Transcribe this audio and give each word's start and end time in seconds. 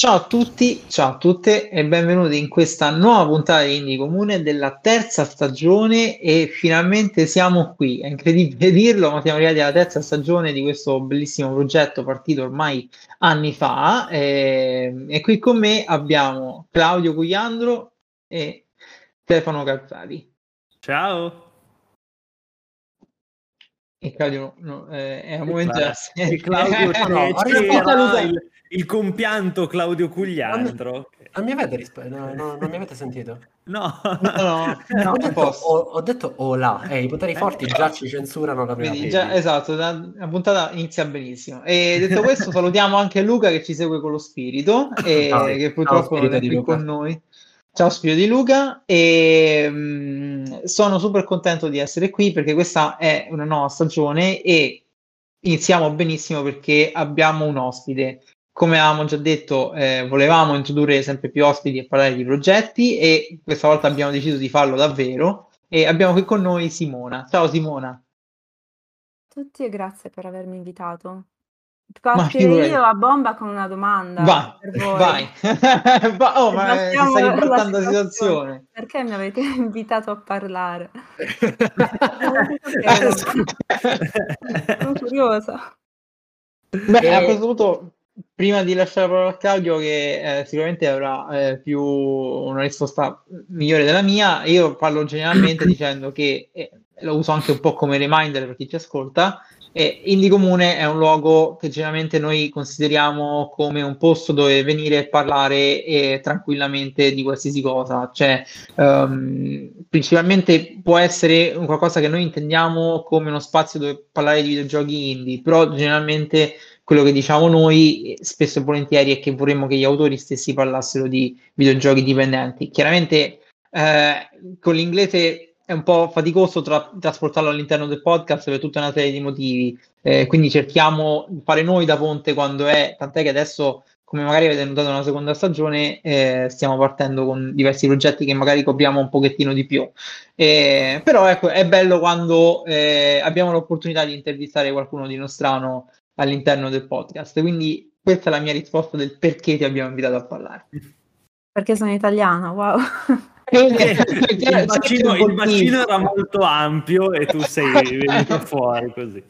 Ciao 0.00 0.14
a 0.14 0.24
tutti, 0.24 0.84
ciao 0.88 1.10
a 1.10 1.18
tutte 1.18 1.68
e 1.68 1.84
benvenuti 1.84 2.38
in 2.38 2.48
questa 2.48 2.88
nuova 2.88 3.26
puntata 3.26 3.64
di 3.64 3.76
Indie 3.76 3.98
Comune 3.98 4.40
della 4.40 4.78
terza 4.78 5.26
stagione 5.26 6.18
e 6.18 6.46
finalmente 6.46 7.26
siamo 7.26 7.74
qui. 7.74 8.00
È 8.00 8.06
incredibile 8.06 8.72
dirlo, 8.72 9.10
ma 9.10 9.20
siamo 9.20 9.36
arrivati 9.36 9.60
alla 9.60 9.72
terza 9.72 10.00
stagione 10.00 10.52
di 10.52 10.62
questo 10.62 11.02
bellissimo 11.02 11.52
progetto 11.52 12.02
partito 12.02 12.44
ormai 12.44 12.88
anni 13.18 13.52
fa 13.52 14.08
e, 14.08 15.04
e 15.06 15.20
qui 15.20 15.38
con 15.38 15.58
me 15.58 15.84
abbiamo 15.84 16.68
Claudio 16.70 17.12
Cugliandro 17.12 17.96
e 18.26 18.68
Stefano 19.22 19.64
Calzati. 19.64 20.34
Ciao! 20.78 21.48
E 23.98 24.14
Claudio 24.14 24.54
no, 24.60 24.88
eh, 24.90 25.24
è 25.24 25.40
un 25.40 25.46
momento 25.46 25.78
della 25.78 26.36
Claudio 26.38 26.88
no, 27.06 28.40
il, 28.70 28.86
compianto 28.86 29.66
Claudio 29.66 30.08
Cugliandro. 30.08 31.10
Non 31.32 31.44
mi 31.44 31.52
avete, 31.52 31.76
risp- 31.76 32.04
no, 32.06 32.34
no, 32.34 32.56
non 32.60 32.70
mi 32.70 32.76
avete 32.76 32.94
sentito? 32.94 33.38
No, 33.64 34.00
no, 34.02 34.32
no, 34.36 34.78
no 34.88 35.10
ho, 35.12 35.16
detto, 35.16 35.40
ho, 35.40 35.76
ho, 35.78 36.00
detto 36.00 36.32
hola, 36.36 36.82
eh, 36.88 37.04
i 37.04 37.08
poteri 37.08 37.36
forti 37.36 37.66
già 37.66 37.90
ci 37.92 38.08
censurano 38.08 38.64
la 38.64 38.74
prima 38.74 39.08
già, 39.08 39.32
Esatto, 39.32 39.76
la, 39.76 39.92
la, 40.14 40.26
puntata 40.26 40.72
inizia 40.72 41.04
benissimo. 41.04 41.62
E 41.62 41.98
detto 42.00 42.22
questo 42.22 42.50
salutiamo 42.52 42.96
anche 42.96 43.22
Luca 43.22 43.50
che 43.50 43.62
ci 43.62 43.74
segue 43.74 44.00
con 44.00 44.10
lo 44.10 44.18
spirito 44.18 44.90
e 45.04 45.28
no, 45.30 45.44
che 45.44 45.72
purtroppo 45.72 46.18
non 46.20 46.34
è 46.34 46.38
qui 46.38 46.62
con 46.62 46.82
noi. 46.82 47.20
Ciao 47.72 47.88
Spiro 47.88 48.14
di 48.14 48.26
Luca 48.26 48.82
e 48.84 49.68
mh, 49.70 49.76
mm, 49.76 50.44
sono 50.64 50.98
super 50.98 51.22
contento 51.22 51.68
di 51.68 51.78
essere 51.78 52.10
qui 52.10 52.32
perché 52.32 52.52
questa 52.52 52.96
è 52.96 53.28
una 53.30 53.44
nuova 53.44 53.68
stagione 53.68 54.42
e 54.42 54.84
iniziamo 55.38 55.92
benissimo 55.92 56.42
perché 56.42 56.90
abbiamo 56.92 57.44
un 57.44 57.56
ospite. 57.56 58.22
Come 58.60 58.78
avevamo 58.78 59.06
già 59.06 59.16
detto, 59.16 59.72
eh, 59.72 60.06
volevamo 60.06 60.54
introdurre 60.54 61.00
sempre 61.00 61.30
più 61.30 61.46
ospiti 61.46 61.78
e 61.78 61.86
parlare 61.86 62.14
di 62.14 62.26
progetti 62.26 62.98
e 62.98 63.40
questa 63.42 63.68
volta 63.68 63.86
abbiamo 63.86 64.10
deciso 64.10 64.36
di 64.36 64.50
farlo 64.50 64.76
davvero 64.76 65.48
e 65.66 65.86
abbiamo 65.86 66.12
qui 66.12 66.26
con 66.26 66.42
noi 66.42 66.68
Simona. 66.68 67.26
Ciao 67.26 67.48
Simona. 67.48 67.98
Tutti 69.28 69.64
e 69.64 69.70
grazie 69.70 70.10
per 70.10 70.26
avermi 70.26 70.58
invitato. 70.58 71.24
Partirei 72.02 72.68
io 72.68 72.82
a 72.82 72.92
bomba 72.92 73.34
con 73.34 73.48
una 73.48 73.66
domanda 73.66 74.24
vai, 74.24 74.52
vai. 74.94 75.26
va, 76.18 76.44
oh, 76.44 76.52
ma 76.52 76.74
stai 76.74 77.30
ribaltando 77.30 77.78
la 77.78 77.84
situazione 77.84 78.66
perché 78.70 79.02
mi 79.02 79.12
avete 79.12 79.40
invitato 79.56 80.12
a 80.12 80.16
parlare 80.16 80.90
sono 84.78 84.92
curiosa 84.92 85.76
Beh, 86.68 87.00
e... 87.00 87.12
a 87.12 87.24
questo 87.24 87.46
punto 87.46 87.94
prima 88.40 88.62
di 88.62 88.72
lasciare 88.72 89.06
la 89.06 89.12
parola 89.12 89.30
a 89.32 89.36
Claudio 89.36 89.76
che 89.76 90.38
eh, 90.38 90.44
sicuramente 90.46 90.88
avrà 90.88 91.28
eh, 91.28 91.58
più 91.58 91.78
una 91.82 92.62
risposta 92.62 93.22
migliore 93.48 93.84
della 93.84 94.00
mia 94.00 94.46
io 94.46 94.76
parlo 94.76 95.04
generalmente 95.04 95.66
dicendo 95.68 96.10
che 96.10 96.48
eh, 96.50 96.70
lo 97.00 97.18
uso 97.18 97.32
anche 97.32 97.50
un 97.50 97.60
po' 97.60 97.74
come 97.74 97.98
reminder 97.98 98.46
per 98.46 98.56
chi 98.56 98.66
ci 98.66 98.76
ascolta 98.76 99.42
e 99.72 100.00
Indie 100.04 100.30
Comune 100.30 100.78
è 100.78 100.86
un 100.86 100.96
luogo 100.96 101.56
che 101.56 101.68
generalmente 101.68 102.18
noi 102.18 102.48
consideriamo 102.48 103.50
come 103.54 103.82
un 103.82 103.98
posto 103.98 104.32
dove 104.32 104.64
venire 104.64 104.98
e 104.98 105.08
parlare 105.08 105.84
e 105.84 106.20
tranquillamente 106.20 107.12
di 107.12 107.22
qualsiasi 107.22 107.60
cosa, 107.60 108.10
cioè 108.12 108.42
um, 108.74 109.70
principalmente 109.88 110.80
può 110.82 110.98
essere 110.98 111.52
qualcosa 111.52 112.00
che 112.00 112.08
noi 112.08 112.22
intendiamo 112.22 113.04
come 113.04 113.28
uno 113.28 113.38
spazio 113.38 113.78
dove 113.78 114.06
parlare 114.10 114.42
di 114.42 114.48
videogiochi 114.48 115.10
indie, 115.12 115.40
però 115.40 115.70
generalmente 115.70 116.54
quello 116.84 117.02
che 117.02 117.12
diciamo 117.12 117.48
noi 117.48 118.18
spesso 118.20 118.58
e 118.58 118.62
volentieri 118.62 119.16
è 119.16 119.20
che 119.20 119.30
vorremmo 119.32 119.66
che 119.66 119.76
gli 119.76 119.84
autori 119.84 120.16
stessi 120.16 120.54
parlassero 120.54 121.06
di 121.06 121.38
videogiochi 121.54 122.02
dipendenti. 122.02 122.70
Chiaramente 122.70 123.40
eh, 123.70 124.28
con 124.58 124.74
l'inglese 124.74 125.50
è 125.70 125.72
un 125.72 125.84
po' 125.84 126.10
faticoso 126.12 126.62
tra- 126.62 126.90
trasportarlo 126.98 127.48
all'interno 127.48 127.86
del 127.86 128.02
podcast 128.02 128.50
per 128.50 128.58
tutta 128.58 128.80
una 128.80 128.92
serie 128.92 129.12
di 129.12 129.20
motivi. 129.20 129.78
Eh, 130.02 130.26
quindi 130.26 130.50
cerchiamo 130.50 131.26
di 131.28 131.42
fare 131.44 131.62
noi 131.62 131.84
da 131.84 131.96
ponte 131.96 132.34
quando 132.34 132.66
è, 132.66 132.96
tant'è 132.98 133.22
che 133.22 133.28
adesso, 133.28 133.84
come 134.02 134.24
magari 134.24 134.46
avete 134.46 134.64
notato 134.64 134.88
nella 134.88 135.04
seconda 135.04 135.32
stagione, 135.32 136.00
eh, 136.00 136.46
stiamo 136.50 136.76
partendo 136.76 137.24
con 137.24 137.54
diversi 137.54 137.86
progetti 137.86 138.24
che 138.24 138.34
magari 138.34 138.64
copriamo 138.64 138.98
un 138.98 139.08
pochettino 139.08 139.52
di 139.52 139.64
più. 139.64 139.88
Eh, 140.34 141.02
però 141.04 141.28
ecco, 141.28 141.48
è 141.48 141.64
bello 141.64 142.00
quando 142.00 142.64
eh, 142.64 143.20
abbiamo 143.22 143.52
l'opportunità 143.52 144.04
di 144.04 144.14
intervistare 144.14 144.72
qualcuno 144.72 145.06
di 145.06 145.14
nostrano 145.14 145.88
all'interno 146.20 146.68
del 146.68 146.86
podcast. 146.86 147.40
Quindi 147.40 147.92
questa 148.02 148.30
è 148.30 148.32
la 148.32 148.40
mia 148.40 148.52
risposta 148.52 148.96
del 148.96 149.18
perché 149.18 149.56
ti 149.56 149.64
abbiamo 149.64 149.88
invitato 149.88 150.16
a 150.16 150.24
parlare. 150.24 150.66
Perché 151.52 151.74
sono 151.74 151.92
italiana, 151.92 152.50
wow. 152.50 152.78
il, 153.52 154.64
bacino, 154.66 155.16
il 155.16 155.34
bacino 155.34 155.82
era 155.82 155.98
molto 155.98 156.40
ampio 156.40 157.12
e 157.12 157.26
tu 157.26 157.40
sei 157.40 157.98
venuto 157.98 158.38
fuori 158.46 158.92
così. 158.92 159.22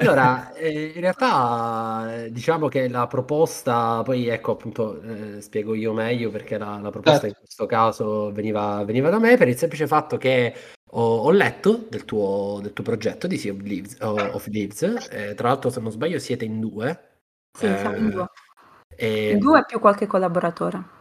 Allora, 0.00 0.52
eh, 0.52 0.92
in 0.94 1.00
realtà 1.00 2.26
diciamo 2.28 2.68
che 2.68 2.88
la 2.88 3.06
proposta, 3.06 4.02
poi 4.02 4.28
ecco 4.28 4.52
appunto 4.52 5.00
eh, 5.00 5.40
spiego 5.40 5.74
io 5.74 5.92
meglio 5.92 6.30
perché 6.30 6.58
la, 6.58 6.78
la 6.80 6.90
proposta 6.90 7.20
certo. 7.20 7.26
in 7.26 7.34
questo 7.38 7.66
caso 7.66 8.32
veniva, 8.32 8.84
veniva, 8.84 9.08
da 9.08 9.18
me 9.18 9.36
per 9.36 9.48
il 9.48 9.56
semplice 9.56 9.86
fatto 9.86 10.18
che 10.18 10.54
ho, 10.90 11.16
ho 11.18 11.30
letto 11.30 11.86
del 11.88 12.04
tuo, 12.04 12.58
del 12.62 12.72
tuo, 12.72 12.84
progetto 12.84 13.26
di 13.26 13.38
Sea 13.38 13.52
of 13.52 13.60
Leaves, 13.62 13.96
of 14.00 14.46
Leaves 14.48 14.82
eh, 15.10 15.34
tra 15.34 15.48
l'altro 15.48 15.70
se 15.70 15.80
non 15.80 15.90
sbaglio 15.90 16.18
siete 16.18 16.44
in 16.44 16.60
due. 16.60 17.06
Sì, 17.56 17.66
siamo 17.66 17.96
in 17.96 18.10
due. 18.10 18.26
E... 18.94 19.30
In 19.30 19.38
due 19.38 19.64
più 19.66 19.80
qualche 19.80 20.06
collaboratore. 20.06 20.96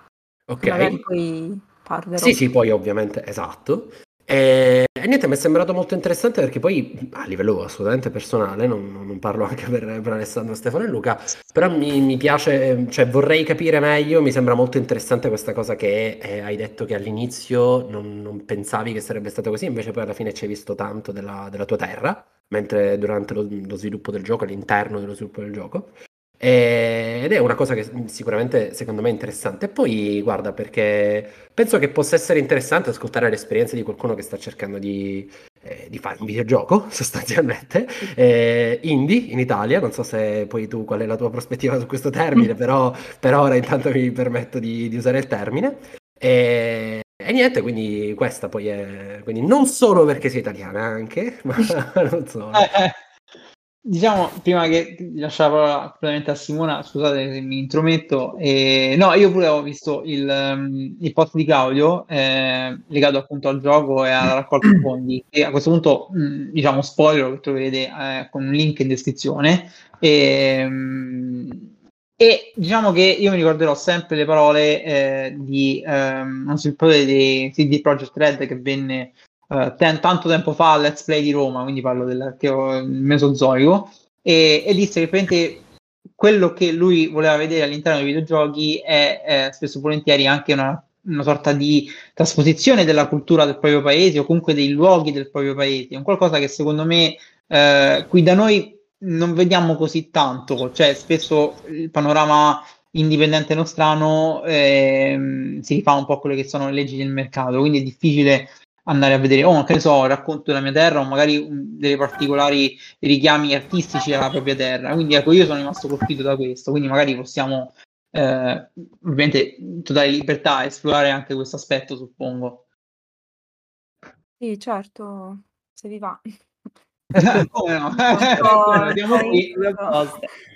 Ok. 0.46 0.68
Magari 0.68 1.00
poi 1.00 1.62
parlerò. 1.88 2.24
Sì, 2.24 2.34
sì, 2.34 2.50
poi 2.50 2.70
ovviamente, 2.70 3.26
esatto. 3.26 3.90
E, 4.30 4.86
e, 4.92 5.08
niente, 5.08 5.26
mi 5.26 5.36
è 5.36 5.38
sembrato 5.38 5.74
molto 5.74 5.94
interessante 5.94 6.42
perché 6.42 6.60
poi 6.60 7.10
a 7.14 7.26
livello 7.26 7.64
assolutamente 7.64 8.10
personale, 8.10 8.68
non, 8.68 9.06
non 9.08 9.20
parlo 9.20 9.46
anche 9.46 9.66
per, 9.70 10.02
per, 10.02 10.12
Alessandro, 10.12 10.54
Stefano 10.54 10.84
e 10.84 10.88
Luca, 10.90 11.18
però 11.54 11.70
mi, 11.70 12.02
mi, 12.02 12.18
piace, 12.18 12.88
cioè 12.90 13.08
vorrei 13.08 13.46
capire 13.46 13.80
meglio, 13.80 14.22
mi 14.22 14.34
sembra 14.34 14.54
molto 14.54 14.78
interessante 14.78 15.30
questa 15.30 15.54
cosa 15.54 15.76
che 15.76 16.18
eh, 16.22 16.42
hai 16.42 16.58
detto 16.58 16.84
che 16.84 16.94
all'inizio 16.94 17.90
non, 17.90 18.22
non, 18.22 18.44
pensavi 18.44 18.92
che 18.92 19.00
sarebbe 19.00 19.30
stato 19.30 19.50
così, 19.50 19.64
invece 19.64 19.92
poi 19.92 20.04
alla 20.04 20.14
fine 20.14 20.34
ci 20.34 20.44
hai 20.44 20.50
visto 20.50 20.76
tanto 20.76 21.14
della, 21.14 21.48
della 21.50 21.64
tua 21.64 21.78
terra, 21.78 22.26
mentre 22.50 22.98
durante 22.98 23.34
lo, 23.34 23.48
lo 23.50 23.76
sviluppo 23.78 24.12
del 24.12 24.24
gioco, 24.24 24.44
all'interno 24.44 25.00
dello 25.00 25.14
sviluppo 25.14 25.40
del 25.40 25.54
gioco. 25.54 25.92
Ed 26.40 27.32
è 27.32 27.40
una 27.40 27.56
cosa 27.56 27.74
che 27.74 27.90
sicuramente 28.06 28.74
secondo 28.74 29.02
me 29.02 29.10
è 29.10 29.12
interessante. 29.12 29.66
E 29.66 29.70
poi, 29.70 30.22
guarda, 30.22 30.54
perché 30.54 31.28
penso 31.54 31.80
che 31.80 31.90
possa 31.90 32.16
essere 32.16 32.40
interessante 32.40 32.92
ascoltare 32.92 33.30
l'esperienza 33.30 33.76
di 33.76 33.82
qualcuno 33.82 34.14
che 34.14 34.22
sta 34.22 34.38
cercando 34.38 34.78
di, 34.78 35.30
eh, 35.64 35.88
di 35.90 35.98
fare 35.98 36.18
un 36.20 36.28
videogioco, 36.28 36.86
sostanzialmente, 36.92 37.88
eh, 38.16 38.80
indie 38.84 39.18
in 39.18 39.40
Italia. 39.40 39.80
Non 39.80 39.92
so 39.92 40.04
se 40.04 40.46
poi 40.48 40.68
tu 40.68 40.86
qual 40.86 41.02
è 41.02 41.06
la 41.06 41.16
tua 41.16 41.32
prospettiva 41.32 41.80
su 41.80 41.88
questo 41.88 42.12
termine, 42.12 42.54
però 42.56 42.94
per 43.20 43.34
ora 43.34 43.56
intanto 43.56 43.90
mi 43.90 44.12
permetto 44.12 44.60
di, 44.60 44.88
di 44.90 44.96
usare 44.96 45.18
il 45.18 45.28
termine. 45.28 45.78
E, 46.20 47.02
e, 47.16 47.32
niente, 47.32 47.62
quindi 47.62 48.14
questa 48.16 48.48
poi 48.48 48.68
è... 48.68 49.22
Quindi 49.24 49.46
non 49.46 49.66
solo 49.66 50.06
perché 50.06 50.30
sei 50.30 50.40
italiana 50.40 50.84
anche, 50.84 51.40
ma 51.46 51.56
non 52.10 52.28
solo. 52.28 52.52
Diciamo, 53.90 54.30
prima 54.44 54.68
che 54.68 54.98
lasciare 55.16 55.50
la 55.50 55.56
parola 55.56 55.80
completamente 55.92 56.32
a 56.32 56.36
Simona, 56.36 56.84
scusate 56.84 57.32
se 57.32 57.40
mi 57.40 57.60
intrometto, 57.60 58.36
eh, 58.38 58.96
no, 58.98 59.14
io 59.14 59.32
pure 59.32 59.48
ho 59.48 59.62
visto 59.62 60.02
il, 60.04 60.28
um, 60.28 60.98
il 61.00 61.14
post 61.14 61.36
di 61.36 61.46
Claudio 61.46 62.06
eh, 62.06 62.78
legato 62.88 63.18
appunto 63.18 63.48
al 63.48 63.62
gioco 63.62 64.04
e 64.04 64.10
alla 64.10 64.34
raccolta 64.34 64.68
fondi 64.82 65.24
e 65.30 65.46
a 65.46 65.52
questo 65.52 65.70
punto, 65.70 66.10
mh, 66.12 66.22
mm, 66.22 66.50
diciamo, 66.52 66.82
spoiler 66.82 67.32
che 67.32 67.40
troverete 67.40 67.78
eh, 67.86 68.28
con 68.30 68.46
un 68.46 68.52
link 68.52 68.78
in 68.80 68.90
descrizione. 68.90 69.72
E, 70.00 70.66
um, 70.66 71.48
e, 72.18 72.52
diciamo 72.56 72.92
che 72.92 73.04
io 73.04 73.32
mi 73.32 73.38
ricorderò 73.38 73.74
sempre 73.74 74.18
le 74.18 74.26
parole 74.26 74.84
eh, 74.84 75.36
di 75.38 75.82
um, 75.86 76.48
un 76.50 76.58
sviluppatore 76.58 77.06
di 77.06 77.52
CD 77.54 77.80
Projekt 77.80 78.18
Red 78.18 78.46
che 78.48 78.60
venne 78.60 79.14
uh, 79.48 79.76
ten- 79.76 80.00
tanto 80.00 80.28
tempo 80.30 80.54
fa 80.54 80.74
al 80.74 80.82
Let's 80.82 81.04
Play 81.04 81.22
di 81.22 81.32
Roma, 81.32 81.64
quindi 81.64 81.82
parlo 81.82 82.06
del 82.06 82.36
Mesozoico, 82.86 83.92
e, 84.22 84.64
e 84.66 84.74
disse 84.74 85.00
che 85.00 85.08
praticamente 85.08 85.62
quello 86.16 86.52
che 86.54 86.72
lui 86.72 87.08
voleva 87.08 87.38
vedere 87.38 87.64
all'interno 87.64 88.00
dei 88.00 88.08
videogiochi 88.08 88.78
è, 88.78 89.22
è 89.24 89.50
spesso 89.52 89.78
e 89.78 89.82
volentieri 89.82 90.26
anche 90.26 90.54
una, 90.54 90.84
una, 91.04 91.24
sorta 91.24 91.54
di 91.54 91.90
trasposizione 92.14 92.86
della 92.86 93.08
cultura 93.08 93.46
del 93.46 93.60
proprio 93.60 93.82
paese 93.82 94.20
o 94.20 94.26
comunque 94.26 94.54
dei 94.54 94.70
luoghi 94.70 95.12
del 95.12 95.30
proprio 95.30 95.54
paese, 95.54 95.90
è 95.90 95.96
un 95.96 96.04
qualcosa 96.04 96.40
che 96.40 96.48
secondo 96.48 96.86
me 96.86 97.16
eh, 97.48 98.06
qui 98.10 98.24
da 98.24 98.34
noi 98.34 98.76
non 99.00 99.34
vediamo 99.36 99.76
così 99.76 100.10
tanto, 100.10 100.72
cioè 100.74 100.94
spesso 100.96 101.62
il 101.70 101.92
panorama 101.92 102.64
indipendente 102.92 103.54
nostrano 103.54 104.44
eh, 104.44 105.60
si 105.62 105.76
rifà 105.76 105.94
un 105.94 106.06
po' 106.06 106.14
a 106.14 106.20
quelle 106.20 106.36
che 106.36 106.48
sono 106.48 106.66
le 106.66 106.74
leggi 106.74 106.98
del 106.98 107.10
mercato, 107.10 107.60
quindi 107.60 107.80
è 107.80 107.84
difficile 107.84 108.50
andare 108.88 109.14
a 109.14 109.18
vedere, 109.18 109.44
oh, 109.44 109.64
che 109.64 109.74
ne 109.74 109.80
so, 109.80 110.06
racconto 110.06 110.44
della 110.46 110.62
mia 110.62 110.72
terra 110.72 111.00
o 111.00 111.04
magari 111.04 111.38
um, 111.38 111.78
dei 111.78 111.96
particolari 111.96 112.78
richiami 113.00 113.54
artistici 113.54 114.14
alla 114.14 114.30
propria 114.30 114.56
terra. 114.56 114.94
Quindi 114.94 115.16
ecco, 115.16 115.32
io 115.32 115.46
sono 115.46 115.58
rimasto 115.58 115.88
colpito 115.88 116.24
da 116.24 116.36
questo, 116.36 116.72
quindi 116.72 116.88
magari 116.90 117.16
possiamo 117.16 117.74
eh, 118.12 118.70
ovviamente 119.04 119.82
totale 119.84 120.10
libertà 120.10 120.66
esplorare 120.66 121.12
anche 121.12 121.36
questo 121.36 121.56
aspetto, 121.56 121.96
suppongo. 121.96 122.68
Sì, 124.38 124.60
certo, 124.60 125.44
se 125.74 125.88
vi 125.88 126.00
va. 126.00 126.20
Come 127.52 127.80
no? 127.80 127.96
Siamo 128.94 129.18
qui. 129.30 129.54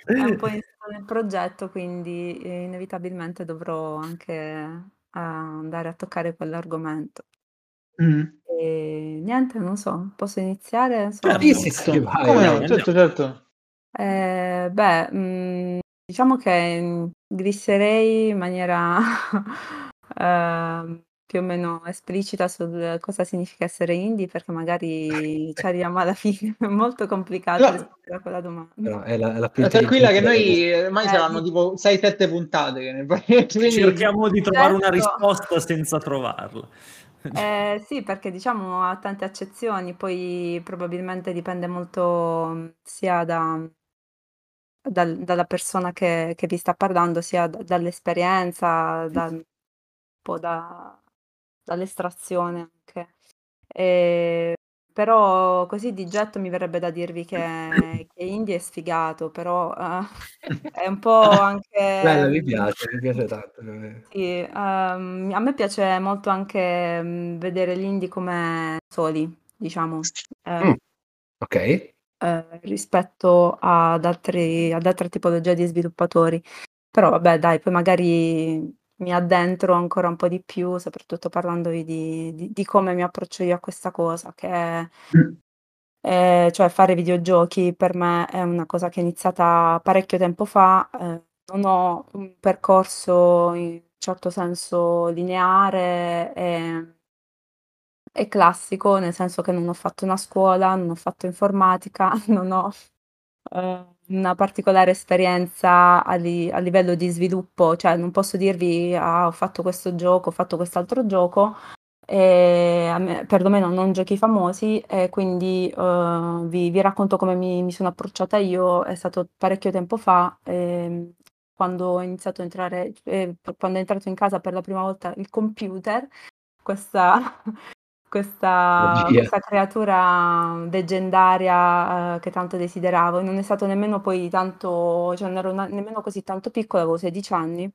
È 0.04 0.20
un 0.20 0.36
po' 0.36 0.48
nel 0.48 1.04
progetto, 1.06 1.70
quindi 1.70 2.38
eh, 2.42 2.64
inevitabilmente 2.64 3.44
dovrò 3.44 3.96
anche 3.96 4.32
eh, 4.34 4.90
andare 5.10 5.88
a 5.88 5.94
toccare 5.94 6.36
quell'argomento. 6.36 7.24
Mm. 8.00 8.22
E 8.58 9.20
niente, 9.22 9.58
non 9.58 9.76
so, 9.76 10.12
posso 10.14 10.40
iniziare? 10.40 11.04
Insomma, 11.04 11.40
sì, 11.40 11.54
sì, 11.54 11.70
sì, 11.70 11.98
vai, 11.98 12.26
Come 12.26 12.44
no? 12.44 12.66
Certo, 12.66 12.92
certo. 12.92 13.46
Eh, 13.90 14.70
beh, 14.72 15.12
mh, 15.12 15.18
mm, 15.18 15.78
diciamo 16.04 16.36
che 16.36 17.10
glisserei 17.26 18.28
in 18.28 18.38
maniera 18.38 18.98
eh, 20.16 21.02
più 21.32 21.40
o 21.40 21.42
meno 21.42 21.82
esplicita 21.86 22.46
sul 22.46 22.98
cosa 23.00 23.24
significa 23.24 23.64
essere 23.64 23.94
indie, 23.94 24.28
perché 24.28 24.52
magari 24.52 25.08
ci 25.56 25.66
arriviamo 25.66 25.98
alla 25.98 26.12
fine, 26.12 26.54
è 26.58 26.66
molto 26.68 27.06
complicato 27.06 27.64
no. 27.64 27.70
rispondere 27.70 28.16
a 28.16 28.20
quella 28.20 28.40
domanda. 28.42 28.72
No, 28.74 29.02
è 29.02 29.16
la, 29.16 29.34
è 29.34 29.38
la 29.38 29.48
più 29.48 29.66
tranquilla 29.66 30.10
che 30.10 30.20
noi 30.20 30.72
ormai 30.72 31.06
eh, 31.06 31.08
saranno 31.08 31.42
tipo 31.42 31.74
6-7 31.74 32.28
puntate. 32.28 33.06
Quindi... 33.06 33.72
Cerchiamo 33.72 34.28
di 34.28 34.42
trovare 34.42 34.72
certo. 34.72 34.86
una 34.86 34.90
risposta 34.90 35.58
senza 35.58 35.98
trovarla. 35.98 36.68
Eh, 37.34 37.82
sì, 37.86 38.02
perché 38.02 38.30
diciamo 38.30 38.82
ha 38.84 38.96
tante 38.98 39.24
accezioni, 39.24 39.94
poi 39.94 40.60
probabilmente 40.64 41.32
dipende 41.32 41.66
molto 41.66 42.74
sia 42.82 43.24
da, 43.24 43.58
dal, 44.82 45.18
dalla 45.24 45.44
persona 45.44 45.92
che, 45.92 46.34
che, 46.36 46.46
vi 46.46 46.56
sta 46.56 46.74
parlando, 46.74 47.20
sia 47.20 47.46
d- 47.46 47.62
dall'esperienza, 47.64 49.08
da, 49.08 49.26
un 49.26 49.42
po' 50.22 50.38
da, 50.38 51.00
dall'estrazione 51.64 52.70
anche. 52.86 53.14
Però 54.92 55.66
così 55.66 55.92
di 55.92 56.06
getto 56.06 56.38
mi 56.38 56.50
verrebbe 56.50 56.78
da 56.78 56.90
dirvi 56.90 57.24
che, 57.24 57.38
che 58.14 58.24
indie 58.24 58.56
è 58.56 58.58
sfigato, 58.58 59.30
però 59.30 59.70
uh, 59.70 60.04
è 60.72 60.86
un 60.86 60.98
po' 60.98 61.20
anche... 61.20 62.00
Bello, 62.02 62.28
mi 62.28 62.42
piace, 62.42 62.90
mi 62.92 63.00
piace 63.00 63.24
tanto. 63.24 63.62
Sì, 64.10 64.46
um, 64.54 65.30
a 65.32 65.38
me 65.38 65.54
piace 65.54 65.98
molto 65.98 66.28
anche 66.30 67.00
um, 67.02 67.38
vedere 67.38 67.76
gli 67.76 67.84
indie 67.84 68.08
come 68.08 68.78
soli, 68.86 69.34
diciamo. 69.56 70.00
Eh, 70.42 70.64
mm. 70.64 70.72
Ok. 71.38 71.54
Eh, 71.54 71.94
rispetto 72.62 73.56
ad, 73.58 74.04
altri, 74.04 74.72
ad 74.72 74.86
altre 74.86 75.08
tipologie 75.08 75.54
di 75.54 75.66
sviluppatori. 75.66 76.42
Però 76.90 77.08
vabbè, 77.08 77.38
dai, 77.38 77.58
poi 77.58 77.72
magari 77.72 78.80
mi 79.02 79.12
addentro 79.12 79.74
ancora 79.74 80.08
un 80.08 80.16
po' 80.16 80.28
di 80.28 80.42
più, 80.42 80.78
soprattutto 80.78 81.28
parlandovi 81.28 81.84
di, 81.84 82.34
di, 82.34 82.52
di 82.52 82.64
come 82.64 82.94
mi 82.94 83.02
approccio 83.02 83.42
io 83.42 83.56
a 83.56 83.60
questa 83.60 83.90
cosa, 83.90 84.32
che 84.34 84.48
mm. 85.16 85.32
è, 86.00 86.48
cioè 86.52 86.68
fare 86.68 86.94
videogiochi 86.94 87.74
per 87.74 87.94
me 87.94 88.26
è 88.26 88.42
una 88.42 88.66
cosa 88.66 88.88
che 88.88 89.00
è 89.00 89.02
iniziata 89.02 89.80
parecchio 89.82 90.18
tempo 90.18 90.44
fa, 90.44 90.88
eh, 90.90 91.22
non 91.52 91.64
ho 91.64 92.06
un 92.12 92.34
percorso 92.40 93.52
in 93.54 93.82
certo 93.98 94.30
senso 94.30 95.08
lineare 95.08 96.32
e, 96.34 96.94
e 98.12 98.28
classico, 98.28 98.98
nel 98.98 99.12
senso 99.14 99.42
che 99.42 99.52
non 99.52 99.68
ho 99.68 99.74
fatto 99.74 100.04
una 100.04 100.16
scuola, 100.16 100.74
non 100.74 100.90
ho 100.90 100.94
fatto 100.94 101.26
informatica, 101.26 102.12
non 102.28 102.50
ho... 102.52 102.70
Eh, 103.50 103.86
una 104.12 104.34
particolare 104.34 104.92
esperienza 104.92 106.04
a, 106.04 106.14
li- 106.14 106.50
a 106.50 106.58
livello 106.58 106.94
di 106.94 107.08
sviluppo, 107.08 107.76
cioè 107.76 107.96
non 107.96 108.10
posso 108.10 108.36
dirvi 108.36 108.94
ah, 108.94 109.26
ho 109.26 109.30
fatto 109.30 109.62
questo 109.62 109.94
gioco, 109.94 110.28
ho 110.28 110.32
fatto 110.32 110.56
quest'altro 110.56 111.06
gioco, 111.06 111.56
e 112.06 112.94
me, 112.98 113.24
perlomeno 113.26 113.68
non 113.68 113.92
giochi 113.92 114.16
famosi, 114.16 114.80
e 114.80 115.08
quindi 115.08 115.72
uh, 115.76 116.46
vi, 116.48 116.70
vi, 116.70 116.80
racconto 116.80 117.16
come 117.16 117.34
mi, 117.34 117.62
mi, 117.62 117.72
sono 117.72 117.88
approcciata 117.90 118.36
io, 118.38 118.84
è 118.84 118.94
stato 118.94 119.28
parecchio 119.36 119.70
tempo 119.70 119.96
fa, 119.96 120.38
eh, 120.44 121.12
quando 121.54 121.86
ho 121.86 122.02
iniziato 122.02 122.40
a 122.40 122.44
entrare, 122.44 122.92
eh, 123.04 123.36
quando 123.56 123.78
è 123.78 123.80
entrato 123.80 124.08
in 124.08 124.14
casa 124.14 124.40
per 124.40 124.52
la 124.52 124.60
prima 124.60 124.82
volta 124.82 125.14
il 125.16 125.30
computer, 125.30 126.06
questa 126.62 127.40
questa, 128.12 129.06
questa 129.08 129.38
creatura 129.38 130.54
leggendaria 130.70 132.16
eh, 132.16 132.20
che 132.20 132.30
tanto 132.30 132.58
desideravo. 132.58 133.20
E 133.20 133.22
non 133.22 133.38
è 133.38 133.42
stato 133.42 133.64
nemmeno 133.64 134.02
poi 134.02 134.28
tanto, 134.28 135.16
cioè 135.16 135.28
non 135.28 135.38
ero 135.38 135.52
na- 135.54 135.66
nemmeno 135.66 136.02
così 136.02 136.22
tanto 136.22 136.50
piccola, 136.50 136.82
avevo 136.82 136.98
16 136.98 137.32
anni. 137.32 137.72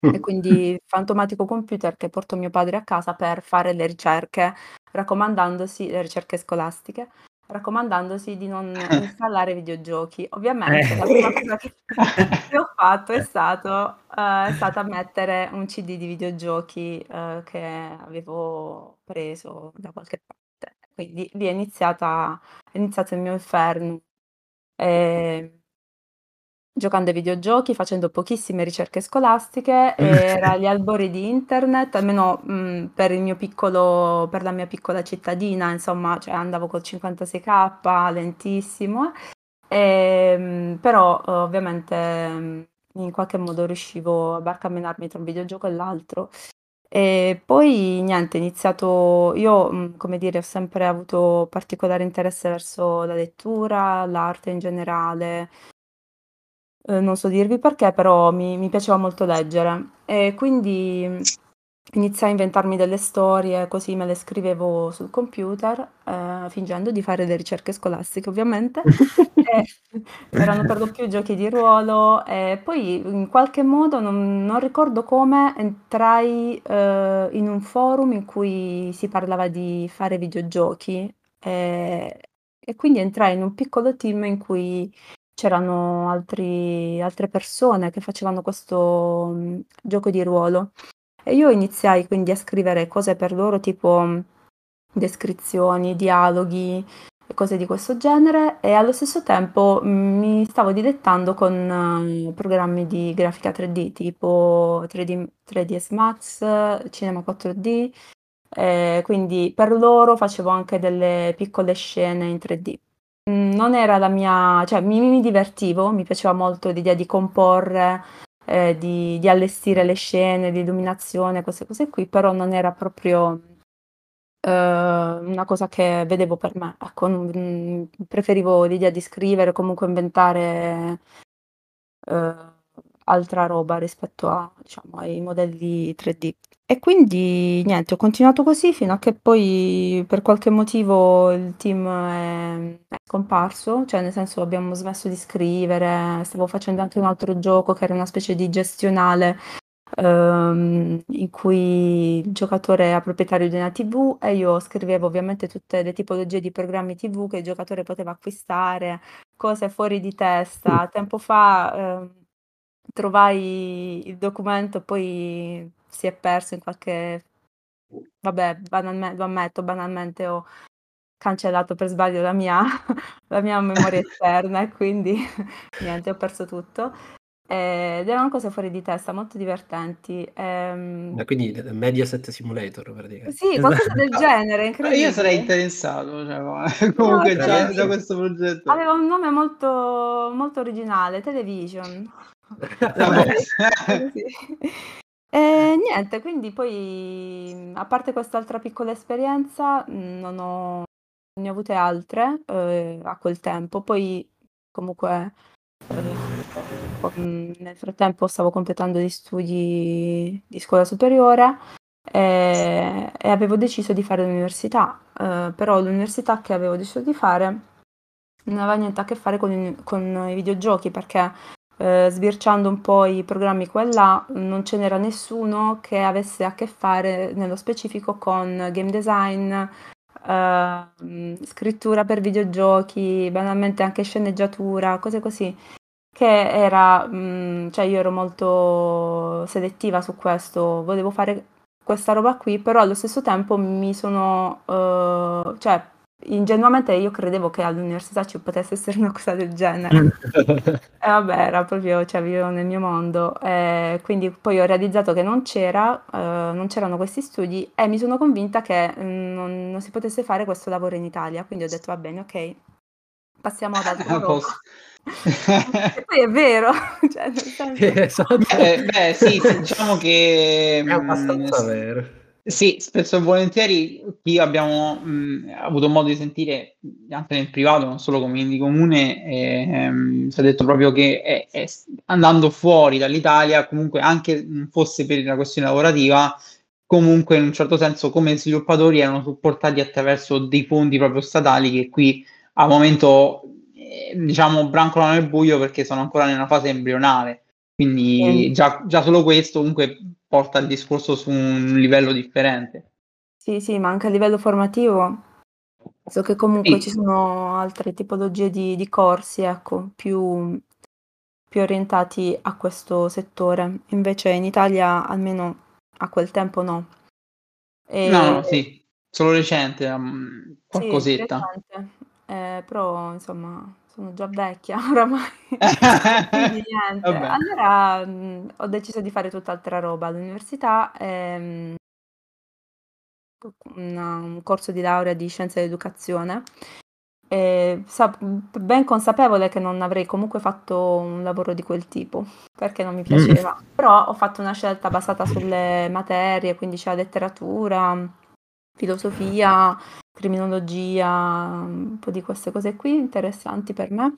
E 0.00 0.08
mm. 0.18 0.20
quindi 0.22 0.80
fantomatico 0.86 1.44
computer 1.44 1.98
che 1.98 2.08
porto 2.08 2.34
mio 2.36 2.48
padre 2.48 2.78
a 2.78 2.82
casa 2.82 3.12
per 3.12 3.42
fare 3.42 3.74
le 3.74 3.86
ricerche, 3.86 4.54
raccomandandosi, 4.90 5.90
le 5.90 6.00
ricerche 6.00 6.38
scolastiche, 6.38 7.10
raccomandandosi 7.52 8.36
di 8.36 8.48
non 8.48 8.74
installare 8.90 9.54
videogiochi. 9.54 10.26
Ovviamente 10.30 10.96
la 10.96 11.04
prima 11.04 11.32
cosa 11.32 11.56
che, 11.56 11.74
che 12.48 12.58
ho 12.58 12.72
fatto 12.74 13.12
è, 13.12 13.22
stato, 13.22 13.98
uh, 14.08 14.46
è 14.46 14.52
stata 14.54 14.82
mettere 14.82 15.48
un 15.52 15.66
CD 15.66 15.96
di 15.96 16.06
videogiochi 16.06 17.04
uh, 17.08 17.42
che 17.44 17.96
avevo 18.00 18.98
preso 19.04 19.72
da 19.76 19.92
qualche 19.92 20.20
parte. 20.24 20.78
Quindi 20.94 21.30
lì 21.34 21.46
è, 21.46 21.50
iniziata, 21.50 22.40
è 22.70 22.78
iniziato 22.78 23.14
il 23.14 23.20
mio 23.20 23.32
inferno. 23.32 24.00
E, 24.74 25.61
giocando 26.72 27.10
ai 27.10 27.14
videogiochi, 27.16 27.74
facendo 27.74 28.08
pochissime 28.10 28.64
ricerche 28.64 29.00
scolastiche, 29.00 29.94
era 29.96 30.52
agli 30.52 30.66
albori 30.66 31.10
di 31.10 31.28
internet, 31.28 31.94
almeno 31.96 32.40
mh, 32.42 32.86
per 32.94 33.12
il 33.12 33.20
mio 33.22 33.36
piccolo, 33.36 34.28
per 34.30 34.42
la 34.42 34.50
mia 34.52 34.66
piccola 34.66 35.02
cittadina, 35.02 35.70
insomma, 35.70 36.18
cioè 36.18 36.34
andavo 36.34 36.66
col 36.66 36.82
56k, 36.82 38.12
lentissimo, 38.12 39.12
e, 39.68 40.36
mh, 40.38 40.76
però 40.80 41.20
ovviamente 41.26 42.28
mh, 42.28 42.66
in 42.94 43.10
qualche 43.12 43.38
modo 43.38 43.64
riuscivo 43.66 44.36
a 44.36 44.40
barcamenarmi 44.40 45.08
tra 45.08 45.18
un 45.18 45.24
videogioco 45.24 45.66
e 45.66 45.72
l'altro. 45.72 46.30
E 46.94 47.40
poi 47.44 48.02
niente, 48.02 48.36
ho 48.36 48.40
iniziato, 48.40 49.32
io 49.34 49.94
come 49.96 50.18
dire, 50.18 50.38
ho 50.38 50.42
sempre 50.42 50.86
avuto 50.86 51.46
particolare 51.50 52.02
interesse 52.02 52.50
verso 52.50 53.04
la 53.04 53.14
lettura, 53.14 54.04
l'arte 54.04 54.50
in 54.50 54.58
generale, 54.58 55.48
Ehm, 56.86 57.04
non 57.04 57.16
so 57.16 57.28
dirvi 57.28 57.58
perché, 57.58 57.92
però 57.92 58.32
mi 58.32 58.56
mi 58.56 58.68
piaceva 58.68 58.96
molto 58.96 59.24
leggere. 59.24 59.90
E 60.04 60.34
quindi 60.36 61.08
iniziai 61.94 62.30
a 62.30 62.32
inventarmi 62.32 62.76
delle 62.76 62.96
storie, 62.96 63.68
così 63.68 63.94
me 63.96 64.06
le 64.06 64.14
scrivevo 64.14 64.90
sul 64.90 65.10
computer, 65.10 65.86
ehm, 66.04 66.48
fingendo 66.48 66.90
di 66.90 67.02
fare 67.02 67.26
le 67.26 67.36
ricerche 67.36 67.72
scolastiche 67.72 68.28
ovviamente. 68.28 68.82
E 70.34 70.40
erano 70.42 70.64
per 70.64 70.78
lo 70.78 70.90
più 70.90 71.06
giochi 71.08 71.34
di 71.34 71.48
ruolo. 71.50 72.24
E 72.24 72.60
poi 72.62 72.96
in 73.06 73.28
qualche 73.28 73.62
modo, 73.62 74.00
non 74.00 74.44
non 74.46 74.60
ricordo 74.60 75.02
come, 75.04 75.54
entrai, 75.56 76.60
ehm, 76.64 77.28
in 77.32 77.48
un 77.48 77.60
forum 77.60 78.12
in 78.12 78.24
cui 78.24 78.92
si 78.94 79.08
parlava 79.08 79.48
di 79.48 79.88
fare 79.92 80.18
videogiochi, 80.18 81.12
ehm, 81.40 82.08
e 82.64 82.76
quindi 82.76 83.00
entrai 83.00 83.34
in 83.34 83.42
un 83.42 83.54
piccolo 83.54 83.96
team 83.96 84.24
in 84.24 84.38
cui 84.38 84.92
c'erano 85.34 86.10
altri 86.10 87.00
altre 87.02 87.28
persone 87.28 87.90
che 87.90 88.00
facevano 88.00 88.42
questo, 88.42 89.30
mhmm, 89.34 89.60
gioco 89.82 90.10
di 90.10 90.22
ruolo. 90.22 90.72
E 91.24 91.34
io 91.36 91.50
iniziai 91.50 92.06
quindi 92.06 92.30
a 92.32 92.36
scrivere 92.36 92.88
cose 92.88 93.16
per 93.16 93.32
loro, 93.32 93.60
tipo 93.60 94.00
mhmm, 94.00 94.22
descrizioni, 94.94 95.96
dialoghi 95.96 96.84
cose 97.34 97.56
di 97.56 97.66
questo 97.66 97.96
genere 97.96 98.58
e 98.60 98.72
allo 98.74 98.92
stesso 98.92 99.22
tempo, 99.22 99.80
mhmm, 99.82 100.18
mi 100.18 100.44
stavo 100.46 100.72
dilettando 100.72 101.34
con 101.34 102.32
programmi 102.34 102.86
di 102.86 103.14
grafica 103.14 103.50
3D, 103.52 103.92
tipo 103.92 104.84
3D 104.88 105.26
3ds 105.44 105.90
Max, 105.90 106.90
Cinema 106.90 107.20
4D, 107.22 107.90
ehm, 108.50 109.02
quindi 109.02 109.52
per 109.54 109.72
loro 109.72 110.16
facevo 110.16 110.50
anche 110.50 110.78
delle 110.78 111.34
piccole 111.36 111.72
scene 111.74 112.26
in 112.28 112.38
3D. 112.38 112.78
Mhmm, 113.30 113.54
non 113.54 113.74
era 113.76 113.98
la 113.98 114.08
mia 114.08 114.64
cioè 114.66 114.80
mi 114.80 114.98
mi 114.98 115.20
divertivo, 115.20 115.92
mi 115.92 116.02
piaceva 116.02 116.34
molto 116.34 116.70
l'idea 116.70 116.94
di 116.94 117.06
comporre, 117.06 118.02
ehm, 118.46 118.76
di 118.78 119.18
di 119.20 119.28
allestire 119.28 119.84
le 119.84 119.94
scene, 119.94 120.50
l'illuminazione, 120.50 121.42
queste 121.44 121.64
cose 121.64 121.88
qui, 121.88 122.06
però 122.08 122.32
non 122.32 122.52
era 122.52 122.72
proprio, 122.72 123.28
uhm, 124.46 125.28
una 125.30 125.44
cosa 125.46 125.68
che 125.68 126.04
vedevo 126.06 126.36
per 126.36 126.56
me. 126.56 126.76
Ecco, 126.80 127.08
non 127.08 127.26
mhmm, 127.34 127.88
preferivo 128.08 128.64
l'idea 128.64 128.90
di 128.90 129.00
scrivere, 129.00 129.52
comunque 129.52 129.86
inventare, 129.86 131.00
uhm, 132.08 132.54
altra 133.06 133.46
roba 133.46 133.78
rispetto 133.78 134.28
a 134.30 134.52
diciamo, 134.62 134.98
ai 134.98 135.20
modelli 135.20 135.94
3D. 135.94 136.34
E 136.72 136.78
quindi 136.78 137.62
niente, 137.64 137.92
ho 137.92 137.96
continuato 137.98 138.42
così 138.44 138.72
fino 138.72 138.94
a 138.94 138.98
che 138.98 139.12
poi 139.12 140.02
per 140.08 140.22
qualche 140.22 140.48
motivo 140.48 141.30
il 141.30 141.54
team 141.58 141.86
è, 141.86 142.78
è 142.88 142.96
scomparso, 143.04 143.84
cioè 143.84 144.00
nel 144.00 144.10
senso 144.10 144.40
abbiamo 144.40 144.72
smesso 144.72 145.06
di 145.10 145.16
scrivere, 145.16 146.24
stavo 146.24 146.46
facendo 146.46 146.80
anche 146.80 146.98
un 146.98 147.04
altro 147.04 147.38
gioco 147.38 147.74
che 147.74 147.84
era 147.84 147.92
una 147.92 148.06
specie 148.06 148.34
di 148.34 148.48
gestionale 148.48 149.38
ehm, 149.96 151.02
in 151.08 151.30
cui 151.30 152.20
il 152.20 152.32
giocatore 152.32 152.86
era 152.86 153.02
proprietario 153.02 153.50
di 153.50 153.56
una 153.56 153.70
TV 153.70 154.16
e 154.18 154.34
io 154.36 154.58
scrivevo 154.58 155.06
ovviamente 155.06 155.48
tutte 155.48 155.82
le 155.82 155.92
tipologie 155.92 156.40
di 156.40 156.52
programmi 156.52 156.96
TV 156.96 157.28
che 157.28 157.38
il 157.38 157.44
giocatore 157.44 157.82
poteva 157.82 158.12
acquistare, 158.12 159.02
cose 159.36 159.68
fuori 159.68 160.00
di 160.00 160.14
testa. 160.14 160.88
Tempo 160.90 161.18
fa 161.18 162.00
eh, 162.02 162.10
trovai 162.94 164.08
il 164.08 164.16
documento, 164.16 164.80
poi 164.80 165.70
si 165.94 166.06
è 166.06 166.12
perso 166.12 166.54
in 166.54 166.60
qualche... 166.60 167.24
Vabbè, 168.20 168.56
banalmente, 168.68 169.16
lo 169.16 169.24
ammetto, 169.24 169.62
banalmente 169.62 170.26
ho 170.26 170.46
cancellato 171.18 171.76
per 171.76 171.88
sbaglio 171.88 172.20
la 172.20 172.32
mia, 172.32 172.62
la 173.28 173.40
mia 173.40 173.60
memoria 173.60 174.00
esterna 174.02 174.62
e 174.62 174.70
quindi 174.70 175.16
niente, 175.80 176.10
ho 176.10 176.16
perso 176.16 176.46
tutto. 176.46 177.20
Ed 177.46 178.08
erano 178.08 178.30
cose 178.30 178.50
fuori 178.50 178.70
di 178.70 178.80
testa, 178.80 179.12
molto 179.12 179.36
divertenti. 179.36 180.26
Ehm... 180.32 181.22
quindi 181.26 181.52
Mediaset 181.70 182.30
Simulator 182.30 182.92
praticamente. 182.92 183.32
Sì, 183.32 183.60
qualcosa 183.60 183.92
del 183.92 184.08
genere, 184.08 184.68
incredibile. 184.68 185.02
Io 185.02 185.12
sarei 185.12 185.36
interessato, 185.36 186.24
cioè, 186.24 186.92
comunque 186.94 187.34
no, 187.34 187.44
già 187.44 187.70
da 187.72 187.86
questo 187.86 188.16
progetto. 188.16 188.70
Aveva 188.70 188.92
un 188.92 189.06
nome 189.06 189.30
molto, 189.30 190.32
molto 190.34 190.60
originale, 190.60 191.20
Television. 191.20 192.10
E 195.34 195.78
niente, 195.82 196.20
quindi 196.20 196.52
poi 196.52 197.72
a 197.74 197.86
parte 197.86 198.12
quest'altra 198.12 198.58
piccola 198.58 198.90
esperienza, 198.90 199.82
non 199.88 200.38
ho, 200.38 200.82
ne 201.40 201.48
ho 201.48 201.52
avute 201.52 201.72
altre 201.72 202.42
eh, 202.46 203.00
a 203.02 203.16
quel 203.16 203.40
tempo. 203.40 203.80
Poi 203.80 204.28
comunque 204.70 205.32
eh, 205.88 207.16
nel 207.16 207.76
frattempo 207.76 208.26
stavo 208.26 208.50
completando 208.50 208.98
gli 208.98 209.08
studi 209.08 210.42
di 210.46 210.60
scuola 210.60 210.84
superiore 210.84 211.58
e, 212.12 213.10
e 213.18 213.28
avevo 213.30 213.56
deciso 213.56 213.94
di 213.94 214.02
fare 214.02 214.24
l'università, 214.24 215.00
eh, 215.18 215.52
però 215.56 215.80
l'università 215.80 216.42
che 216.42 216.52
avevo 216.52 216.76
deciso 216.76 217.00
di 217.00 217.14
fare 217.14 217.46
non 218.44 218.58
aveva 218.58 218.74
niente 218.74 219.00
a 219.00 219.04
che 219.04 219.14
fare 219.14 219.38
con, 219.38 219.80
con 219.82 220.28
i 220.28 220.34
videogiochi 220.34 220.90
perché 220.90 221.32
eh, 221.82 222.10
sbirciando 222.10 222.68
un 222.68 222.80
po' 222.80 223.06
i 223.06 223.24
programmi 223.24 223.66
qua 223.66 223.82
e 223.82 223.92
là, 223.92 224.24
non 224.34 224.64
ce 224.64 224.76
n'era 224.76 224.98
nessuno 224.98 225.78
che 225.80 226.00
avesse 226.00 226.44
a 226.44 226.54
che 226.54 226.68
fare 226.68 227.32
nello 227.34 227.56
specifico 227.56 228.14
con 228.18 228.68
game 228.72 228.90
design, 228.90 229.52
eh, 229.52 231.38
scrittura 231.44 232.04
per 232.04 232.20
videogiochi, 232.20 233.28
banalmente 233.32 233.82
anche 233.82 234.04
sceneggiatura, 234.04 234.98
cose 234.98 235.18
così. 235.18 235.56
Che 236.14 236.50
era, 236.50 237.06
mh, 237.06 237.16
mm, 237.16 237.68
cioè 237.70 237.84
io 237.86 237.98
ero 237.98 238.12
molto 238.12 239.44
selettiva 239.46 240.00
su 240.02 240.14
questo, 240.14 240.84
volevo 240.84 241.10
fare 241.10 241.46
questa 241.82 242.12
roba 242.12 242.36
qui, 242.36 242.58
però 242.60 242.80
allo 242.80 242.94
stesso 242.94 243.22
tempo 243.22 243.56
mi 243.56 243.92
sono, 243.94 244.60
uh, 244.66 245.56
cioè 245.58 245.82
ingenuamente 246.26 246.92
io 246.92 247.10
credevo 247.10 247.50
che 247.50 247.62
all'università 247.62 248.24
ci 248.24 248.38
potesse 248.38 248.74
essere 248.74 248.98
una 248.98 249.12
cosa 249.12 249.34
del 249.34 249.52
genere. 249.52 250.18
e 250.34 251.08
vabbè, 251.08 251.36
era 251.36 251.64
proprio, 251.64 252.04
cioè 252.04 252.22
vivevo 252.22 252.48
nel 252.48 252.66
mio 252.66 252.80
mondo. 252.80 253.38
E 253.40 254.00
quindi 254.02 254.30
poi 254.30 254.60
ho 254.60 254.64
realizzato 254.64 255.12
che 255.12 255.22
non 255.22 255.42
c'era, 255.42 256.04
eh, 256.12 256.52
non 256.54 256.66
c'erano 256.68 256.96
questi 256.96 257.20
studi 257.22 257.70
e 257.74 257.86
mi 257.88 257.98
sono 257.98 258.18
convinta 258.18 258.62
che 258.62 258.94
mm, 258.98 259.34
non, 259.34 259.70
non, 259.70 259.80
si 259.80 259.90
potesse 259.90 260.22
fare 260.22 260.44
questo 260.44 260.70
lavoro 260.70 260.96
in 260.96 261.04
Italia. 261.04 261.44
Quindi 261.44 261.64
ho 261.64 261.68
detto 261.68 261.86
va 261.86 261.96
bene, 261.96 262.20
ok, 262.20 262.54
passiamo 263.40 263.76
ad 263.76 263.86
altro 263.86 264.08
lavoro. 264.08 264.46
e 265.94 266.04
poi 266.04 266.20
è 266.20 266.28
vero, 266.28 266.72
cioè, 267.12 267.28
nel 267.28 267.38
senso... 267.38 267.84
esatto. 268.00 268.56
eh, 268.56 268.84
beh 268.84 269.14
sì, 269.14 269.40
diciamo 269.58 269.96
che... 269.96 270.84
È 270.86 270.90
abbastanza 270.90 271.62
mm, 271.62 271.66
vero 271.66 272.20
sì, 272.44 272.78
spesso 272.80 273.16
e 273.16 273.20
volentieri 273.20 274.02
qui 274.20 274.38
abbiamo 274.38 274.96
mh, 274.96 275.54
avuto 275.60 275.88
modo 275.88 276.08
di 276.08 276.16
sentire 276.16 276.76
anche 277.10 277.36
nel 277.36 277.50
privato, 277.50 277.84
non 277.84 278.00
solo 278.00 278.18
come 278.18 278.44
di 278.44 278.58
comune, 278.58 279.24
ehm, 279.24 280.28
si 280.28 280.40
è 280.40 280.42
detto 280.42 280.64
proprio 280.64 280.90
che 280.90 281.22
è, 281.22 281.46
è, 281.50 281.64
andando 282.06 282.50
fuori 282.50 282.98
dall'Italia, 282.98 283.68
comunque 283.68 284.00
anche 284.00 284.44
fosse 284.70 285.06
per 285.06 285.20
una 285.20 285.36
questione 285.36 285.68
lavorativa, 285.68 286.36
comunque 286.84 287.36
in 287.36 287.44
un 287.44 287.52
certo 287.52 287.76
senso 287.76 288.10
come 288.10 288.36
sviluppatori 288.36 288.98
erano 288.98 289.22
supportati 289.22 289.80
attraverso 289.80 290.38
dei 290.38 290.64
fondi 290.64 290.98
proprio 290.98 291.20
statali 291.20 291.70
che 291.70 291.88
qui 291.88 292.26
al 292.54 292.68
momento 292.68 293.42
eh, 293.74 294.14
diciamo 294.18 294.68
brancolano 294.68 295.12
nel 295.12 295.28
buio 295.28 295.60
perché 295.60 295.84
sono 295.84 296.00
ancora 296.00 296.26
nella 296.26 296.48
fase 296.48 296.70
embrionale. 296.70 297.44
Quindi 297.74 298.48
mm. 298.50 298.52
già, 298.52 298.82
già 298.86 299.02
solo 299.02 299.22
questo 299.22 299.60
comunque 299.60 299.96
porta 300.32 300.60
il 300.60 300.66
discorso 300.66 301.14
su 301.14 301.28
un 301.28 301.74
livello 301.74 302.10
differente. 302.10 302.92
Sì, 303.36 303.60
sì, 303.60 303.78
ma 303.78 303.90
anche 303.90 304.06
a 304.06 304.10
livello 304.10 304.38
formativo. 304.38 305.24
So 306.06 306.22
che 306.22 306.36
comunque 306.36 306.76
sì. 306.76 306.84
ci 306.84 306.90
sono 306.90 307.56
altre 307.56 307.92
tipologie 307.92 308.48
di, 308.48 308.74
di 308.74 308.88
corsi, 308.88 309.42
ecco, 309.42 309.90
più, 309.94 310.58
più, 311.50 311.60
orientati 311.60 312.38
a 312.40 312.56
questo 312.56 313.10
settore. 313.10 313.80
Invece 313.88 314.30
in 314.30 314.44
Italia, 314.44 315.06
almeno 315.06 315.80
a 315.98 316.08
quel 316.08 316.30
tempo, 316.30 316.62
no. 316.62 316.86
E... 317.86 318.08
No, 318.08 318.30
no, 318.30 318.42
sì, 318.42 318.82
solo 319.10 319.32
recente, 319.32 319.86
um, 319.86 320.56
qualcosetta. 320.66 321.40
Sì, 321.52 321.60
recente. 321.68 321.94
Eh, 322.24 322.64
però, 322.66 323.12
insomma, 323.12 323.70
sono 323.92 324.14
già 324.14 324.26
vecchia 324.26 324.78
oramai. 324.90 325.28
Quindi 326.30 326.62
niente. 326.66 327.08
Allora, 327.08 328.04
mhmm, 328.06 328.48
ho 328.56 328.66
deciso 328.66 329.00
di 329.00 329.10
fare 329.10 329.30
tutt'altra 329.30 329.78
roba 329.78 330.06
all'università, 330.06 330.92
ehm 330.98 331.74
una 333.74 334.16
un 334.18 334.42
corso 334.44 334.70
di 334.70 334.80
laurea 334.80 335.14
di 335.14 335.28
scienze 335.28 335.60
dell'educazione. 335.60 336.42
E 337.28 337.82
sa 337.86 338.14
ben 338.18 338.84
consapevole 338.84 339.48
che 339.48 339.58
non 339.58 339.80
avrei 339.80 340.04
comunque 340.04 340.38
fatto 340.38 340.98
un 340.98 341.22
lavoro 341.22 341.54
di 341.54 341.62
quel 341.62 341.88
tipo, 341.88 342.24
perché 342.54 342.84
non 342.84 342.94
mi 342.94 343.02
piaceva. 343.02 343.56
Mh. 343.58 343.64
Però 343.74 344.04
ho 344.04 344.12
fatto 344.14 344.42
una 344.42 344.52
scelta 344.52 344.90
basata 344.90 345.24
sulle 345.24 345.88
materie, 345.88 346.54
quindi 346.54 346.76
c'era 346.76 346.94
letteratura, 346.96 348.06
filosofia 348.76 349.76
criminologia, 350.12 351.08
un 351.64 351.98
po' 351.98 352.10
di 352.10 352.22
queste 352.22 352.52
cose 352.52 352.76
qui 352.76 352.94
interessanti 352.94 353.72
per 353.72 353.90
me. 353.90 354.14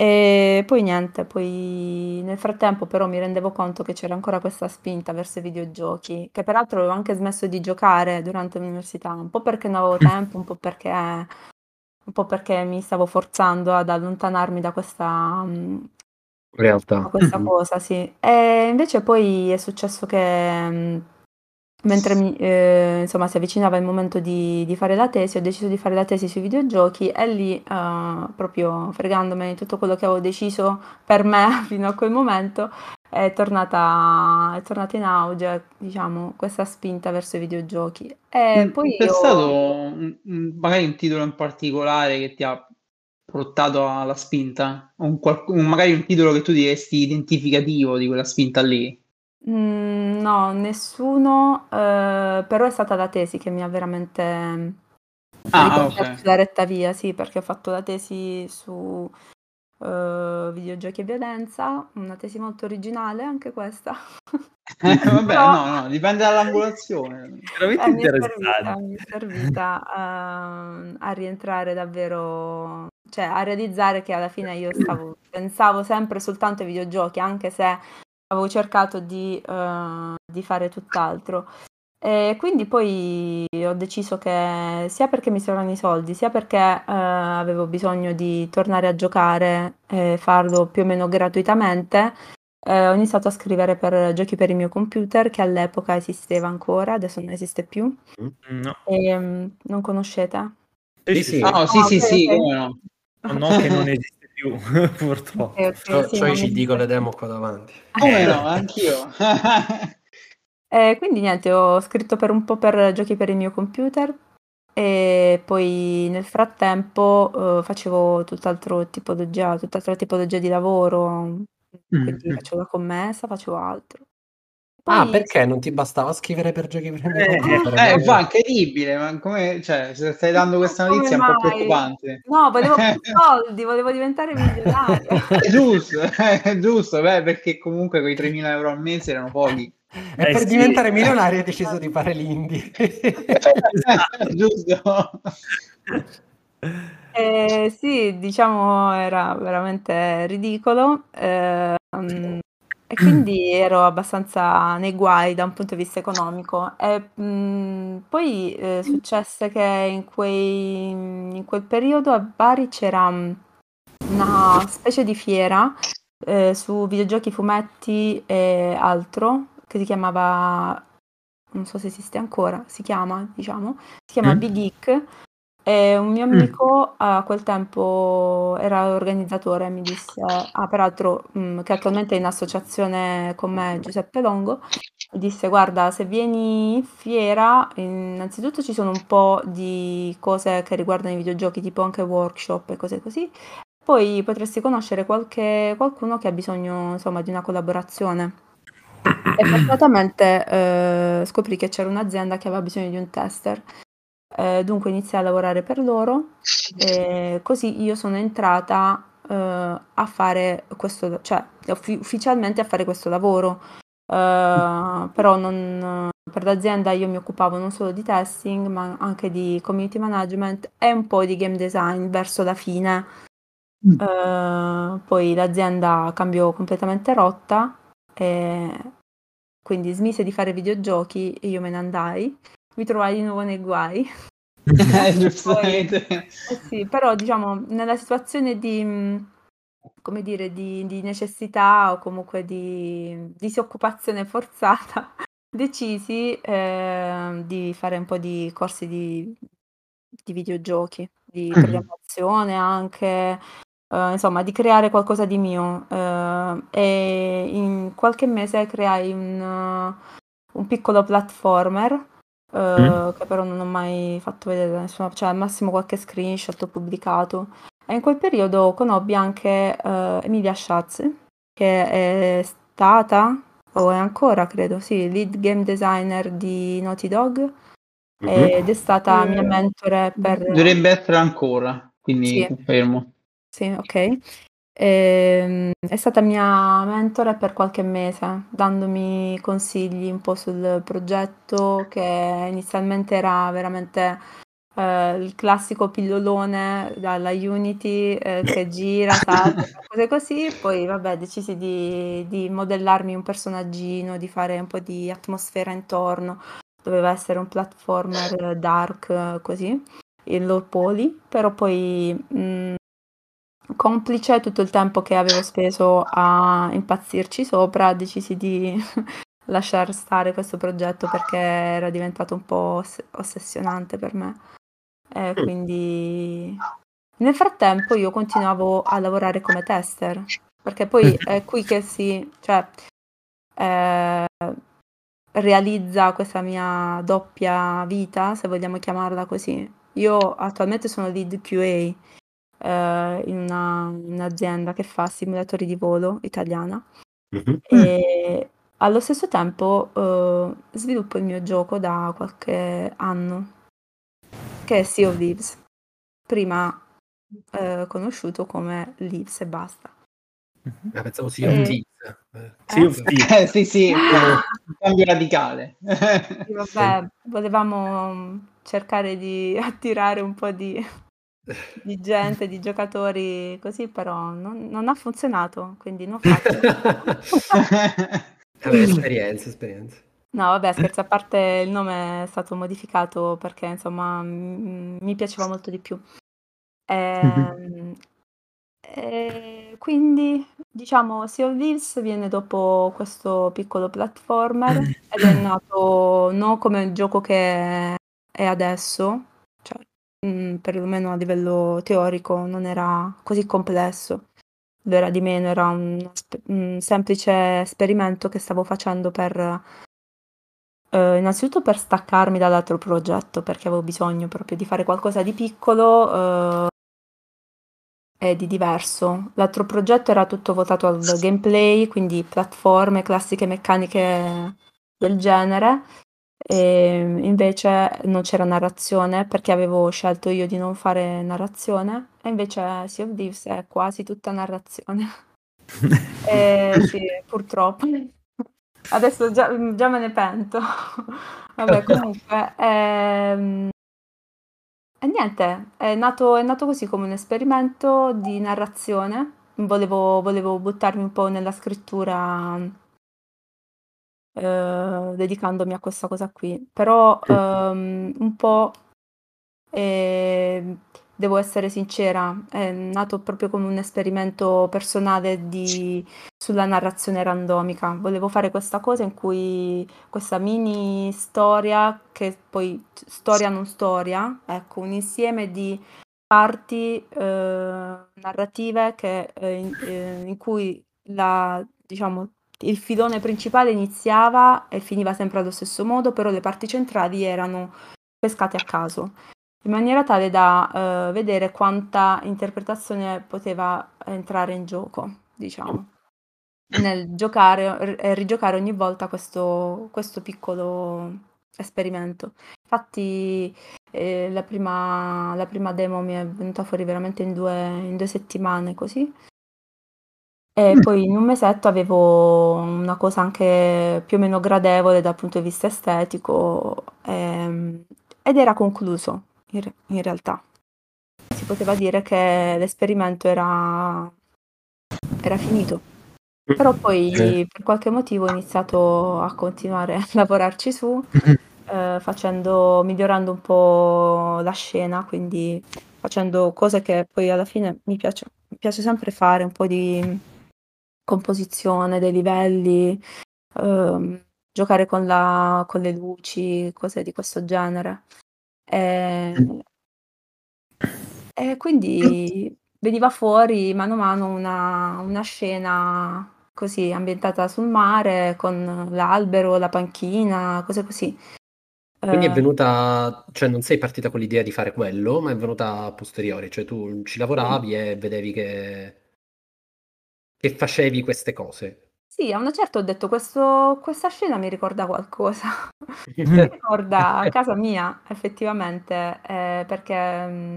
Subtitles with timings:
[0.00, 5.12] E poi niente, poi nel frattempo però mi rendevo conto che c'era ancora questa spinta
[5.12, 9.68] verso i videogiochi, che peraltro avevo anche smesso di giocare durante l'università, un po' perché
[9.68, 10.08] non avevo mm.
[10.08, 15.84] tempo, un po' perché, un po perché mi stavo forzando ad allontanarmi da questa mm,
[16.56, 17.00] realtà.
[17.00, 17.46] Da questa mm-hmm.
[17.46, 18.14] cosa, sì.
[18.20, 20.98] E invece poi è successo che mm,
[21.82, 25.66] Mentre mi, eh, insomma, si avvicinava il momento di, di, fare la tesi, ho deciso
[25.66, 30.04] di fare la tesi sui videogiochi e lì, eh, proprio fregandomi di tutto quello che
[30.04, 32.70] avevo deciso per me fino a quel momento,
[33.08, 38.14] è tornata, è tornata in auge, diciamo, questa spinta verso i videogiochi.
[38.28, 39.12] E mm, poi C'è io...
[39.12, 40.16] stato un,
[40.60, 42.62] magari un titolo in particolare che ti ha
[43.24, 44.92] portato alla spinta?
[44.96, 49.00] Un, un, magari un titolo che tu diresti identificativo di quella spinta lì?
[49.46, 54.74] Mhmm, no, nessuno, uhm, però è stata la tesi che mi ha veramente
[55.52, 56.16] Ah, okay.
[56.18, 59.10] sulla retta via, sì, perché ho fatto la tesi su,
[59.78, 63.94] uhm, videogiochi e violenza, una tesi molto originale anche questa.
[64.82, 67.38] Eh, vabbè, Però no, no, dipende dall'angolazione.
[67.58, 68.82] Veramente eh, mi è servita, interessante.
[68.82, 75.16] mi è servita a a rientrare davvero cioè a realizzare che alla fine io stavo
[75.28, 77.78] pensavo sempre soltanto ai videogiochi, anche se
[78.30, 81.48] avevo cercato di, uh, di fare tutt'altro.
[82.02, 86.82] E quindi poi ho deciso che sia perché mi servono i soldi, sia perché eh,
[86.86, 92.14] avevo bisogno di tornare a giocare e farlo più o meno gratuitamente,
[92.66, 96.94] eh, ho iniziato a scrivere per giochi per il mio computer che all'epoca esisteva ancora,
[96.94, 97.94] adesso non esiste più.
[98.22, 98.76] Mm, no.
[98.86, 100.52] E, um, non conoscete?
[101.04, 101.42] Sì, sì.
[101.42, 102.36] Ah, sì, Ah, sì, ok, sì, ok.
[102.38, 102.78] come no.
[103.22, 104.56] No, no, che non esiste più,
[104.96, 105.60] purtroppo.
[105.60, 106.66] Ok, ok, C'ho, sì, c'ho non i CD esiste.
[106.66, 107.72] con le demo qua davanti.
[107.98, 109.10] Come no, anch'io.
[110.72, 114.16] E quindi niente, ho scritto per un po' per giochi per il mio computer
[114.72, 121.38] e poi nel frattempo eh, facevo tutt'altro tipologia, tutt'altra tipologia di lavoro,
[121.88, 122.34] quindi Mm.
[122.36, 124.04] facevo la commessa, facevo altro.
[124.84, 127.94] Ah, Poi perché non ti bastava scrivere per giochi per il mio Eh, computer?
[127.94, 132.22] Eh, fa, incredibile, ma come, cioè, se stai dando questa notizia è un po' preoccupante.
[132.26, 135.26] No, volevo più soldi, volevo diventare milionaria.
[135.40, 139.72] È giusto, è giusto, beh, perché comunque quei 3.000 euro al mese erano pochi.
[139.92, 140.46] E Eh, per sì.
[140.46, 142.70] diventare milionario hai deciso di fare l'indie.
[144.34, 145.20] giusto.
[147.12, 151.04] Eh, sì, diciamo era veramente ridicolo.
[151.12, 151.76] ehm,
[152.90, 156.76] e quindi ero abbastanza nei guai da un punto di vista economico.
[156.76, 163.36] E mh, poi eh, successe che in, quei, in quel periodo a Bari c'era mh,
[164.08, 165.72] una specie di fiera
[166.26, 170.84] eh, su videogiochi, fumetti e altro che si chiamava,
[171.52, 174.38] non so se esiste ancora, si chiama, diciamo, si chiama Mm.
[174.38, 175.04] Big Geek.
[175.70, 176.32] E un mio Mm.
[176.32, 182.24] amico a quel tempo era organizzatore, mi disse, ah, peraltro, mh, che attualmente è in
[182.26, 184.60] associazione con me, Giuseppe Longo,
[185.12, 190.74] mi disse, guarda, se vieni in fiera, innanzitutto ci sono un po' di cose che
[190.76, 193.30] riguardano i videogiochi, tipo anche workshop e cose così,
[193.84, 198.34] poi potresti conoscere qualche, qualcuno che ha bisogno, insomma, di una collaborazione.
[199.34, 203.62] E fortunatamente eh, scoprì che c'era un'azienda che aveva bisogno di un tester.
[204.36, 206.34] Eh, dunque iniziai a lavorare per loro
[206.78, 213.08] e così io sono entrata eh, a fare questo, cioè uffi- ufficialmente a fare questo
[213.08, 213.60] lavoro.
[214.06, 219.60] Eh, però non, per l'azienda io mi occupavo non solo di testing, ma anche di
[219.62, 223.06] community management e un po' di game design verso la fine.
[223.86, 224.00] Mm.
[224.00, 227.76] Eh, poi l'azienda cambiò completamente rotta
[228.14, 228.92] e
[229.62, 232.38] quindi smise di fare videogiochi e io me ne andai.
[232.76, 234.08] Mi trovai di nuovo nei guai.
[234.70, 236.06] Eh, giustamente.
[236.06, 236.28] Eh
[236.68, 239.30] sì, però diciamo nella situazione di, mh,
[240.02, 245.14] come dire, di, di necessità o comunque di disoccupazione forzata,
[245.50, 249.34] decisi eh, di fare un po' di corsi di,
[250.24, 251.52] di videogiochi, di Mm.
[251.60, 253.06] programmazione anche,
[253.88, 255.86] eh, insomma, di creare qualcosa di mio.
[255.88, 260.18] eh, e in qualche mese creai un, eh,
[260.52, 262.06] un piccolo platformer
[262.52, 266.60] eh, che però non ho mai fatto vedere da nessuna, cioè al massimo qualche screenshot
[266.62, 267.48] ho pubblicato.
[267.86, 271.08] E in quel periodo conobbi anche eh, Emilia Schatz,
[271.52, 273.40] che è stata,
[273.72, 277.52] o è ancora credo, sì, lead game designer di Naughty Dog
[278.22, 280.44] ed è stata mia mentore per...
[280.52, 282.46] Dovrebbe essere ancora, quindi Sì.
[282.46, 283.12] confermo.
[283.48, 284.18] Sì, ok.
[284.72, 292.46] Ehm, è stata mia mentore per qualche mese, dandomi consigli un po' sul progetto che
[292.50, 294.18] inizialmente era veramente
[294.76, 300.48] eh, il classico pillolone dalla Unity eh, che gira, salta, cose così.
[300.60, 306.40] Poi, vabbè, decisi di, di modellarmi un personaggino, di fare un po' di atmosfera intorno.
[306.82, 309.82] Doveva essere un platformer dark, così,
[310.24, 312.14] in low poly, però poi...
[312.28, 312.74] mh,
[313.76, 318.76] complice tutto il tempo che avevo speso a impazzirci sopra, decisi di
[319.46, 324.40] lasciare stare questo progetto perché era diventato un po' oss- ossessionante per me.
[325.12, 326.56] E quindi
[327.18, 330.24] nel frattempo io continuavo a lavorare come tester,
[330.62, 332.66] perché poi è qui che si, cioè,
[333.54, 334.26] eh,
[335.32, 339.70] realizza questa mia doppia vita, se vogliamo chiamarla così.
[339.94, 341.92] Io attualmente sono lead QA
[342.62, 346.82] eh, in una- un'azienda che fa simulatori di volo italiana
[347.34, 347.60] Mhm.
[347.62, 353.52] e allo stesso tempo eh, sviluppo il mio gioco da qualche anno,
[354.64, 355.58] che è Sea of Thieves,
[356.26, 356.80] prima
[357.52, 359.90] eh, conosciuto come Leaves e basta.
[360.94, 361.62] Ah, pensavo Sea of Eh.
[361.62, 362.18] Thieves.
[362.32, 363.30] Eh, Sea of Thieves.
[363.30, 365.76] Eh, sì, sì, un cambio radicale.
[365.80, 370.84] Sì, vabbè, volevamo mm, cercare di attirare un po' di,
[371.82, 376.60] di gente, di giocatori così, però non, non ha funzionato, quindi non fatelo.
[378.62, 380.04] Vabbè, esperienze, esperienze.
[380.32, 385.48] No, vabbè, scherzo a parte, il nome è stato modificato perché insomma m- mi piaceva
[385.48, 386.00] molto di più.
[386.86, 387.96] Ehm,
[388.80, 394.76] e quindi diciamo Sea of Thieves viene dopo questo piccolo platformer
[395.08, 397.94] ed è nato non come il gioco che
[398.30, 399.24] è adesso,
[400.26, 404.28] mh, perlomeno a livello teorico non era così complesso,
[404.82, 406.10] lo era di meno, era un,
[406.46, 409.62] un semplice esperimento che stavo facendo per
[410.90, 416.64] Uh, innanzitutto per staccarmi dall'altro progetto, perché avevo bisogno proprio di fare qualcosa di piccolo
[416.64, 416.66] uh,
[418.18, 419.30] e di diverso.
[419.34, 424.56] L'altro progetto era tutto votato al gameplay, quindi piattaforme, classiche meccaniche
[424.98, 425.82] del genere,
[426.42, 432.88] e invece non c'era narrazione perché avevo scelto io di non fare narrazione, e invece
[432.88, 435.08] Sea of Thieves è quasi tutta narrazione.
[436.26, 437.86] e, sì, purtroppo.
[438.90, 440.58] Adesso già, già me ne pento.
[441.54, 443.70] Vabbè, comunque, ehm,
[445.02, 449.32] e niente, è nato, è nato così come un esperimento di narrazione.
[449.54, 452.58] Volevo, volevo buttarmi un po' nella scrittura,
[454.32, 456.68] eh, dedicandomi a questa cosa qui.
[456.72, 458.72] Però ehm, un po',
[459.70, 460.76] eh,
[461.14, 466.04] devo essere sincera, è nato proprio come un esperimento personale di
[466.36, 467.94] sulla narrazione randomica.
[468.00, 474.80] Volevo fare questa cosa in cui questa mini storia, che poi storia non storia, ecco,
[474.80, 475.78] un insieme di
[476.26, 482.28] parti eh, narrative che, eh, in, eh, in, cui la, diciamo,
[482.60, 487.72] il filone principale iniziava e finiva sempre allo stesso modo, però le parti centrali erano
[488.18, 489.12] pescate a caso,
[489.64, 495.98] in maniera tale da uh, vedere quanta interpretazione poteva entrare in gioco, diciamo
[496.78, 501.18] nel giocare e rigiocare ogni volta questo, questo piccolo
[501.56, 502.34] esperimento.
[502.62, 503.54] Infatti
[503.90, 508.06] eh, la, prima, la, prima, demo mi è venuta fuori veramente in due, in due
[508.06, 509.12] settimane così.
[510.52, 510.80] E mm.
[510.80, 515.44] poi in un mesetto avevo una cosa anche più o meno gradevole dal punto di
[515.44, 517.84] vista estetico ehm,
[518.22, 520.42] ed era concluso in, in realtà.
[521.34, 524.10] Si poteva dire che l'esperimento era,
[525.22, 525.88] era finito.
[526.44, 527.46] Però poi eh.
[527.50, 531.02] per qualche motivo ho iniziato a continuare a lavorarci su,
[531.66, 535.62] eh, facendo, migliorando un po' la scena, quindi
[536.00, 540.18] facendo cose che poi alla fine mi piace, mi piace sempre fare, un po' di
[541.10, 543.02] composizione dei livelli,
[543.56, 548.04] ehm, giocare con, la, con le luci, cose di questo genere.
[548.64, 549.34] E,
[551.34, 558.88] e quindi veniva fuori mano a mano una, una scena così ambientata sul mare con
[558.90, 561.18] l'albero, la panchina, cose così.
[561.98, 565.36] Quindi è eh, venuta, cioè non sei partita con l'idea di fare quello, ma è
[565.36, 568.99] venuta a posteriori, cioè tu ci lavoravi e vedevi che,
[570.40, 571.90] che facevi queste cose.
[572.06, 575.68] Sì, a una certa ho detto questo, questa scena mi ricorda qualcosa,
[576.16, 580.56] mi ricorda casa mia effettivamente, eh, perché mm,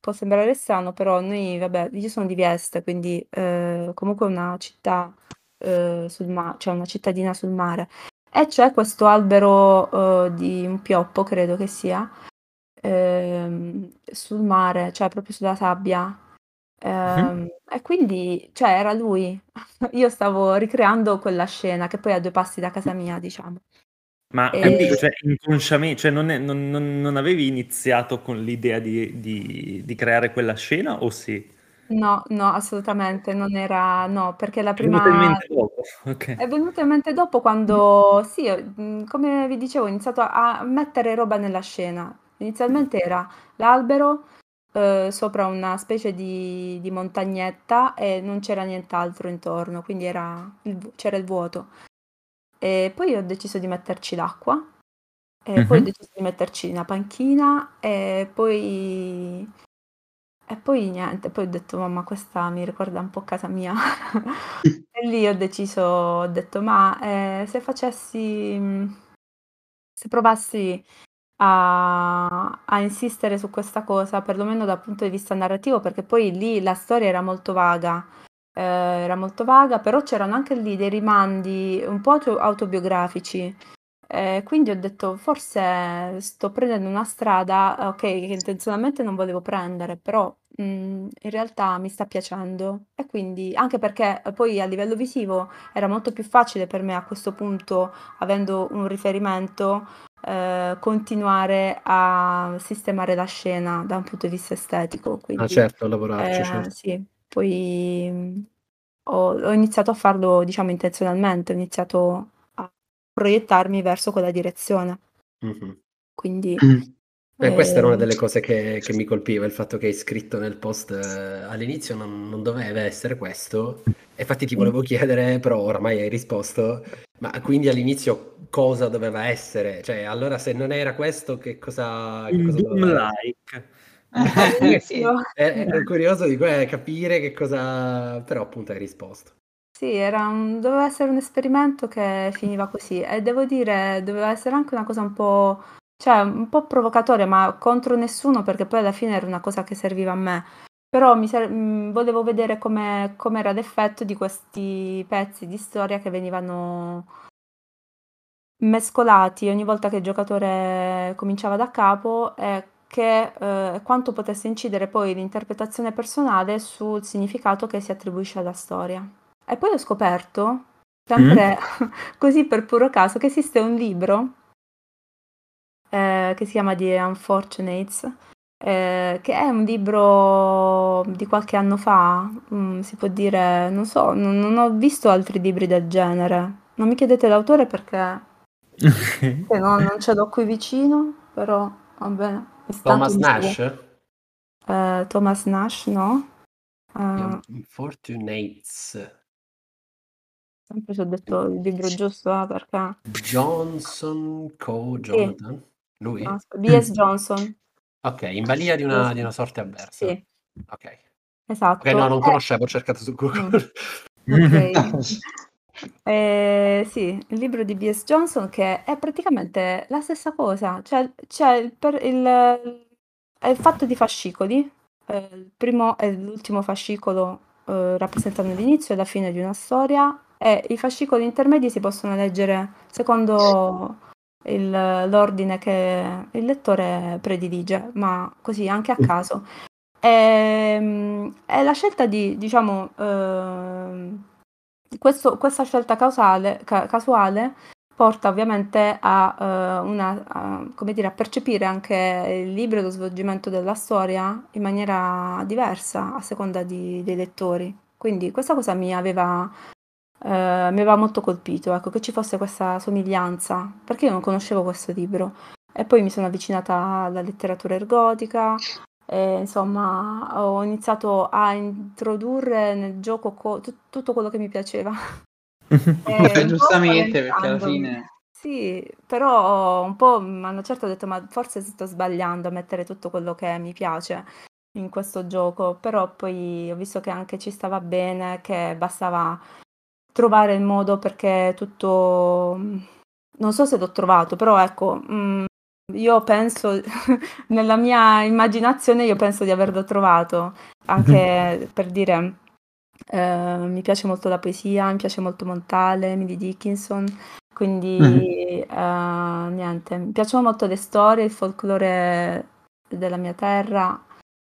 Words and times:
può 0.00 0.12
sembrare 0.12 0.52
strano, 0.54 0.92
però 0.92 1.20
noi, 1.20 1.56
vabbè, 1.58 1.90
io 1.92 2.08
sono 2.08 2.26
di 2.26 2.34
Vieste, 2.34 2.82
quindi 2.82 3.26
eh, 3.30 3.92
comunque 3.94 4.26
una 4.26 4.56
città 4.58 5.14
eh, 5.58 6.06
sul 6.10 6.26
mare, 6.26 6.56
cioè 6.58 6.74
una 6.74 6.84
cittadina 6.84 7.32
sul 7.32 7.50
mare. 7.50 7.88
E 8.30 8.46
c'è 8.46 8.72
questo 8.72 9.06
albero 9.06 10.26
eh, 10.26 10.34
di 10.34 10.66
un 10.66 10.82
pioppo, 10.82 11.22
credo 11.22 11.56
che 11.56 11.68
sia, 11.68 12.10
ehm, 12.82 13.90
sul 14.04 14.42
mare, 14.42 14.92
cioè 14.92 15.08
proprio 15.08 15.32
sulla 15.32 15.54
sabbia. 15.54 16.18
Mm-hmm. 16.86 17.46
E 17.70 17.82
quindi, 17.82 18.50
cioè, 18.52 18.70
era 18.70 18.92
lui. 18.92 19.40
Io 19.92 20.08
stavo 20.08 20.54
ricreando 20.54 21.18
quella 21.18 21.46
scena 21.46 21.86
che 21.86 21.98
poi 21.98 22.12
è 22.12 22.16
a 22.16 22.20
due 22.20 22.30
passi 22.30 22.60
da 22.60 22.70
casa 22.70 22.92
mia, 22.92 23.18
diciamo. 23.18 23.60
Ma 24.34 24.50
e... 24.50 24.60
quindi, 24.60 24.96
cioè, 24.96 25.10
inconsciamente, 25.22 25.96
cioè, 26.00 26.10
non, 26.10 26.28
è, 26.28 26.38
non, 26.38 26.68
non, 26.68 27.00
non, 27.00 27.16
avevi 27.16 27.46
iniziato 27.46 28.20
con 28.20 28.42
l'idea 28.42 28.80
di, 28.80 29.20
di, 29.20 29.82
di, 29.84 29.94
creare 29.94 30.32
quella 30.32 30.54
scena 30.54 31.02
o 31.02 31.10
sì? 31.10 31.52
No, 31.86 32.22
no, 32.28 32.46
assolutamente, 32.48 33.32
non 33.32 33.54
era, 33.54 34.06
no, 34.06 34.34
perché 34.36 34.62
la 34.62 34.74
prima... 34.74 34.98
È 34.98 35.02
venuta 35.02 35.24
in 35.24 35.28
mente 35.28 35.46
dopo, 35.48 35.82
ok. 36.10 36.36
È 36.36 36.48
venuta 36.48 36.80
in 36.80 36.88
mente 36.88 37.12
dopo 37.12 37.40
quando, 37.40 38.26
sì, 38.28 39.04
come 39.06 39.46
vi 39.46 39.56
dicevo, 39.56 39.84
ho 39.84 39.88
iniziato 39.88 40.20
a 40.20 40.62
mettere 40.64 41.14
roba 41.14 41.36
nella 41.36 41.60
scena. 41.60 42.18
Inizialmente 42.38 43.00
era 43.00 43.28
l'albero 43.56 44.24
eh, 44.76 45.10
sopra 45.12 45.46
una 45.46 45.76
specie 45.76 46.12
di, 46.12 46.80
di, 46.80 46.90
montagnetta 46.90 47.94
e 47.94 48.20
non 48.20 48.40
c'era 48.40 48.64
nient'altro 48.64 49.28
intorno, 49.28 49.82
quindi 49.82 50.04
era 50.04 50.52
il, 50.62 50.92
c'era 50.96 51.16
il 51.16 51.24
vuoto. 51.24 51.68
E 52.58 52.92
poi 52.94 53.14
ho 53.14 53.22
deciso 53.22 53.58
di 53.58 53.68
metterci 53.68 54.16
l'acqua, 54.16 54.60
e 55.44 55.64
poi 55.64 55.78
ho 55.78 55.82
deciso 55.82 56.10
di 56.14 56.22
metterci 56.22 56.70
una 56.70 56.84
panchina 56.84 57.76
e 57.80 58.28
poi... 58.32 59.48
E 60.46 60.56
poi 60.56 60.90
niente, 60.90 61.30
poi 61.30 61.44
ho 61.44 61.48
detto 61.48 61.78
mamma 61.78 62.02
questa 62.04 62.50
mi 62.50 62.64
ricorda 62.64 63.00
un 63.00 63.10
po' 63.10 63.22
casa 63.22 63.48
mia. 63.48 63.74
e 64.90 65.06
lì 65.06 65.26
ho 65.26 65.36
deciso, 65.36 65.82
ho 65.82 66.26
detto 66.26 66.60
ma 66.60 66.98
eh, 67.00 67.46
se 67.46 67.60
facessi, 67.60 68.60
se 69.92 70.08
provassi 70.08 70.84
a, 71.36 72.62
a, 72.64 72.80
insistere 72.80 73.38
su 73.38 73.50
questa 73.50 73.82
cosa, 73.82 74.22
perlomeno 74.22 74.64
dal 74.64 74.80
punto 74.80 75.04
di 75.04 75.10
vista 75.10 75.34
narrativo, 75.34 75.80
perché 75.80 76.02
poi 76.02 76.32
lì 76.32 76.62
la 76.62 76.74
storia 76.74 77.08
era 77.08 77.22
molto 77.22 77.52
vaga 77.52 78.06
eh, 78.54 78.62
era 78.62 79.16
molto 79.16 79.44
vaga, 79.44 79.80
però 79.80 80.02
c'erano 80.02 80.34
anche 80.34 80.54
lì 80.54 80.76
dei 80.76 80.88
rimandi 80.88 81.82
un 81.86 82.00
po' 82.00 82.12
autobiografici, 82.12 83.54
Eh, 84.06 84.42
quindi 84.44 84.70
ho 84.70 84.78
detto 84.78 85.16
forse 85.16 86.20
sto 86.20 86.52
prendendo 86.52 86.88
una 86.88 87.04
strada, 87.04 87.88
ok, 87.88 87.96
che 88.00 88.08
intenzionalmente 88.08 89.02
non 89.02 89.16
volevo 89.16 89.40
prendere, 89.40 89.96
però 89.96 90.28
mh, 90.56 90.62
in 90.62 91.30
realtà 91.30 91.78
mi 91.78 91.88
sta 91.88 92.06
piacendo. 92.06 92.86
E 92.94 93.06
quindi 93.06 93.54
anche 93.56 93.78
perché 93.78 94.22
poi 94.34 94.60
a 94.60 94.66
livello 94.66 94.94
visivo 94.94 95.50
era 95.72 95.88
molto 95.88 96.12
più 96.12 96.22
facile 96.22 96.66
per 96.66 96.82
me 96.82 96.94
a 96.94 97.04
questo 97.04 97.32
punto, 97.32 97.92
avendo 98.18 98.68
un 98.72 98.86
riferimento, 98.86 99.86
eh, 100.26 100.76
continuare 100.80 101.80
a 101.82 102.56
sistemare 102.58 103.14
la 103.14 103.24
scena 103.24 103.84
da 103.86 103.96
un 103.96 104.04
punto 104.04 104.26
di 104.26 104.32
vista 104.32 104.54
estetico. 104.54 105.14
Ah, 105.14 105.20
Quindi, 105.20 105.48
certo, 105.48 105.86
lavorarci, 105.88 106.40
eh, 106.40 106.44
certo. 106.44 106.70
sì, 106.70 107.04
poi 107.28 108.10
mh, 108.10 108.44
ho, 109.10 109.32
ho 109.34 109.52
iniziato 109.52 109.90
a 109.90 109.94
farlo, 109.94 110.44
diciamo, 110.44 110.70
intenzionalmente, 110.70 111.52
ho 111.52 111.54
iniziato 111.56 112.30
a 112.54 112.70
proiettarmi 113.12 113.82
verso 113.82 114.12
quella 114.12 114.30
direzione. 114.30 114.98
Mhm. 115.44 115.78
Quindi, 116.14 116.56
Eh, 117.48 117.54
questa 117.54 117.78
era 117.78 117.86
una 117.86 117.96
eh, 117.96 117.98
delle 117.98 118.14
cose 118.14 118.40
che, 118.40 118.80
che 118.84 118.92
mi 118.92 119.04
colpiva, 119.04 119.44
il 119.44 119.52
fatto 119.52 119.78
che 119.78 119.86
hai 119.86 119.92
scritto 119.92 120.38
nel 120.38 120.56
post 120.56 120.90
eh, 120.90 121.42
all'inizio 121.42 121.94
non, 121.94 122.28
non 122.28 122.42
doveva 122.42 122.80
essere 122.80 123.16
questo. 123.16 123.82
E 124.16 124.22
infatti 124.22 124.46
ti 124.46 124.50
sì. 124.50 124.54
volevo 124.54 124.80
chiedere, 124.80 125.38
però 125.40 125.58
oramai 125.60 126.00
hai 126.00 126.08
risposto, 126.08 126.84
ma 127.18 127.30
quindi 127.40 127.68
all'inizio 127.68 128.36
cosa 128.50 128.88
doveva 128.88 129.26
essere? 129.26 129.82
Cioè, 129.82 130.02
allora 130.04 130.38
se 130.38 130.52
non 130.52 130.72
era 130.72 130.94
questo, 130.94 131.36
che 131.38 131.58
cosa, 131.58 132.26
che 132.30 132.42
cosa 132.42 132.60
Doom 132.60 132.78
doveva 132.78 133.08
essere? 133.10 133.22
like. 133.24 133.68
Sì. 134.80 135.00
all'inizio, 135.00 135.14
Eh, 135.34 135.66
ero 135.68 135.82
curioso 135.82 136.24
di 136.26 136.36
capire 136.36 137.18
che 137.20 137.32
cosa... 137.32 138.20
Però 138.20 138.42
appunto 138.42 138.70
hai 138.72 138.78
risposto. 138.78 139.32
sì, 139.70 139.92
era 139.92 140.26
un- 140.28 140.60
doveva 140.60 140.84
essere 140.86 141.10
un 141.10 141.16
esperimento 141.16 141.88
che 141.88 142.30
finiva 142.32 142.68
così 142.68 143.00
e 143.00 143.20
devo 143.22 143.44
dire, 143.44 144.02
doveva 144.04 144.30
essere 144.30 144.54
anche 144.54 144.74
una 144.74 144.84
cosa 144.84 145.00
un 145.02 145.12
po', 145.12 145.62
cioè, 146.04 146.20
un 146.20 146.50
po' 146.50 146.66
provocatoria, 146.66 147.26
ma 147.26 147.56
contro 147.58 147.96
nessuno 147.96 148.42
perché 148.42 148.66
poi 148.66 148.80
alla 148.80 148.92
fine 148.92 149.16
era 149.16 149.26
una 149.26 149.40
cosa 149.40 149.64
che 149.64 149.74
serviva 149.74 150.12
a 150.12 150.14
me. 150.14 150.44
Però 150.86 151.14
mi 151.16 151.26
ser- 151.26 151.48
mh, 151.50 151.92
volevo 151.92 152.22
vedere 152.22 152.58
come 152.58 153.16
era 153.38 153.52
l'effetto 153.52 154.04
di 154.04 154.14
questi 154.14 155.02
pezzi 155.08 155.46
di 155.46 155.56
storia 155.56 155.98
che 156.00 156.10
venivano 156.10 157.06
mescolati 158.64 159.48
ogni 159.48 159.64
volta 159.64 159.88
che 159.88 159.96
il 159.96 160.02
giocatore 160.02 161.14
cominciava 161.16 161.56
da 161.56 161.70
capo 161.70 162.36
e 162.36 162.64
che 162.86 163.32
eh, 163.38 163.80
quanto 163.82 164.12
potesse 164.12 164.46
incidere 164.46 164.88
poi 164.88 165.14
l'interpretazione 165.14 165.92
personale 165.92 166.58
sul 166.58 167.02
significato 167.02 167.66
che 167.66 167.80
si 167.80 167.92
attribuisce 167.92 168.40
alla 168.40 168.52
storia. 168.52 169.02
E 169.46 169.56
poi 169.56 169.70
ho 169.70 169.78
scoperto, 169.78 170.64
sempre 171.02 171.58
così 172.18 172.44
per 172.44 172.66
puro 172.66 172.90
caso, 172.90 173.18
che 173.18 173.26
esiste 173.28 173.58
un 173.58 173.74
libro 173.74 174.42
eh, 175.94 176.34
che 176.36 176.44
si 176.44 176.52
chiama 176.52 176.74
The 176.74 176.98
Unfortunates, 176.98 178.10
eh, 178.58 179.20
che 179.22 179.32
è 179.32 179.48
un 179.48 179.62
libro 179.62 181.04
di 181.06 181.24
qualche 181.26 181.56
anno 181.56 181.76
fa, 181.76 182.28
mm, 182.52 182.80
si 182.80 182.96
può 182.96 183.06
dire, 183.06 183.70
non 183.70 183.86
so, 183.86 184.12
non, 184.12 184.38
non 184.40 184.58
ho 184.58 184.70
visto 184.70 185.08
altri 185.08 185.40
libri 185.40 185.68
del 185.68 185.86
genere. 185.86 186.62
Non 186.74 186.88
mi 186.88 186.96
chiedete 186.96 187.28
l'autore 187.28 187.66
perché 187.66 187.96
no, 189.50 189.78
non 189.78 190.00
ce 190.00 190.14
l'ho 190.14 190.28
qui 190.28 190.44
vicino, 190.44 191.14
però 191.32 191.70
va 191.98 192.08
bene. 192.08 192.46
Thomas 192.82 193.14
Nash? 193.14 193.58
eh, 194.66 195.04
Thomas 195.08 195.44
Nash, 195.44 195.86
no? 195.86 196.28
Fortunates. 197.68 198.98
sempre 200.62 200.94
ci 200.94 201.00
ho 201.00 201.04
detto 201.04 201.42
il 201.42 201.60
libro 201.60 201.86
giusto, 201.86 202.32
eh, 202.32 202.46
perché... 202.48 202.96
Johnson 203.22 204.54
Co. 204.56 204.98
Jonathan? 204.98 205.72
Lui? 206.04 206.22
no, 206.22 206.38
B.S. 206.58 206.92
Johnson, 206.92 207.54
Ok, 208.02 208.22
in 208.30 208.44
balia 208.44 208.76
di 208.76 208.82
una, 208.84 209.12
di 209.14 209.20
una 209.20 209.30
sorte 209.30 209.60
avversa. 209.60 210.06
sì, 210.06 210.24
Ok. 210.70 210.98
esatto. 211.46 211.88
Ok, 211.88 211.94
no, 211.94 212.08
non 212.08 212.18
Eh, 212.18 212.22
conoscevo, 212.22 212.64
ho 212.64 212.66
cercato 212.66 212.98
su 213.02 213.14
Google. 213.14 213.72
ok. 214.28 215.12
Eh, 216.06 216.86
sì, 216.90 217.18
il 217.28 217.38
libro 217.38 217.64
di 217.64 217.74
B.S. 217.74 218.04
Johnson 218.04 218.48
che 218.50 218.84
è 218.84 218.96
praticamente 218.98 219.86
la 219.88 220.00
stessa 220.02 220.32
cosa, 220.32 220.80
cioè, 220.82 221.00
il, 221.58 221.72
per- 221.72 222.02
il- 222.04 222.86
è 223.38 223.54
fatto 223.54 223.86
di 223.86 223.96
fascicoli, 223.96 224.70
eh, 225.06 225.28
il 225.32 225.50
primo 225.56 225.96
e 225.98 226.12
l'ultimo 226.12 226.60
fascicolo 226.62 227.40
eh, 227.66 227.96
rappresentano 227.98 228.54
l'inizio 228.54 228.94
e 228.94 228.96
la 228.98 229.04
fine 229.04 229.32
di 229.32 229.40
una 229.40 229.54
storia 229.54 230.18
e 230.38 230.64
i 230.68 230.76
fascicoli 230.76 231.24
intermedi 231.24 231.70
si 231.70 231.80
possono 231.80 232.14
leggere 232.16 232.72
secondo 232.90 233.96
il- 234.44 234.70
l'ordine 235.08 235.58
che 235.58 236.04
il 236.32 236.44
lettore 236.44 237.18
predilige, 237.20 237.90
ma 237.94 238.32
così 238.42 238.68
anche 238.68 238.92
a 238.92 238.96
caso. 238.96 239.44
Ehm, 240.00 241.34
E, 241.46 241.62
la 241.62 241.72
scelta 241.72 242.06
di, 242.06 242.36
diciamo, 242.36 242.90
ehm, 242.98 244.22
questo- 244.98 245.36
questa 245.38 245.64
scelta 245.64 245.96
causale- 245.96 246.60
ca- 246.64 246.86
casuale 246.86 247.54
porta 247.94 248.28
ovviamente 248.28 248.96
a, 249.00 249.36
eh, 249.38 249.78
una, 249.88 250.22
a, 250.26 250.64
come 250.74 250.92
dire, 250.92 251.06
a 251.06 251.10
percepire 251.12 251.64
anche 251.64 251.94
il 252.44 252.52
libro 252.52 252.80
e 252.80 252.82
lo 252.82 252.90
svolgimento 252.90 253.50
della 253.50 253.74
storia 253.74 254.42
in 254.52 254.62
maniera 254.62 255.42
diversa 255.46 256.14
a 256.16 256.20
seconda 256.20 256.62
di- 256.64 257.02
dei 257.04 257.14
lettori. 257.16 257.74
Quindi 257.96 258.30
questa 258.32 258.54
cosa 258.54 258.74
mi 258.74 258.92
aveva, 258.94 259.48
eh, 260.24 260.70
mi 260.72 260.80
aveva 260.80 260.96
molto 260.96 261.20
colpito, 261.20 261.74
ecco, 261.74 261.90
che 261.90 262.00
ci 262.00 262.10
fosse 262.10 262.38
questa 262.38 262.78
somiglianza, 262.78 263.70
perché 263.84 264.06
io 264.06 264.12
non 264.12 264.22
conoscevo 264.22 264.62
questo 264.62 264.92
libro. 264.92 265.34
E 265.70 265.84
poi 265.84 266.00
mi 266.02 266.08
sono 266.08 266.26
avvicinata 266.26 266.74
alla 266.74 267.20
letteratura 267.20 267.74
ergotica, 267.74 268.56
e, 269.04 269.38
insomma, 269.40 270.40
ho 270.40 270.62
iniziato 270.62 271.28
a 271.28 271.52
introdurre 271.52 272.74
nel 272.74 273.00
gioco 273.00 273.32
co- 273.32 273.60
tut- 273.60 273.90
tutto 273.90 274.12
quello 274.14 274.30
che 274.30 274.38
mi 274.38 274.48
piaceva. 274.48 274.92
E 276.06 276.30
po' 276.32 276.44
giustamente, 276.46 277.22
perché 277.22 277.46
alla 277.46 277.58
fine... 277.58 278.08
Sì, 278.30 278.86
però 279.06 279.82
un 279.82 279.96
po' 279.96 280.20
mi 280.20 280.44
hanno 280.44 280.62
certo 280.62 280.86
detto, 280.86 281.06
ma 281.06 281.24
forse 281.28 281.62
sto 281.62 281.86
sbagliando 281.86 282.48
a 282.48 282.50
mettere 282.50 282.84
tutto 282.84 283.08
quello 283.08 283.34
che 283.34 283.56
mi 283.58 283.72
piace 283.72 284.24
in 284.76 284.90
questo 284.90 285.26
gioco, 285.26 285.78
però 285.80 286.14
poi 286.14 286.70
ho 286.70 286.76
visto 286.76 287.00
che 287.00 287.10
anche 287.10 287.38
ci 287.38 287.50
stava 287.50 287.80
bene, 287.80 288.40
che 288.42 288.74
bastava 288.76 289.40
trovare 290.14 290.54
il 290.54 290.62
modo 290.62 290.98
perché 290.98 291.54
tutto... 291.56 292.56
Non 293.36 293.52
so 293.52 293.64
se 293.64 293.76
l'ho 293.78 293.90
trovato, 293.90 294.36
però 294.36 294.62
ecco, 294.62 295.02
mm, 295.10 295.44
io 295.94 296.22
penso, 296.22 296.80
nella 297.48 297.76
mia 297.76 298.22
immaginazione, 298.22 299.04
io 299.04 299.16
penso 299.16 299.42
di 299.42 299.50
averlo 299.50 299.82
trovato, 299.82 300.54
anche 300.86 301.68
per 301.74 301.90
dire, 301.90 302.36
eh, 303.08 303.56
mi 303.58 303.82
piace 303.82 304.06
molto 304.06 304.28
la 304.28 304.38
poesia, 304.38 304.88
mi 304.90 304.96
piace 304.96 305.20
molto 305.20 305.44
Montale, 305.44 306.12
Emily 306.12 306.36
Dickinson, 306.36 307.06
quindi 307.52 307.98
eh, 308.60 309.48
niente, 309.50 309.96
mi 309.96 310.12
piacciono 310.12 310.44
molto 310.44 310.66
le 310.66 310.76
storie, 310.76 311.24
il 311.24 311.32
folklore 311.32 312.48
della 312.88 313.16
mia 313.16 313.34
terra, 313.34 314.00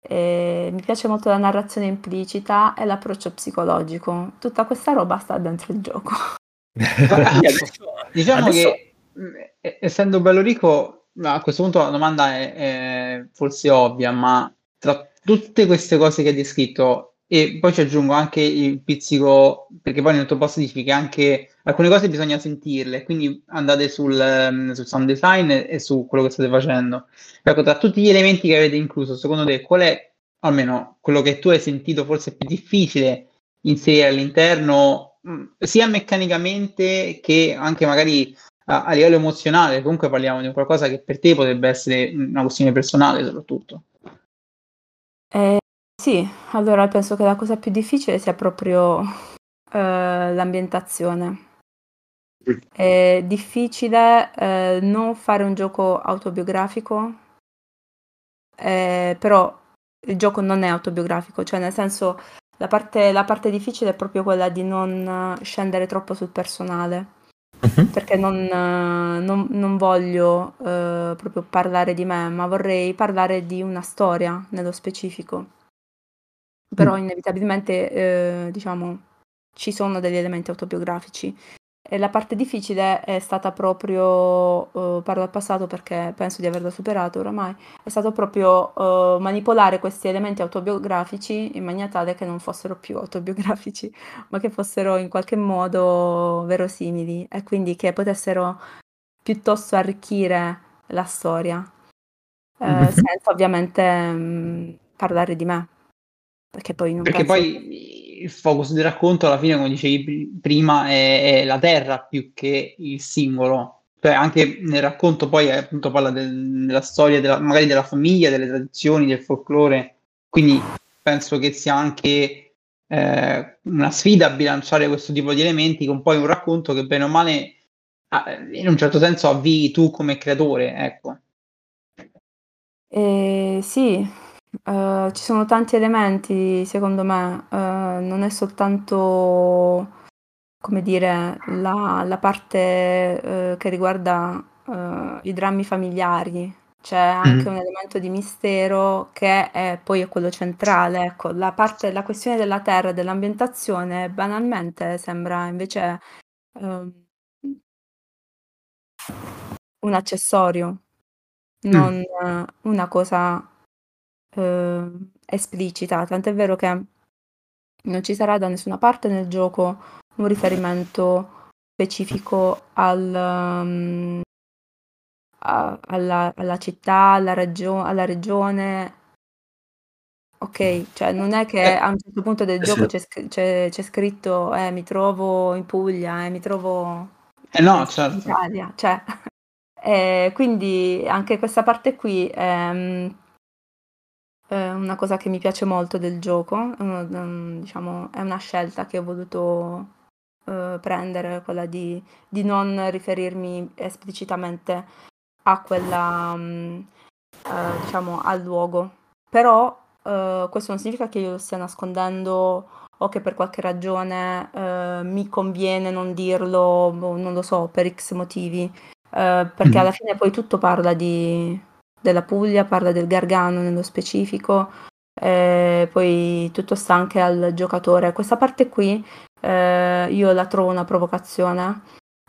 mi 0.08 0.82
piace 0.82 1.08
molto 1.08 1.28
la 1.28 1.38
narrazione 1.38 1.86
implicita 1.86 2.74
e 2.74 2.84
l'approccio 2.84 3.32
psicologico. 3.32 4.32
Tutta 4.38 4.64
questa 4.66 4.92
roba 4.92 5.18
sta 5.18 5.38
dentro 5.38 5.72
il 5.72 5.80
gioco. 5.80 6.12
Diciamo 8.12 8.46
Adesso- 8.46 8.70
che 8.70 8.94
essendo 9.60 10.20
bello 10.20 10.40
ricco, 10.40 11.06
a 11.22 11.40
questo 11.40 11.62
punto 11.62 11.78
la 11.78 11.90
domanda 11.90 12.34
è, 12.34 12.54
è 12.54 13.26
forse 13.32 13.70
ovvia, 13.70 14.10
ma 14.10 14.52
tra 14.78 15.08
tutte 15.24 15.66
queste 15.66 15.96
cose 15.96 16.22
che 16.22 16.30
hai 16.30 16.34
descritto, 16.34 17.13
e 17.26 17.58
poi 17.60 17.72
ci 17.72 17.80
aggiungo 17.80 18.12
anche 18.12 18.40
il 18.40 18.80
pizzico, 18.82 19.68
perché 19.82 20.02
poi 20.02 20.14
nel 20.14 20.26
tuo 20.26 20.36
post 20.36 20.58
dici 20.58 20.84
che 20.84 20.92
anche 20.92 21.50
alcune 21.64 21.88
cose 21.88 22.08
bisogna 22.08 22.38
sentirle, 22.38 23.04
quindi 23.04 23.42
andate 23.46 23.88
sul, 23.88 24.18
ehm, 24.18 24.72
sul 24.72 24.86
sound 24.86 25.06
design 25.06 25.50
e, 25.50 25.66
e 25.68 25.78
su 25.78 26.06
quello 26.06 26.24
che 26.24 26.30
state 26.30 26.48
facendo. 26.48 27.06
Ecco, 27.42 27.62
tra 27.62 27.78
tutti 27.78 28.02
gli 28.02 28.08
elementi 28.08 28.48
che 28.48 28.56
avete 28.56 28.76
incluso, 28.76 29.16
secondo 29.16 29.44
te 29.44 29.62
qual 29.62 29.80
è, 29.80 30.12
almeno 30.40 30.98
quello 31.00 31.22
che 31.22 31.38
tu 31.38 31.48
hai 31.48 31.60
sentito 31.60 32.04
forse 32.04 32.36
più 32.36 32.46
difficile 32.46 33.28
inserire 33.62 34.08
all'interno, 34.08 35.18
mh, 35.22 35.44
sia 35.58 35.86
meccanicamente 35.86 37.20
che 37.22 37.56
anche 37.58 37.86
magari 37.86 38.36
a, 38.66 38.84
a 38.84 38.92
livello 38.92 39.16
emozionale, 39.16 39.82
comunque 39.82 40.10
parliamo 40.10 40.40
di 40.40 40.52
qualcosa 40.52 40.88
che 40.88 41.00
per 41.00 41.18
te 41.18 41.34
potrebbe 41.34 41.68
essere 41.68 42.12
una 42.14 42.42
questione 42.42 42.72
personale 42.72 43.24
soprattutto. 43.24 43.84
Eh, 45.32 45.58
sì, 46.04 46.28
allora 46.50 46.86
penso 46.86 47.16
che 47.16 47.24
la 47.24 47.34
cosa 47.34 47.56
più 47.56 47.70
difficile 47.70 48.18
sia 48.18 48.34
proprio 48.34 49.00
eh, 49.72 50.34
l'ambientazione. 50.34 51.46
È 52.70 53.24
difficile 53.24 54.30
eh, 54.34 54.80
non 54.82 55.14
fare 55.14 55.44
un 55.44 55.54
gioco 55.54 55.98
autobiografico, 55.98 57.10
eh, 58.54 59.16
però 59.18 59.58
il 60.06 60.18
gioco 60.18 60.42
non 60.42 60.62
è 60.62 60.68
autobiografico, 60.68 61.42
cioè 61.42 61.58
nel 61.58 61.72
senso 61.72 62.20
la 62.58 62.66
parte, 62.66 63.10
la 63.10 63.24
parte 63.24 63.48
difficile 63.48 63.92
è 63.92 63.94
proprio 63.94 64.22
quella 64.24 64.50
di 64.50 64.62
non 64.62 65.38
scendere 65.40 65.86
troppo 65.86 66.12
sul 66.12 66.28
personale. 66.28 67.22
Uh-huh. 67.60 67.88
Perché 67.88 68.16
non, 68.16 68.44
non, 68.44 69.46
non 69.48 69.78
voglio 69.78 70.52
uh, 70.58 71.16
proprio 71.16 71.46
parlare 71.48 71.94
di 71.94 72.04
me, 72.04 72.28
ma 72.28 72.46
vorrei 72.46 72.92
parlare 72.92 73.46
di 73.46 73.62
una 73.62 73.80
storia 73.80 74.44
nello 74.50 74.70
specifico. 74.70 75.62
Però 76.74 76.94
mm. 76.94 76.98
inevitabilmente, 76.98 78.46
uh, 78.48 78.50
diciamo, 78.50 79.00
ci 79.54 79.72
sono 79.72 80.00
degli 80.00 80.16
elementi 80.16 80.50
autobiografici 80.50 81.34
e 81.86 81.98
la 81.98 82.08
parte 82.08 82.34
difficile 82.34 83.00
è 83.00 83.18
stata 83.18 83.52
proprio, 83.52 84.70
uh, 84.72 85.02
parlo 85.02 85.22
al 85.22 85.28
passato 85.28 85.66
perché 85.66 86.14
penso 86.16 86.40
di 86.40 86.46
averlo 86.46 86.70
superato 86.70 87.18
oramai, 87.18 87.54
è 87.82 87.90
stato 87.90 88.10
proprio 88.10 88.72
uh, 88.74 89.20
manipolare 89.20 89.78
questi 89.78 90.08
elementi 90.08 90.40
autobiografici 90.40 91.58
in 91.58 91.64
maniera 91.64 91.90
tale 91.90 92.14
che 92.14 92.24
non 92.24 92.40
fossero 92.40 92.76
più 92.76 92.96
autobiografici, 92.98 93.92
ma 94.28 94.38
che 94.38 94.48
fossero 94.48 94.96
in 94.96 95.10
qualche 95.10 95.36
modo 95.36 96.44
verosimili 96.46 97.26
e 97.30 97.42
quindi 97.42 97.76
che 97.76 97.92
potessero 97.92 98.58
piuttosto 99.22 99.76
arricchire 99.76 100.60
la 100.88 101.04
storia, 101.04 101.62
eh, 102.60 102.66
mm-hmm. 102.66 102.88
senza 102.88 103.30
ovviamente 103.30 104.10
mh, 104.10 104.16
mm, 104.16 104.70
parlare 104.96 105.36
di 105.36 105.44
me. 105.44 105.68
Perché 106.54 106.72
poi 106.74 106.94
Perché 106.94 107.24
penso... 107.24 107.32
poi 107.32 108.22
il 108.22 108.30
focus 108.30 108.72
del 108.72 108.84
racconto 108.84 109.26
alla 109.26 109.38
fine, 109.38 109.56
come 109.56 109.68
dicevi 109.68 110.38
prima, 110.40 110.88
è, 110.88 111.40
è 111.40 111.44
la 111.44 111.58
terra 111.58 111.98
più 111.98 112.30
che 112.32 112.76
il 112.78 113.00
singolo. 113.00 113.80
Cioè, 114.00 114.12
anche 114.12 114.58
nel 114.60 114.80
racconto 114.80 115.28
poi 115.28 115.50
appunto 115.50 115.90
parla 115.90 116.10
del, 116.10 116.66
della 116.66 116.80
storia, 116.80 117.20
della, 117.20 117.40
magari 117.40 117.66
della 117.66 117.82
famiglia, 117.82 118.30
delle 118.30 118.46
tradizioni, 118.46 119.06
del 119.06 119.22
folklore. 119.22 119.96
Quindi 120.28 120.60
penso 121.02 121.38
che 121.38 121.52
sia 121.52 121.74
anche 121.74 122.54
eh, 122.86 123.58
una 123.62 123.90
sfida 123.90 124.26
a 124.26 124.30
bilanciare 124.30 124.86
questo 124.86 125.12
tipo 125.12 125.34
di 125.34 125.40
elementi 125.40 125.86
con 125.86 126.02
poi 126.02 126.18
un 126.18 126.26
racconto 126.26 126.72
che 126.72 126.86
bene 126.86 127.04
o 127.04 127.08
male 127.08 127.54
in 128.52 128.68
un 128.68 128.76
certo 128.76 129.00
senso 129.00 129.28
avvii 129.28 129.72
tu 129.72 129.90
come 129.90 130.18
creatore, 130.18 130.72
ecco. 130.74 131.18
Eh, 132.88 133.58
sì, 133.60 134.08
Ehm, 134.62 135.12
ci 135.12 135.22
sono 135.22 135.44
tanti 135.46 135.76
elementi 135.76 136.64
secondo 136.66 137.02
me, 137.04 137.46
ehm, 137.50 138.06
non 138.06 138.22
è 138.22 138.28
soltanto, 138.28 139.88
come 140.60 140.82
dire, 140.82 141.38
la 141.46 142.04
la 142.06 142.18
parte, 142.18 143.20
uhm, 143.24 143.56
che 143.58 143.68
riguarda, 143.70 144.42
uhm, 144.66 145.20
i 145.24 145.32
drammi 145.32 145.64
familiari. 145.64 146.54
C'è 146.82 146.96
anche 146.98 147.48
un 147.48 147.56
elemento 147.56 147.98
di 147.98 148.10
mistero 148.10 149.10
che 149.12 149.50
è 149.50 149.80
poi 149.82 150.02
è 150.02 150.08
quello 150.08 150.30
centrale, 150.30 151.04
ecco. 151.04 151.30
La 151.32 151.52
parte 151.52 151.92
la 151.92 152.02
questione 152.04 152.36
della 152.36 152.60
terra 152.60 152.90
e 152.90 152.94
dell'ambientazione 152.94 154.10
banalmente 154.10 154.98
sembra 154.98 155.46
invece, 155.48 156.00
uhm 156.60 157.02
un 159.82 159.94
accessorio, 159.94 160.82
Mh. 161.64 161.70
non 161.70 162.02
una 162.62 162.88
cosa 162.88 163.46
Uhm, 164.36 165.10
esplicita, 165.26 166.04
tant'è 166.06 166.34
vero 166.34 166.56
che 166.56 166.66
non 167.84 168.02
ci 168.02 168.14
sarà 168.14 168.38
da 168.38 168.48
nessuna 168.48 168.78
parte 168.78 169.08
nel 169.08 169.28
gioco 169.28 169.78
un 170.16 170.26
riferimento 170.26 171.50
specifico 171.72 172.62
al 172.74 173.00
mhmm, 173.66 174.22
a 175.40 175.78
alla 175.86 176.32
alla 176.36 176.58
città, 176.58 177.12
alla 177.12 177.34
regio 177.34 177.82
alla 177.82 178.04
regione. 178.04 178.94
Okay, 180.38 180.86
cioè 180.94 181.12
non 181.12 181.32
è 181.32 181.46
che 181.46 181.62
Eh. 181.72 181.76
a 181.76 181.88
un 181.88 181.98
certo 181.98 182.22
punto 182.22 182.44
del 182.44 182.60
Eh 182.60 182.64
gioco 182.64 182.86
sì. 182.86 182.98
c'è 182.98 183.28
c'è 183.28 183.68
c'è 183.70 183.82
scritto: 183.82 184.54
"Eh, 184.54 184.70
mi 184.70 184.82
trovo 184.82 185.54
in 185.54 185.64
Puglia, 185.66 186.24
eh, 186.26 186.30
mi 186.30 186.40
trovo 186.40 187.08
Eh 187.52 187.62
no, 187.62 187.78
in 187.80 187.86
certo. 187.86 188.18
Italia." 188.18 188.72
Cioè, 188.76 189.02
ehm, 189.82 190.32
quindi 190.32 191.04
anche 191.08 191.38
questa 191.38 191.62
parte 191.62 191.96
qui, 191.96 192.30
ehm 192.34 193.16
è 194.46 194.70
una 194.70 194.94
cosa 194.96 195.16
che 195.16 195.28
mi 195.28 195.38
piace 195.38 195.64
molto 195.64 195.98
del 195.98 196.20
gioco, 196.20 196.56
è 196.76 196.82
uno 196.82 197.02
mhmm, 197.04 197.60
diciamo, 197.60 198.10
è 198.12 198.20
una 198.20 198.36
scelta 198.38 198.86
che 198.86 198.98
ho 198.98 199.02
voluto, 199.04 199.86
uhm, 200.46 200.78
prendere, 200.80 201.42
quella 201.44 201.66
di 201.66 202.02
di 202.28 202.44
non 202.44 202.90
riferirmi 202.90 203.72
esplicitamente 203.76 204.84
a 205.44 205.60
quella 205.62 206.34
mhmm, 206.36 206.86
uhm, 207.50 207.80
diciamo 207.80 208.20
al 208.22 208.42
luogo. 208.42 208.90
Però, 209.30 209.78
uhm, 210.04 210.48
questo 210.50 210.72
non 210.72 210.80
significa 210.80 211.08
che 211.08 211.20
io 211.20 211.32
lo 211.32 211.38
stia 211.38 211.56
nascondendo 211.58 212.68
o 212.98 213.08
che 213.10 213.20
per 213.20 213.34
qualche 213.34 213.60
ragione, 213.62 214.50
uhm, 214.54 215.08
mi 215.12 215.28
conviene 215.28 215.90
non 215.90 216.14
dirlo, 216.14 216.92
boh, 216.96 217.16
non 217.16 217.34
lo 217.34 217.42
so, 217.42 217.68
per 217.72 217.92
X 217.94 218.12
motivi, 218.14 218.64
uhm, 219.12 219.52
perché 219.56 219.78
alla 219.78 219.90
Mh-mh. 219.90 219.92
fine 219.92 220.16
poi 220.16 220.30
tutto 220.32 220.58
parla 220.58 220.94
di 220.94 221.60
della 222.04 222.22
Puglia, 222.22 222.66
parla 222.66 222.92
del 222.92 223.06
Gargano 223.06 223.60
nello 223.60 223.82
specifico, 223.82 224.70
e 225.18 225.88
poi 225.90 226.50
tutto 226.52 226.74
sta 226.74 226.94
anche 226.94 227.20
al 227.20 227.52
giocatore. 227.54 228.12
Questa 228.12 228.36
parte 228.36 228.68
qui 228.68 229.02
eh, 229.40 230.08
io 230.10 230.32
la 230.32 230.46
trovo 230.46 230.70
una 230.70 230.84
provocazione 230.84 231.80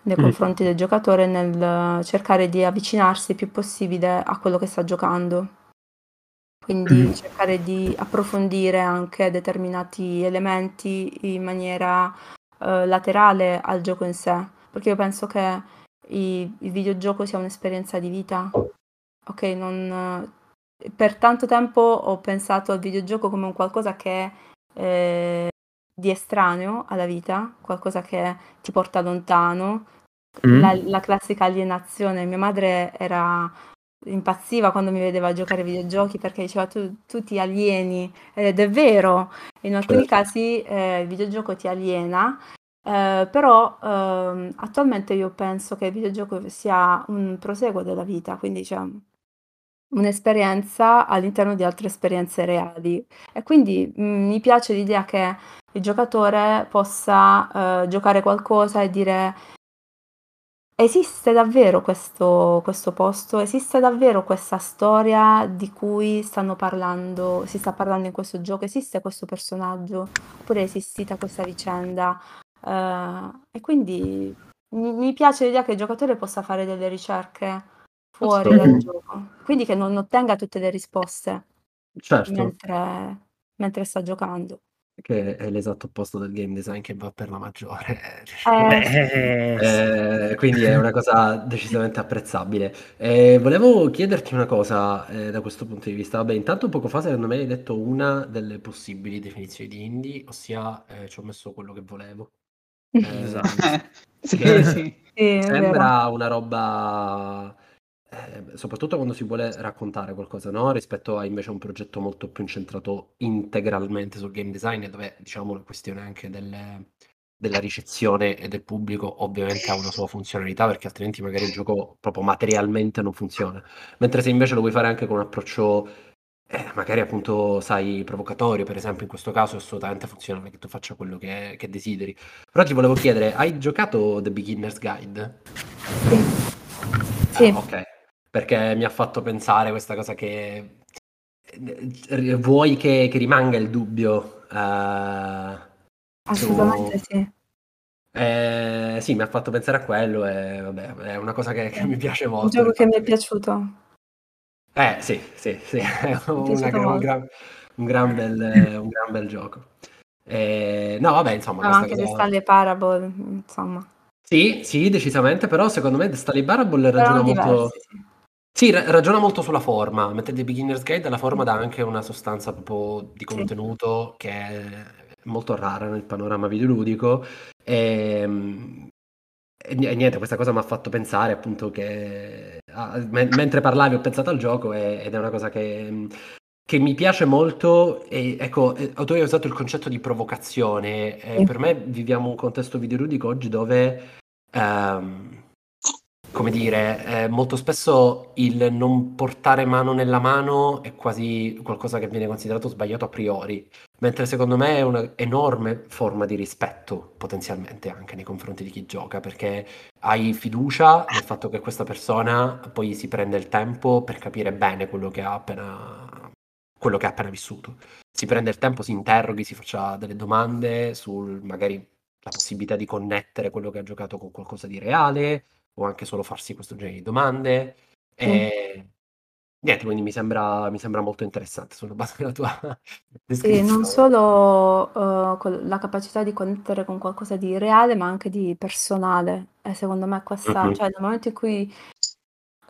nei 0.04 0.16
mm. 0.18 0.22
confronti 0.22 0.64
del 0.64 0.76
giocatore 0.76 1.28
nel 1.28 2.04
cercare 2.06 2.48
di 2.48 2.64
avvicinarsi 2.64 3.32
il 3.32 3.38
più 3.38 3.52
possibile 3.52 4.24
a 4.24 4.38
quello 4.40 4.58
che 4.58 4.66
sta 4.66 4.86
giocando. 4.86 5.48
Quindi 6.64 6.94
mm. 6.94 7.12
cercare 7.12 7.62
di 7.62 7.94
approfondire 7.98 8.80
anche 8.80 9.30
determinati 9.30 10.24
elementi 10.24 11.34
in 11.36 11.44
maniera 11.44 12.16
eh, 12.60 12.86
laterale 12.86 13.60
al 13.62 13.82
gioco 13.82 14.06
in 14.06 14.14
sé, 14.14 14.48
perché 14.72 14.90
io 14.90 14.96
penso 14.96 15.28
che 15.28 15.62
il, 16.08 16.56
il 16.60 16.72
videogioco 16.72 17.26
sia 17.26 17.40
un'esperienza 17.40 18.00
di 18.00 18.10
vita 18.10 18.50
Ok, 19.28 19.42
non 19.44 20.32
per 20.96 21.16
tanto 21.16 21.46
tempo 21.46 21.82
ho 21.82 22.20
pensato 22.20 22.72
al 22.72 22.80
videogioco 22.80 23.30
come 23.30 23.46
un 23.46 23.54
qualcosa 23.54 23.96
che 23.96 24.24
è 24.24 24.32
eh, 24.74 25.50
di 25.94 26.10
estraneo 26.10 26.86
alla 26.88 27.06
vita, 27.06 27.54
qualcosa 27.62 28.02
che 28.02 28.36
ti 28.62 28.72
porta 28.72 29.02
lontano, 29.02 29.86
mm. 30.46 30.60
la, 30.60 30.74
la, 30.84 31.00
classica 31.00 31.46
alienazione. 31.46 32.26
Mia 32.26 32.38
madre 32.38 32.92
era 32.98 33.52
impazziva 34.08 34.72
quando 34.72 34.92
mi 34.92 35.00
vedeva 35.00 35.34
giocare 35.34 35.62
ai 35.62 35.68
videogiochi 35.68 36.20
perché 36.20 36.42
diceva 36.42 36.68
tu, 36.68 36.98
tu 37.08 37.24
ti 37.24 37.40
alieni 37.40 38.14
ed 38.34 38.60
è 38.60 38.70
vero, 38.70 39.32
in 39.62 39.76
alcuni 39.76 40.06
certo. 40.06 40.16
casi 40.16 40.62
eh, 40.62 41.02
il 41.02 41.08
videogioco 41.08 41.56
ti 41.56 41.68
aliena 41.68 42.38
eh, 42.88 43.28
però 43.32 43.80
eh, 43.82 44.54
attualmente 44.58 45.16
io 45.16 45.32
penso 45.32 45.76
che 45.76 45.88
il 45.88 45.92
videogioco 45.92 46.48
sia 46.50 47.04
un 47.08 47.38
proseguo 47.40 47.82
della 47.82 48.04
vita, 48.04 48.36
quindi 48.38 48.64
cioè, 48.64 48.88
un'esperienza 49.90 51.08
all'interno 51.08 51.56
di 51.56 51.64
altre 51.64 51.88
esperienze 51.88 52.46
reali. 52.46 53.06
E 53.34 53.44
quindi 53.44 53.92
mh, 53.96 54.04
mm, 54.04 54.28
mi 54.28 54.40
piace 54.40 54.74
l'idea 54.74 55.06
che 55.06 55.36
il 55.74 55.82
giocatore 55.82 56.68
possa 56.70 57.84
eh, 57.84 57.88
giocare 57.88 58.22
qualcosa 58.22 58.82
e 58.82 58.90
dire 58.90 59.36
esiste 60.78 61.32
davvero 61.32 61.82
questo, 61.82 62.60
questo 62.64 62.92
posto, 62.92 63.40
esiste 63.40 63.80
davvero 63.80 64.26
questa 64.26 64.58
storia 64.58 65.48
di 65.50 65.72
cui 65.72 66.22
stanno 66.22 66.56
parlando, 66.56 67.44
si 67.46 67.58
sta 67.58 67.72
parlando 67.72 68.08
in 68.08 68.14
questo 68.14 68.42
gioco, 68.42 68.66
esiste 68.66 69.00
questo 69.02 69.26
personaggio, 69.26 70.10
oppure 70.40 70.62
è 70.62 70.64
esistita 70.64 71.16
questa 71.18 71.44
vicenda. 71.44 72.20
Uh, 72.62 73.42
e 73.52 73.62
quindi 73.62 74.36
mi, 74.76 74.92
mi 74.94 75.14
piace 75.14 75.46
l'idea 75.46 75.64
che 75.64 75.72
il 75.72 75.78
giocatore 75.78 76.16
possa 76.16 76.42
fare 76.42 76.66
delle 76.66 76.88
ricerche 76.90 77.74
fuori 78.16 78.56
dal 78.56 78.78
gioco. 78.78 79.28
Quindi 79.44 79.66
che 79.66 79.76
non 79.76 79.96
ottenga 79.98 80.36
tutte 80.36 80.60
le 80.60 80.70
risposte 80.70 81.44
Certo. 81.98 82.32
mentre, 82.32 83.20
mentre 83.56 83.84
sta 83.84 84.02
giocando. 84.02 84.62
Che 85.02 85.36
è 85.36 85.50
l'esatto 85.50 85.88
opposto 85.88 86.18
del 86.20 86.32
game 86.32 86.54
design 86.54 86.80
che 86.80 86.94
va 86.96 87.12
per 87.12 87.30
la 87.30 87.38
maggiore. 87.38 88.00
Eh, 88.46 89.58
Eh, 90.32 90.36
quindi 90.36 90.64
è 90.64 90.78
una 90.78 90.92
cosa 90.92 91.36
decisamente 91.36 92.00
apprezzabile. 92.00 92.74
Eh, 92.98 93.38
volevo 93.40 93.90
chiederti 93.90 94.34
una 94.34 94.46
cosa 94.46 95.06
eh, 95.08 95.32
da 95.32 95.42
questo 95.42 95.66
punto 95.66 95.90
di 95.90 95.96
vista. 95.96 96.18
Vabbè, 96.20 96.34
intanto 96.34 96.70
poco 96.70 96.88
fa 96.88 97.02
secondo 97.02 97.28
me 97.28 97.36
hai 97.38 97.46
detto 97.46 97.78
una 97.78 98.26
delle 98.26 98.60
possibili 98.60 99.20
definizioni 99.20 99.70
di 99.70 99.84
indie, 99.84 100.24
ossia 100.28 100.86
eh, 100.88 101.10
ci 101.10 101.20
ho 101.20 101.24
messo 101.24 101.52
quello 101.52 101.74
che 101.74 101.82
volevo. 101.82 102.32
Eh, 104.28 104.38
che 104.38 104.64
sì. 104.64 105.04
Sì, 105.18 105.40
sembra 105.42 106.08
una 106.08 106.28
roba 106.28 107.56
eh, 108.16 108.58
soprattutto 108.58 108.96
quando 108.96 109.14
si 109.14 109.24
vuole 109.24 109.52
raccontare 109.58 110.14
qualcosa, 110.14 110.52
no? 110.52 110.72
Rispetto 110.72 111.18
a 111.18 111.26
invece 111.26 111.52
un 111.52 111.58
progetto 111.58 112.00
molto 112.00 112.30
più 112.30 112.44
incentrato 112.44 113.14
integralmente 113.18 114.18
sul 114.18 114.32
game 114.32 114.52
design, 114.52 114.86
dove 114.86 115.16
diciamo 115.20 115.54
la 115.54 115.62
questione 115.62 116.02
anche 116.02 116.30
delle, 116.30 116.92
della 117.38 117.60
ricezione 117.60 118.38
e 118.38 118.48
del 118.48 118.64
pubblico 118.64 119.24
ovviamente 119.24 119.70
ha 119.70 119.76
una 119.76 119.92
sua 119.92 120.08
funzionalità, 120.08 120.66
perché 120.68 120.88
altrimenti 120.88 121.22
magari 121.22 121.46
il 121.46 121.52
gioco 121.52 121.98
proprio 122.00 122.24
materialmente 122.24 123.02
non 123.02 123.14
funziona. 123.14 123.64
Mentre 124.00 124.22
se 124.22 124.30
invece 124.30 124.54
lo 124.54 124.62
vuoi 124.62 124.72
fare 124.72 124.88
anche 124.88 125.06
con 125.08 125.18
un 125.18 125.24
approccio 125.24 125.88
eh, 126.48 126.72
magari 126.76 127.00
appunto 127.00 127.60
sai 127.60 128.04
provocatorio, 128.06 128.66
per 128.66 128.78
esempio 128.78 129.04
in 129.04 129.10
questo 129.10 129.32
caso 129.32 129.56
è 129.56 129.58
assolutamente 129.58 130.08
funzionale 130.08 130.52
che 130.52 130.60
tu 130.60 130.68
faccia 130.68 130.94
quello 130.96 131.18
che, 131.18 131.56
che 131.58 131.70
desideri. 131.70 132.16
Però 132.52 132.64
ti 132.64 132.74
volevo 132.74 132.94
chiedere, 132.94 133.34
hai 133.34 133.58
giocato 133.58 134.20
The 134.22 134.32
Beginner's 134.32 134.80
Guide? 134.80 135.42
Sì. 136.08 136.54
Sì. 137.32 137.48
Ah, 137.48 137.58
ok, 137.58 137.84
perché 138.36 138.76
mi 138.76 138.84
ha 138.84 138.90
fatto 138.90 139.22
pensare 139.22 139.70
questa 139.70 139.96
cosa 139.96 140.14
che 140.14 140.80
eh, 141.46 142.36
vuoi 142.36 142.76
che, 142.76 143.08
che 143.10 143.18
rimanga 143.18 143.56
il 143.56 143.70
dubbio? 143.70 144.46
eh, 144.52 145.58
Assolutamente 146.30 146.98
su... 146.98 147.04
sì. 147.06 147.32
Eh, 148.12 148.98
sì, 149.00 149.16
mi 149.16 149.22
ha 149.22 149.28
fatto 149.28 149.52
pensare 149.52 149.78
a 149.78 149.86
quello 149.86 150.26
e 150.26 150.60
vabbè, 150.60 150.96
è 150.96 151.16
una 151.16 151.32
cosa 151.32 151.54
che, 151.54 151.70
che 151.70 151.86
mi 151.86 151.96
piace 151.96 152.28
molto. 152.28 152.48
Un 152.48 152.52
gioco 152.52 152.72
che 152.72 152.86
mi 152.86 152.96
è 152.96 153.02
piaciuto. 153.02 153.68
Eh 154.74 154.98
sì, 155.00 155.18
sì, 155.36 155.58
sì, 155.64 155.78
è 156.04 156.20
una 156.28 156.90
un, 156.90 156.98
gran, 156.98 157.26
un 157.76 157.86
gran 157.86 158.16
bel, 158.16 158.80
un 158.82 158.90
gran 158.90 159.12
bel 159.12 159.28
gioco. 159.30 159.64
Eh, 160.26 160.98
no, 161.00 161.14
vabbè, 161.14 161.32
insomma, 161.32 161.62
questa 161.62 161.78
anche 161.78 161.96
cosa... 161.96 162.14
Stanley 162.16 162.44
Parable, 162.44 163.14
insomma. 163.16 163.90
Sì, 164.22 164.60
sì, 164.66 164.90
decisamente, 164.90 165.48
però 165.48 165.70
secondo 165.70 165.98
me 165.98 166.10
The 166.10 166.18
Stanley 166.18 166.44
Parable 166.44 166.92
ragiona 166.92 167.22
molto... 167.22 167.32
diversi, 167.32 167.80
sì. 167.80 168.14
Sì, 168.58 168.72
ra- 168.72 168.90
ragiona 168.90 169.20
molto 169.20 169.42
sulla 169.42 169.60
forma, 169.60 170.08
mentre 170.14 170.32
The 170.34 170.46
Beginner's 170.46 170.82
Guide 170.84 171.08
alla 171.08 171.18
forma 171.18 171.44
dà 171.44 171.54
anche 171.56 171.82
una 171.82 172.02
sostanza 172.02 172.54
proprio 172.54 173.10
di 173.14 173.26
Sì. 173.28 173.36
contenuto 173.36 174.14
che 174.18 174.30
è 174.30 174.86
molto 175.24 175.58
rara 175.58 175.90
nel 175.90 176.04
panorama 176.04 176.48
videoludico. 176.48 177.26
E, 177.62 178.22
e 179.58 179.76
ni- 179.76 179.88
e 179.88 179.96
niente, 179.96 180.18
questa 180.20 180.38
cosa 180.38 180.54
mi 180.54 180.60
ha 180.60 180.62
fatto 180.62 180.90
pensare 180.90 181.34
appunto 181.34 181.70
che 181.70 182.60
ah, 182.72 182.98
me- 183.10 183.28
mentre 183.36 183.60
parlavi 183.60 183.96
ho 183.96 184.00
pensato 184.00 184.30
al 184.30 184.38
gioco 184.38 184.72
e- 184.72 185.02
ed 185.04 185.14
è 185.14 185.18
una 185.18 185.32
cosa 185.32 185.50
che, 185.50 186.08
che 186.66 186.80
mi 186.80 186.94
piace 186.94 187.26
molto. 187.26 188.06
E 188.06 188.38
ecco, 188.40 188.74
eh, 188.76 188.94
tu 188.94 189.12
hai 189.14 189.22
usato 189.22 189.48
il 189.48 189.54
concetto 189.54 189.90
di 189.90 190.00
provocazione. 190.00 191.20
e 191.20 191.40
Sì. 191.40 191.44
per 191.44 191.60
me 191.60 191.74
viviamo 191.74 192.30
un 192.30 192.36
contesto 192.36 192.78
videoludico 192.80 193.28
oggi 193.28 193.50
dove 193.50 194.02
ehm, 194.52 195.44
come 196.36 196.52
dire, 196.52 197.06
eh, 197.06 197.28
molto 197.30 197.56
spesso 197.56 198.32
il 198.36 198.68
non 198.74 199.16
portare 199.16 199.64
mano 199.64 199.94
nella 199.94 200.20
mano 200.20 200.84
è 200.84 200.94
quasi 200.94 201.58
qualcosa 201.64 201.98
che 201.98 202.10
viene 202.10 202.28
considerato 202.28 202.68
sbagliato 202.68 203.06
a 203.06 203.08
priori, 203.08 203.66
mentre 204.00 204.26
secondo 204.26 204.58
me 204.58 204.76
è 204.76 204.82
un'enorme 204.82 205.86
forma 205.88 206.26
di 206.26 206.36
rispetto 206.36 207.14
potenzialmente 207.16 207.90
anche 207.90 208.16
nei 208.16 208.26
confronti 208.26 208.66
di 208.66 208.70
chi 208.70 208.86
gioca, 208.86 209.22
perché 209.22 209.66
hai 210.02 210.34
fiducia 210.34 211.06
nel 211.10 211.24
fatto 211.24 211.48
che 211.48 211.62
questa 211.62 211.86
persona 211.86 212.60
poi 212.74 212.96
si 212.96 213.08
prende 213.08 213.38
il 213.38 213.48
tempo 213.48 214.04
per 214.04 214.18
capire 214.18 214.52
bene 214.52 214.90
quello 214.90 215.10
che 215.10 215.22
ha 215.22 215.36
appena, 215.36 216.30
quello 216.78 216.98
che 216.98 217.06
ha 217.06 217.10
appena 217.10 217.30
vissuto. 217.30 217.78
Si 218.12 218.26
prende 218.26 218.50
il 218.50 218.58
tempo, 218.58 218.84
si 218.84 218.92
interroghi, 218.92 219.46
si 219.46 219.56
faccia 219.56 219.96
delle 219.96 220.18
domande 220.18 220.96
sul 220.96 221.40
magari 221.42 221.76
la 221.76 222.32
possibilità 222.32 222.76
di 222.76 222.86
connettere 222.86 223.52
quello 223.52 223.70
che 223.70 223.80
ha 223.80 223.84
giocato 223.84 224.18
con 224.18 224.32
qualcosa 224.32 224.68
di 224.68 224.80
reale 224.80 225.46
o 225.76 225.86
anche 225.86 226.06
solo 226.06 226.24
farsi 226.24 226.54
questo 226.54 226.76
genere 226.76 226.98
di 226.98 227.02
domande. 227.02 227.76
E 228.16 228.90
niente, 229.60 229.84
quindi 229.84 230.02
mi 230.02 230.12
sembra, 230.12 230.70
mi 230.70 230.80
sembra 230.80 231.02
molto 231.02 231.24
interessante 231.24 231.76
sulla 231.76 231.94
base 231.94 232.16
della 232.18 232.32
tua 232.32 232.50
Sì, 233.28 233.62
non 233.64 233.84
descrizione. 233.84 233.86
solo 233.86 235.34
eh, 235.34 235.38
con 235.38 235.68
la 235.68 235.78
capacità 235.80 236.24
di 236.24 236.34
connettere 236.34 236.86
con 236.86 236.98
qualcosa 236.98 237.36
di 237.36 237.58
reale, 237.58 237.96
ma 237.96 238.06
anche 238.08 238.30
di 238.30 238.56
personale. 238.58 239.48
E 239.62 239.74
secondo 239.74 240.06
me 240.06 240.22
questa, 240.24 240.64
Mhm. 240.66 240.74
cioè 240.76 240.86
nel 240.90 241.02
momento 241.02 241.28
in 241.30 241.34
cui 241.34 241.74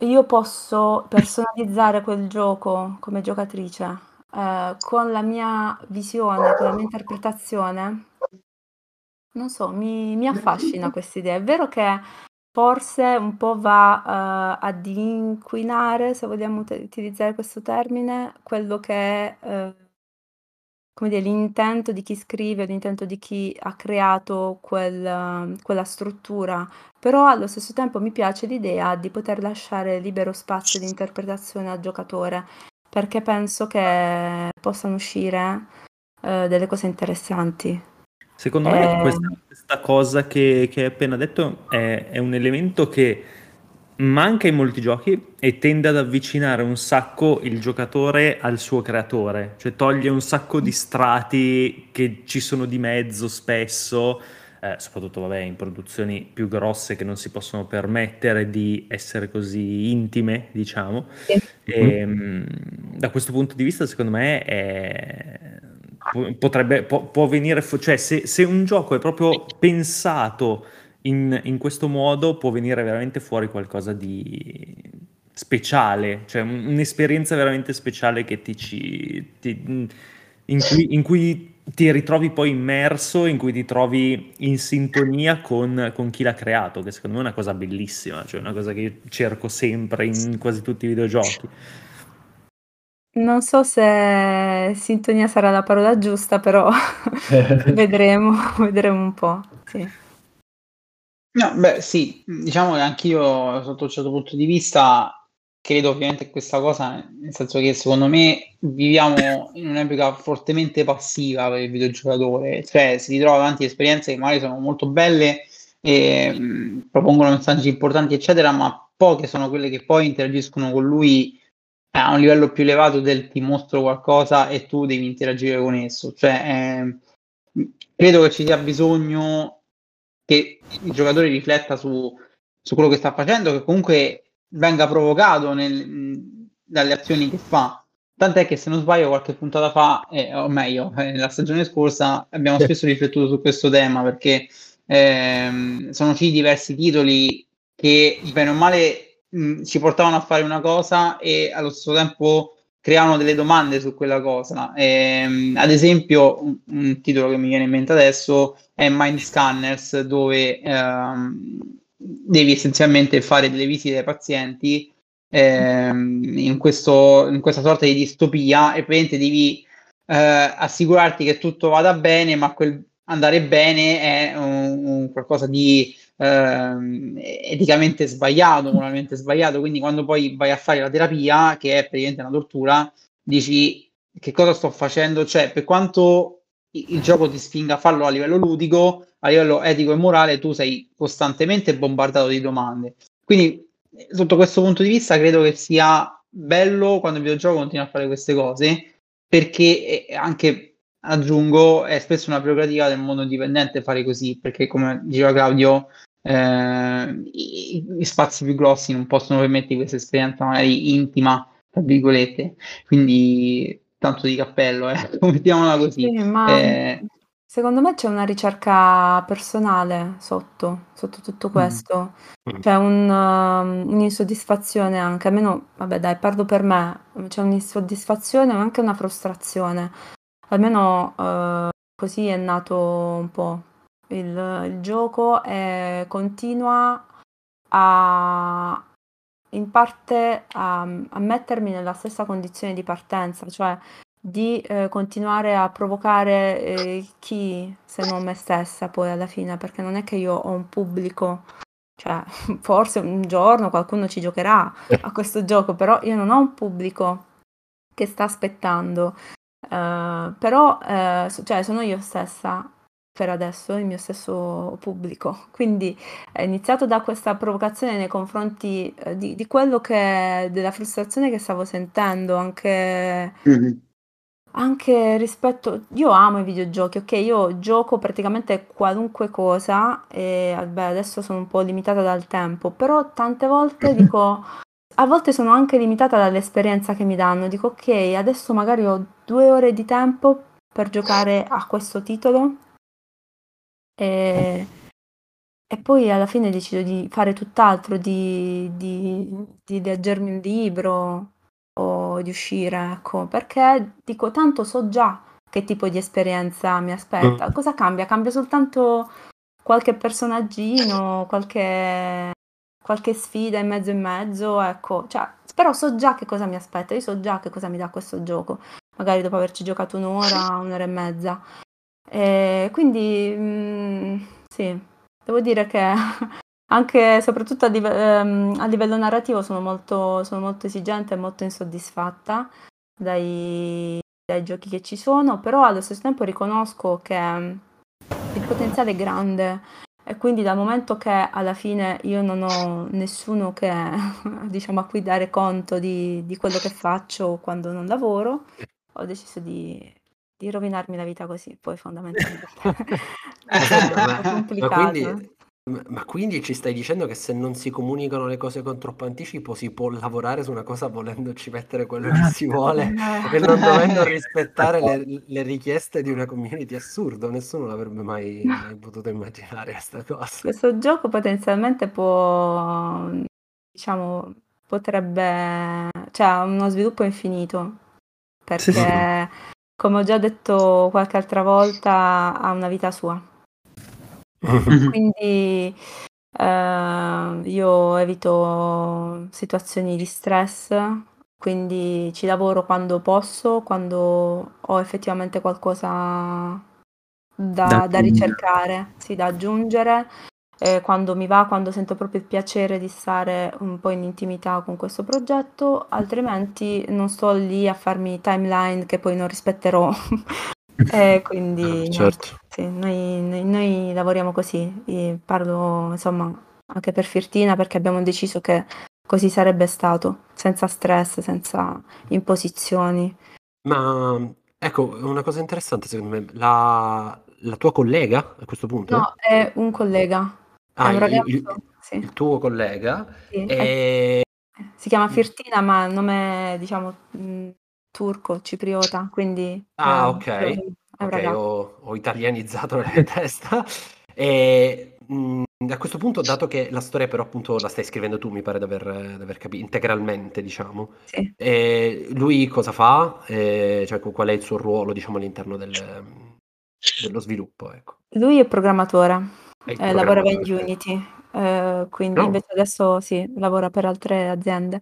io 0.00 0.24
posso 0.24 1.06
personalizzare 1.08 2.02
quel 2.02 2.28
gioco 2.28 2.96
come 3.00 3.20
giocatrice, 3.22 3.98
eh, 4.32 4.76
con 4.80 5.10
la 5.12 5.22
mia 5.22 5.78
visione, 5.88 6.54
con 6.56 6.66
la 6.66 6.72
mia 6.72 6.82
interpretazione, 6.84 8.04
non 9.32 9.48
so, 9.50 9.68
mi, 9.68 10.16
mi 10.16 10.26
affascina 10.28 10.90
questa 10.90 11.18
idea. 11.18 11.36
È 11.36 11.42
vero 11.42 11.68
che 11.68 12.00
forse 12.56 13.02
un 13.16 13.36
po' 13.36 13.60
va 13.60 14.56
eh, 14.62 14.66
ad 14.66 14.86
inquinare, 14.86 16.14
se 16.14 16.26
vogliamo 16.26 16.60
ut- 16.60 16.70
utilizzare 16.70 17.34
questo 17.34 17.60
termine, 17.60 18.32
quello 18.42 18.80
che 18.80 18.94
è 18.94 19.36
eh, 19.42 19.74
come 20.94 21.10
dire, 21.10 21.20
l'intento 21.20 21.92
di 21.92 22.02
chi 22.02 22.14
scrive, 22.16 22.64
l'intento 22.64 23.04
di 23.04 23.18
chi 23.18 23.54
ha 23.60 23.74
creato 23.76 24.58
quel, 24.62 25.58
quella 25.62 25.84
struttura, 25.84 26.66
però 26.98 27.26
allo 27.26 27.46
stesso 27.46 27.74
tempo 27.74 28.00
mi 28.00 28.10
piace 28.10 28.46
l'idea 28.46 28.96
di 28.96 29.10
poter 29.10 29.42
lasciare 29.42 29.98
libero 29.98 30.32
spazio 30.32 30.80
di 30.80 30.86
interpretazione 30.86 31.70
al 31.70 31.80
giocatore, 31.80 32.46
perché 32.88 33.20
penso 33.20 33.66
che 33.66 34.48
possano 34.58 34.94
uscire 34.94 35.66
eh, 36.22 36.48
delle 36.48 36.66
cose 36.66 36.86
interessanti. 36.86 37.95
Secondo 38.38 38.68
me 38.68 38.76
Eh, 38.78 38.96
questa, 38.98 39.28
questa 39.46 39.80
cosa 39.80 40.26
che, 40.26 40.68
che 40.70 40.80
hai 40.80 40.86
appena 40.86 41.16
detto 41.16 41.66
è, 41.68 42.08
è 42.10 42.18
un 42.18 42.34
elemento 42.34 42.88
che 42.88 43.24
manca 43.98 44.46
in 44.46 44.54
molti 44.54 44.80
giochi 44.82 45.28
e 45.38 45.58
tende 45.58 45.88
ad 45.88 45.96
avvicinare 45.96 46.62
un 46.62 46.76
sacco 46.76 47.40
il 47.42 47.60
giocatore 47.60 48.38
al 48.38 48.58
suo 48.58 48.82
creatore, 48.82 49.54
cioè 49.58 49.74
toglie 49.74 50.10
un 50.10 50.20
sacco 50.20 50.60
di 50.60 50.70
strati 50.70 51.88
che 51.92 52.22
ci 52.26 52.40
sono 52.40 52.66
di 52.66 52.78
mezzo 52.78 53.26
spesso, 53.26 54.20
eh, 54.60 54.74
soprattutto 54.78 55.22
vabbè, 55.22 55.38
in 55.38 55.56
produzioni 55.56 56.28
più 56.30 56.46
grosse 56.48 56.94
che 56.94 57.04
non 57.04 57.16
si 57.16 57.30
possono 57.30 57.64
permettere 57.66 58.50
di 58.50 58.84
essere 58.90 59.30
così 59.30 59.90
intime, 59.90 60.48
diciamo. 60.52 61.06
sì. 61.28 61.40
E, 61.64 62.04
mh, 62.06 62.98
da 62.98 63.10
questo 63.10 63.32
punto 63.32 63.54
di 63.54 63.64
vista, 63.64 63.86
secondo 63.86 64.10
me, 64.12 64.42
è- 64.44 65.60
potrebbe, 66.38 66.82
può, 66.84 67.04
può 67.10 67.26
venire, 67.26 67.62
cioè 67.62 67.96
se, 67.96 68.26
se 68.26 68.44
un 68.44 68.64
gioco 68.64 68.94
è 68.94 68.98
proprio 68.98 69.54
pensato 69.58 70.66
in, 71.02 71.38
in 71.44 71.58
questo 71.58 71.88
modo, 71.88 72.36
può 72.38 72.50
venire 72.50 72.82
veramente 72.82 73.20
fuori 73.20 73.48
qualcosa 73.48 73.92
di 73.92 74.74
speciale, 75.32 76.22
cioè 76.26 76.42
un- 76.42 76.66
un'esperienza 76.66 77.36
veramente 77.36 77.72
speciale 77.72 78.24
che 78.24 78.40
ti, 78.42 78.56
ci, 78.56 79.32
ti- 79.40 79.88
in 80.46 80.62
cui, 80.62 80.94
in 80.94 81.02
cui 81.02 81.54
ti 81.74 81.90
ritrovi 81.90 82.30
poi 82.30 82.50
immerso, 82.50 83.26
in 83.26 83.36
cui 83.36 83.52
ti 83.52 83.64
trovi 83.64 84.32
in 84.38 84.58
sintonia 84.58 85.40
con, 85.40 85.92
con 85.94 86.10
chi 86.10 86.22
l'ha 86.22 86.34
creato, 86.34 86.82
che 86.82 86.92
secondo 86.92 87.16
me 87.16 87.22
è 87.22 87.26
una 87.26 87.34
cosa 87.34 87.54
bellissima, 87.54 88.24
cioè 88.24 88.40
una 88.40 88.52
cosa 88.52 88.72
che 88.72 88.80
io 88.80 88.92
cerco 89.08 89.48
sempre 89.48 90.06
in 90.06 90.38
quasi 90.38 90.62
tutti 90.62 90.84
i 90.86 90.88
videogiochi. 90.88 91.48
Non 93.16 93.40
so 93.40 93.62
se 93.62 94.72
sintonia 94.74 95.26
sarà 95.26 95.50
la 95.50 95.62
parola 95.62 95.96
giusta, 95.96 96.38
però 96.38 96.68
vedremo, 97.72 98.32
vedremo 98.58 99.02
un 99.02 99.14
po'. 99.14 99.40
Sì. 99.64 99.88
No, 101.36 101.54
beh, 101.54 101.80
sì, 101.80 102.22
diciamo 102.26 102.74
che 102.74 102.80
anch'io 102.80 103.62
sotto 103.62 103.84
un 103.84 103.90
certo 103.90 104.10
punto 104.10 104.36
di 104.36 104.46
vista 104.46 105.12
credo 105.60 105.90
ovviamente 105.90 106.30
questa 106.30 106.60
cosa, 106.60 106.94
nel 107.20 107.34
senso 107.34 107.58
che 107.58 107.74
secondo 107.74 108.06
me 108.06 108.56
viviamo 108.60 109.50
in 109.54 109.68
un'epoca 109.68 110.14
fortemente 110.14 110.84
passiva 110.84 111.48
per 111.50 111.60
il 111.60 111.70
videogiocatore, 111.70 112.64
cioè 112.64 112.96
si 112.98 113.12
ritrova 113.12 113.38
davanti 113.38 113.64
a 113.64 113.66
esperienze 113.66 114.12
che 114.12 114.18
magari 114.18 114.40
sono 114.40 114.58
molto 114.58 114.86
belle 114.88 115.42
e 115.80 116.32
mh, 116.32 116.88
propongono 116.90 117.30
messaggi 117.30 117.68
importanti, 117.68 118.14
eccetera, 118.14 118.50
ma 118.52 118.88
poche 118.96 119.26
sono 119.26 119.48
quelle 119.48 119.68
che 119.68 119.84
poi 119.84 120.06
interagiscono 120.06 120.70
con 120.70 120.84
lui 120.84 121.38
a 122.02 122.12
un 122.12 122.20
livello 122.20 122.50
più 122.50 122.62
elevato 122.62 123.00
del 123.00 123.28
ti 123.28 123.40
mostro 123.40 123.80
qualcosa 123.80 124.48
e 124.48 124.66
tu 124.66 124.86
devi 124.86 125.06
interagire 125.06 125.58
con 125.58 125.74
esso. 125.74 126.12
Cioè, 126.12 126.42
ehm, 126.44 127.00
credo 127.94 128.22
che 128.22 128.30
ci 128.30 128.44
sia 128.44 128.58
bisogno 128.58 129.62
che 130.24 130.60
il 130.82 130.92
giocatore 130.92 131.28
rifletta 131.28 131.76
su, 131.76 132.14
su 132.60 132.74
quello 132.74 132.90
che 132.90 132.96
sta 132.96 133.12
facendo, 133.14 133.52
che 133.52 133.64
comunque 133.64 134.24
venga 134.48 134.86
provocato 134.86 135.54
nel- 135.54 136.48
dalle 136.62 136.92
azioni 136.92 137.30
che 137.30 137.38
fa. 137.38 137.82
Tant'è 138.16 138.46
che 138.46 138.56
se 138.56 138.70
non 138.70 138.80
sbaglio 138.80 139.08
qualche 139.08 139.34
puntata 139.34 139.70
fa, 139.70 140.06
eh, 140.10 140.34
o 140.34 140.48
meglio, 140.48 140.92
eh, 140.98 141.16
la 141.16 141.28
stagione 141.28 141.64
scorsa 141.64 142.26
abbiamo 142.30 142.58
spesso 142.58 142.86
riflettuto 142.86 143.28
su 143.28 143.40
questo 143.40 143.70
tema 143.70 144.02
perché 144.02 144.48
ehm, 144.86 145.90
sono 145.90 146.10
usciti 146.10 146.32
diversi 146.32 146.74
titoli 146.74 147.46
che 147.74 148.20
bene 148.32 148.50
o 148.50 148.54
male 148.54 149.05
mh, 149.36 149.64
ci 149.64 149.78
portavano 149.78 150.16
a 150.16 150.20
fare 150.20 150.42
una 150.42 150.60
cosa 150.60 151.18
e 151.18 151.52
allo 151.52 151.70
stesso 151.70 151.94
tempo 151.94 152.56
creavano 152.80 153.16
delle 153.16 153.34
domande 153.34 153.80
su 153.80 153.94
quella 153.94 154.20
cosa. 154.20 154.72
Ehm, 154.74 155.56
ad 155.56 155.70
esempio, 155.70 156.42
un, 156.42 156.56
un 156.66 157.00
titolo 157.00 157.30
che 157.30 157.36
mi 157.36 157.48
viene 157.48 157.64
in 157.64 157.70
mente 157.70 157.92
adesso 157.92 158.56
è 158.74 158.88
Mind 158.88 159.18
Scanners, 159.18 160.00
dove 160.00 160.60
ehm, 160.60 161.58
devi 161.96 162.52
essenzialmente 162.52 163.20
fare 163.20 163.50
delle 163.50 163.66
visite 163.66 163.98
ai 163.98 164.04
pazienti 164.04 164.92
ehm, 165.30 166.38
in, 166.38 166.58
questo, 166.58 167.28
in 167.28 167.40
questa 167.40 167.62
sorta 167.62 167.84
di 167.86 167.94
distopia 167.94 168.74
e 168.74 168.84
praticamente 168.84 169.18
devi 169.18 169.66
eh, 170.06 170.14
assicurarti 170.14 171.24
che 171.24 171.38
tutto 171.38 171.70
vada 171.70 171.92
bene, 171.94 172.36
ma 172.36 172.52
quel 172.52 172.84
andare 173.08 173.42
bene 173.42 174.00
è 174.00 174.36
un, 174.36 174.84
un 174.84 175.12
qualcosa 175.12 175.46
di 175.46 175.94
ehm, 176.16 177.18
eticamente 177.18 178.06
sbagliato, 178.06 178.72
moralmente 178.72 179.16
sbagliato. 179.16 179.60
Quindi, 179.60 179.78
quando 179.78 180.04
poi 180.04 180.36
vai 180.36 180.50
a 180.50 180.56
fare 180.56 180.80
la 180.80 180.90
terapia, 180.90 181.56
che 181.58 181.78
è 181.78 181.88
praticamente 181.88 182.22
una 182.22 182.30
tortura, 182.30 182.92
dici 183.22 183.90
che 184.18 184.32
cosa 184.32 184.54
sto 184.54 184.70
facendo, 184.70 185.26
cioè 185.26 185.52
per 185.52 185.64
quanto 185.64 186.40
il 186.70 187.00
gioco 187.02 187.28
ti 187.28 187.38
spinga 187.38 187.74
a 187.74 187.78
farlo 187.78 188.06
a 188.06 188.10
livello 188.10 188.36
ludico, 188.36 189.06
a 189.20 189.28
livello 189.28 189.62
etico 189.62 189.92
e 189.92 189.96
morale, 189.96 190.38
tu 190.38 190.52
sei 190.52 190.90
costantemente 190.96 191.76
bombardato 191.76 192.28
di 192.28 192.40
domande. 192.40 192.94
Quindi, 193.24 193.68
sotto 194.10 194.36
questo 194.36 194.62
punto 194.62 194.82
di 194.82 194.88
vista, 194.90 195.16
credo 195.18 195.42
che 195.42 195.52
sia 195.52 196.10
bello 196.28 197.00
quando 197.00 197.18
il 197.18 197.24
videogioco 197.24 197.56
continua 197.56 197.84
a 197.84 197.88
fare 197.88 198.06
queste 198.06 198.34
cose, 198.34 198.94
perché 199.26 200.06
anche 200.14 200.76
aggiungo, 201.00 201.84
è 201.84 201.98
spesso 201.98 202.30
una 202.30 202.40
prerogativa 202.40 202.88
del 202.88 202.98
mondo 202.98 203.22
indipendente 203.22 203.82
fare 203.82 204.04
così, 204.04 204.38
perché 204.38 204.66
come 204.66 205.00
diceva 205.04 205.32
Claudio, 205.32 205.88
eh, 206.26 207.22
i, 207.32 207.84
i, 207.98 208.04
spazi 208.04 208.44
più 208.44 208.54
grossi 208.56 208.92
non 208.92 209.06
possono 209.06 209.40
permettere 209.40 209.76
questa 209.76 209.96
esperienza 209.96 210.44
magari 210.44 210.94
intima, 210.94 211.48
tra 211.70 211.80
virgolette. 211.82 212.56
Quindi 212.86 213.80
tanto 213.96 214.26
di 214.26 214.34
cappello, 214.34 214.90
eh. 214.90 214.96
mettiamola 215.20 215.78
così. 215.78 216.02
Sì, 216.02 216.22
ma 216.24 216.58
eh, 216.58 217.06
secondo 217.46 217.80
me 217.80 217.94
c'è 217.94 218.08
una 218.08 218.24
ricerca 218.24 219.22
personale 219.24 220.16
sotto, 220.18 220.86
sotto 220.94 221.20
tutto 221.20 221.48
mm. 221.48 221.52
questo. 221.52 222.14
Mm. 222.50 222.60
C'è 222.60 222.74
un, 222.74 223.08
um, 223.08 223.92
un'insoddisfazione 223.92 224.98
anche, 224.98 225.28
almeno, 225.28 225.68
vabbè 225.76 226.00
dai, 226.00 226.16
parlo 226.16 226.44
per 226.44 226.62
me, 226.64 227.00
c'è 227.28 227.40
un'insoddisfazione 227.40 228.52
ma 228.52 228.60
anche 228.60 228.80
una 228.80 228.94
frustrazione. 228.94 229.92
Almeno 230.48 231.14
uh, 231.16 231.68
così 231.94 232.26
è 232.26 232.36
nato 232.36 232.76
un 232.76 233.30
po' 233.30 233.62
il, 234.08 234.62
il 234.66 234.80
gioco 234.80 235.42
e 235.42 236.04
continua 236.08 237.04
a, 237.68 238.84
in 239.50 239.70
parte 239.70 240.44
a, 240.52 240.80
a 240.82 241.18
mettermi 241.18 241.70
nella 241.70 241.92
stessa 241.92 242.24
condizione 242.24 242.74
di 242.74 242.82
partenza, 242.82 243.48
cioè 243.48 243.78
di 244.20 244.60
eh, 244.60 244.88
continuare 244.88 245.54
a 245.54 245.68
provocare 245.68 246.60
eh, 246.60 247.06
chi 247.20 247.74
se 247.84 248.08
non 248.08 248.24
me 248.24 248.34
stessa 248.34 248.88
poi 248.88 249.10
alla 249.10 249.26
fine, 249.26 249.56
perché 249.56 249.82
non 249.82 249.94
è 249.94 250.02
che 250.02 250.16
io 250.16 250.34
ho 250.34 250.50
un 250.50 250.68
pubblico, 250.68 251.44
cioè 251.94 252.22
forse 252.60 252.98
un 252.98 253.22
giorno 253.22 253.70
qualcuno 253.70 254.08
ci 254.08 254.20
giocherà 254.20 254.72
a 255.00 255.12
questo 255.12 255.44
gioco, 255.44 255.74
però 255.74 256.00
io 256.02 256.16
non 256.16 256.30
ho 256.30 256.38
un 256.38 256.54
pubblico 256.54 257.24
che 257.94 258.06
sta 258.06 258.24
aspettando, 258.24 259.16
uh, 259.70 260.34
però 260.38 260.78
uh, 260.78 261.44
cioè, 261.44 261.62
sono 261.62 261.80
io 261.80 262.00
stessa 262.00 262.68
per 263.16 263.30
adesso 263.30 263.72
il 263.76 263.86
mio 263.86 263.96
stesso 263.96 264.76
pubblico. 264.78 265.46
Quindi 265.50 265.98
è 266.30 266.42
iniziato 266.42 266.86
da 266.86 267.00
questa 267.00 267.34
provocazione 267.34 267.96
nei 267.96 268.08
confronti 268.08 268.94
eh, 268.94 269.16
di, 269.16 269.34
di, 269.34 269.46
quello 269.46 269.80
che 269.80 270.50
della 270.52 270.70
frustrazione 270.70 271.30
che 271.30 271.38
stavo 271.38 271.64
sentendo 271.64 272.36
anche, 272.36 273.32
mm-hmm. 273.48 273.72
anche 274.52 275.16
rispetto. 275.16 275.86
Io 275.94 276.10
amo 276.10 276.40
i 276.40 276.44
videogiochi, 276.44 276.98
ok? 276.98 277.12
Io 277.12 277.58
gioco 277.58 277.96
praticamente 277.96 278.66
qualunque 278.66 279.30
cosa 279.30 280.04
e 280.08 280.54
beh, 280.70 280.84
adesso 280.84 281.22
sono 281.22 281.38
un 281.38 281.46
po' 281.46 281.62
limitata 281.62 282.02
dal 282.02 282.26
tempo, 282.26 282.70
però 282.70 283.12
tante 283.14 283.46
volte 283.46 283.88
mm-hmm. 283.88 283.96
dico. 283.96 284.44
A 284.98 285.04
volte 285.04 285.32
sono 285.32 285.50
anche 285.50 285.76
limitata 285.76 286.16
dall'esperienza 286.16 286.94
che 286.94 287.04
mi 287.04 287.16
danno. 287.16 287.48
Dico, 287.48 287.66
ok, 287.68 288.14
adesso 288.16 288.54
magari 288.54 288.86
ho 288.86 289.04
due 289.26 289.50
ore 289.50 289.74
di 289.74 289.84
tempo 289.84 290.42
per 290.72 290.88
giocare 290.88 291.44
a 291.46 291.66
questo 291.66 292.02
titolo 292.02 292.56
e, 293.98 294.66
e 295.66 295.76
poi 295.78 296.10
alla 296.10 296.26
fine 296.26 296.50
decido 296.50 296.82
di 296.82 297.08
fare 297.10 297.32
tutt'altro, 297.32 297.96
di, 297.96 298.70
di, 298.76 299.46
di 299.64 299.82
leggermi 299.82 300.30
un 300.30 300.40
libro 300.40 301.32
o 301.78 302.22
di 302.22 302.30
uscire, 302.30 302.92
ecco, 302.92 303.26
perché 303.26 303.94
dico 304.04 304.30
tanto 304.30 304.64
so 304.64 304.88
già 304.88 305.22
che 305.50 305.64
tipo 305.64 305.88
di 305.88 305.98
esperienza 305.98 306.78
mi 306.80 306.92
aspetta. 306.92 307.48
Mm. 307.48 307.52
Cosa 307.52 307.74
cambia? 307.74 308.06
Cambia 308.06 308.30
soltanto 308.30 309.10
qualche 309.62 309.94
personaggino, 309.94 311.24
qualche, 311.28 312.30
qualche 312.82 313.14
sfida 313.14 313.58
in 313.58 313.66
mezzo 313.66 313.90
in 313.90 314.00
mezzo, 314.00 314.60
ecco, 314.60 315.06
cioè, 315.08 315.28
però 315.54 315.72
so 315.72 315.96
già 315.96 316.14
che 316.14 316.26
cosa 316.26 316.46
mi 316.46 316.54
aspetta, 316.54 316.94
io 316.94 317.00
so 317.00 317.18
già 317.20 317.40
che 317.40 317.50
cosa 317.50 317.68
mi 317.68 317.78
dà 317.78 317.88
questo 317.88 318.22
gioco, 318.22 318.60
magari 318.96 319.22
dopo 319.22 319.36
averci 319.36 319.64
giocato 319.64 319.96
un'ora, 319.96 320.58
un'ora 320.58 320.84
e 320.84 320.86
mezza. 320.86 321.40
E 322.08 322.70
quindi 322.72 323.34
mh, 323.36 324.26
sì, 324.48 324.78
devo 325.24 325.40
dire 325.40 325.66
che 325.66 325.92
anche 326.72 327.20
soprattutto 327.20 327.64
a, 327.66 327.68
live- 327.68 327.94
ehm, 327.94 328.56
a 328.58 328.66
livello 328.66 328.96
narrativo 328.96 329.42
sono 329.42 329.60
molto, 329.60 330.24
sono 330.24 330.40
molto 330.40 330.66
esigente 330.66 331.14
e 331.14 331.18
molto 331.18 331.44
insoddisfatta 331.44 332.48
dai, 332.98 333.98
dai 334.24 334.42
giochi 334.42 334.68
che 334.68 334.80
ci 334.82 334.96
sono, 334.96 335.40
però 335.40 335.64
allo 335.64 335.80
stesso 335.80 336.02
tempo 336.02 336.24
riconosco 336.24 337.00
che 337.02 337.14
il 337.14 338.46
potenziale 338.46 338.92
è 338.92 338.96
grande 338.96 339.60
e 340.04 340.16
quindi 340.16 340.42
dal 340.42 340.56
momento 340.56 340.96
che 340.96 341.10
alla 341.10 341.54
fine 341.54 341.98
io 342.04 342.22
non 342.22 342.42
ho 342.42 342.86
nessuno 342.90 343.52
che 343.52 343.72
diciamo 344.46 344.80
a 344.80 344.84
cui 344.84 345.02
dare 345.02 345.30
conto 345.30 345.78
di, 345.78 346.24
di 346.26 346.36
quello 346.36 346.58
che 346.58 346.68
faccio 346.70 347.38
quando 347.42 347.72
non 347.72 347.86
lavoro, 347.86 348.44
ho 348.94 349.04
deciso 349.04 349.40
di 349.40 349.92
di 350.36 350.50
rovinarmi 350.50 350.96
la 350.96 351.04
vita 351.04 351.26
così, 351.26 351.56
poi 351.60 351.76
fondamentalmente. 351.76 352.46
È 353.46 353.94
ma, 353.94 354.20
ma, 354.22 354.68
quindi, 354.68 355.30
ma 355.88 356.04
quindi 356.04 356.42
ci 356.42 356.52
stai 356.52 356.72
dicendo 356.72 357.06
che 357.06 357.14
se 357.14 357.32
non 357.32 357.54
si 357.54 357.70
comunicano 357.70 358.26
le 358.26 358.36
cose 358.36 358.62
con 358.62 358.78
troppo 358.78 359.04
anticipo 359.04 359.54
si 359.54 359.70
può 359.70 359.88
lavorare 359.88 360.44
su 360.44 360.50
una 360.50 360.62
cosa 360.62 360.88
volendoci 360.88 361.50
mettere 361.50 361.86
quello 361.86 362.10
che 362.10 362.22
si 362.32 362.46
vuole 362.50 362.94
e 363.32 363.38
non 363.38 363.58
dovendo 363.58 364.04
rispettare 364.04 364.80
le, 364.80 365.22
le 365.24 365.42
richieste 365.42 366.02
di 366.02 366.10
una 366.10 366.26
community 366.26 366.74
assurdo, 366.74 367.30
nessuno 367.30 367.66
l'avrebbe 367.66 368.02
mai, 368.02 368.42
mai 368.44 368.76
potuto 368.76 369.08
immaginare 369.08 369.72
questa 369.72 370.04
cosa. 370.04 370.40
Questo 370.42 370.78
gioco 370.78 371.08
potenzialmente 371.08 371.88
può, 371.88 373.08
diciamo, 373.72 374.34
potrebbe, 374.68 375.88
cioè 376.10 376.26
ha 376.26 376.44
uno 376.44 376.68
sviluppo 376.68 377.04
infinito 377.04 377.78
perché 378.44 378.72
sì, 378.72 378.72
sì 378.72 379.54
come 379.76 379.98
ho 380.00 380.02
già 380.02 380.18
detto 380.18 380.88
qualche 380.90 381.16
altra 381.16 381.42
volta, 381.42 382.38
ha 382.40 382.50
una 382.52 382.68
vita 382.68 382.90
sua. 382.90 383.20
Quindi 384.90 385.74
eh, 386.38 387.40
io 387.44 387.96
evito 387.96 389.28
situazioni 389.30 389.96
di 389.96 390.04
stress, 390.04 390.74
quindi 391.38 392.12
ci 392.14 392.26
lavoro 392.26 392.64
quando 392.64 393.00
posso, 393.00 393.60
quando 393.62 394.52
ho 394.60 394.80
effettivamente 394.80 395.40
qualcosa 395.40 396.58
da, 397.34 397.66
da, 397.66 397.86
da 397.86 397.98
ricercare, 398.00 398.94
sì, 398.96 399.14
da 399.14 399.26
aggiungere 399.26 400.08
eh, 400.58 400.80
quando 400.80 401.14
mi 401.14 401.26
va, 401.26 401.46
quando 401.46 401.70
sento 401.70 401.94
proprio 401.94 402.20
il 402.20 402.26
piacere 402.26 402.78
di 402.78 402.88
stare 402.88 403.54
un 403.58 403.78
po' 403.78 403.90
in 403.90 404.02
intimità 404.02 404.62
con 404.62 404.76
questo 404.76 405.04
progetto, 405.04 405.86
altrimenti 405.88 406.84
non 406.88 407.08
sto 407.08 407.32
lì 407.32 407.68
a 407.68 407.74
farmi 407.74 408.20
timeline 408.20 408.86
che 408.86 408.98
poi 408.98 409.16
non 409.16 409.28
rispetterò. 409.28 409.90
e 410.92 411.22
quindi 411.22 411.90
certo. 411.90 412.28
no, 412.32 412.38
sì, 412.48 412.66
noi, 412.68 413.20
noi, 413.22 413.44
noi, 413.44 413.92
lavoriamo 413.92 414.32
così, 414.32 414.82
Io 414.86 415.18
parlo 415.24 415.88
insomma 415.92 416.32
anche 416.66 416.92
per 416.92 417.04
Firtina 417.04 417.54
perché 417.56 417.76
abbiamo 417.76 418.02
deciso 418.02 418.40
che 418.40 418.64
così 419.06 419.30
sarebbe 419.30 419.66
stato, 419.66 420.24
senza 420.34 420.66
stress, 420.66 421.20
senza 421.20 421.80
imposizioni. 422.08 423.14
Ma 423.68 424.18
ecco, 424.58 424.98
una 425.00 425.22
cosa 425.22 425.40
interessante 425.40 425.86
secondo 425.86 426.16
me, 426.16 426.26
la, 426.32 427.18
la 427.40 427.56
tua 427.56 427.72
collega 427.72 428.36
a 428.38 428.44
questo 428.44 428.66
punto? 428.66 428.96
No, 428.96 429.14
è 429.16 429.52
un 429.54 429.70
collega. 429.70 430.44
Ah, 430.78 430.92
il, 430.92 430.98
ragazzo, 430.98 431.28
il, 431.28 431.44
sì. 431.80 431.96
il, 431.96 432.12
tuo 432.12 432.38
collega. 432.38 433.06
Sì, 433.28 433.46
e... 433.46 434.22
Si 434.74 434.88
chiama 434.88 435.08
Firtina, 435.08 435.60
ma 435.60 435.86
il 435.86 435.94
nome, 435.94 436.56
diciamo, 436.58 436.96
mh, 437.10 437.48
turco, 437.90 438.40
cipriota, 438.42 439.08
quindi... 439.10 439.64
Ah, 439.76 440.04
eh, 440.04 440.08
ok. 440.08 440.26
È 440.26 441.04
okay 441.04 441.26
ho, 441.26 441.78
ho, 441.80 441.96
italianizzato 441.96 442.76
la 442.76 442.90
testa. 443.04 443.64
E 444.14 444.96
mh, 445.06 445.42
a 445.68 445.78
questo 445.78 445.96
punto, 445.96 446.20
dato 446.20 446.46
che 446.46 446.68
la 446.70 446.80
storia 446.80 447.08
però 447.08 447.22
appunto 447.22 447.58
la 447.58 447.68
stai 447.68 447.84
scrivendo 447.84 448.18
tu, 448.18 448.28
mi 448.28 448.42
pare 448.42 448.58
di 448.58 448.64
aver, 448.64 448.86
aver 448.86 449.38
capito, 449.38 449.64
integralmente, 449.64 450.42
diciamo. 450.42 450.92
Sì. 451.04 451.32
E 451.36 452.08
lui 452.12 452.46
cosa 452.48 452.72
fa? 452.72 453.22
E, 453.26 453.84
cioè, 453.86 454.00
qual 454.00 454.28
è 454.28 454.32
il 454.32 454.42
suo 454.42 454.58
ruolo, 454.58 454.92
diciamo, 454.92 455.16
all'interno 455.16 455.56
del, 455.56 455.72
dello 457.02 457.20
sviluppo, 457.20 457.72
ecco. 457.72 457.96
Lui 458.10 458.38
è 458.38 458.46
programmatore. 458.46 459.44
Eh, 459.68 459.92
lavorava 459.92 460.30
in 460.30 460.40
Unity, 460.44 461.00
eh, 461.32 461.86
quindi 461.90 462.20
No. 462.20 462.26
invece 462.26 462.46
adesso 462.52 463.00
sì, 463.00 463.28
lavora 463.36 463.68
per 463.70 463.84
altre 463.84 464.28
aziende. 464.28 464.80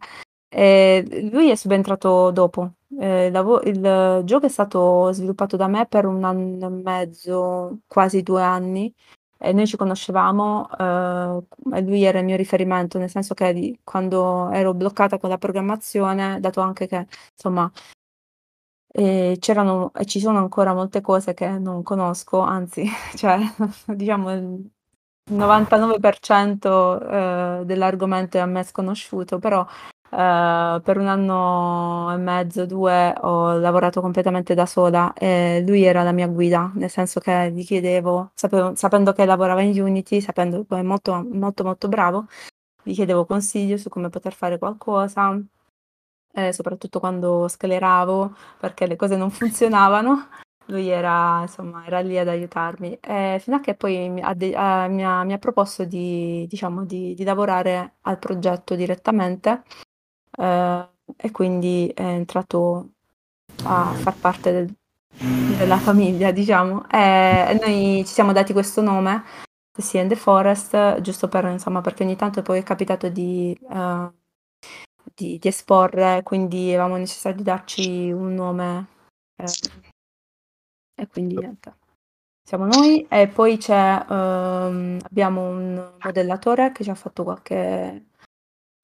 E 0.49 1.29
lui 1.33 1.51
è 1.51 1.55
subentrato 1.57 2.31
dopo. 2.31 2.75
Eh, 3.01 3.27
il 3.27 3.33
lavo 3.33 3.61
il 3.63 4.23
gioco 4.25 4.47
è 4.47 4.49
stato 4.49 5.11
sviluppato 5.13 5.57
da 5.57 5.69
me 5.69 5.87
per 5.87 6.07
1 6.07 6.23
anno 6.25 6.67
e 6.67 6.71
mezzo, 6.71 7.81
quasi 7.87 8.23
2 8.23 8.43
anni, 8.43 8.93
e 9.39 9.53
noi 9.53 9.67
ci 9.67 9.77
conoscevamo, 9.77 10.69
ehm, 10.79 11.47
e 11.75 11.81
lui 11.83 12.05
era 12.05 12.19
il 12.21 12.25
mio 12.27 12.37
riferimento, 12.37 12.99
nel 12.99 13.11
senso 13.11 13.35
che 13.35 13.53
di 13.55 13.79
quando 13.83 14.51
ero 14.51 14.75
bloccata 14.75 15.19
con 15.19 15.31
la 15.31 15.39
programmazione, 15.39 16.41
dato 16.41 16.61
anche 16.61 16.87
che, 16.87 17.07
insomma 17.35 17.71
E 18.97 19.37
c'erano 19.41 19.93
e 19.95 20.05
ci 20.07 20.21
sono 20.21 20.39
ancora 20.39 20.73
molte 20.73 21.01
cose 21.01 21.35
che 21.35 21.49
non 21.59 21.83
conosco, 21.83 22.39
anzi, 22.41 22.85
cioè 23.17 23.39
diciamo 23.87 24.31
99% 25.31 27.61
eh, 27.61 27.65
dell'argomento 27.65 28.37
è 28.37 28.41
a 28.41 28.47
me 28.47 28.63
sconosciuto, 28.63 29.39
però 29.39 29.67
eh, 30.11 30.81
per 30.83 30.99
un 30.99 31.07
anno 31.07 32.13
e 32.13 32.17
mezzo, 32.19 32.67
due, 32.67 33.15
ho 33.21 33.57
lavorato 33.59 34.01
completamente 34.01 34.55
da 34.55 34.67
sola 34.67 35.13
e 35.15 35.63
lui 35.67 35.83
era 35.83 36.03
la 36.03 36.13
mia 36.13 36.29
guida, 36.29 36.71
nel 36.75 36.91
senso 36.91 37.21
che 37.21 37.51
gli 37.53 37.65
chiedevo, 37.65 38.33
sapevo, 38.35 38.75
sapendo 38.77 39.13
che 39.13 39.25
lavorava 39.25 39.63
in 39.63 39.81
Unity, 39.81 40.21
sapendo 40.21 40.65
che 40.69 40.77
è 40.77 40.83
molto, 40.83 41.27
molto, 41.33 41.65
molto 41.65 41.89
bravo, 41.89 42.27
gli 42.83 42.95
chiedevo 42.95 43.25
consigli 43.27 43.77
su 43.79 43.89
come 43.89 44.11
poter 44.11 44.35
fare 44.35 44.59
qualcosa, 44.59 45.39
eh, 46.33 46.53
soprattutto 46.53 47.01
quando 47.01 47.49
scleravo 47.49 48.35
perché 48.59 48.87
le 48.87 48.97
cose 48.97 49.17
non 49.17 49.31
funzionavano. 49.31 50.29
Lui 50.67 50.89
era, 50.89 51.43
insomma, 51.43 51.85
era 51.87 52.01
lì 52.01 52.19
ad 52.19 52.29
aiutarmi, 52.29 52.99
e 53.01 53.39
fino 53.41 53.57
a 53.57 53.61
che 53.61 53.75
poi 53.75 54.09
mi 54.09 54.21
ha, 54.23 54.33
de- 54.35 54.55
ha- 54.57 54.89
mi 54.89 55.05
ha- 55.05 55.23
mi 55.25 55.33
ha 55.35 55.39
proposto 55.39 55.85
di, 55.85 56.47
diciamo, 56.49 56.85
di, 56.85 57.15
di 57.15 57.25
lavorare 57.25 57.97
al 58.03 58.19
progetto 58.19 58.75
direttamente 58.75 59.63
eh, 60.39 60.89
e 61.17 61.31
quindi 61.31 61.89
è 61.95 62.03
entrato 62.03 62.89
a 63.65 63.93
far 63.95 64.15
parte 64.19 64.53
del- 64.53 64.75
della 65.59 65.79
famiglia, 65.79 66.31
diciamo. 66.31 66.89
E, 66.91 66.99
e 67.51 67.59
noi 67.63 68.05
ci 68.07 68.13
siamo 68.13 68.33
dati 68.33 68.53
questo 68.53 68.81
nome, 68.83 69.23
Sea 69.77 70.01
and 70.03 70.11
the 70.11 70.17
Forest, 70.17 71.01
giusto 71.01 71.29
per, 71.29 71.45
insomma, 71.47 71.81
perché 71.81 72.05
ogni 72.05 72.17
tanto 72.17 72.43
poi 72.43 72.61
è 72.61 72.63
capitato 72.63 73.09
di, 73.09 73.57
eh, 73.71 74.09
di, 75.15 75.39
di 75.39 75.49
esporre, 75.49 76.23
quindi 76.23 76.69
avevamo 76.69 76.97
necessità 76.97 77.33
di 77.33 77.43
darci 77.43 78.11
un 78.11 78.35
nome. 78.35 78.87
eh, 79.37 79.45
e 80.95 81.09
quindi 81.09 81.37
niente. 81.37 81.75
Siamo 82.47 82.67
noi 82.67 83.07
e 83.09 83.27
poi 83.29 83.57
c'è, 83.57 84.05
ehm, 84.09 84.99
abbiamo 85.03 85.49
un 85.49 85.93
modellatore 86.03 86.73
che 86.73 86.85
ci 86.85 86.91
ha 86.91 86.95
fatto 86.95 87.25
qualche, 87.25 88.07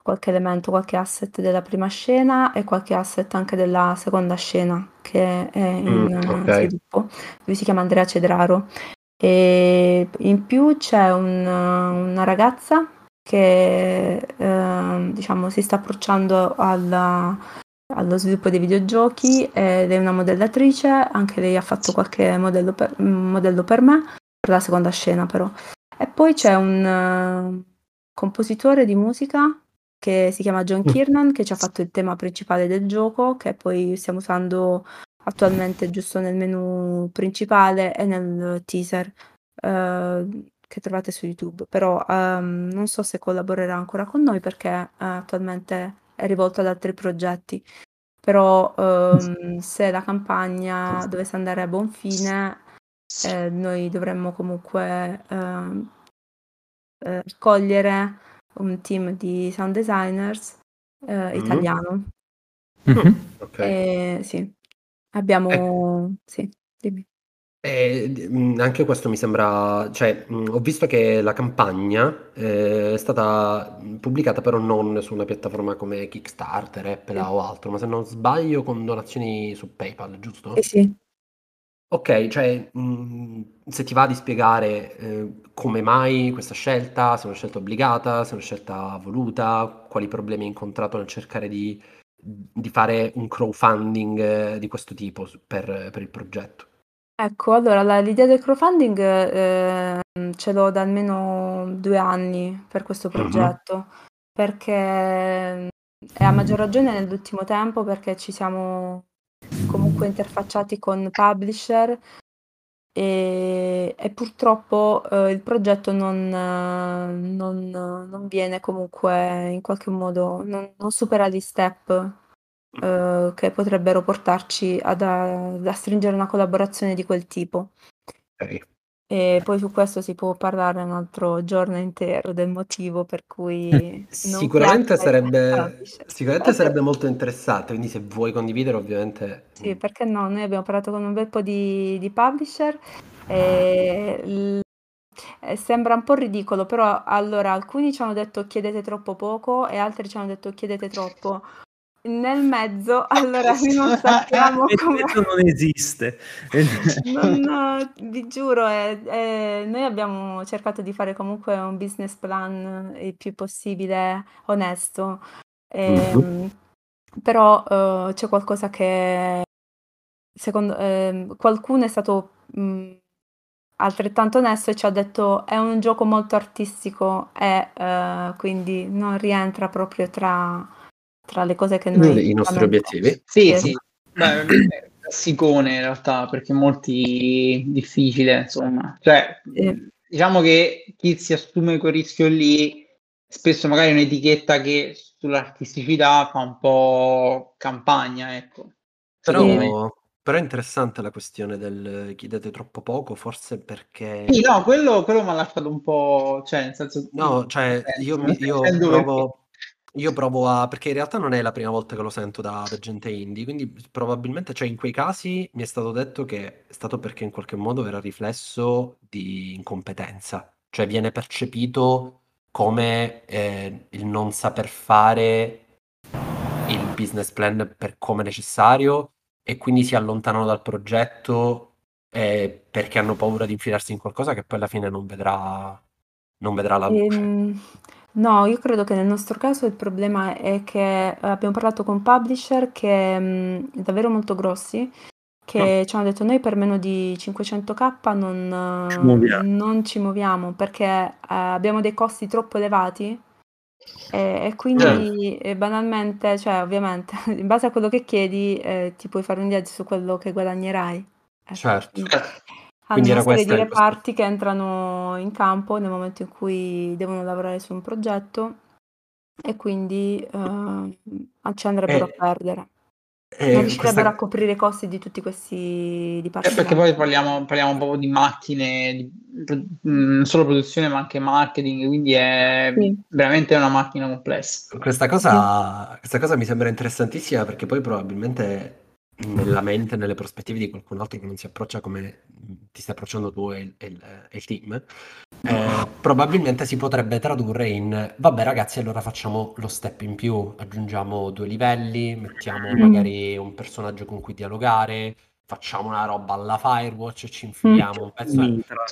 qualche 0.01 0.29
elemento, 0.31 0.71
qualche 0.71 0.97
asset 0.97 1.41
della 1.41 1.61
prima 1.61 1.87
scena 1.87 2.53
e 2.53 2.63
qualche 2.63 2.95
asset 2.95 3.33
anche 3.35 3.55
della 3.55 3.93
seconda 3.95 4.35
scena 4.35 4.87
che 5.01 5.49
è 5.49 5.59
in 5.59 6.09
Mm, 6.23 6.29
ok. 6.29 6.53
sviluppo. 6.55 7.07
Lui 7.45 7.55
si 7.55 7.63
chiama 7.63 7.81
Andrea 7.81 8.05
Cedraro. 8.05 8.67
E 9.15 10.09
in 10.19 10.45
più 10.47 10.77
c'è 10.77 11.13
un- 11.13 11.45
una 11.45 12.23
ragazza 12.23 12.87
che 13.21 14.17
ehm, 14.37 15.13
diciamo 15.13 15.51
si 15.51 15.61
sta 15.61 15.75
approcciando 15.75 16.55
alla- 16.57 17.37
allo 17.93 18.17
sviluppo 18.17 18.49
dei 18.49 18.59
videogiochi 18.59 19.43
ed 19.45 19.91
è 19.91 19.97
una 19.97 20.11
modellatrice, 20.11 20.87
anche 20.87 21.41
lei 21.41 21.57
ha 21.57 21.61
fatto 21.61 21.91
qualche 21.91 22.37
modello 22.37 22.73
per, 22.73 22.99
modello 22.99 23.63
per 23.63 23.81
me, 23.81 24.03
per 24.39 24.49
la 24.49 24.59
seconda 24.59 24.89
scena 24.89 25.25
però. 25.25 25.49
E 25.97 26.07
poi 26.07 26.33
c'è 26.33 26.55
un 26.55 26.85
eh, 26.85 27.63
compositore 28.13 28.85
di 28.85 28.95
musica 28.95 29.55
che 29.99 30.31
si 30.31 30.41
chiama 30.41 30.63
John 30.63 30.83
Kiernan, 30.83 31.31
che 31.31 31.45
ci 31.45 31.53
ha 31.53 31.55
fatto 31.55 31.81
il 31.81 31.91
tema 31.91 32.15
principale 32.15 32.65
del 32.65 32.87
gioco, 32.87 33.37
che 33.37 33.53
poi 33.53 33.95
stiamo 33.95 34.17
usando 34.17 34.83
attualmente 35.25 35.91
giusto 35.91 36.19
nel 36.19 36.35
menu 36.35 37.09
principale 37.11 37.95
e 37.95 38.05
nel 38.05 38.63
teaser 38.65 39.13
eh, 39.61 40.25
che 40.67 40.79
trovate 40.79 41.11
su 41.11 41.27
YouTube. 41.27 41.65
Però 41.69 42.03
ehm, 42.07 42.71
non 42.73 42.87
so 42.87 43.03
se 43.03 43.19
collaborerà 43.19 43.75
ancora 43.75 44.05
con 44.05 44.23
noi 44.23 44.39
perché 44.39 44.69
eh, 44.69 44.89
attualmente 44.97 45.97
è 46.15 46.27
rivolto 46.27 46.61
ad 46.61 46.67
altri 46.67 46.93
progetti. 46.93 47.63
Però 48.19 48.73
ehm, 48.77 49.57
se 49.57 49.89
la 49.89 50.03
campagna 50.03 51.05
dovesse 51.07 51.35
andare 51.35 51.61
a 51.63 51.67
buon 51.67 51.89
fine, 51.89 52.59
eh, 53.25 53.49
noi 53.49 53.89
dovremmo 53.89 54.31
comunque 54.31 55.23
ehm, 55.27 55.91
eh, 56.99 57.23
cogliere 57.39 58.19
un 58.55 58.79
team 58.81 59.15
di 59.17 59.51
sound 59.51 59.73
designers 59.73 60.59
eh, 61.07 61.37
Mm. 61.37 61.43
italiano. 61.43 62.03
Mhm. 62.83 63.35
Ok. 63.39 63.59
E 63.59 64.19
sì, 64.23 64.53
abbiamo... 65.11 66.15
Sì, 66.25 66.49
dimmi. 66.79 67.05
E, 67.63 68.27
mh, 68.29 68.59
anche 68.59 68.85
questo 68.85 69.07
mi 69.07 69.15
sembra, 69.17 69.89
cioè, 69.91 70.25
mh, 70.27 70.47
ho 70.49 70.59
visto 70.59 70.87
che 70.87 71.21
la 71.21 71.33
campagna 71.33 72.31
eh, 72.33 72.93
è 72.93 72.97
stata 72.97 73.77
mh, 73.79 73.97
pubblicata 73.97 74.41
però 74.41 74.57
non 74.57 74.99
su 75.03 75.13
una 75.13 75.25
piattaforma 75.25 75.75
come 75.75 76.07
Kickstarter, 76.07 76.85
Apple 76.87 77.15
Sì. 77.19 77.21
o 77.27 77.39
altro, 77.41 77.69
ma 77.71 77.77
se 77.77 77.85
non 77.85 78.03
sbaglio 78.05 78.63
con 78.63 78.83
donazioni 78.83 79.53
su 79.53 79.75
PayPal, 79.75 80.17
giusto? 80.19 80.55
Sì, 80.55 80.61
sì. 80.63 80.95
Ok, 81.93 82.27
cioè, 82.29 82.69
mh, 82.73 83.41
se 83.67 83.83
ti 83.83 83.93
va 83.93 84.07
di 84.07 84.15
spiegare 84.15 84.95
eh, 84.97 85.33
come 85.53 85.81
mai 85.81 86.31
questa 86.31 86.53
scelta, 86.53 87.17
se 87.17 87.23
è 87.23 87.27
una 87.27 87.35
scelta 87.35 87.57
obbligata, 87.57 88.23
se 88.23 88.31
è 88.31 88.33
una 88.35 88.43
scelta 88.43 88.97
voluta, 89.03 89.85
quali 89.89 90.07
problemi 90.07 90.43
hai 90.43 90.47
incontrato 90.49 90.97
nel 90.97 91.07
cercare 91.07 91.49
di, 91.49 91.81
di 92.15 92.69
fare 92.69 93.11
un 93.15 93.27
crowdfunding 93.27 94.19
eh, 94.55 94.59
di 94.59 94.67
questo 94.69 94.93
tipo 94.95 95.25
su- 95.25 95.41
per, 95.45 95.89
per 95.91 96.01
il 96.01 96.09
progetto. 96.09 96.67
Ecco, 97.23 97.53
allora 97.53 97.83
la- 97.83 97.99
l'idea 97.99 98.25
del 98.25 98.39
crowdfunding 98.39 98.97
ehm, 98.97 100.33
ce 100.35 100.51
l'ho 100.53 100.71
da 100.71 100.81
almeno 100.81 101.65
due 101.75 101.97
anni 101.97 102.65
per 102.67 102.81
questo 102.83 103.09
Mhm. 103.09 103.13
progetto, 103.13 103.85
perché 104.31 104.73
è 104.73 106.23
a 106.23 106.31
maggior 106.31 106.57
ragione 106.57 106.91
nell'ultimo 106.91 107.43
tempo 107.43 107.83
perché 107.83 108.15
ci 108.17 108.31
siamo 108.31 109.05
comunque 109.69 110.07
interfacciati 110.07 110.79
con 110.79 111.09
publisher 111.11 111.99
e, 112.93 113.95
e 113.97 114.09
purtroppo 114.11 115.03
eh, 115.09 115.31
il 115.31 115.41
progetto 115.41 115.91
non, 115.91 116.15
eh, 116.33 117.13
non- 117.13 117.69
non 118.09 118.27
viene 118.27 118.59
comunque 118.59 119.49
in 119.51 119.61
qualche 119.61 119.89
modo, 119.91 120.43
non, 120.43 120.73
non 120.77 120.91
supera 120.91 121.27
gli 121.29 121.39
step 121.39 122.19
eh, 122.81 123.31
che 123.35 123.51
potrebbero 123.51 124.01
portarci 124.03 124.79
ad, 124.81 125.01
ad 125.01 125.65
a 125.65 125.73
stringere 125.73 126.15
una 126.15 126.27
collaborazione 126.27 126.93
di 126.93 127.03
quel 127.03 127.27
tipo. 127.27 127.71
Ok. 128.39 128.69
E 129.11 129.41
poi 129.43 129.59
su 129.59 129.71
questo 129.71 130.01
si 130.01 130.15
può 130.15 130.35
parlare 130.35 130.81
un 130.81 130.91
altro 130.91 131.43
giorno 131.43 131.77
intero 131.77 132.31
del 132.31 132.47
motivo 132.47 133.03
per 133.03 133.25
cui 133.27 134.05
Sicuramente 134.09 134.95
sarebbe, 134.95 135.81
sicuramente 136.05 136.53
sarebbe 136.53 136.79
molto 136.79 137.07
interessante, 137.07 137.73
quindi 137.73 137.89
se 137.89 137.99
vuoi 137.99 138.31
condividere 138.31 138.77
ovviamente... 138.77 139.47
Sì, 139.51 139.75
mm, 139.75 139.77
perché 139.77 140.05
no? 140.05 140.29
Noi 140.29 140.43
abbiamo 140.43 140.63
parlato 140.63 140.91
con 140.91 141.03
un 141.03 141.11
bel 141.11 141.27
po' 141.27 141.41
di, 141.41 141.97
di 141.99 142.09
publisher 142.09 142.79
e 143.27 144.21
l- 144.23 144.59
sembra 145.57 145.93
un 145.95 146.03
po' 146.03 146.13
ridicolo, 146.13 146.65
però 146.65 147.03
allora 147.05 147.51
alcuni 147.51 147.91
ci 147.91 148.01
hanno 148.01 148.13
detto 148.13 148.47
chiedete 148.47 148.81
troppo 148.81 149.15
poco 149.15 149.67
e 149.67 149.77
altri 149.77 150.07
ci 150.07 150.15
hanno 150.15 150.27
detto 150.27 150.51
chiedete 150.51 150.87
troppo. 150.87 151.41
Nel 152.03 152.41
mezzo, 152.41 153.05
allora 153.09 153.53
noi 153.53 153.73
non 153.73 153.95
sappiamo 153.97 154.65
Il 154.67 154.79
come... 154.79 155.03
non 155.13 155.45
esiste. 155.45 156.17
Non, 157.05 157.93
vi 158.01 158.27
giuro, 158.27 158.67
eh, 158.67 159.01
eh, 159.05 159.65
noi 159.67 159.83
abbiamo 159.83 160.43
cercato 160.45 160.81
di 160.81 160.93
fare 160.93 161.13
comunque 161.13 161.55
un 161.55 161.77
business 161.77 162.15
plan 162.15 162.95
il 162.99 163.15
più 163.15 163.35
possibile 163.35 164.25
onesto, 164.45 165.21
ehm, 165.67 166.49
però 167.21 167.63
eh, 167.69 168.13
c'è 168.13 168.27
qualcosa 168.27 168.69
che 168.69 169.43
secondo 170.33 170.75
ehm, 170.77 171.35
qualcuno 171.35 171.83
è 171.85 171.87
stato 171.87 172.31
mh, 172.47 172.93
altrettanto 173.77 174.39
onesto 174.39 174.71
e 174.71 174.75
ci 174.75 174.85
ha 174.85 174.89
detto 174.89 175.45
è 175.45 175.57
un 175.57 175.79
gioco 175.79 176.05
molto 176.05 176.35
artistico 176.35 177.29
e 177.37 177.69
eh, 177.73 178.33
quindi 178.37 178.87
non 178.89 179.17
rientra 179.17 179.69
proprio 179.69 180.09
tra, 180.09 180.67
tra 181.31 181.45
le 181.45 181.55
cose 181.55 181.77
che 181.77 181.89
noi 181.89 182.29
I 182.29 182.33
nostri 182.33 182.63
obiettivi. 182.63 183.21
Sì, 183.25 183.55
Sì. 183.57 183.73
Beh, 184.13 184.41
è 184.45 184.91
classicone 184.99 185.75
in 185.75 185.79
realtà, 185.79 186.27
perché 186.27 186.51
è 186.51 186.55
molto 186.55 186.91
difficile, 186.91 188.41
insomma. 188.41 188.97
Cioè, 188.99 189.41
Sì. 189.53 189.87
diciamo 190.09 190.41
che 190.41 190.93
chi 190.97 191.17
si 191.17 191.31
assume 191.31 191.77
quel 191.77 191.93
rischio 191.93 192.27
lì, 192.27 192.85
spesso 193.25 193.69
magari 193.69 193.91
è 193.91 193.93
un'etichetta 193.93 194.59
che 194.59 194.93
sull'artisticità 195.17 196.29
fa 196.29 196.39
un 196.39 196.57
po' 196.59 197.53
campagna, 197.57 198.35
ecco. 198.35 198.73
Secondo 199.21 199.53
me. 199.53 199.57
Però, 199.59 199.95
però 200.21 200.37
è 200.37 200.41
interessante 200.41 201.01
la 201.01 201.11
questione 201.11 201.57
del 201.57 202.13
chiedete 202.17 202.51
troppo 202.51 202.81
poco, 202.81 203.15
forse 203.15 203.59
perché... 203.59 204.25
Sì, 204.29 204.41
no, 204.41 204.61
quello, 204.63 205.03
quello 205.05 205.23
mi 205.23 205.29
ha 205.29 205.33
lasciato 205.33 205.69
un 205.69 205.81
po', 205.81 206.43
cioè, 206.45 206.65
nel 206.65 206.75
senso... 206.75 207.07
No, 207.13 207.45
cioè, 207.45 207.81
eh, 207.85 208.03
io, 208.03 208.17
mi- 208.17 208.35
io 208.39 208.59
provo, 208.77 209.40
io 209.95 210.13
provo 210.13 210.47
a... 210.47 210.67
perché 210.67 210.89
in 210.89 210.95
realtà 210.95 211.17
non 211.17 211.33
è 211.33 211.41
la 211.41 211.51
prima 211.51 211.69
volta 211.69 211.95
che 211.95 212.01
lo 212.01 212.09
sento 212.09 212.41
da, 212.41 212.65
da 212.69 212.77
gente 212.77 213.09
indie, 213.09 213.43
quindi 213.43 213.73
probabilmente, 213.91 214.53
cioè 214.53 214.67
in 214.67 214.75
quei 214.77 214.91
casi 214.91 215.49
mi 215.53 215.63
è 215.63 215.65
stato 215.65 215.91
detto 215.91 216.25
che 216.25 216.65
è 216.67 216.73
stato 216.73 216.99
perché 216.99 217.23
in 217.23 217.31
qualche 217.31 217.55
modo 217.55 217.85
era 217.85 217.99
riflesso 217.99 218.97
di 219.09 219.53
incompetenza, 219.55 220.53
cioè 220.69 220.87
viene 220.87 221.11
percepito 221.11 222.19
come 222.51 223.25
eh, 223.25 223.87
il 223.89 224.05
non 224.05 224.31
saper 224.31 224.67
fare 224.67 225.65
il 226.67 226.93
business 226.95 227.31
plan 227.31 227.75
per 227.77 227.95
come 227.97 228.23
necessario 228.23 229.13
e 229.43 229.57
quindi 229.57 229.83
si 229.83 229.95
allontanano 229.95 230.45
dal 230.45 230.61
progetto 230.61 231.73
eh, 232.09 232.65
perché 232.69 232.99
hanno 232.99 233.15
paura 233.15 233.45
di 233.45 233.53
infilarsi 233.53 233.91
in 233.93 233.97
qualcosa 233.97 234.33
che 234.33 234.43
poi 234.43 234.57
alla 234.57 234.67
fine 234.67 234.89
non 234.89 235.05
vedrà, 235.05 235.81
non 236.37 236.55
vedrà 236.55 236.77
la 236.77 236.87
luce. 236.89 237.17
Ehm, 237.17 237.61
no, 238.13 238.45
io 238.45 238.57
credo 238.57 238.83
che 238.83 238.95
nel 238.95 239.05
nostro 239.05 239.37
caso 239.39 239.65
il 239.65 239.73
problema 239.73 240.35
è 240.35 240.63
che 240.63 241.15
abbiamo 241.19 241.53
parlato 241.53 241.83
con 241.83 242.01
publisher 242.01 242.71
che 242.71 243.17
mh, 243.19 243.69
davvero 243.81 244.09
molto 244.09 244.35
grossi 244.35 244.91
che 245.45 245.85
ci 245.87 245.95
hanno 245.95 246.05
detto 246.05 246.23
noi 246.23 246.39
per 246.39 246.55
meno 246.55 246.77
di 246.79 247.15
500k 247.17 248.13
non 248.13 248.87
Ci 248.89 248.99
eh, 248.99 249.01
muoviamo. 249.01 249.43
non 249.43 249.85
ci 249.85 249.99
muoviamo 249.99 250.53
perché, 250.53 250.85
ehm, 250.85 251.15
abbiamo 251.29 251.81
dei 251.81 251.93
costi 251.93 252.27
troppo 252.27 252.57
elevati, 252.57 253.19
e 254.11 254.45
e 254.47 254.55
quindi, 254.55 255.37
ehm, 255.37 255.57
banalmente 255.57 256.37
cioè 256.39 256.61
ovviamente 256.61 257.15
in 257.31 257.47
base 257.47 257.67
a 257.67 257.71
quello 257.71 257.89
che 257.89 258.05
chiedi, 258.05 258.59
ehm, 258.63 258.95
ti 258.95 259.07
puoi 259.09 259.23
fare 259.23 259.41
un 259.41 259.49
viaggio 259.49 259.71
su 259.71 259.83
quello 259.85 260.17
che 260.17 260.31
guadagnerai. 260.33 261.05
Ecco, 261.45 261.55
Certo. 261.55 261.89
quindi 261.91 262.13
hanno 262.15 262.29
Quindi 262.93 263.11
una 263.11 263.19
era 263.21 263.25
questa 263.25 263.55
questo 263.55 263.63
reparti 263.63 264.13
che 264.13 264.23
entrano 264.23 265.17
in 265.17 265.31
campo 265.31 265.77
nel 265.77 265.89
momento 265.89 266.21
in 266.23 266.29
cui 266.29 266.95
devono 266.97 267.23
lavorare 267.23 267.59
su 267.59 267.73
un 267.73 267.81
progetto 267.81 268.55
e 269.43 269.55
quindi, 269.55 270.25
uhm, 270.31 270.95
ci 271.55 271.67
andrebbero 271.67 272.05
a 272.05 272.07
E 272.07 272.13
perdere. 272.17 272.67
Non 273.41 273.49
e 273.49 273.61
riuscirebbero 273.61 274.09
a 274.09 274.11
questa 274.11 274.15
coprire 274.15 274.51
i 274.51 274.55
costi 274.55 274.87
di 274.87 274.99
tutti 274.99 275.21
questi 275.21 275.55
Eh, 275.55 276.21
perché 276.21 276.21
dipartimenti. 276.21 276.75
poi 276.75 276.95
parliamo, 276.95 277.45
parliamo 277.45 277.77
proprio 277.77 277.97
di 277.99 278.07
macchine, 278.07 278.93
di, 278.93 279.11
pro- 279.45 279.63
non 279.83 280.25
solo 280.25 280.45
produzione 280.45 280.89
ma 280.89 280.97
anche 280.97 281.17
marketing, 281.19 281.87
quindi 281.87 282.13
è 282.13 282.73
Sì. 282.77 282.95
veramente 283.07 283.55
una 283.55 283.69
macchina 283.69 284.07
complessa. 284.07 284.77
Questa 284.77 285.07
cosa, 285.07 285.95
questa 285.99 286.19
cosa 286.19 286.35
mi 286.35 286.45
sembra 286.45 286.67
interessantissima 286.69 287.45
perché 287.45 287.65
poi 287.65 287.79
probabilmente 287.81 288.80
nella 289.27 289.61
mente, 289.61 289.95
nelle 289.95 290.15
prospettive 290.15 290.59
di 290.59 290.69
qualcun 290.69 290.99
altro 290.99 291.19
che 291.19 291.25
non 291.25 291.37
si 291.37 291.45
approccia 291.45 291.81
come 291.81 292.21
ti 292.71 292.81
stai 292.81 292.95
approcciando 292.95 293.31
tu 293.31 293.51
e 293.51 293.59
il, 293.59 293.73
e 293.77 293.97
e 294.29 294.37
il 294.37 294.45
team, 294.45 294.81
eh, 295.43 295.87
probabilmente 295.99 296.65
si 296.65 296.77
potrebbe 296.77 297.19
tradurre 297.19 297.69
in 297.69 298.13
vabbè 298.15 298.43
ragazzi 298.43 298.79
allora 298.79 299.01
facciamo 299.01 299.53
lo 299.57 299.67
step 299.67 300.01
in 300.01 300.15
più, 300.15 300.53
aggiungiamo 300.57 301.29
due 301.31 301.47
livelli, 301.47 302.15
mettiamo 302.15 302.69
Mm. 302.71 302.79
magari 302.79 303.37
un 303.37 303.53
personaggio 303.53 304.05
con 304.05 304.21
cui 304.21 304.33
dialogare, 304.33 305.15
facciamo 305.45 305.89
una 305.89 306.05
roba 306.05 306.33
alla 306.35 306.57
Firewatch 306.57 307.25
e 307.25 307.29
ci 307.29 307.45
infiliamo 307.45 308.03
un 308.03 308.11
pezzo... 308.13 308.41
Mitra. 308.41 308.83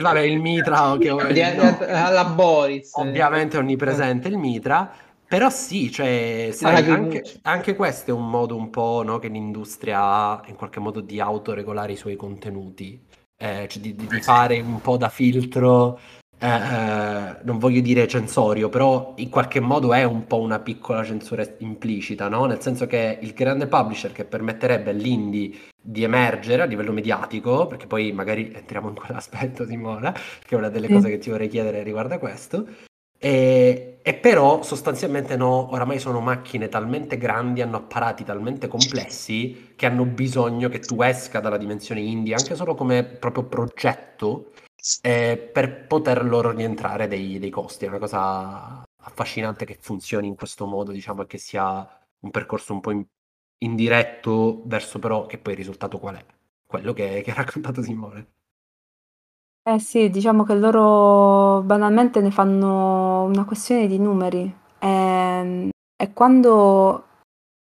Vabbè, 0.00 0.20
il 0.20 0.40
Mitra, 0.40 0.94
no. 0.94 1.78
alla 1.86 2.24
Boris. 2.24 2.90
Ovviamente 2.94 3.56
onnipresente 3.56 4.28
il 4.28 4.38
Mitra, 4.38 4.90
però 5.30 5.48
sì, 5.48 5.92
cioè, 5.92 6.50
sai, 6.52 6.90
anche, 6.90 7.22
anche 7.42 7.76
questo 7.76 8.10
è 8.10 8.14
un 8.14 8.28
modo 8.28 8.56
un 8.56 8.68
po', 8.70 9.02
no, 9.04 9.20
che 9.20 9.28
l'industria 9.28 10.00
ha 10.02 10.42
in 10.48 10.56
qualche 10.56 10.80
modo 10.80 11.00
di 11.00 11.20
autoregolare 11.20 11.92
i 11.92 11.96
suoi 11.96 12.16
contenuti, 12.16 13.00
eh, 13.36 13.66
cioè 13.68 13.80
di, 13.80 13.94
di- 13.94 14.06
di 14.08 14.20
fare 14.20 14.58
un 14.60 14.80
po' 14.80 14.96
da 14.96 15.08
filtro, 15.08 16.00
eh, 16.36 16.48
eh, 16.48 17.36
non 17.44 17.58
voglio 17.58 17.80
dire 17.80 18.08
censorio, 18.08 18.68
però 18.68 19.12
in 19.18 19.28
qualche 19.30 19.60
modo 19.60 19.92
è 19.94 20.02
un 20.02 20.26
po' 20.26 20.40
una 20.40 20.58
piccola 20.58 21.04
censura 21.04 21.44
implicita, 21.58 22.28
no? 22.28 22.46
Nel 22.46 22.60
senso 22.60 22.86
che 22.88 23.18
il 23.22 23.32
grande 23.32 23.68
publisher 23.68 24.10
che 24.12 24.24
permetterebbe 24.24 24.90
all'indie 24.90 25.52
di 25.80 26.02
emergere 26.02 26.62
a 26.62 26.64
livello 26.66 26.92
mediatico, 26.92 27.66
perché 27.68 27.86
poi 27.86 28.10
magari 28.12 28.50
entriamo 28.52 28.88
in 28.88 28.94
quell'aspetto, 28.96 29.64
Simona, 29.64 30.12
che 30.12 30.54
è 30.54 30.58
una 30.58 30.68
delle 30.70 30.88
Sì. 30.88 30.92
cose 30.92 31.08
che 31.08 31.18
ti 31.18 31.30
vorrei 31.30 31.48
chiedere 31.48 31.82
riguardo 31.84 32.14
a 32.14 32.18
questo. 32.18 32.66
E, 33.22 33.98
e 34.02 34.14
però 34.14 34.62
sostanzialmente 34.62 35.36
no, 35.36 35.72
oramai 35.72 35.98
sono 35.98 36.20
macchine 36.20 36.68
talmente 36.68 37.18
grandi, 37.18 37.60
hanno 37.60 37.76
apparati 37.76 38.24
talmente 38.24 38.66
complessi 38.66 39.74
che 39.76 39.84
hanno 39.84 40.06
bisogno 40.06 40.70
che 40.70 40.78
tu 40.80 41.02
esca 41.02 41.38
dalla 41.40 41.58
dimensione 41.58 42.00
indie, 42.00 42.34
anche 42.34 42.54
solo 42.54 42.74
come 42.74 43.04
proprio 43.04 43.44
progetto, 43.44 44.52
eh, 45.02 45.36
per 45.52 45.86
poter 45.86 46.24
loro 46.24 46.50
rientrare 46.50 47.08
dei, 47.08 47.38
dei 47.38 47.50
costi. 47.50 47.84
È 47.84 47.88
una 47.88 47.98
cosa 47.98 48.82
affascinante 49.02 49.66
che 49.66 49.76
funzioni 49.80 50.26
in 50.26 50.34
questo 50.36 50.66
modo, 50.66 50.90
diciamo, 50.90 51.22
e 51.22 51.26
che 51.26 51.38
sia 51.38 51.86
un 52.20 52.30
percorso 52.30 52.72
un 52.72 52.80
po' 52.80 52.90
in- 52.92 53.04
indiretto 53.58 54.62
verso 54.64 54.98
però 54.98 55.26
che 55.26 55.36
poi 55.38 55.52
il 55.52 55.58
risultato 55.58 55.98
qual 55.98 56.16
è? 56.16 56.24
Quello 56.66 56.92
che, 56.94 57.20
che 57.22 57.30
ha 57.32 57.34
raccontato 57.34 57.82
Simone. 57.82 58.26
Eh 59.62 59.78
sì, 59.78 60.08
diciamo 60.10 60.42
che 60.44 60.54
loro 60.54 61.60
banalmente 61.62 62.20
ne 62.20 62.30
fanno 62.30 63.24
una 63.24 63.44
questione 63.44 63.86
di 63.86 63.98
numeri. 63.98 64.52
Ehm, 64.78 65.68
E, 66.02 66.12
quando 66.14 67.04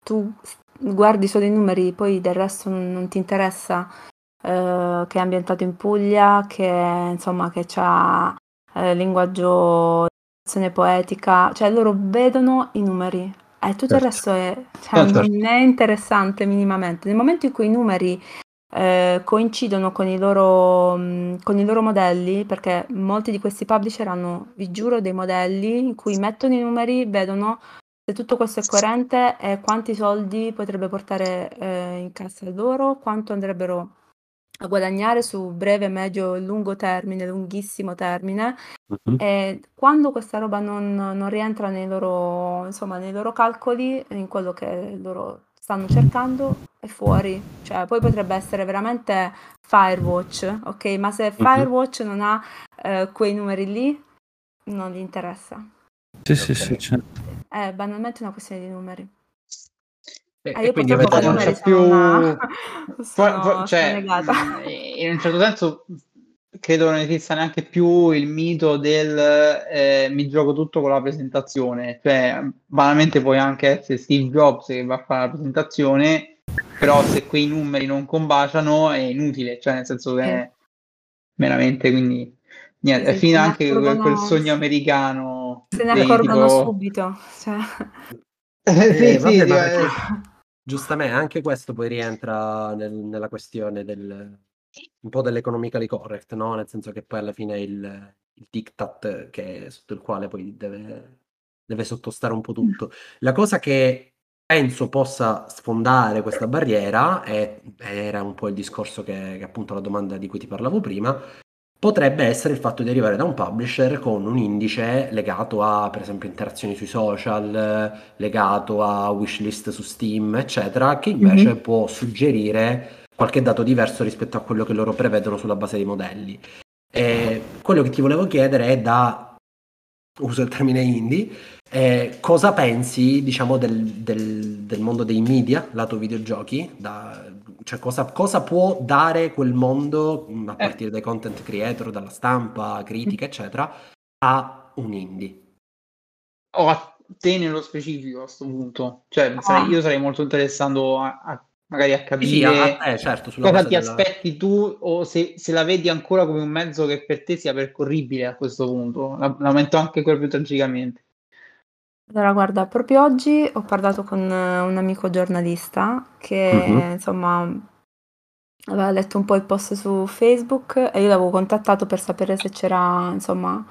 tu 0.06 0.32
s- 0.41 0.58
guardi 0.80 1.28
solo 1.28 1.43
i 1.45 1.50
numeri, 1.52 1.91
poi 1.93 2.22
del 2.22 2.34
resto 2.36 2.70
non, 2.70 2.93
non 2.93 3.10
ti 3.10 3.18
interessa 3.18 3.89
eh, 4.43 5.06
che 5.08 5.18
è 5.20 5.22
ambientato 5.22 5.64
in 5.64 5.76
Puglia, 5.78 6.45
che 6.47 6.66
insomma 7.12 7.50
che 7.52 7.66
c'ha 7.68 8.36
eh, 8.76 8.95
linguaggio, 8.95 10.08
azione 10.47 10.72
poetica, 10.72 11.52
cioè 11.54 11.70
loro 11.72 11.93
vedono 11.97 12.70
i 12.74 12.82
numeri 12.84 13.24
e 13.62 13.76
tutto 13.76 13.95
il 13.95 14.02
Certo. 14.02 14.06
resto 14.06 14.32
è, 14.34 14.54
cioè, 14.82 15.06
Certo. 15.06 15.22
non 15.22 15.45
è 15.45 15.56
interessante 15.62 16.45
minimamente. 16.45 17.08
Nel 17.10 17.18
momento 17.18 17.45
in 17.47 17.52
cui 17.52 17.66
i 17.68 17.70
numeri 17.70 18.22
eh, 18.72 19.22
coincidono 19.24 19.92
con 19.92 20.08
i 20.08 20.18
loro, 20.18 20.96
mh, 20.96 21.44
con 21.44 21.58
i 21.58 21.66
loro 21.66 21.82
modelli, 21.82 22.46
perché 22.46 22.86
molti 22.90 23.32
di 23.32 23.40
questi 23.40 23.66
publisher 23.66 24.08
hanno, 24.08 24.52
vi 24.56 24.72
giuro, 24.72 25.02
dei 25.02 25.14
modelli 25.14 25.78
in 25.80 25.96
cui 25.96 26.18
mettono 26.18 26.54
i 26.54 26.62
numeri, 26.62 27.06
vedono 27.06 27.60
se 28.06 28.14
tutto 28.14 28.38
questo 28.38 28.60
è 28.60 28.66
coerente 28.66 29.38
e 29.40 29.60
quanti 29.62 29.94
soldi 29.94 30.52
potrebbe 30.56 30.88
portare 30.88 31.50
eh, 31.60 31.98
in 32.00 32.12
cassa 32.12 32.50
loro, 32.50 32.98
quanto 32.98 33.34
andrebbero 33.34 33.98
a 34.62 34.68
guadagnare 34.68 35.22
su 35.22 35.52
breve, 35.52 35.88
medio 35.88 36.36
e 36.36 36.42
lungo 36.42 36.76
termine, 36.76 37.28
lunghissimo 37.28 37.96
termine. 37.96 38.56
E 39.18 39.62
quando 39.74 40.12
questa 40.12 40.40
roba 40.40 40.60
non, 40.60 40.96
non 40.96 41.30
rientra 41.30 41.70
nei 41.70 41.88
loro, 41.88 42.66
insomma, 42.66 42.98
nei 42.98 43.12
loro 43.12 43.32
calcoli, 43.32 44.04
in 44.10 44.28
quello 44.28 44.52
che 44.54 44.98
loro 45.02 45.49
stanno 45.70 45.88
cercando, 45.88 46.66
è 46.80 46.88
fuori. 46.88 47.40
Cioè, 47.62 47.86
poi 47.86 48.00
potrebbe 48.00 48.34
essere 48.34 48.66
veramente 48.66 49.32
Firewatch, 49.62 50.62
ok? 50.64 50.86
Ma 50.98 51.12
se 51.12 51.30
Firewatch 51.32 52.00
non 52.00 52.22
ha 52.22 52.44
eh, 52.82 53.10
quei 53.14 53.36
numeri 53.36 53.72
lì, 53.72 54.04
non 54.64 54.92
gli 54.92 54.98
interessa. 54.98 55.64
Sì, 56.24 56.36
sì, 56.36 56.56
sì, 56.56 56.76
certo. 56.80 57.22
È 57.48 57.72
banalmente 57.74 58.24
una 58.24 58.32
questione 58.32 58.62
di 58.62 58.70
numeri. 58.70 59.08
E, 60.42 60.50
Eh, 60.50 60.60
e 60.60 60.66
io 60.66 60.74
quindi 60.74 60.94
avete 60.94 61.22
non 61.22 61.36
c'è 61.36 61.62
più 61.62 61.80
una... 61.80 62.36
Sono, 63.04 63.40
poi- 63.40 63.52
sono 63.52 63.68
cioè, 63.68 64.04
in 64.66 65.12
un 65.12 65.20
certo 65.20 65.40
senso 65.40 65.86
credo 66.60 66.86
non 66.86 66.95
esista 67.00 67.36
neanche 67.36 67.62
più 67.64 68.10
il 68.12 68.28
mito 68.28 68.78
del 68.78 69.18
eh, 69.70 70.08
mi 70.12 70.28
gioco 70.28 70.54
tutto 70.54 70.82
con 70.82 70.89
la 70.89 71.02
presentazione 71.02 72.00
cioè 72.02 72.41
banalmente 72.66 73.22
puoi 73.22 73.38
anche 73.38 73.80
essere 73.80 73.97
Steve 74.00 74.30
Jobs 74.30 74.66
che 74.66 74.84
va 74.84 74.95
a 74.95 75.04
fare 75.04 75.26
la 75.26 75.30
presentazione 75.30 76.41
però 76.80 77.04
se 77.04 77.26
quei 77.28 77.45
numeri 77.45 77.86
non 77.86 78.06
combaciano 78.06 78.89
è 78.91 78.97
inutile 78.97 79.60
cioè 79.60 79.76
nel 79.76 79.86
senso 79.86 80.16
che 80.16 80.24
è 80.24 80.52
veramente 81.36 81.91
quindi 81.91 82.36
niente 82.80 83.16
Sì, 83.18 83.32
ne 83.32 83.38
anche 83.38 83.70
quel, 83.70 83.97
quel 83.97 84.18
sogno 84.18 84.54
americano 84.54 85.68
se 85.70 85.84
ne 85.84 85.91
accorgono 85.91 86.47
tipo 86.47 86.64
subito. 86.64 87.18
Cioè. 87.39 87.58
Eh, 88.62 88.93
sì, 88.93 89.04
Eh, 89.04 89.12
sì, 89.14 89.18
vabbè, 89.18 89.45
sì, 89.45 89.45
ma 89.45 89.66
eh, 89.66 89.70
perché 89.78 90.22
giustamente 90.62 91.14
anche 91.14 91.41
questo 91.41 91.74
poi 91.74 91.88
rientra 91.88 92.76
nel- 92.76 92.91
nella 92.91 93.28
questione 93.28 93.84
del 93.84 94.38
un 95.02 95.10
po' 95.10 95.22
dell'economically 95.22 95.88
correct, 95.88 96.34
no? 96.34 96.56
Nel 96.56 96.68
senso 96.68 96.92
che 96.92 97.04
poi 97.04 97.20
alla 97.20 97.34
fine 97.34 97.60
il, 97.60 98.14
il 98.34 98.48
diktat 98.50 99.30
che, 99.30 99.70
sotto 99.70 99.94
il 99.94 100.02
quale 100.02 100.28
poi 100.28 100.56
deve, 100.56 101.20
deve 101.66 101.84
sottostare 101.84 102.34
un 102.34 102.42
po' 102.42 102.54
tutto. 102.54 102.92
La 103.20 103.32
cosa 103.32 103.60
che 103.60 104.14
penso 104.46 104.90
possa 104.90 105.48
sfondare 105.48 106.22
questa 106.22 106.48
barriera, 106.48 107.24
e 107.24 107.62
era 107.78 108.24
un 108.24 108.34
po' 108.34 108.48
il 108.48 108.56
discorso 108.56 109.04
che, 109.04 109.36
che 109.38 109.44
appunto 109.44 109.74
la 109.74 109.80
domanda 109.80 110.18
di 110.18 110.28
cui 110.28 110.40
ti 110.40 110.48
parlavo 110.48 110.80
prima, 110.80 111.22
potrebbe 111.80 112.26
essere 112.26 112.56
il 112.56 112.60
fatto 112.60 112.84
di 112.84 112.90
arrivare 112.90 113.16
da 113.16 113.24
un 113.24 113.34
publisher 113.34 114.00
con 114.00 114.26
un 114.26 114.38
indice 114.38 115.10
legato 115.12 115.62
a, 115.62 115.90
per 115.90 116.02
esempio, 116.02 116.28
interazioni 116.28 116.76
sui 116.76 116.88
social, 116.88 118.14
legato 118.18 118.84
a 118.84 119.10
wishlist 119.12 119.70
su 119.70 119.82
Steam, 119.82 120.36
eccetera, 120.36 121.00
che 121.00 121.12
invece 121.12 121.54
Mhm. 121.54 121.62
può 121.62 121.88
suggerire 121.88 123.08
qualche 123.20 123.42
dato 123.42 123.64
diverso 123.64 124.06
rispetto 124.06 124.38
a 124.38 124.40
quello 124.40 124.64
che 124.64 124.72
loro 124.72 124.94
prevedono 124.94 125.36
sulla 125.36 125.58
base 125.58 125.76
dei 125.76 125.84
modelli. 125.84 126.40
E 126.90 127.42
quello 127.62 127.84
che 127.84 127.90
ti 127.90 128.00
volevo 128.00 128.28
chiedere 128.28 128.68
è 128.68 128.80
da, 128.80 129.36
uso 130.22 130.42
il 130.42 130.48
termine 130.48 130.80
indie, 130.82 131.28
eh, 131.70 132.18
cosa 132.22 132.54
pensi, 132.54 133.22
diciamo, 133.22 133.58
del, 133.58 133.84
del- 133.84 134.60
del 134.60 134.80
mondo 134.80 135.04
dei 135.04 135.20
media, 135.22 135.68
lato 135.74 135.98
videogiochi? 135.98 136.72
Da- 136.78 137.26
cioè, 137.66 137.78
cosa, 137.78 138.06
cosa 138.06 138.42
può 138.42 138.78
dare 138.80 139.34
quel 139.34 139.52
mondo, 139.54 140.26
mh, 140.30 140.48
a 140.48 140.54
Eh. 140.54 140.56
partire 140.56 140.90
dai 140.90 141.02
content 141.02 141.44
creator, 141.44 141.92
dalla 141.92 142.10
stampa, 142.10 142.82
critica, 142.86 143.26
eccetera, 143.26 143.70
a 144.24 144.72
un 144.76 144.94
indie? 144.94 145.44
o 146.58 146.68
a 146.68 146.96
te 147.20 147.38
nello 147.38 147.62
specifico 147.62 148.20
a 148.20 148.24
questo 148.24 148.46
punto. 148.46 149.04
Cioè, 149.10 149.36
sarei- 149.40 149.66
Ah. 149.66 149.68
io 149.68 149.82
sarei 149.82 150.00
molto 150.00 150.22
interessato 150.24 151.00
a, 151.00 151.22
a 151.24 151.46
magari 151.70 151.94
a 151.94 152.04
capire 152.04 152.30
sì, 152.30 152.44
a, 152.44 152.92
eh, 152.92 152.98
certo, 152.98 153.32
cosa 153.40 153.64
ti 153.64 153.70
della... 153.70 153.80
aspetti 153.80 154.38
tu 154.38 154.78
o 154.80 155.04
se, 155.04 155.34
se, 155.38 155.52
la 155.52 155.64
vedi 155.64 155.90
ancora 155.90 156.26
come 156.26 156.42
un 156.42 156.50
mezzo 156.50 156.86
che 156.86 157.04
per 157.06 157.24
te 157.24 157.38
sia 157.38 157.54
percorribile 157.54 158.26
a 158.26 158.36
questo 158.36 158.66
punto. 158.66 159.18
L'aumento 159.40 159.78
anche 159.78 160.02
quello 160.02 160.20
più 160.20 160.30
tragicamente. 160.30 161.04
Allora, 162.12 162.34
guarda, 162.34 162.66
proprio 162.66 163.04
oggi 163.04 163.48
ho 163.54 163.62
parlato 163.62 164.04
con 164.04 164.20
un 164.20 164.78
amico 164.78 165.12
giornalista 165.12 166.08
che, 166.18 166.52
mm-hmm. 166.54 166.92
insomma, 166.92 167.42
aveva 168.66 168.90
letto 168.90 169.20
un 169.20 169.26
po' 169.26 169.36
il 169.36 169.44
post 169.44 169.76
su 169.76 170.08
Facebook 170.08 170.90
e 170.92 171.02
io 171.02 171.08
l'avevo 171.08 171.30
contattato 171.30 171.86
per 171.86 172.00
sapere 172.00 172.36
se 172.36 172.50
c'era, 172.50 173.12
insomma, 173.14 173.64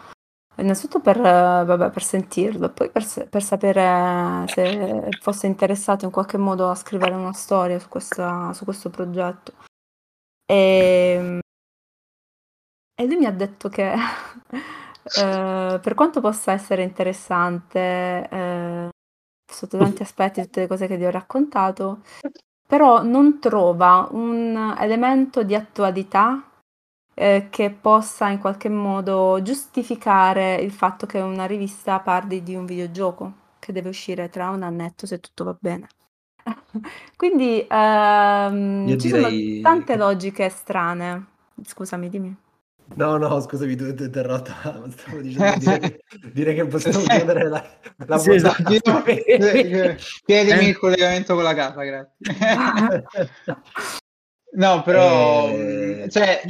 innanzitutto 0.59 1.01
per, 1.01 1.21
vabbè, 1.21 1.91
per 1.91 2.03
sentirlo 2.03 2.71
poi 2.71 2.91
per, 2.91 3.05
per, 3.29 3.43
sapere 3.43 4.45
se 4.49 5.09
fosse 5.21 5.47
interessato 5.47 6.05
in 6.05 6.11
qualche 6.11 6.37
modo 6.39 6.71
a 6.71 6.75
scrivere 6.75 7.15
una 7.15 7.33
storia 7.33 7.79
su, 7.79 7.89
questa, 7.89 8.53
su 8.53 8.65
questo 8.65 8.91
progetto. 8.91 9.53
E, 10.47 11.15
ehm, 11.17 11.41
e 12.95 13.07
lui 13.07 13.17
mi 13.17 13.27
ha 13.27 13.33
detto 13.33 13.69
che 13.69 13.93
eh, 15.19 15.79
per 15.81 15.95
quanto 15.95 16.21
possa 16.21 16.53
essere 16.53 16.83
interessante 16.83 18.29
eh, 18.29 18.89
sotto 19.51 19.79
tanti 19.79 20.03
aspetti, 20.03 20.43
tutte 20.43 20.61
le 20.61 20.67
cose 20.67 20.87
che 20.87 20.97
ti 20.99 21.05
ho 21.05 21.11
raccontato, 21.11 22.03
però 22.67 23.03
non 23.03 23.39
trova 23.41 24.09
un 24.11 24.75
elemento 24.79 25.43
di 25.43 25.55
attualità 25.55 26.48
eh, 27.19 27.49
che 27.51 27.71
possa 27.71 28.29
in 28.29 28.39
qualche 28.39 28.69
modo 28.69 29.41
giustificare 29.43 30.55
il 30.55 30.71
fatto 30.71 31.05
che 31.05 31.19
una 31.19 31.47
rivista 31.47 31.99
parli 31.99 32.45
di 32.45 32.55
un 32.55 32.65
videogioco 32.65 33.33
che 33.59 33.73
deve 33.73 33.89
uscire 33.89 34.29
tra 34.29 34.51
un 34.51 34.63
annetto 34.63 35.05
se 35.05 35.19
tutto 35.19 35.43
va 35.43 35.57
bene. 35.59 35.89
Quindi 37.17 37.67
ehm, 37.69 38.97
ci 38.99 39.09
direi... 39.09 39.61
sono 39.61 39.63
tante 39.63 39.97
logiche 39.97 40.49
strane. 40.49 41.27
Scusami, 41.61 42.09
dimmi. 42.09 42.37
No, 42.95 43.17
no, 43.17 43.41
scusami, 43.41 43.75
ti 43.75 43.83
ho 43.83 43.89
interrotto. 43.89 44.53
Stavo 44.91 45.21
dicendo 45.21 45.59
dire 45.59 45.79
che, 45.81 46.05
dire 46.33 46.55
che 46.55 46.67
possiamo 46.67 47.01
chiudere 47.01 47.49
la, 47.49 47.69
la 48.07 48.19
sì, 48.19 48.35
esatto. 48.35 48.63
Chiedimi 50.25 50.69
il 50.69 50.79
collegamento 50.79 51.35
con 51.35 51.43
la 51.43 51.55
casa, 51.55 51.83
grazie. 51.83 53.05
no, 54.53 54.83
però... 54.83 55.49
Eh, 55.49 55.88
cioè, 56.11 56.43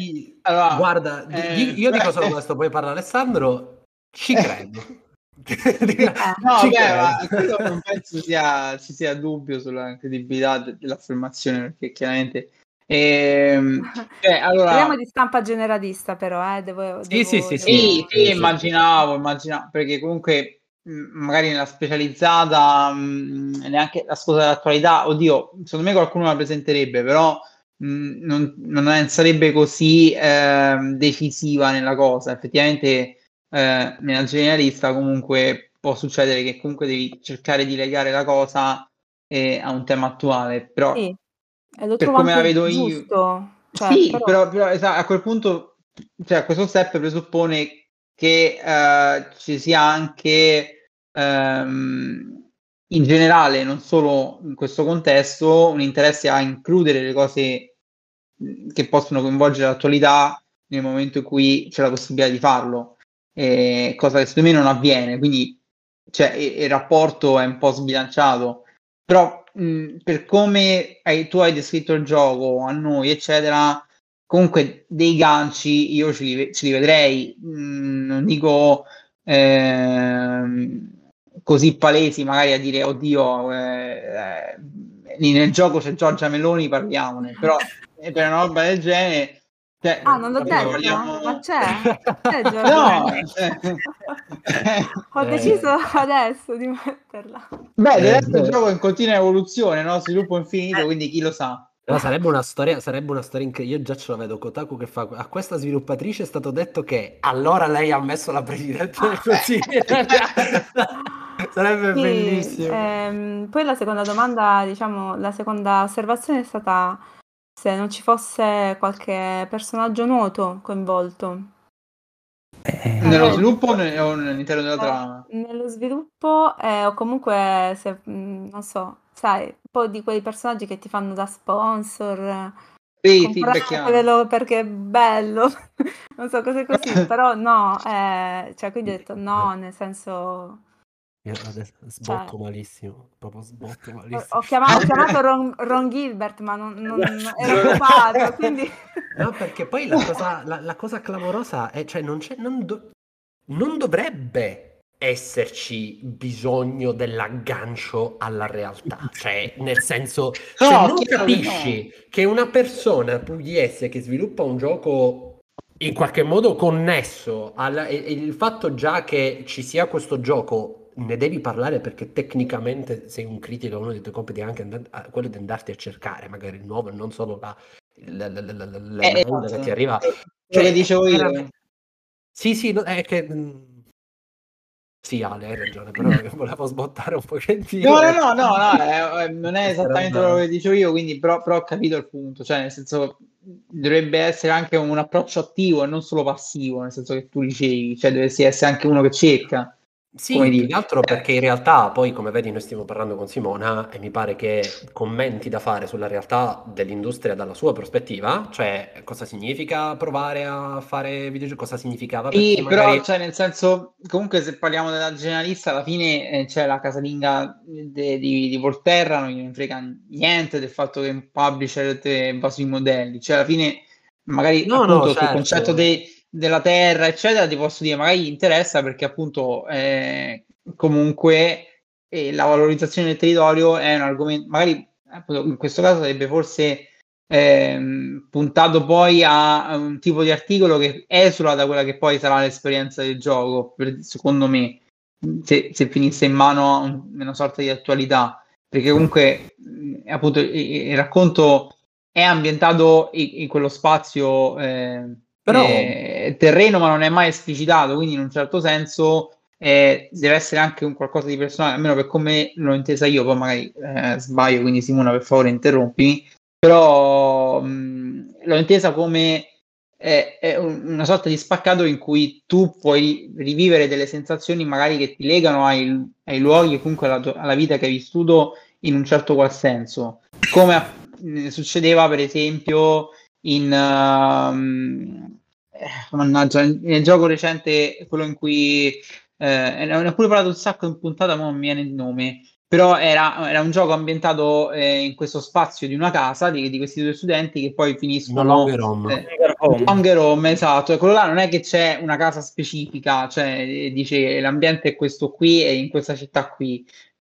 allora, 0.43 0.75
guarda, 0.77 1.27
eh, 1.29 1.61
io 1.61 1.91
dico 1.91 2.11
solo 2.13 2.31
questo, 2.31 2.57
poi 2.57 2.71
parla 2.71 2.91
Alessandro, 2.91 3.83
ci 4.11 4.35
credo. 4.35 4.85
no, 6.43 6.59
ci 6.59 6.69
beh, 6.69 7.27
credo. 7.29 7.57
non 7.61 7.81
penso 7.81 8.21
sia, 8.21 8.77
ci 8.79 8.93
sia 8.93 9.15
dubbio 9.15 9.61
sulla 9.61 9.97
credibilità 9.97 10.59
dell'affermazione, 10.59 11.75
perché 11.79 11.93
chiaramente 11.93 12.51
ehm, 12.87 13.81
cioè, 14.21 14.39
allora... 14.41 14.71
Parliamo 14.71 14.97
di 14.97 15.07
stampa 15.07 15.43
generalista, 15.43 16.17
però, 16.17 16.57
eh? 16.57 16.63
devo, 16.63 17.03
sì, 17.03 17.09
devo, 17.09 17.25
sì, 17.25 17.41
sì, 17.41 17.49
devo... 17.49 17.59
sì, 17.59 18.07
sì, 18.09 18.31
immaginavo, 18.31 19.15
immaginavo, 19.15 19.69
perché 19.71 20.01
comunque 20.01 20.59
magari 20.89 21.51
nella 21.51 21.67
specializzata 21.67 22.93
mh, 22.93 23.67
neanche 23.69 24.05
la 24.07 24.15
scusa 24.15 24.39
dell'attualità, 24.39 25.07
oddio, 25.07 25.51
secondo 25.65 25.91
me 25.91 25.93
qualcuno 25.93 26.25
la 26.25 26.37
presenterebbe, 26.37 27.03
però 27.03 27.39
mh, 27.79 28.25
non, 28.25 28.55
non, 28.59 29.09
sarebbe 29.09 29.53
così 29.53 30.13
eh, 30.13 30.77
decisiva 30.95 31.71
nella 31.73 31.97
cosa. 31.97 32.33
Effettivamente 32.33 33.17
eh, 33.51 33.97
nella 34.01 34.25
generalista 34.25 34.93
comunque 34.93 35.73
può 35.81 35.95
succedere 35.95 36.43
che 36.43 36.61
comunque 36.61 36.87
devi 36.87 37.19
cercare 37.23 37.65
di 37.65 37.77
legare 37.77 38.11
la 38.11 38.25
cosa 38.25 38.89
eh, 39.27 39.61
a 39.63 39.71
un 39.71 39.85
tema 39.85 40.09
attuale, 40.09 40.67
però 40.67 40.95
sì. 40.95 41.15
Per 41.71 42.11
come 42.11 42.35
la 42.35 42.41
vedo 42.41 42.69
giusto. 42.69 43.15
io. 43.15 43.53
Cioè, 43.71 43.93
sì, 43.93 44.11
però, 44.11 44.25
però, 44.25 44.49
però 44.49 44.69
esatto, 44.71 44.99
a 44.99 45.05
quel 45.05 45.23
punto, 45.23 45.77
cioè, 46.25 46.45
questo 46.45 46.67
step 46.67 46.99
presuppone 46.99 47.87
che 48.15 48.59
uh, 48.61 49.37
ci 49.39 49.59
sia 49.59 49.81
anche 49.81 50.91
um, 51.13 52.48
in 52.89 53.05
generale, 53.05 53.65
non 53.65 53.81
solo 53.81 54.41
in 54.43 54.55
questo 54.55 54.85
contesto, 54.85 55.69
un 55.69 55.81
interesse 55.81 56.29
a 56.29 56.41
includere 56.41 57.03
le 57.03 57.13
cose 57.13 57.77
che 58.73 58.89
possono 58.89 59.21
coinvolgere 59.21 59.67
l'attualità 59.67 60.43
nel 60.69 60.83
momento 60.83 61.19
in 61.19 61.25
cui 61.25 61.69
c'è 61.71 61.83
la 61.83 61.91
possibilità 61.91 62.31
di 62.31 62.39
farlo, 62.39 62.97
eh, 63.35 63.95
cosa 63.97 64.19
che 64.19 64.27
secondo 64.27 64.51
me 64.51 64.55
non 64.57 64.67
avviene. 64.67 65.19
Quindi 65.19 65.59
cioè, 66.11 66.33
il, 66.33 66.69
rapporto 66.69 67.39
è 67.39 67.45
un 67.45 67.59
po' 67.59 67.73
sbilanciato, 67.73 68.65
però 69.05 69.45
mh, 69.53 69.99
per 70.03 70.25
come 70.25 71.01
hai, 71.03 71.29
tu 71.29 71.39
hai 71.39 71.53
descritto 71.53 71.93
il 71.95 72.05
gioco 72.05 72.61
a 72.61 72.73
noi, 72.73 73.11
eccetera, 73.11 73.85
comunque 74.27 74.85
dei 74.89 75.17
ganci 75.17 75.95
io 75.95 76.13
ce 76.13 76.25
li, 76.25 76.55
ce 76.55 76.67
li 76.67 76.73
vedrei, 76.73 77.37
mh, 77.39 78.07
non 78.07 78.25
dico 78.25 78.85
eh, 79.25 80.43
così 81.49 81.79
palesi 81.79 82.25
magari 82.25 82.53
a 82.53 82.61
dire 82.61 82.83
oddio, 82.83 83.51
eh, 83.53 84.03
eh, 85.17 85.31
nel 85.33 85.51
gioco 85.51 85.79
c'è 85.79 85.95
Giorgia 85.95 86.29
Meloni, 86.29 86.69
parliamone, 86.69 87.35
però 87.41 87.57
per 88.13 88.27
una 88.27 88.43
roba 88.43 88.65
del 88.65 88.79
genere 88.81 89.45
cioè, 89.81 90.01
ah, 90.03 90.17
non 90.17 90.33
l'ho 90.33 90.43
detto? 90.43 90.71
Vogliamo... 90.73 91.21
Ma 91.23 91.39
c'è? 91.39 91.61
c'è 92.21 92.43
no, 92.53 93.07
cioè... 93.33 93.59
Ho 95.15 95.25
deciso 95.25 95.69
adesso 95.95 96.55
di 96.55 96.67
metterla. 96.67 97.49
Beh, 97.75 98.01
del 98.01 98.13
resto 98.15 98.37
il 98.37 98.51
gioco 98.51 98.67
è 98.67 98.73
in 98.73 98.79
continua 98.79 99.15
evoluzione, 99.15 99.83
no? 99.83 100.01
Sviluppo 100.01 100.37
infinito, 100.37 100.85
quindi 100.85 101.09
chi 101.09 101.21
lo 101.21 101.31
sa. 101.31 101.67
No, 101.87 101.99
sarebbe 101.99 102.27
una 102.27 102.43
storia, 102.43 102.81
sarebbe 102.81 103.13
una 103.13 103.23
storia 103.23 103.47
incredibile. 103.47 103.79
Io 103.79 103.85
già 103.87 103.97
ce 103.97 104.11
la 104.11 104.19
vedo 104.19 104.37
Kotaku 104.37 104.77
che 104.77 104.87
fa 104.87 105.09
a 105.13 105.27
questa 105.27 105.57
sviluppatrice 105.57 106.25
è 106.25 106.27
stato 106.27 106.51
detto 106.51 106.83
che 106.83 107.17
allora 107.21 107.67
lei 107.69 107.91
ha 107.93 108.01
messo 108.01 108.33
la 108.33 108.43
presidente 108.43 108.99
del 109.01 109.21
consiglio. 109.21 109.85
Sarebbe 111.51 111.95
sì, 111.95 112.01
bellissimo. 112.01 112.73
Ehm, 112.73 113.49
poi 113.51 113.65
la 113.65 113.75
seconda 113.75 114.03
domanda, 114.03 114.65
diciamo, 114.65 115.17
la 115.17 115.33
seconda 115.33 115.83
osservazione 115.83 116.41
è 116.41 116.45
stata 116.45 116.99
se 117.59 117.77
non 117.77 117.91
ci 117.91 118.03
fosse 118.03 118.77
qualche 118.79 119.47
personaggio 119.51 120.07
noto 120.07 120.61
coinvolto. 120.63 121.43
Eh, 122.63 123.01
nello 123.03 123.31
sviluppo 123.33 123.69
o 123.69 123.73
all'interno 123.73 124.63
della 124.63 124.75
eh, 124.75 124.79
trama? 124.79 125.27
Nello 125.31 125.69
sviluppo 125.69 126.57
eh, 126.57 126.87
o 126.87 126.95
comunque, 126.95 127.77
se, 127.77 128.01
mm, 128.09 128.49
non 128.51 128.63
so, 128.63 128.99
sai, 129.13 129.45
un 129.47 129.71
po' 129.71 129.87
di 129.87 130.03
quei 130.03 130.23
personaggi 130.23 130.67
che 130.67 130.79
ti 130.79 130.89
fanno 130.89 131.15
da 131.15 131.27
sponsor. 131.27 132.53
Sì, 133.01 133.31
sì, 133.33 133.41
perché 133.41 134.61
è 134.61 134.65
bello, 134.65 135.51
non 136.17 136.29
so 136.29 136.43
cose 136.43 136.67
così, 136.67 136.93
però 137.07 137.35
no, 137.35 137.79
eh, 137.85 138.55
cioè 138.57 138.73
quindi 138.73 138.91
ho 138.91 138.97
detto 138.97 139.15
no, 139.15 139.55
nel 139.55 139.73
senso 139.73 140.59
adesso 141.31 141.73
sbotto 141.87 142.31
cioè, 142.31 142.41
malissimo, 142.41 143.09
proprio 143.19 143.43
sbotto 143.43 143.93
malissimo. 143.93 144.25
Ho 144.31 144.41
chiamato, 144.41 144.77
ho 144.77 144.81
chiamato 144.87 145.21
Ron, 145.21 145.55
Ron, 145.57 145.91
Gilbert, 145.91 146.41
ma 146.41 146.57
non, 146.57 146.75
non, 146.75 146.99
non 146.99 147.33
ero 147.39 147.69
occupato, 147.69 148.35
quindi... 148.35 148.71
No, 149.17 149.31
perché 149.33 149.67
poi 149.67 149.87
la 149.87 150.05
cosa, 150.05 150.43
la, 150.45 150.61
la 150.61 150.77
cosa 150.77 151.01
clamorosa 151.01 151.71
è, 151.71 151.85
cioè, 151.85 152.03
non, 152.03 152.21
non, 152.37 152.65
do, 152.65 152.91
non 153.47 153.79
dovrebbe 153.79 154.69
esserci 154.99 156.01
bisogno 156.03 156.91
dell'aggancio 156.91 158.17
alla 158.19 158.47
realtà, 158.47 159.09
cioè 159.13 159.55
nel 159.59 159.81
senso 159.81 160.33
se 160.35 160.69
no, 160.69 160.89
non 160.89 161.03
capisci 161.05 161.85
no. 161.85 162.05
che 162.11 162.25
una 162.25 162.49
persona 162.49 163.21
pugliese 163.21 163.89
che 163.89 164.01
sviluppa 164.01 164.43
un 164.43 164.57
gioco 164.57 165.39
in 165.79 165.95
qualche 165.95 166.25
modo 166.25 166.57
connesso 166.57 167.53
al 167.55 167.87
il 167.91 168.33
fatto 168.33 168.75
già 168.75 169.05
che 169.05 169.45
ci 169.47 169.63
sia 169.63 169.87
questo 169.87 170.21
gioco 170.21 170.88
ne 170.99 171.17
devi 171.17 171.41
parlare 171.41 171.81
perché 171.81 172.13
tecnicamente 172.13 173.09
sei 173.09 173.25
un 173.25 173.39
critico, 173.39 173.79
uno 173.79 173.93
dei 173.93 174.01
tuoi 174.01 174.15
compiti 174.15 174.41
è 174.41 174.43
anche 174.43 174.63
and- 174.63 175.11
quello 175.11 175.29
di 175.29 175.37
andarti 175.37 175.71
a 175.71 175.77
cercare 175.77 176.29
magari 176.29 176.57
il 176.57 176.65
nuovo 176.65 176.89
e 176.89 176.93
non 176.93 177.13
solo 177.13 177.39
la, 177.41 177.57
la, 178.07 178.29
la, 178.29 178.41
la, 178.41 178.65
la 178.65 179.03
eh, 179.03 179.21
esatto. 179.21 179.47
che 179.47 179.59
ti 179.61 179.71
arriva. 179.71 179.99
Cioè, 180.49 180.63
che 180.63 180.73
dicevo 180.73 181.07
io. 181.07 181.49
Sì, 182.31 182.55
sì, 182.55 182.73
no, 182.73 182.83
è 182.83 183.03
che... 183.03 183.29
Mm, 183.31 183.67
sì, 185.01 185.23
Ale, 185.23 185.47
hai 185.47 185.57
ragione, 185.57 185.91
però 185.93 186.09
volevo 186.35 186.67
sbottare 186.67 187.15
un 187.15 187.23
pochettino. 187.23 187.91
No, 187.91 188.01
no, 188.01 188.33
no, 188.33 188.35
no, 188.35 188.57
no 188.57 188.83
è, 188.83 189.25
è, 189.25 189.29
non 189.29 189.55
è 189.55 189.69
esattamente 189.69 190.19
quello 190.19 190.37
che 190.37 190.49
dicevo 190.49 190.75
io, 190.75 190.91
quindi 190.91 191.19
però, 191.19 191.43
però 191.43 191.59
ho 191.59 191.63
capito 191.63 191.97
il 191.97 192.09
punto, 192.09 192.43
cioè 192.43 192.61
nel 192.61 192.73
senso 192.73 193.19
dovrebbe 193.41 194.19
essere 194.19 194.53
anche 194.53 194.77
un 194.77 194.99
approccio 194.99 195.41
attivo 195.41 195.85
e 195.85 195.87
non 195.87 196.03
solo 196.03 196.25
passivo, 196.25 196.83
nel 196.83 196.93
senso 196.93 197.15
che 197.15 197.29
tu 197.29 197.41
dicevi, 197.41 197.97
cioè 197.97 198.13
dovresti 198.13 198.43
essere 198.43 198.73
anche 198.73 198.87
uno 198.89 199.01
che 199.01 199.11
cerca 199.11 199.78
Sì, 200.15 200.39
più 200.51 200.67
che 200.67 200.73
altro 200.75 201.05
perché 201.05 201.33
in 201.33 201.41
realtà 201.41 201.91
poi, 201.91 202.13
come 202.13 202.31
vedi, 202.31 202.51
noi 202.51 202.61
stiamo 202.61 202.85
parlando 202.85 203.15
con 203.15 203.29
Simona 203.29 203.89
e 203.91 203.99
mi 203.99 204.11
pare 204.11 204.35
che 204.37 204.81
commenti 204.93 205.49
da 205.49 205.61
fare 205.61 205.87
sulla 205.87 206.09
realtà 206.09 206.65
dell'industria 206.67 207.35
dalla 207.35 207.55
sua 207.55 207.73
prospettiva, 207.73 208.49
cioè 208.51 209.03
cosa 209.05 209.25
significa 209.25 209.97
provare 209.97 210.45
a 210.45 210.81
fare 210.81 211.31
videogiochi, 211.31 211.61
cosa 211.61 211.77
significava 211.77 212.31
Sì, 212.31 212.53
chi 212.53 212.63
però, 212.67 212.83
magari... 212.85 213.03
cioè, 213.03 213.17
nel 213.17 213.33
senso, 213.33 213.95
comunque 214.07 214.43
se 214.43 214.59
parliamo 214.59 214.91
della 214.91 215.15
generalista, 215.15 215.71
alla 215.71 215.83
fine 215.83 216.31
eh, 216.31 216.45
c'è 216.45 216.67
la 216.67 216.79
casalinga 216.79 217.59
de- 217.65 218.19
di, 218.19 218.49
di 218.51 218.57
Volterra, 218.59 219.21
non 219.21 219.31
gliene 219.31 219.55
frega 219.55 219.81
niente 220.11 220.61
del 220.61 220.69
fatto 220.69 221.01
che 221.01 221.09
un 221.09 221.31
publisher 221.31 222.39
va 222.39 222.51
sui 222.51 222.67
modelli, 222.67 223.19
cioè 223.19 223.37
alla 223.37 223.47
fine 223.47 223.83
magari 224.25 224.67
No, 224.67 224.85
appunto 224.85 225.09
no, 225.09 225.15
sul 225.15 225.31
concetto 225.31 225.73
certo. 225.73 225.73
dei- 225.73 226.07
della 226.29 226.61
terra, 226.61 227.07
eccetera, 227.07 227.47
ti 227.47 227.57
posso 227.57 227.83
dire, 227.83 227.97
magari 227.97 228.23
gli 228.23 228.27
interessa 228.27 228.83
perché 228.83 229.05
appunto 229.05 229.67
eh, 229.69 230.45
comunque 230.77 231.85
eh, 232.09 232.33
la 232.33 232.45
valorizzazione 232.45 233.09
del 233.09 233.17
territorio 233.17 233.77
è 233.77 233.95
un 233.95 234.03
argomento, 234.03 234.49
magari 234.49 234.87
in 235.29 235.57
questo 235.57 235.81
caso 235.81 236.01
sarebbe 236.01 236.27
forse 236.27 236.89
ehm, 237.27 238.29
puntato 238.31 238.85
poi 238.85 239.23
a, 239.25 239.75
un 239.77 239.99
tipo 240.01 240.23
di 240.23 240.31
articolo 240.31 240.79
che 240.79 241.05
esula 241.07 241.55
da 241.55 241.67
quella 241.67 241.85
che 241.85 241.97
poi 241.97 242.19
sarà 242.19 242.41
l'esperienza 242.41 243.03
del 243.03 243.19
gioco, 243.19 243.73
per- 243.75 244.03
secondo 244.03 244.47
me, 244.47 244.81
se, 245.43 245.71
se 245.73 245.89
finisse 245.89 246.25
in 246.27 246.33
mano 246.33 246.75
a 246.75 246.79
un- 246.79 247.11
una 247.15 247.35
sorta 247.35 247.63
di 247.63 247.71
attualità, 247.71 248.43
perché 248.69 248.91
comunque 248.91 249.55
appunto 250.07 250.41
il, 250.41 250.55
il 250.55 250.97
racconto 250.97 251.79
è 252.11 252.23
ambientato 252.23 253.11
in, 253.13 253.43
in 253.43 253.49
quello 253.49 253.69
spazio 253.69 254.59
eh, 254.59 255.05
Però- 255.53 255.67
eh, 255.67 256.37
terreno, 256.39 256.79
ma 256.79 256.89
non 256.89 257.03
è 257.03 257.09
mai 257.09 257.29
esplicitato, 257.29 257.95
quindi 257.95 258.15
in 258.15 258.21
un 258.21 258.31
certo 258.31 258.61
senso 258.61 259.33
eh, 259.59 260.09
deve 260.13 260.35
essere 260.35 260.61
anche 260.61 260.85
un 260.85 260.95
qualcosa 260.95 261.27
di 261.27 261.37
personale, 261.37 261.75
almeno 261.75 261.95
per 261.95 262.07
come 262.07 262.53
l'ho 262.57 262.75
intesa 262.75 263.07
io, 263.07 263.25
poi 263.25 263.37
magari 263.37 263.73
eh, 263.83 264.17
sbaglio, 264.19 264.61
quindi 264.61 264.83
Simona 264.83 265.11
per 265.11 265.23
favore 265.25 265.49
interrompimi, 265.49 266.25
però 266.59 267.61
mh, 267.61 268.35
l'ho 268.45 268.57
intesa 268.57 268.93
come 268.93 269.47
è, 269.97 270.39
è 270.41 270.57
un- 270.57 270.83
una 270.85 271.05
sorta 271.05 271.29
di 271.29 271.37
spaccato 271.37 271.85
in 271.85 271.99
cui 271.99 272.43
tu 272.47 272.77
puoi 272.81 273.33
rivivere 273.37 273.89
delle 273.89 274.07
sensazioni 274.07 274.65
magari 274.65 274.97
che 274.97 275.17
ti 275.17 275.25
legano 275.27 275.65
ai, 275.65 276.01
ai 276.25 276.39
luoghi 276.39 276.75
e 276.75 276.81
comunque 276.83 277.09
alla, 277.09 277.35
alla 277.35 277.55
vita 277.57 277.79
che 277.79 277.87
hai 277.87 277.93
vissuto 277.93 278.53
in 278.81 278.95
un 278.95 279.05
certo 279.05 279.35
qual 279.35 279.53
senso, 279.53 280.21
come 280.53 280.75
a- 280.75 280.93
eh, 281.25 281.51
succedeva 281.51 282.09
per 282.09 282.21
esempio 282.21 283.09
in 283.47 283.73
ehm, 283.73 285.38
eh, 285.79 286.17
mannaggia, 286.17 286.63
nel 286.65 287.03
gioco 287.03 287.27
recente, 287.27 288.05
quello 288.09 288.25
in 288.25 288.35
cui 288.35 288.89
eh, 288.89 289.85
ne 289.87 290.07
ho 290.07 290.15
pure 290.15 290.29
parlato 290.29 290.49
un 290.49 290.55
sacco 290.55 290.87
in 290.87 290.99
puntata, 290.99 291.37
ma 291.37 291.45
non 291.45 291.55
mi 291.55 291.61
viene 291.61 291.81
il 291.81 291.93
nome. 291.93 292.41
Però 292.69 292.99
era, 292.99 293.49
era 293.49 293.63
un 293.63 293.71
gioco 293.71 293.93
ambientato 293.95 294.73
eh, 294.73 295.03
in 295.03 295.15
questo 295.15 295.41
spazio 295.41 295.89
di 295.89 295.95
una 295.95 296.11
casa 296.11 296.51
di, 296.51 296.69
di 296.69 296.77
questi 296.77 297.01
due 297.03 297.15
studenti 297.15 297.63
che 297.63 297.73
poi 297.73 297.93
No 297.93 297.99
finiscono 297.99 298.43
longer 298.43 298.81
home. 298.81 299.15
eh, 299.15 299.27
Home. 299.61 299.85
Longer 299.85 300.19
home, 300.19 300.51
esatto, 300.53 300.93
e 300.93 300.99
quello 300.99 301.15
là 301.15 301.27
non 301.27 301.39
è 301.39 301.49
che 301.49 301.61
c'è 301.61 301.99
una 302.01 302.17
casa 302.17 302.41
specifica, 302.41 303.27
cioè 303.29 303.59
eh, 303.59 303.91
dice 303.93 304.39
l'ambiente 304.39 304.91
è 304.91 304.95
questo 304.95 305.31
qui 305.33 305.65
e 305.65 305.75
in 305.75 305.89
questa 305.89 306.15
città 306.15 306.49
qui. 306.51 306.87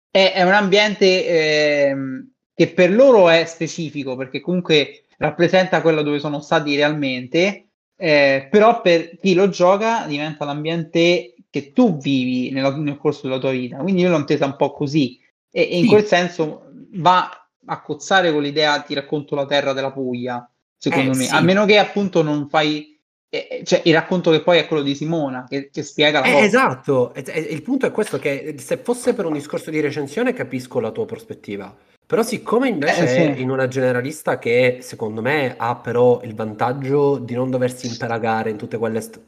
È, 0.09 0.31
è 0.33 0.43
un 0.43 0.53
ambiente 0.53 1.27
ehm, 1.27 2.31
che 2.53 2.67
per 2.69 2.91
loro 2.93 3.27
è 3.27 3.43
specifico 3.45 4.15
perché 4.15 4.39
comunque 4.39 5.05
rappresenta 5.17 5.81
quello 5.81 6.01
dove 6.01 6.19
sono 6.19 6.39
stati 6.39 6.75
realmente, 6.75 7.71
eh, 8.03 8.47
però 8.51 8.81
per 8.81 9.17
chi 9.17 9.33
lo 9.33 9.47
gioca 9.47 10.05
diventa 10.07 10.43
l'ambiente 10.43 11.35
che 11.49 11.71
tu 11.71 11.95
vivi 11.97 12.51
nella- 12.51 12.75
nel 12.75 12.97
corso 12.97 13.27
della 13.27 13.39
tua 13.39 13.51
vita. 13.51 13.77
Quindi 13.77 14.01
io 14.01 14.09
l'ho 14.09 14.17
intesa 14.17 14.43
un 14.45 14.57
po' 14.57 14.73
così 14.73 15.17
e, 15.49 15.61
e 15.61 15.77
in 15.77 15.83
Sì. 15.83 15.87
quel 15.89 16.03
senso 16.03 16.65
va 16.95 17.29
a 17.65 17.81
cozzare 17.81 18.33
con 18.33 18.41
l'idea 18.41 18.81
ti 18.81 18.93
racconto 18.93 19.35
la 19.35 19.45
terra 19.45 19.71
della 19.71 19.93
Puglia, 19.93 20.45
secondo 20.77 21.11
Eh, 21.13 21.15
me, 21.15 21.23
sì. 21.23 21.33
a 21.33 21.39
meno 21.39 21.63
che 21.65 21.77
appunto 21.77 22.21
non 22.23 22.49
fai, 22.49 22.99
eh, 23.29 23.47
eh, 23.49 23.63
cioè 23.63 23.81
il 23.85 23.93
racconto 23.93 24.31
che 24.31 24.41
poi 24.41 24.57
è 24.57 24.67
quello 24.67 24.83
di 24.83 24.95
Simona, 24.95 25.45
che, 25.47 25.69
che 25.71 25.81
spiega 25.81 26.19
la 26.19 26.25
Eh, 26.25 26.31
cosa. 26.33 26.43
esatto, 26.43 27.13
il 27.15 27.61
punto 27.61 27.85
è 27.85 27.91
questo 27.91 28.19
che 28.19 28.55
se 28.57 28.77
fosse 28.77 29.13
per 29.13 29.25
un 29.25 29.33
discorso 29.33 29.69
di 29.69 29.79
recensione 29.79 30.33
capisco 30.33 30.81
la 30.81 30.91
tua 30.91 31.05
prospettiva, 31.05 31.73
però 32.14 32.22
siccome 32.24 32.68
invece 32.68 33.05
Eh, 33.05 33.07
sì. 33.07 33.16
è 33.22 33.39
in 33.39 33.49
una 33.49 33.68
generalista 33.68 34.38
che 34.38 34.78
secondo 34.82 35.20
me 35.24 35.55
ha 35.57 35.76
però 35.78 36.22
il 36.22 36.36
vantaggio 36.36 37.18
di 37.18 37.34
non 37.34 37.49
doversi 37.49 37.88
impelagare 37.88 38.51
in 38.51 38.55
tutte 38.55 38.78
quelle 38.78 39.01
st- 39.01 39.20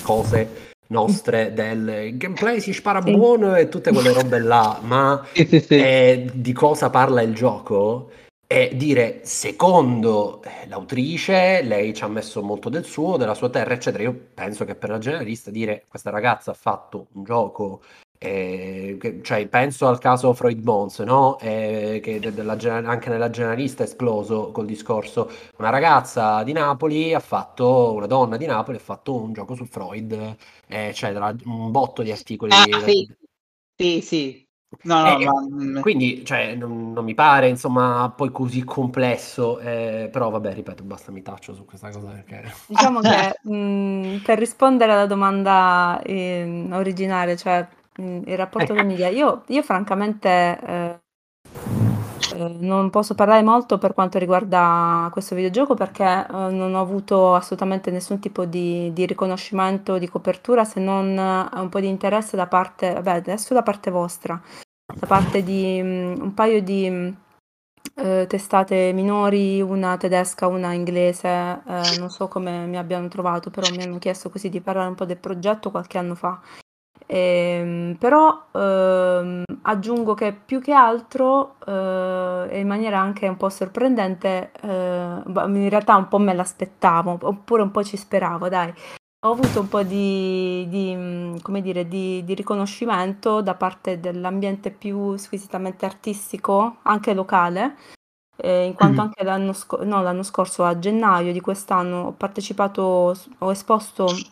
cose 0.00 0.68
nostre 0.90 1.52
del 1.52 2.16
gameplay 2.16 2.60
si 2.60 2.72
spara 2.72 3.02
Sì. 3.02 3.10
buono 3.16 3.56
e 3.56 3.68
tutte 3.68 3.90
quelle 3.90 4.12
robe 4.12 4.38
là, 4.38 4.78
ma 4.80 5.26
Sì, 5.34 5.60
eh, 5.70 6.30
di 6.32 6.52
cosa 6.52 6.88
parla 6.88 7.20
il 7.22 7.34
gioco 7.34 8.10
e 8.46 8.70
dire 8.76 9.22
secondo 9.24 10.40
l'autrice 10.68 11.62
lei 11.62 11.92
ci 11.94 12.04
ha 12.04 12.08
messo 12.08 12.44
molto 12.44 12.68
del 12.68 12.84
suo, 12.84 13.16
della 13.16 13.34
sua 13.34 13.50
terra 13.50 13.74
eccetera 13.74 14.04
io 14.04 14.16
penso 14.34 14.64
che 14.64 14.76
per 14.76 14.90
la 14.90 14.98
generalista 14.98 15.50
dire 15.50 15.82
questa 15.88 16.10
ragazza 16.10 16.52
ha 16.52 16.54
fatto 16.54 17.08
un 17.14 17.24
gioco 17.24 17.82
eh, 18.22 18.98
cioè 19.22 19.48
penso 19.48 19.88
al 19.88 19.98
caso 19.98 20.34
Freud 20.34 20.60
Bones 20.60 20.98
no? 21.00 21.38
Eh, 21.40 22.00
che 22.02 22.20
de- 22.20 22.32
della 22.34 22.56
anche 22.86 23.08
nella 23.08 23.30
generalista 23.30 23.82
è 23.82 23.86
esploso 23.86 24.50
col 24.52 24.66
discorso 24.66 25.30
una 25.56 25.70
ragazza 25.70 26.42
di 26.42 26.52
Napoli 26.52 27.14
ha 27.14 27.20
fatto 27.20 27.92
una 27.94 28.06
donna 28.06 28.36
di 28.36 28.44
Napoli 28.46 28.76
ha 28.76 28.80
fatto 28.80 29.14
un 29.14 29.32
gioco 29.32 29.54
su 29.54 29.64
Freud 29.64 30.12
eh, 30.66 30.88
eccetera 30.88 31.34
un 31.44 31.70
botto 31.70 32.02
di 32.02 32.10
articoli 32.12 32.52
Ah, 32.52 32.64
sì. 32.84 33.08
Sì, 33.76 34.00
sì. 34.02 34.48
No, 34.82 35.02
no, 35.02 35.18
eh, 35.18 35.24
ma 35.24 35.32
mm, 35.42 35.80
quindi 35.80 36.24
cioè, 36.24 36.54
non, 36.54 36.92
non 36.92 37.04
mi 37.04 37.14
pare 37.14 37.48
insomma 37.48 38.12
poi 38.14 38.30
così 38.30 38.62
complesso, 38.64 39.58
eh, 39.58 40.08
però 40.12 40.30
vabbè, 40.30 40.54
ripeto, 40.54 40.84
basta 40.84 41.10
mi 41.10 41.22
taccio 41.22 41.54
su 41.54 41.64
questa 41.64 41.90
cosa 41.90 42.08
perché... 42.10 42.44
Diciamo 42.68 43.00
che 43.00 43.38
mh, 43.50 44.18
per 44.22 44.38
rispondere 44.38 44.92
alla 44.92 45.06
domanda 45.06 46.00
ehm, 46.04 46.72
originale, 46.72 47.36
cioè 47.36 47.66
il 47.96 48.36
rapporto 48.36 48.72
Ecco. 48.72 48.82
famiglia, 48.82 49.08
io, 49.08 49.42
io 49.48 49.62
francamente 49.62 50.28
eh, 50.28 51.00
eh, 52.34 52.56
non 52.60 52.90
posso 52.90 53.14
parlare 53.14 53.42
molto 53.42 53.78
per 53.78 53.92
quanto 53.94 54.18
riguarda 54.18 55.08
questo 55.12 55.34
videogioco 55.34 55.74
perché 55.74 56.04
eh, 56.04 56.32
non 56.32 56.74
ho 56.74 56.80
avuto 56.80 57.34
assolutamente 57.34 57.90
nessun 57.90 58.18
tipo 58.20 58.44
di, 58.44 58.92
di 58.92 59.06
riconoscimento, 59.06 59.98
di 59.98 60.08
copertura 60.08 60.64
se 60.64 60.80
non 60.80 61.18
eh, 61.18 61.60
un 61.60 61.68
po' 61.68 61.80
di 61.80 61.88
interesse 61.88 62.36
da 62.36 62.46
parte, 62.46 62.92
vabbè, 62.94 63.10
adesso 63.10 63.54
da 63.54 63.62
parte 63.62 63.90
vostra, 63.90 64.40
da 64.94 65.06
parte 65.06 65.42
di 65.42 65.82
mh, 65.82 66.22
un 66.22 66.34
paio 66.34 66.62
di 66.62 66.88
mh, 66.88 67.16
eh, 67.96 68.26
testate 68.28 68.92
minori, 68.92 69.60
una 69.60 69.96
tedesca, 69.96 70.46
una 70.46 70.72
inglese, 70.72 71.62
non 71.98 72.08
so 72.08 72.28
come 72.28 72.66
mi 72.66 72.78
abbiano 72.78 73.08
trovato, 73.08 73.50
però 73.50 73.68
mi 73.70 73.82
hanno 73.82 73.98
chiesto 73.98 74.30
così 74.30 74.48
di 74.48 74.60
parlare 74.60 74.88
un 74.88 74.94
po' 74.94 75.04
del 75.04 75.18
progetto 75.18 75.70
qualche 75.70 75.98
anno 75.98 76.14
fa. 76.14 76.40
Ehm, 77.12 77.96
però 77.98 78.46
ehm, 78.52 79.42
aggiungo 79.62 80.14
che 80.14 80.32
più 80.32 80.60
che 80.60 80.72
altro, 80.72 81.56
eh, 81.66 82.46
e 82.50 82.58
in 82.60 82.66
maniera 82.68 83.00
anche 83.00 83.26
un 83.28 83.36
po' 83.36 83.48
sorprendente, 83.48 84.52
eh, 84.62 84.68
in 85.26 85.68
realtà 85.68 85.96
un 85.96 86.06
po' 86.08 86.18
me 86.18 86.34
l'aspettavo, 86.34 87.18
oppure 87.22 87.62
un 87.62 87.70
po' 87.72 87.82
ci 87.82 87.96
speravo, 87.96 88.48
dai. 88.48 88.72
Ho 89.26 89.32
avuto 89.32 89.60
un 89.60 89.68
po' 89.68 89.82
di, 89.82 90.66
di, 90.68 90.94
mh, 90.94 91.40
come 91.42 91.60
dire, 91.60 91.86
di, 91.88 92.24
di 92.24 92.34
riconoscimento 92.34 93.42
da 93.42 93.54
parte 93.54 94.00
dell'ambiente 94.00 94.70
più 94.70 95.16
squisitamente 95.16 95.84
artistico, 95.84 96.78
anche 96.82 97.12
locale, 97.12 97.76
eh, 98.36 98.64
in 98.64 98.74
quanto 98.74 99.00
Mhm. 99.02 99.08
anche 99.08 99.24
l'anno, 99.24 99.52
sco- 99.52 99.84
no, 99.84 100.00
l'anno 100.02 100.22
scorso, 100.22 100.64
a 100.64 100.78
gennaio 100.78 101.32
di 101.32 101.40
quest'anno, 101.40 102.06
ho 102.06 102.12
partecipato, 102.12 103.14
ho 103.38 103.50
esposto 103.50 104.24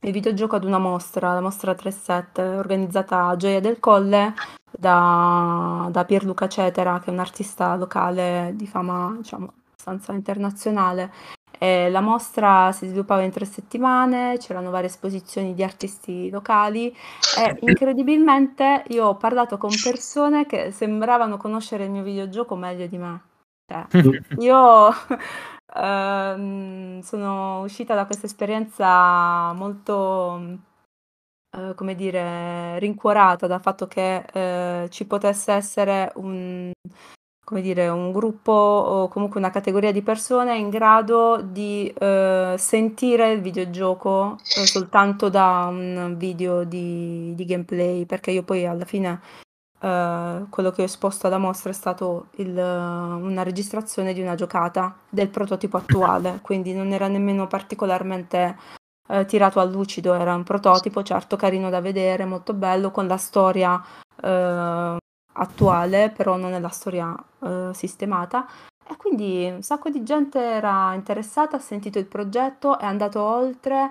il 0.00 0.12
videogioco 0.12 0.56
ad 0.56 0.64
una 0.64 0.78
mostra, 0.78 1.34
la 1.34 1.40
mostra 1.40 1.74
37, 1.74 2.42
organizzata 2.42 3.26
a 3.26 3.36
Gioia 3.36 3.60
del 3.60 3.78
Colle 3.78 4.34
da, 4.70 5.88
da 5.90 6.04
Pierluca 6.04 6.48
Cetera, 6.48 6.98
che 7.00 7.10
è 7.10 7.12
un 7.12 7.18
artista 7.18 7.76
locale 7.76 8.52
di 8.54 8.66
fama, 8.66 9.14
diciamo, 9.18 9.52
abbastanza 9.70 10.12
internazionale. 10.12 11.12
E 11.62 11.90
la 11.90 12.00
mostra 12.00 12.72
si 12.72 12.86
sviluppava 12.86 13.20
in 13.22 13.30
tre 13.30 13.44
settimane, 13.44 14.38
c'erano 14.38 14.70
varie 14.70 14.88
esposizioni 14.88 15.52
di 15.52 15.62
artisti 15.62 16.30
locali 16.30 16.88
e 17.36 17.58
incredibilmente 17.60 18.84
io 18.88 19.08
ho 19.08 19.16
parlato 19.16 19.58
con 19.58 19.70
persone 19.82 20.46
che 20.46 20.70
sembravano 20.70 21.36
conoscere 21.36 21.84
il 21.84 21.90
mio 21.90 22.02
videogioco 22.02 22.56
meglio 22.56 22.86
di 22.86 22.96
me. 22.96 23.20
Cioè, 23.66 23.84
io 24.40 24.90
ehm, 25.74 27.00
sono 27.00 27.62
uscita 27.62 27.94
da 27.94 28.06
questa 28.06 28.26
esperienza 28.26 29.52
molto, 29.52 30.58
eh, 31.56 31.74
come 31.74 31.94
dire, 31.94 32.78
rincuorata 32.78 33.46
dal 33.46 33.60
fatto 33.60 33.86
che 33.86 34.24
eh, 34.32 34.88
ci 34.90 35.06
potesse 35.06 35.52
essere 35.52 36.12
un, 36.16 36.72
come 37.44 37.62
dire, 37.62 37.88
un 37.88 38.12
gruppo 38.12 38.52
o 38.52 39.08
comunque 39.08 39.40
una 39.40 39.50
categoria 39.50 39.90
di 39.92 40.02
persone 40.02 40.56
in 40.56 40.70
grado 40.70 41.42
di 41.42 41.92
eh, 41.98 42.54
sentire 42.56 43.32
il 43.32 43.40
videogioco 43.40 44.36
eh, 44.56 44.66
soltanto 44.66 45.28
da 45.28 45.66
un 45.68 46.14
video 46.16 46.64
di, 46.64 47.34
di, 47.34 47.44
gameplay, 47.44 48.06
perché 48.06 48.30
io 48.30 48.44
poi 48.44 48.66
alla 48.66 48.84
fine 48.84 49.20
eh, 49.80 50.44
quello 50.50 50.70
che 50.70 50.82
ho 50.82 50.84
esposto 50.84 51.26
alla 51.26 51.38
mostra 51.38 51.70
è 51.70 51.74
stato 51.74 52.26
il, 52.36 52.56
una 52.56 53.42
registrazione 53.42 54.12
di 54.12 54.20
una 54.20 54.34
giocata 54.34 54.96
del 55.08 55.28
prototipo 55.28 55.78
attuale, 55.78 56.40
quindi 56.42 56.74
non 56.74 56.92
era 56.92 57.08
nemmeno 57.08 57.46
particolarmente 57.46 58.56
eh, 59.08 59.24
tirato 59.24 59.60
a 59.60 59.64
lucido, 59.64 60.14
era 60.14 60.34
un 60.34 60.44
prototipo, 60.44 61.02
certo 61.02 61.36
carino 61.36 61.70
da 61.70 61.80
vedere, 61.80 62.24
molto 62.24 62.52
bello, 62.52 62.90
con 62.90 63.06
la 63.06 63.16
storia 63.16 63.82
eh, 64.22 64.96
attuale, 65.32 66.12
però 66.14 66.36
non 66.36 66.52
è 66.52 66.60
la 66.60 66.68
storia 66.68 67.14
eh, 67.42 67.70
sistemata. 67.72 68.46
E 68.86 68.96
quindi 68.96 69.48
un 69.48 69.62
sacco 69.62 69.88
di 69.88 70.02
gente 70.02 70.38
era 70.40 70.92
interessata, 70.94 71.56
ha 71.56 71.60
sentito 71.60 71.98
il 71.98 72.06
progetto, 72.06 72.78
è 72.78 72.84
andato 72.84 73.22
oltre. 73.22 73.90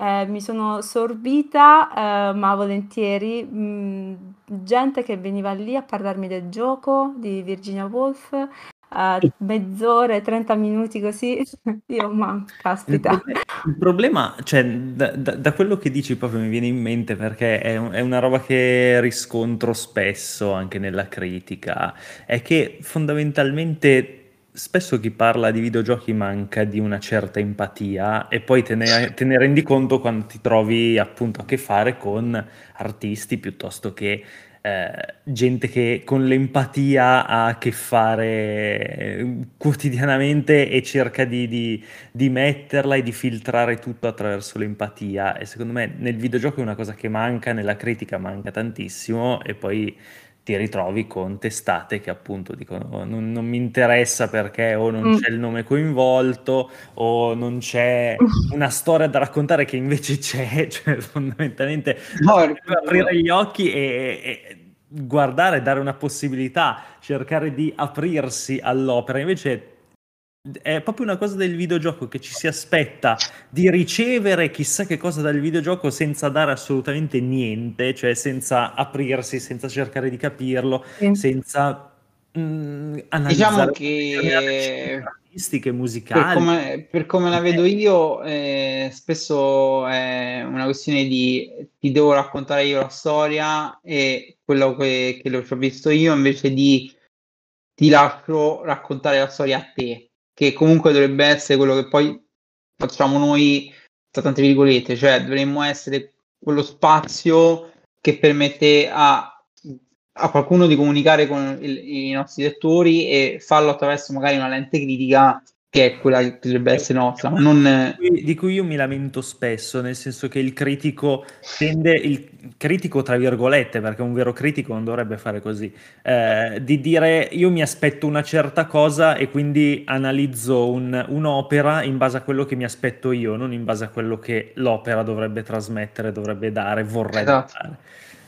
Eh, 0.00 0.24
mi 0.28 0.40
sono 0.40 0.80
sorbita, 0.80 2.30
eh, 2.30 2.32
ma 2.32 2.54
volentieri, 2.54 3.44
mh, 3.44 4.34
gente 4.46 5.02
che 5.02 5.18
veniva 5.18 5.52
lì 5.52 5.76
a 5.76 5.82
parlarmi 5.82 6.26
del 6.26 6.48
gioco 6.48 7.12
di 7.18 7.42
Virginia 7.42 7.84
Woolf, 7.84 8.32
uh, 8.32 9.32
mezz'ora, 9.44 10.18
30 10.18 10.54
minuti 10.54 11.02
così, 11.02 11.42
io 11.86 12.10
ma 12.14 12.42
caspita. 12.62 13.10
Il, 13.12 13.18
problema, 13.18 13.42
il 13.66 13.76
problema 13.76 14.34
cioè, 14.42 14.64
da, 14.64 15.10
da, 15.10 15.34
da, 15.34 15.52
quello 15.52 15.76
che 15.76 15.90
dici 15.90 16.16
proprio 16.16 16.40
mi 16.40 16.48
viene 16.48 16.66
in 16.66 16.80
mente 16.80 17.14
perché 17.14 17.60
è, 17.60 17.78
è, 17.78 18.00
una 18.00 18.20
roba 18.20 18.40
che 18.40 19.00
riscontro 19.00 19.74
spesso 19.74 20.52
anche 20.52 20.78
nella 20.78 21.08
critica, 21.08 21.94
è 22.24 22.40
che 22.40 22.78
fondamentalmente 22.80 24.19
spesso 24.52 24.98
chi 24.98 25.10
parla 25.10 25.50
di 25.50 25.60
videogiochi 25.60 26.12
manca 26.12 26.64
di 26.64 26.78
una 26.78 26.98
certa 26.98 27.38
empatia 27.38 28.28
e 28.28 28.40
poi 28.40 28.62
te 28.62 28.74
ne, 28.74 29.12
te 29.14 29.24
ne 29.24 29.38
rendi 29.38 29.62
conto 29.62 30.00
quando 30.00 30.26
ti 30.26 30.40
trovi 30.40 30.98
appunto 30.98 31.40
a 31.40 31.44
che 31.44 31.56
fare 31.56 31.96
con 31.96 32.46
artisti 32.74 33.38
piuttosto 33.38 33.92
che 33.92 34.24
eh, 34.62 35.14
gente 35.24 35.68
che 35.68 36.02
con 36.04 36.26
l'empatia 36.26 37.26
ha 37.26 37.46
a 37.46 37.56
che 37.56 37.72
fare 37.72 38.26
eh, 38.26 39.36
quotidianamente 39.56 40.68
e 40.68 40.82
cerca 40.82 41.24
di, 41.24 41.48
di, 41.48 41.82
di, 42.12 42.28
metterla 42.28 42.96
e 42.96 43.02
di 43.02 43.12
filtrare 43.12 43.76
tutto 43.76 44.06
attraverso 44.06 44.58
l'empatia. 44.58 45.38
E 45.38 45.46
secondo 45.46 45.72
me 45.72 45.94
nel 45.96 46.16
videogioco 46.16 46.60
è 46.60 46.62
una 46.62 46.74
cosa 46.74 46.92
che 46.94 47.08
manca, 47.08 47.54
nella 47.54 47.76
critica 47.76 48.18
manca 48.18 48.50
tantissimo 48.50 49.42
e 49.42 49.54
poi 49.54 49.96
ti 50.50 50.56
ritrovi 50.56 51.06
con 51.06 51.38
testate 51.38 52.00
che 52.00 52.10
appunto 52.10 52.56
dicono 52.56 52.88
oh, 52.90 53.04
non, 53.04 53.30
non, 53.30 53.46
mi 53.46 53.56
interessa 53.56 54.28
perché 54.28 54.74
o 54.74 54.90
non 54.90 55.10
mm. 55.10 55.16
c'è 55.18 55.30
il 55.30 55.38
nome 55.38 55.62
coinvolto 55.62 56.70
o 56.94 57.34
non 57.34 57.58
c'è 57.58 58.16
una 58.52 58.68
storia 58.68 59.06
da 59.06 59.20
raccontare 59.20 59.64
che 59.64 59.76
invece 59.76 60.18
c'è, 60.18 60.66
cioè 60.68 60.96
fondamentalmente 60.96 61.96
no, 62.20 62.34
aprire 62.34 63.16
gli 63.16 63.28
occhi 63.28 63.70
e, 63.70 64.20
e, 64.24 64.56
guardare, 64.88 65.62
dare 65.62 65.78
una 65.78 65.94
possibilità, 65.94 66.82
cercare 66.98 67.54
di 67.54 67.72
aprirsi 67.76 68.58
all'opera, 68.60 69.20
invece 69.20 69.79
è 70.62 70.80
proprio 70.80 71.04
una 71.04 71.18
cosa 71.18 71.36
del 71.36 71.54
videogioco 71.54 72.08
che 72.08 72.18
ci 72.18 72.32
si 72.32 72.46
aspetta 72.46 73.16
di 73.50 73.70
ricevere 73.70 74.50
chissà 74.50 74.86
che 74.86 74.96
cosa 74.96 75.20
dal 75.20 75.38
videogioco 75.38 75.90
senza 75.90 76.30
dare 76.30 76.52
assolutamente 76.52 77.20
niente, 77.20 77.94
cioè 77.94 78.14
senza 78.14 78.72
aprirsi, 78.74 79.38
senza 79.38 79.68
cercare 79.68 80.08
di 80.08 80.16
capirlo, 80.16 80.82
sì. 80.96 81.14
senza 81.14 81.92
mh, 82.32 82.40
mm, 82.40 82.98
analizzare 83.08 83.70
diciamo 83.70 83.70
che 83.72 85.02
artistiche, 85.04 85.72
musicali. 85.72 86.22
Per 86.22 86.34
come, 86.34 86.88
per 86.90 87.06
come 87.06 87.28
la 87.28 87.40
vedo 87.40 87.66
io, 87.66 88.22
eh, 88.22 88.88
spesso 88.94 89.86
è 89.86 90.42
una 90.42 90.64
questione 90.64 91.04
di 91.04 91.68
ti 91.78 91.92
devo 91.92 92.14
raccontare 92.14 92.64
io 92.64 92.80
la 92.80 92.88
storia 92.88 93.78
e 93.82 94.38
quello 94.42 94.74
che, 94.74 95.20
che 95.22 95.28
l'ho 95.28 95.44
visto 95.56 95.90
io 95.90 96.14
invece 96.14 96.50
di 96.50 96.90
ti 97.74 97.90
lascio 97.90 98.64
raccontare 98.64 99.18
la 99.18 99.28
storia 99.28 99.58
a 99.58 99.72
te 99.74 100.09
che 100.34 100.52
comunque 100.52 100.92
dovrebbe 100.92 101.24
essere 101.24 101.58
quello 101.58 101.74
che 101.74 101.88
poi 101.88 102.20
facciamo 102.76 103.18
noi, 103.18 103.72
tra 104.10 104.22
tante 104.22 104.42
virgolette, 104.42 104.96
cioè 104.96 105.22
dovremmo 105.22 105.62
essere 105.62 106.14
quello 106.38 106.62
spazio 106.62 107.72
che 108.00 108.18
permette 108.18 108.88
a, 108.90 109.44
a 110.12 110.30
qualcuno 110.30 110.66
di 110.66 110.76
comunicare 110.76 111.26
con 111.26 111.58
il, 111.60 111.78
i 111.78 112.10
nostri 112.12 112.44
lettori 112.44 113.08
e 113.08 113.38
farlo 113.40 113.70
attraverso 113.70 114.12
magari 114.12 114.36
una 114.36 114.48
lente 114.48 114.80
critica 114.80 115.42
che 115.70 115.86
è 115.86 115.98
quella 115.98 116.18
che 116.18 116.38
dovrebbe 116.42 116.72
essere 116.72 116.98
nostra, 116.98 117.30
ma 117.30 117.38
non... 117.38 117.96
Di 118.00 118.34
cui 118.34 118.54
io 118.54 118.64
mi 118.64 118.74
lamento 118.74 119.20
spesso, 119.20 119.80
nel 119.80 119.94
senso 119.94 120.26
che 120.26 120.40
il 120.40 120.52
critico 120.52 121.24
tende, 121.58 121.92
il 121.92 122.28
critico 122.56 123.02
tra 123.02 123.16
virgolette, 123.16 123.80
perché 123.80 124.02
un 124.02 124.12
vero 124.12 124.32
critico 124.32 124.72
non 124.72 124.82
dovrebbe 124.82 125.16
fare 125.16 125.40
così, 125.40 125.72
eh, 126.02 126.58
di 126.60 126.80
dire 126.80 127.28
io 127.30 127.52
mi 127.52 127.62
aspetto 127.62 128.08
una 128.08 128.24
certa 128.24 128.66
cosa 128.66 129.14
e 129.14 129.30
quindi 129.30 129.84
analizzo 129.86 130.72
un, 130.72 131.04
un'opera 131.06 131.84
in 131.84 131.98
base 131.98 132.16
a 132.16 132.22
quello 132.22 132.44
che 132.44 132.56
mi 132.56 132.64
aspetto 132.64 133.12
io, 133.12 133.36
non 133.36 133.52
in 133.52 133.62
base 133.62 133.84
a 133.84 133.90
quello 133.90 134.18
che 134.18 134.50
l'opera 134.54 135.04
dovrebbe 135.04 135.44
trasmettere, 135.44 136.10
dovrebbe 136.10 136.50
dare, 136.50 136.82
vorrebbe 136.82 137.20
esatto. 137.20 137.52
dare. 137.62 137.76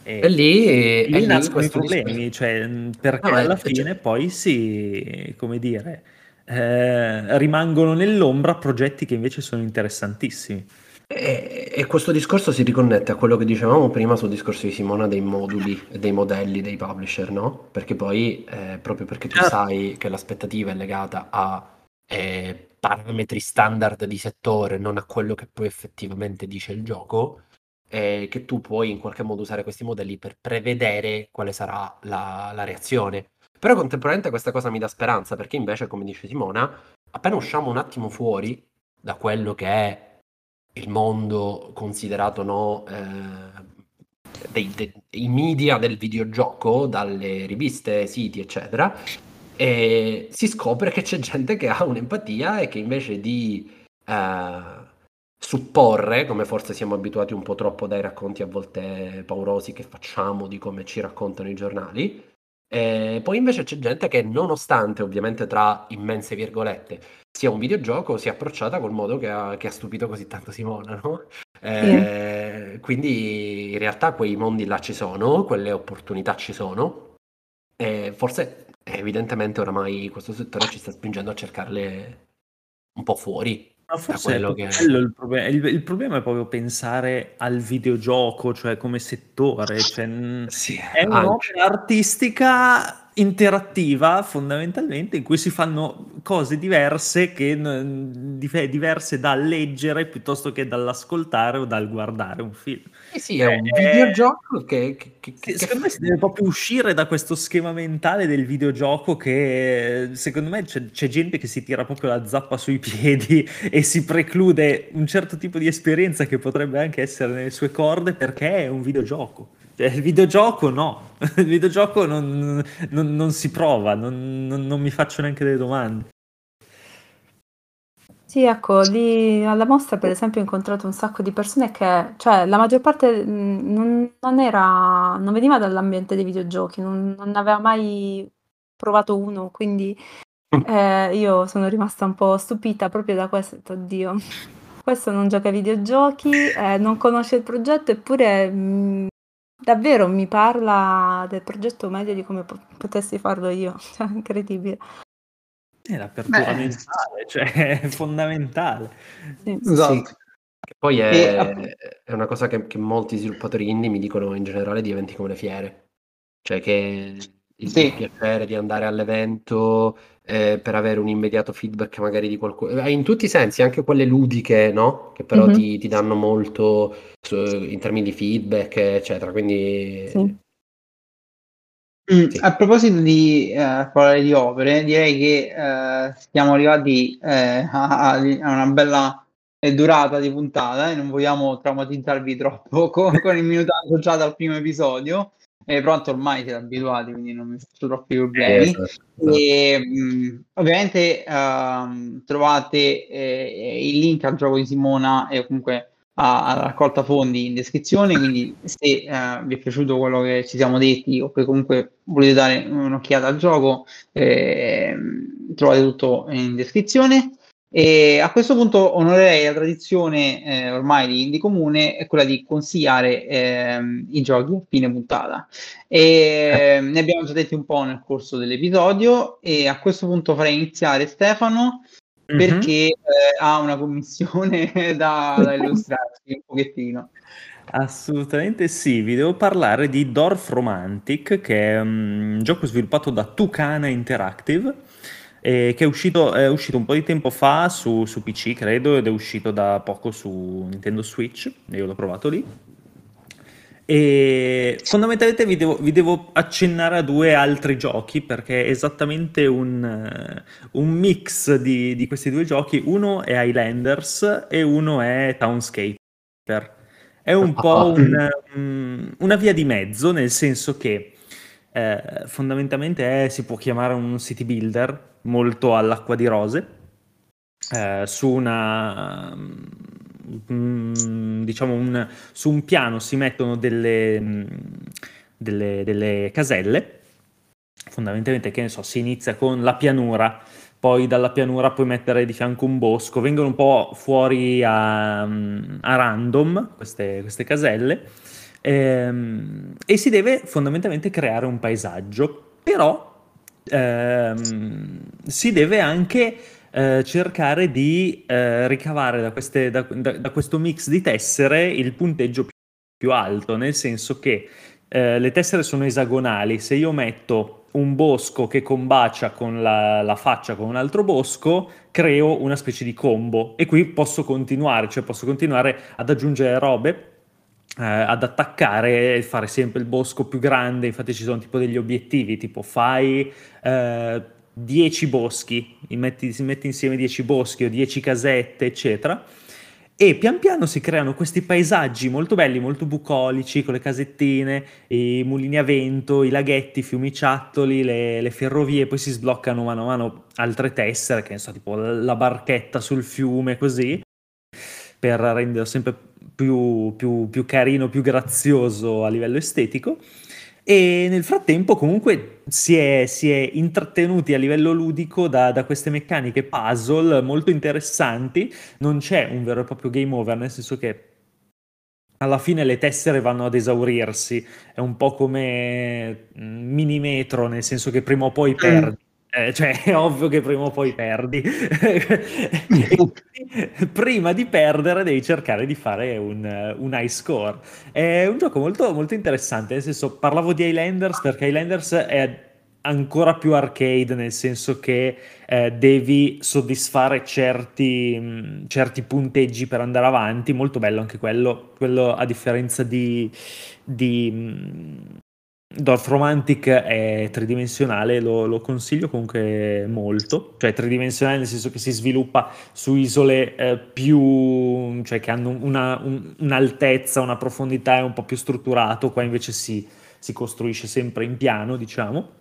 E, 0.05 0.21
e 0.23 0.29
lì, 0.29 1.11
lì 1.11 1.27
nascono 1.27 1.65
i 1.65 1.69
problemi, 1.69 2.31
cioè, 2.31 2.69
perché 3.01 3.31
no, 3.31 3.37
alla 3.37 3.57
fine 3.57 3.83
cioè... 3.83 3.95
poi 3.97 4.29
si, 4.29 5.35
come 5.37 5.59
dire 5.59 6.03
eh, 6.45 7.39
rimangono 7.39 7.95
nell'ombra 7.95 8.55
progetti 8.55 9.07
che 9.07 9.15
invece 9.15 9.41
sono 9.41 9.63
interessantissimi. 9.63 10.65
E, 11.07 11.71
e, 11.75 11.87
questo 11.87 12.11
discorso 12.11 12.53
si 12.53 12.63
riconnette 12.63 13.13
a 13.13 13.17
quello 13.17 13.37
che 13.37 13.45
dicevamo 13.45 13.91
prima 13.91 14.17
sul 14.17 14.31
discorso 14.31 14.67
di 14.67 14.73
Simona 14.73 15.07
dei 15.07 15.21
moduli 15.21 15.79
e 15.91 15.99
dei 15.99 16.13
modelli 16.13 16.63
dei 16.63 16.77
publisher, 16.77 17.31
no? 17.31 17.69
Perché 17.71 17.95
poi, 17.95 18.45
eh, 18.49 18.79
proprio 18.81 19.07
perché 19.07 19.29
tu 19.29 19.37
certo. 19.37 19.51
sai 19.51 19.97
che 19.99 20.09
l'aspettativa 20.09 20.71
è 20.71 20.75
legata 20.75 21.29
a 21.31 21.69
eh, 22.07 22.69
parametri 22.81 23.41
standard 23.41 24.05
di 24.07 24.17
settore, 24.17 24.79
non 24.79 24.97
a 24.97 25.05
quello 25.05 25.35
che 25.35 25.47
poi 25.53 25.67
effettivamente 25.67 26.47
dice 26.47 26.73
il 26.73 26.83
gioco, 26.83 27.43
eh, 27.89 28.27
che 28.31 28.45
tu 28.47 28.61
puoi 28.63 28.91
in 28.91 28.99
qualche 28.99 29.23
modo 29.23 29.43
usare 29.43 29.63
questi 29.63 29.85
modelli 29.85 30.17
per 30.17 30.37
prevedere 30.41 31.29
quale 31.31 31.53
sarà 31.53 31.99
la, 32.03 32.53
la 32.55 32.65
reazione. 32.65 33.32
Però 33.63 33.77
contemporaneamente 33.77 34.31
questa 34.31 34.51
cosa 34.51 34.71
mi 34.71 34.81
dà 34.81 34.89
speranza, 34.89 35.37
perché 35.37 35.55
invece, 35.55 35.87
come 35.87 36.03
dice 36.03 36.27
Simona, 36.27 36.69
appena 37.13 37.37
usciamo 37.37 37.71
un 37.71 37.77
attimo 37.77 38.09
fuori 38.09 38.61
da 39.01 39.15
quello 39.15 39.55
che 39.55 39.67
è 39.67 40.19
il 40.73 40.89
mondo 40.89 41.71
considerato 41.73 42.43
no, 42.43 42.85
eh, 42.89 43.63
dei, 44.51 44.69
dei, 45.09 45.29
media 45.29 45.79
del 45.79 45.97
videogioco, 45.97 46.87
dalle 46.87 47.47
riviste, 47.47 48.09
siti, 48.09 48.41
eccetera, 48.41 48.97
e 49.55 50.27
si 50.33 50.49
scopre 50.49 50.91
che 50.91 51.03
c'è 51.03 51.21
gente 51.21 51.57
che 51.57 51.69
ha 51.69 51.85
un'empatia 51.85 52.59
e 52.59 52.67
che 52.67 52.81
invece 52.81 53.21
di 53.21 53.71
eh, 54.05 54.63
supporre, 55.39 56.27
come 56.27 56.45
forse 56.45 56.75
siamo 56.75 56.97
abituati 56.97 57.33
un 57.33 57.43
po' 57.43 57.55
troppo 57.55 57.87
dai 57.87 58.01
racconti 58.01 58.43
a 58.43 58.47
volte 58.47 59.23
paurosi 59.25 59.73
che 59.73 59.85
facciamo 59.85 60.49
di 60.49 60.59
come 60.59 60.85
ci 60.85 60.99
raccontano 60.99 61.49
i 61.49 61.55
giornali, 61.55 62.31
e 62.75 63.21
poi 63.23 63.37
invece 63.37 63.65
c'è 63.65 63.79
gente 63.79 64.09
che 64.09 64.23
nonostante 64.23 65.03
ovviamente 65.03 65.47
tra 65.47 65.85
immense 65.89 66.35
virgolette 66.35 67.01
sia 67.31 67.51
un 67.51 67.59
videogioco, 67.59 68.17
si 68.17 68.29
è 68.29 68.31
approcciata 68.31 68.81
col 68.81 68.93
modo 68.93 69.19
che 69.19 69.29
ha, 69.29 69.59
che 69.59 69.67
ha 69.67 69.71
stupito 69.71 70.09
così 70.09 70.27
tanto 70.27 70.53
Simona, 70.53 70.99
no? 71.05 71.25
Eh, 71.61 72.79
quindi 72.81 73.73
in 73.73 73.79
realtà 73.79 74.15
quei 74.15 74.37
mondi 74.37 74.65
là 74.65 74.79
ci 74.79 74.95
sono, 74.95 75.45
quelle 75.45 75.71
opportunità 75.71 76.35
ci 76.35 76.55
sono, 76.55 77.17
e 77.77 78.13
forse 78.15 78.69
evidentemente 78.85 79.61
oramai 79.61 80.09
questo 80.09 80.33
settore 80.33 80.67
ci 80.69 80.79
sta 80.79 80.93
spingendo 80.93 81.31
a 81.31 81.35
cercarle 81.35 82.27
un 82.95 83.03
po' 83.05 83.17
fuori. 83.17 83.72
Ma 83.93 83.99
forse 83.99 84.37
è 84.37 84.55
che... 84.55 84.63
il, 84.85 85.13
problema. 85.15 85.47
Il, 85.49 85.65
il, 85.67 85.83
problema 85.83 86.17
è 86.17 86.23
proprio 86.23 86.47
pensare 86.47 87.35
al 87.37 87.59
videogioco, 87.59 88.55
cioè 88.55 88.79
come 88.79 88.99
settore. 88.99 89.79
Cioè, 89.79 90.45
sì, 90.47 90.77
è 90.77 91.05
un'opera 91.05 91.65
artistica 91.65 93.02
interattiva 93.15 94.23
fondamentalmente 94.23 95.19
in 95.19 95.23
cui 95.23 95.37
si 95.37 95.51
fanno 95.51 96.13
cose 96.23 96.59
diverse 96.59 97.33
che 97.33 97.59
diverse 97.59 99.21
da 99.21 99.35
leggere 99.35 100.07
piuttosto 100.07 100.51
che 100.53 100.67
dall'ascoltare 100.67 101.59
o 101.59 101.65
dal 101.67 101.91
guardare 101.91 102.41
un 102.41 102.53
film. 102.53 102.83
Eh 103.13 103.19
sì, 103.19 103.41
è 103.41 103.47
un 103.47 103.67
eh, 103.67 103.91
videogioco 103.91 104.65
che, 104.65 104.97
che, 104.97 105.17
che, 105.21 105.35
che 105.39 105.59
secondo 105.59 105.83
me 105.83 105.91
si 105.91 105.99
deve 105.99 106.17
proprio 106.17 106.47
uscire 106.47 106.95
da 106.95 107.07
questo 107.07 107.35
schema 107.35 107.73
mentale 107.73 108.27
del 108.27 108.47
videogioco 108.47 109.17
che 109.17 110.11
secondo 110.13 110.49
me 110.49 110.63
c'è, 110.63 110.91
c'è 110.91 111.09
gente 111.09 111.37
che 111.37 111.47
si 111.47 111.63
tira 111.63 111.85
proprio 111.85 112.11
la 112.11 112.27
zappa 112.27 112.57
sui 112.57 112.79
piedi 112.79 113.47
e 113.71 113.83
si 113.83 114.05
preclude 114.05 114.89
un 114.93 115.07
certo 115.07 115.37
tipo 115.37 115.59
di 115.59 115.67
esperienza 115.67 116.25
che 116.25 116.39
potrebbe 116.39 116.81
anche 116.81 117.03
essere 117.03 117.33
nelle 117.33 117.51
sue 117.51 117.71
corde 117.71 118.15
perché 118.15 118.65
è 118.65 118.69
un 118.69 118.81
videogioco. 118.81 119.61
Cioè, 119.75 119.87
il 119.87 120.03
videogioco 120.03 120.71
no, 120.71 121.12
Il 121.37 121.47
videogioco 121.47 122.05
non, 122.05 122.63
non, 122.91 123.15
non 123.15 123.31
si 123.31 123.51
prova, 123.51 123.95
non, 123.95 124.47
non 124.47 124.81
mi 124.81 124.91
faccio 124.91 125.23
neanche 125.23 125.45
delle 125.45 125.57
domande. 125.57 126.11
Sì, 128.25 128.45
ecco, 128.45 128.81
lì 128.81 129.45
alla 129.45 129.67
mostra 129.67 129.99
per 129.99 130.11
esempio 130.11 130.41
ho 130.41 130.45
incontrato 130.45 130.87
un 130.87 130.95
sacco 130.95 131.21
di 131.23 131.33
persone 131.33 131.71
che, 131.71 132.15
cioè 132.17 132.47
la 132.47 132.57
maggior 132.57 132.81
parte 132.81 133.25
non, 133.25 134.15
non 134.19 134.41
era, 134.41 135.19
non 135.19 135.35
veniva 135.35 135.59
dall'ambiente 135.59 136.15
dei 136.15 136.25
videogiochi, 136.25 136.81
non, 136.81 137.15
non 137.17 137.37
aveva 137.37 137.59
mai 137.59 138.27
provato 138.75 139.19
uno, 139.19 139.51
quindi 139.51 139.95
mm. 140.57 140.63
eh, 140.67 141.15
io 141.15 141.47
sono 141.47 141.69
rimasta 141.69 142.07
un 142.07 142.15
po' 142.15 142.39
stupita 142.39 142.89
proprio 142.89 143.17
da 143.17 143.29
questo, 143.29 143.61
oddio, 143.75 144.17
questo 144.83 145.11
non 145.11 145.29
gioca 145.29 145.49
ai 145.49 145.55
videogiochi, 145.55 146.31
eh, 146.31 146.79
non 146.79 146.97
conosce 146.97 147.37
il 147.37 147.43
progetto, 147.43 147.91
eppure 147.91 148.49
mh, 148.51 149.09
davvero 149.63 150.09
mi 150.09 150.27
parla 150.27 151.27
del 151.29 151.43
progetto 151.43 151.89
meglio 151.89 152.15
di 152.15 152.25
come 152.25 152.45
po- 152.45 152.61
potessi 152.77 153.19
farlo 153.19 153.49
io, 153.49 153.77
cioè 153.95 154.09
incredibile. 154.09 154.79
È 155.83 155.97
l'apertura 155.97 156.45
Beh. 156.45 156.55
mentale, 156.55 157.27
cioè 157.27 157.81
è 157.81 157.89
fondamentale. 157.89 158.91
Sì. 159.43 159.59
Esatto. 159.61 159.95
Sì. 159.95 160.03
Che 160.65 160.75
poi 160.79 161.01
è, 161.01 161.37
è 162.05 162.13
una 162.13 162.27
cosa 162.27 162.47
che, 162.47 162.69
che, 162.69 162.79
molti 162.79 163.17
sviluppatori 163.17 163.69
indie 163.69 163.91
mi 163.91 163.99
dicono 163.99 164.35
in 164.35 164.45
generale 164.45 164.81
di 164.81 164.93
eventi 164.93 165.17
come 165.17 165.31
le 165.31 165.35
fiere. 165.35 165.89
Cioè 166.41 166.61
che 166.61 167.17
il 167.57 167.69
sì. 167.69 167.93
piacere 167.93 168.47
di 168.47 168.55
andare 168.55 168.85
all'evento 168.85 169.99
eh, 170.25 170.61
per 170.63 170.75
avere 170.75 171.01
un 171.01 171.09
immediato 171.09 171.53
feedback 171.53 171.99
magari 171.99 172.29
di 172.29 172.37
qualcuno, 172.37 172.81
eh, 172.81 172.91
in 172.91 173.03
tutti 173.03 173.25
i 173.25 173.29
sensi, 173.29 173.63
anche 173.63 173.85
quelle 173.85 174.05
ludiche, 174.05 174.71
no? 174.73 175.13
Che 175.13 175.25
però 175.25 175.47
mm-hmm. 175.47 175.55
ti, 175.55 175.79
ti, 175.79 175.89
danno 175.89 176.15
molto 176.15 176.95
su, 177.21 177.37
in 177.37 177.79
termini 177.81 178.05
di 178.05 178.13
feedback, 178.13 178.77
eccetera. 178.77 179.33
Quindi 179.33 180.07
sì. 180.09 180.41
Mm, 182.13 182.29
sì. 182.29 182.39
A 182.41 182.55
proposito 182.55 183.01
di 183.01 183.53
eh, 183.53 183.91
parlare 183.93 184.23
di 184.23 184.33
opere, 184.33 184.85
direi 184.85 185.19
che 185.19 185.55
eh, 185.55 186.15
siamo 186.33 186.53
arrivati 186.53 187.19
eh, 187.23 187.69
a, 187.71 188.13
a, 188.13 188.19
una 188.19 188.67
bella 188.67 189.25
durata 189.75 190.19
di 190.19 190.33
puntata 190.33 190.91
e 190.91 190.97
non 190.97 191.09
vogliamo 191.09 191.61
traumatizzarvi 191.61 192.35
troppo 192.37 192.91
con, 192.91 193.21
con 193.21 193.37
il 193.37 193.45
minutaggio 193.45 193.99
già 193.99 194.17
dal 194.17 194.35
primo 194.35 194.57
episodio. 194.57 195.33
Eh, 195.65 195.81
pronto 195.81 196.11
ormai 196.11 196.43
siete 196.43 196.55
abituati, 196.55 197.13
quindi 197.13 197.33
non 197.33 197.49
mi 197.49 197.59
faccio 197.59 197.87
troppi 197.87 198.17
problemi. 198.17 198.65
Esatto, 198.65 198.83
esatto. 198.85 199.37
E, 199.37 199.79
mh, 199.79 200.45
ovviamente 200.55 201.25
uh, 201.27 202.25
trovate 202.25 203.07
eh, 203.07 203.89
il 203.89 203.99
link 203.99 204.25
al 204.25 204.37
gioco 204.37 204.57
di 204.57 204.67
Simona 204.67 205.29
e 205.29 205.47
comunque 205.47 205.89
alla 206.15 206.65
raccolta 206.65 207.03
fondi 207.03 207.47
in 207.47 207.55
descrizione, 207.55 208.19
quindi 208.19 208.55
se 208.65 209.07
uh, 209.09 209.47
vi 209.47 209.55
è 209.55 209.59
piaciuto 209.59 209.99
quello 209.99 210.21
che 210.21 210.45
ci 210.47 210.57
siamo 210.59 210.79
detti 210.79 211.21
o 211.21 211.33
che 211.33 211.45
comunque 211.45 212.01
volete 212.05 212.35
dare 212.35 212.67
un'occhiata 212.69 213.27
al 213.27 213.37
gioco, 213.39 213.87
eh, 214.13 214.95
trovate 215.55 215.81
tutto 215.81 216.27
in 216.31 216.55
descrizione. 216.55 217.31
E 217.75 218.21
a 218.21 218.31
questo 218.31 218.55
punto 218.55 218.99
onorerei 218.99 219.47
la 219.47 219.55
tradizione 219.55 220.45
eh, 220.45 220.71
ormai 220.71 221.07
di 221.07 221.23
Indie 221.23 221.41
Comune, 221.41 221.97
è 221.97 222.07
quella 222.07 222.25
di 222.25 222.45
consigliare 222.47 223.27
eh, 223.27 223.81
i 224.11 224.21
giochi 224.21 224.53
a 224.53 224.61
fine 224.69 224.93
puntata. 224.93 225.49
E, 225.89 226.77
eh. 226.77 226.81
Ne 226.83 227.01
abbiamo 227.01 227.25
già 227.25 227.33
detti 227.33 227.55
un 227.55 227.65
po' 227.65 227.83
nel 227.85 228.03
corso 228.05 228.37
dell'episodio 228.37 229.41
e 229.41 229.69
a 229.69 229.79
questo 229.79 230.07
punto 230.07 230.35
farei 230.35 230.55
iniziare 230.55 231.07
Stefano 231.07 231.81
mm-hmm. 232.31 232.39
perché 232.39 232.89
eh, 232.89 232.95
ha 233.41 233.59
una 233.59 233.79
commissione 233.79 234.71
da, 234.95 235.41
da 235.43 235.55
illustrarci 235.57 236.21
un 236.27 236.41
pochettino. 236.45 237.09
Assolutamente 237.71 238.69
sì, 238.69 239.01
vi 239.01 239.15
devo 239.15 239.33
parlare 239.33 239.89
di 239.89 240.13
Dorf 240.13 240.51
Romantic, 240.51 241.41
che 241.41 241.71
è 241.71 241.81
un 241.81 242.41
gioco 242.43 242.67
sviluppato 242.67 243.09
da 243.09 243.25
Tucana 243.25 243.87
Interactive 243.87 244.75
eh, 245.45 245.75
che 245.77 245.83
è 245.83 245.87
uscito, 245.89 246.33
è 246.33 246.49
uscito, 246.49 246.77
un 246.77 246.85
po' 246.85 246.95
di 246.95 247.03
tempo 247.03 247.29
fa 247.29 247.69
su, 247.69 248.05
su, 248.05 248.23
PC, 248.23 248.55
credo, 248.55 248.97
ed 248.97 249.09
è 249.09 249.11
uscito 249.11 249.51
da 249.51 249.81
poco 249.81 250.13
su 250.13 250.69
Nintendo 250.71 251.03
Switch, 251.03 251.53
io 251.73 251.85
l'ho 251.85 251.97
provato 251.97 252.29
lì. 252.29 252.45
E 253.85 254.79
fondamentalmente 254.85 255.45
vi 255.45 255.57
devo, 255.57 255.77
vi 255.79 255.91
devo 255.91 256.31
accennare 256.33 256.99
a 256.99 257.03
due 257.03 257.35
altri 257.35 257.77
giochi 257.77 258.21
perché 258.21 258.65
è 258.65 258.71
esattamente 258.71 259.47
un, 259.47 260.43
un 260.71 260.89
mix 260.89 261.57
di, 261.57 261.97
di, 261.97 262.07
questi 262.07 262.31
due 262.31 262.45
giochi. 262.45 262.81
Uno 262.85 263.25
è 263.25 263.33
Highlanders 263.33 264.47
e 264.49 264.63
uno 264.63 265.01
è 265.01 265.35
Townscaper. 265.37 265.97
È 267.21 267.33
un 267.33 267.53
po' 267.53 267.93
un, 268.55 269.15
una 269.19 269.37
via 269.37 269.53
di 269.53 269.65
mezzo, 269.65 270.13
nel 270.13 270.31
senso 270.31 270.77
che 270.77 271.15
eh, 271.73 272.03
fondamentalmente 272.27 273.25
è, 273.25 273.29
si 273.29 273.45
può 273.45 273.57
chiamare 273.57 273.95
un 273.95 274.17
city 274.21 274.45
builder, 274.45 275.11
molto 275.23 275.77
all'acqua 275.77 276.15
di 276.17 276.27
rose, 276.27 276.67
eh, 277.71 278.03
su 278.07 278.29
una 278.29 279.35
mm, 280.51 281.43
diciamo 281.45 281.75
un, 281.75 282.07
su 282.33 282.51
un 282.51 282.65
piano 282.65 282.99
si 282.99 283.17
mettono 283.17 283.57
delle, 283.57 284.21
mm, 284.21 284.45
delle, 285.37 285.83
delle 285.85 286.31
caselle, 286.33 287.01
fondamentalmente 287.91 288.51
che 288.51 288.63
ne 288.63 288.69
so, 288.69 288.83
si 288.83 288.99
inizia 288.99 289.37
con 289.37 289.63
la 289.63 289.75
pianura, 289.75 290.41
poi 290.79 291.07
dalla 291.07 291.31
pianura 291.31 291.71
puoi 291.71 291.87
mettere 291.87 292.25
di 292.25 292.33
fianco 292.33 292.65
un 292.65 292.79
bosco, 292.79 293.21
vengono 293.21 293.49
un 293.49 293.55
po' 293.55 293.93
fuori 293.95 294.63
a, 294.65 295.25
mm, 295.27 295.79
a 295.83 295.97
random 295.97 296.75
queste, 296.77 297.21
queste 297.21 297.45
caselle 297.45 298.03
ehm, 298.61 299.75
e 299.85 299.97
si 299.97 300.11
deve 300.11 300.41
fondamentalmente 300.45 301.11
creare 301.11 301.47
un 301.47 301.59
paesaggio, 301.59 302.55
però 302.63 303.12
ehm, 303.65 305.01
si 305.27 305.53
deve 305.53 305.81
anche 305.81 306.37
eh, 306.71 307.03
cercare 307.05 307.71
di 307.71 308.25
eh, 308.27 308.67
ricavare 308.67 309.21
da, 309.21 309.31
queste, 309.31 309.71
da, 309.71 309.83
da, 309.83 310.13
da, 310.13 310.31
questo 310.31 310.59
mix 310.59 310.89
di 310.89 311.01
tessere 311.01 311.67
il 311.67 311.93
punteggio 311.93 312.45
più, 312.45 312.57
più 312.97 313.13
alto, 313.13 313.57
nel 313.57 313.75
senso 313.75 314.19
che 314.19 314.49
eh, 314.89 315.19
le 315.19 315.31
tessere 315.33 315.63
sono 315.63 315.85
esagonali, 315.85 316.59
se 316.59 316.75
io 316.75 316.93
metto 316.93 317.67
un 317.73 317.95
bosco 317.95 318.47
che 318.47 318.63
combacia 318.63 319.31
con 319.31 319.63
la, 319.63 320.03
la, 320.03 320.17
faccia 320.17 320.55
con 320.55 320.69
un 320.69 320.77
altro 320.77 321.05
bosco, 321.05 321.71
creo 321.91 322.41
una 322.41 322.57
specie 322.57 322.85
di 322.85 322.93
combo. 322.93 323.57
E 323.57 323.67
qui 323.67 323.87
posso 323.87 324.25
continuare, 324.25 324.89
cioè 324.89 325.03
posso 325.03 325.25
continuare 325.25 325.79
ad 325.97 326.11
aggiungere 326.11 326.59
robe 326.59 327.12
eh, 327.79 327.85
ad 327.85 328.23
attaccare 328.23 329.17
e 329.17 329.23
fare 329.23 329.47
sempre 329.47 329.81
il 329.81 329.87
bosco 329.87 330.27
più 330.27 330.39
grande, 330.39 330.87
infatti 330.87 331.15
ci 331.15 331.23
sono 331.23 331.39
tipo 331.39 331.59
degli 331.59 331.77
obiettivi, 331.77 332.37
tipo 332.37 332.63
fai 332.63 333.33
eh, 333.63 334.23
10 334.53 335.07
boschi, 335.07 335.77
metti, 335.91 336.33
si 336.33 336.43
metti 336.43 336.67
insieme 336.67 336.97
10 336.97 337.23
boschi 337.23 337.65
o 337.65 337.71
10 337.71 338.01
casette, 338.01 338.67
eccetera. 338.67 339.25
E 339.95 340.17
pian 340.17 340.39
piano 340.39 340.67
si 340.67 340.81
creano 340.81 341.15
questi 341.15 341.43
paesaggi 341.43 342.09
molto 342.09 342.35
belli, 342.35 342.59
molto 342.59 342.87
bucolici, 342.87 343.63
con 343.63 343.75
le 343.75 343.81
casettine, 343.81 344.65
i 344.89 345.23
mulini 345.25 345.59
a 345.59 345.63
vento, 345.63 346.25
i 346.25 346.31
laghetti, 346.31 346.81
i 346.81 346.83
fiumiciattoli, 346.83 347.85
le, 347.85 348.21
le 348.21 348.31
ferrovie, 348.31 348.87
poi 348.87 348.99
si 348.99 349.11
sbloccano 349.11 349.65
mano 349.65 349.83
a 349.83 349.87
mano 349.87 350.25
altre 350.37 350.73
tessere, 350.73 351.23
che 351.23 351.33
ne 351.33 351.39
so, 351.39 351.53
tipo 351.53 351.77
la 351.77 352.17
barchetta 352.17 352.81
sul 352.81 353.05
fiume, 353.05 353.57
così, 353.57 354.03
per 354.99 355.21
renderlo 355.21 355.65
sempre 355.65 355.95
più, 356.43 356.95
più, 356.97 357.29
più 357.31 357.45
carino, 357.45 357.89
più 357.89 358.03
grazioso 358.03 359.05
a 359.05 359.09
livello 359.09 359.39
estetico. 359.39 359.99
E 360.65 361.09
nel 361.11 361.25
frattempo 361.25 361.75
comunque 361.75 362.43
si 362.47 362.77
è, 362.77 363.07
si 363.07 363.31
è 363.31 363.51
intrattenuti 363.55 364.33
a 364.33 364.39
livello 364.39 364.73
ludico 364.73 365.27
da, 365.27 365.51
da, 365.51 365.65
queste 365.65 365.91
meccaniche 365.91 366.45
puzzle 366.45 367.21
molto 367.23 367.51
interessanti. 367.51 368.53
Non 368.79 368.99
c'è 368.99 369.29
un 369.31 369.43
vero 369.45 369.63
e 369.63 369.65
proprio 369.65 369.91
game 369.91 370.15
over, 370.15 370.37
nel 370.37 370.51
senso 370.51 370.79
che 370.79 371.09
alla 372.19 372.39
fine 372.39 372.63
le 372.63 372.79
tessere 372.79 373.21
vanno 373.21 373.47
ad 373.47 373.55
esaurirsi. 373.55 374.45
È 374.73 374.81
un 374.81 374.97
po' 374.97 375.15
come 375.15 376.29
mm, 376.39 376.73
mini 376.73 377.01
metro, 377.01 377.49
nel 377.49 377.65
senso 377.65 377.91
che 377.91 378.03
prima 378.03 378.27
o 378.27 378.31
poi 378.31 378.53
mm. 378.53 378.57
perdi 378.57 378.99
eh, 379.35 379.55
cioè, 379.55 379.73
è 379.85 379.97
ovvio 379.97 380.29
che 380.29 380.43
prima 380.43 380.65
o 380.65 380.71
poi 380.71 380.93
perdi. 380.93 381.43
prima 383.91 384.33
di 384.35 384.45
perdere 384.45 385.05
devi 385.05 385.23
cercare 385.23 385.65
di 385.65 385.75
fare 385.75 386.19
un, 386.19 386.75
un, 386.79 386.91
high 386.93 387.09
score. 387.09 387.59
È 387.93 388.27
un 388.27 388.37
gioco 388.37 388.59
molto, 388.59 388.93
molto 388.93 389.15
interessante, 389.15 389.73
nel 389.75 389.83
senso, 389.83 390.19
parlavo 390.19 390.53
di 390.53 390.65
Highlanders 390.65 391.21
perché 391.23 391.47
Highlanders 391.47 391.95
è 391.95 392.51
ancora 392.83 393.37
più 393.37 393.55
arcade, 393.55 394.15
nel 394.15 394.33
senso 394.33 394.79
che 394.79 395.17
eh, 395.47 395.71
devi 395.73 396.39
soddisfare 396.43 397.25
certi, 397.25 398.19
mh, 398.19 398.67
certi, 398.69 399.03
punteggi 399.03 399.67
per 399.67 399.81
andare 399.81 400.07
avanti. 400.07 400.53
Molto 400.53 400.79
bello 400.79 401.01
anche 401.01 401.17
quello, 401.19 401.73
quello 401.77 402.15
a 402.15 402.27
differenza 402.27 402.83
di... 402.83 403.31
di 403.83 404.31
mh, 404.31 405.22
Dorf 405.77 406.09
Romantic 406.09 406.69
è 406.69 407.29
tridimensionale, 407.31 408.21
lo, 408.21 408.47
lo, 408.47 408.61
consiglio 408.61 409.09
comunque 409.09 409.87
molto, 409.87 410.55
cioè 410.59 410.73
tridimensionale 410.73 411.39
nel 411.39 411.47
senso 411.47 411.71
che 411.71 411.79
si 411.79 411.91
sviluppa 411.91 412.51
su 412.73 412.95
isole 412.95 413.55
eh, 413.55 413.79
più, 413.79 415.03
cioè 415.03 415.21
che 415.21 415.31
hanno 415.31 415.51
una, 415.51 416.01
un, 416.03 416.35
un'altezza, 416.39 417.21
una 417.21 417.37
profondità 417.37 417.99
e 417.99 418.03
un 418.03 418.13
po' 418.13 418.25
più 418.25 418.37
strutturato, 418.37 419.11
qua 419.11 419.23
invece 419.23 419.53
si, 419.53 419.87
si 420.19 420.33
costruisce 420.33 420.87
sempre 420.87 421.25
in 421.25 421.37
piano, 421.37 421.77
diciamo. 421.77 422.41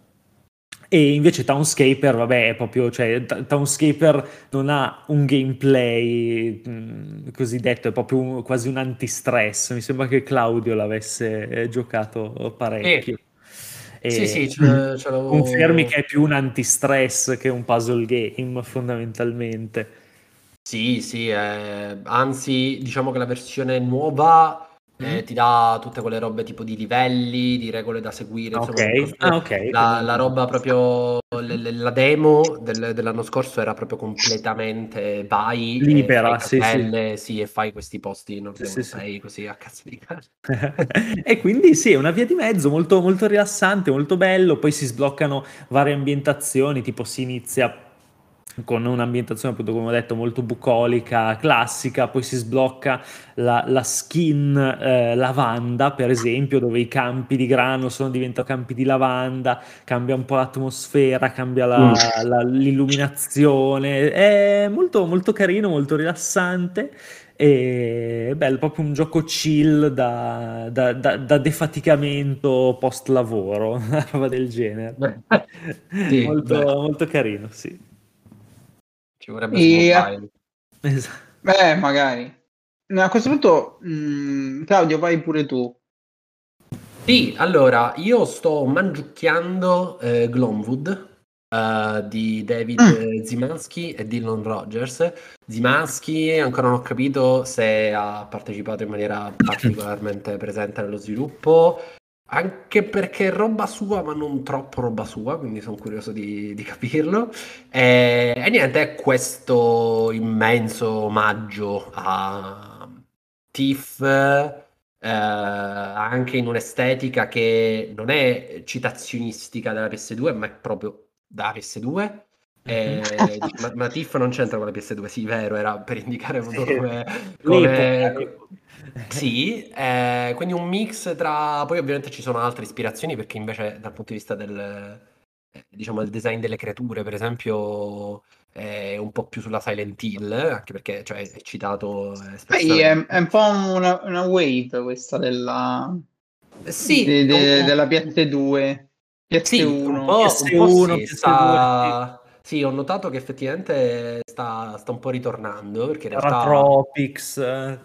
E 0.94 1.14
invece 1.14 1.46
Townscaper, 1.46 2.18
vabbè, 2.18 2.50
è 2.50 2.56
proprio, 2.56 2.92
cioè, 2.92 3.24
Townscaper 3.24 4.48
non 4.50 4.68
ha 4.68 5.06
un 5.08 5.26
gameplay 5.26 6.62
mh, 6.66 7.32
cosiddetto, 7.32 7.88
è 7.88 7.92
proprio 7.94 8.20
un, 8.20 8.44
quasi 8.44 8.68
un 8.68 8.76
antistress. 8.76 9.72
Mi 9.72 9.80
sembra 9.80 10.10
che 10.10 10.22
Claudio 10.22 10.74
l'avesse 10.76 11.48
eh, 11.48 11.70
giocato 11.70 12.54
parecchio. 12.58 13.18
Eh. 14.02 14.12
sì, 14.12 14.28
sì, 14.28 14.50
ce, 14.50 14.98
ce 14.98 15.10
confermi 15.10 15.86
che 15.86 15.96
è 15.96 16.04
più 16.04 16.24
un 16.24 16.34
antistress 16.34 17.38
che 17.38 17.48
un 17.48 17.64
puzzle 17.64 18.06
game, 18.06 18.62
fondamentalmente. 18.62 19.88
Sì, 20.62 21.00
sì, 21.00 21.30
eh, 21.30 22.00
anzi, 22.04 22.80
diciamo 22.82 23.12
che 23.12 23.18
la 23.18 23.26
versione 23.26 23.80
nuova 23.80 24.71
eh, 25.02 25.24
ti 25.24 25.34
dà 25.34 25.80
tutte 25.82 26.02
quelle 26.02 26.20
robe 26.20 26.44
tipo 26.44 26.64
di 26.64 26.76
livelli, 26.78 27.58
di 27.58 27.70
regole 27.70 28.02
da 28.02 28.12
seguire. 28.12 28.56
Ok, 28.56 29.14
ah, 29.18 29.36
okay. 29.36 29.70
La, 29.72 30.02
la, 30.02 30.16
roba 30.16 30.46
proprio, 30.46 31.20
la 31.30 31.90
demo 31.90 32.58
del, 32.62 32.94
dell'anno 32.94 33.24
scorso 33.24 33.62
era 33.62 33.74
proprio 33.74 33.98
completamente 33.98 35.26
vai 35.28 35.80
libera, 35.82 36.40
sì, 36.40 36.60
sì. 36.62 37.14
sì, 37.16 37.40
e 37.40 37.48
fai 37.48 37.72
questi 37.72 38.00
posti 38.00 38.40
non 38.42 38.56
sì, 38.56 38.84
sì, 38.84 39.20
così 39.22 39.48
a 39.48 39.56
cazzo 39.56 39.84
di 39.86 40.00
E 41.24 41.40
quindi 41.40 41.76
sì, 41.76 41.92
è 41.92 41.96
una 41.96 42.12
via 42.12 42.26
di 42.26 42.34
mezzo 42.34 42.70
molto, 42.70 43.02
molto 43.02 43.28
rilassante, 43.28 43.92
molto 43.92 44.18
bello, 44.18 44.58
poi 44.58 44.72
si 44.72 44.86
sbloccano 44.86 45.46
varie 45.70 45.94
ambientazioni, 45.94 46.82
tipo 46.82 47.04
si 47.04 47.22
inizia 47.22 47.91
con 48.66 48.86
un'ambientazione 48.86 49.54
appunto 49.54 49.72
come 49.72 49.88
ho 49.88 49.92
detto 49.92 50.16
molto 50.16 50.42
bucolica, 50.42 51.36
classica, 51.38 52.08
poi 52.08 52.22
si 52.24 52.36
sblocca 52.36 53.02
la, 53.36 53.64
la 53.68 53.84
skin 53.84 54.58
eh, 54.58 55.16
lavanda 55.16 55.92
per 55.92 56.10
esempio 56.10 56.60
dove 56.60 56.80
i 56.80 56.88
campi 56.88 57.38
di 57.38 57.46
grano 57.46 57.90
sono 57.90 58.10
diventati 58.10 58.48
campi 58.48 58.74
di 58.74 58.84
lavanda, 58.84 59.62
cambia 59.84 60.16
un 60.16 60.26
po' 60.26 60.36
l'atmosfera, 60.36 61.32
cambia 61.32 61.66
la, 61.66 61.80
mm. 61.80 61.94
la, 62.28 62.42
l'illuminazione, 62.42 64.12
è 64.12 64.68
molto, 64.68 65.06
molto 65.06 65.32
carino, 65.32 65.70
molto 65.70 65.96
rilassante 65.96 66.92
e 67.42 68.34
bello, 68.38 68.60
proprio 68.60 68.86
un 68.86 68.94
gioco 68.94 69.24
chill 69.24 69.88
da, 69.88 70.70
da, 70.72 70.94
da, 70.94 71.18
da 71.18 71.38
defaticamento 71.40 72.78
post 72.80 73.08
lavoro, 73.08 73.82
una 73.88 74.06
roba 74.12 74.28
del 74.28 74.48
genere. 74.48 74.96
Sì, 76.08 76.24
molto, 76.26 76.62
molto 76.62 77.08
carino, 77.08 77.48
sì. 77.50 77.90
Ci 79.22 79.30
vorrebbe 79.30 79.56
e... 79.58 80.30
Esatto. 80.82 81.30
Beh, 81.42 81.76
magari. 81.76 82.34
a 82.88 83.10
questo 83.10 83.30
punto, 83.30 83.78
mh, 83.82 83.92
mm, 83.92 84.64
Claudio, 84.64 84.98
vai 84.98 85.22
pure 85.22 85.46
tu. 85.46 85.74
Sì, 87.06 87.36
allora, 87.38 87.94
io 87.98 88.26
sto 88.26 88.66
mangiucchiando 88.66 90.00
eh, 90.00 90.28
Glomwood 90.28 91.10
uh, 91.50 92.08
di 92.08 92.44
David 92.44 92.82
mm. 92.82 93.24
Zimansky 93.24 93.92
e 93.92 94.08
Dylan 94.08 94.42
Rogers. 94.42 95.14
Zimansky 95.48 96.40
ancora 96.40 96.70
non 96.70 96.80
ho 96.80 96.82
capito 96.82 97.44
se 97.44 97.94
ha 97.94 98.26
partecipato 98.26 98.82
in 98.82 98.90
maniera 98.90 99.32
particolarmente 99.36 100.38
presente 100.38 100.82
nello 100.82 100.98
sviluppo 100.98 101.80
anche 102.34 102.84
perché 102.84 103.28
è 103.28 103.32
roba 103.32 103.66
sua, 103.68 104.02
ma 104.02 104.14
non 104.14 104.44
troppo 104.44 104.82
roba 104.82 105.04
sua, 105.04 105.38
quindi 105.38 105.60
sono 105.62 105.76
curioso 105.76 106.12
di, 106.12 106.54
di 106.54 106.64
capirlo. 106.64 107.30
E, 107.70 108.34
e, 108.36 108.50
niente, 108.50 108.82
è 108.82 108.96
questo 108.96 110.12
immenso 110.14 110.90
omaggio 110.90 111.90
a 111.94 112.90
Tiff, 113.52 114.02
eh, 114.02 115.10
anche 115.10 116.38
in 116.38 116.48
un'estetica 116.48 117.28
che 117.28 117.92
non 117.96 118.10
è 118.10 118.64
citazionistica 118.66 119.74
della 119.74 119.88
PS2, 119.88 120.34
ma 120.36 120.46
è 120.46 120.52
proprio 120.52 121.08
da 121.28 121.54
PS2. 121.54 122.20
E, 122.64 123.02
ma, 123.60 123.72
ma 123.76 123.88
Tiff 123.90 124.16
non 124.16 124.30
c'entra 124.30 124.58
con 124.58 124.68
la 124.68 124.72
PS2, 124.72 125.06
sì, 125.06 125.26
vero, 125.26 125.56
era 125.56 125.80
per 125.80 125.98
indicare 125.98 126.42
come, 126.42 127.06
come, 127.44 128.38
sì, 129.10 129.68
eh, 129.68 130.34
quindi 130.36 130.54
un 130.54 130.68
mix 130.68 131.16
tra... 131.16 131.66
Poi 131.66 131.78
ovviamente 131.78 132.10
ci 132.10 132.22
sono 132.22 132.40
altre 132.40 132.64
ispirazioni 132.64 133.16
perché 133.16 133.38
invece 133.38 133.78
dal 133.80 133.94
punto 133.94 134.14
di 134.14 134.20
vista 134.20 134.36
del, 134.36 135.00
eh, 135.52 135.66
diciamo, 135.70 136.00
del 136.02 136.10
design 136.10 136.40
delle 136.40 136.58
creature, 136.58 137.04
per 137.04 137.14
esempio, 137.14 138.24
è 138.52 138.98
un 138.98 139.12
po' 139.12 139.26
più 139.28 139.42
sulla 139.42 139.60
Silent 139.60 140.02
Hill, 140.04 140.32
anche 140.32 140.74
perché 140.74 141.04
cioè, 141.04 141.20
è 141.20 141.42
citato... 141.42 142.16
Sì, 142.48 142.80
è, 142.80 143.06
è, 143.06 143.18
un 143.18 143.28
po' 143.28 143.40
una, 143.40 144.02
una 144.04 144.24
wave 144.24 144.82
questa 144.82 145.18
della... 145.18 145.98
Sì, 146.64 147.06
de, 147.06 147.26
de, 147.26 147.64
della 147.64 147.86
PS2. 147.86 148.86
PS1, 149.30 149.42
sì, 149.44 149.62
un 149.62 150.06
po', 150.06 150.26
PS1, 150.26 150.52
un 150.52 150.58
po 150.58 150.68
sì, 150.68 151.04
PS2, 151.04 151.06
sta... 151.06 152.21
Sì, 152.52 152.64
ho 152.64 152.70
notato 152.70 153.08
che 153.08 153.16
effettivamente 153.16 154.20
sta, 154.30 154.76
sta 154.78 154.92
un 154.92 155.00
po' 155.00 155.10
ritornando. 155.10 155.88
Perché 155.88 156.08
in 156.08 156.20
realtà... 156.20 156.30
Paratropics. 156.30 157.38
Eh, 157.38 157.80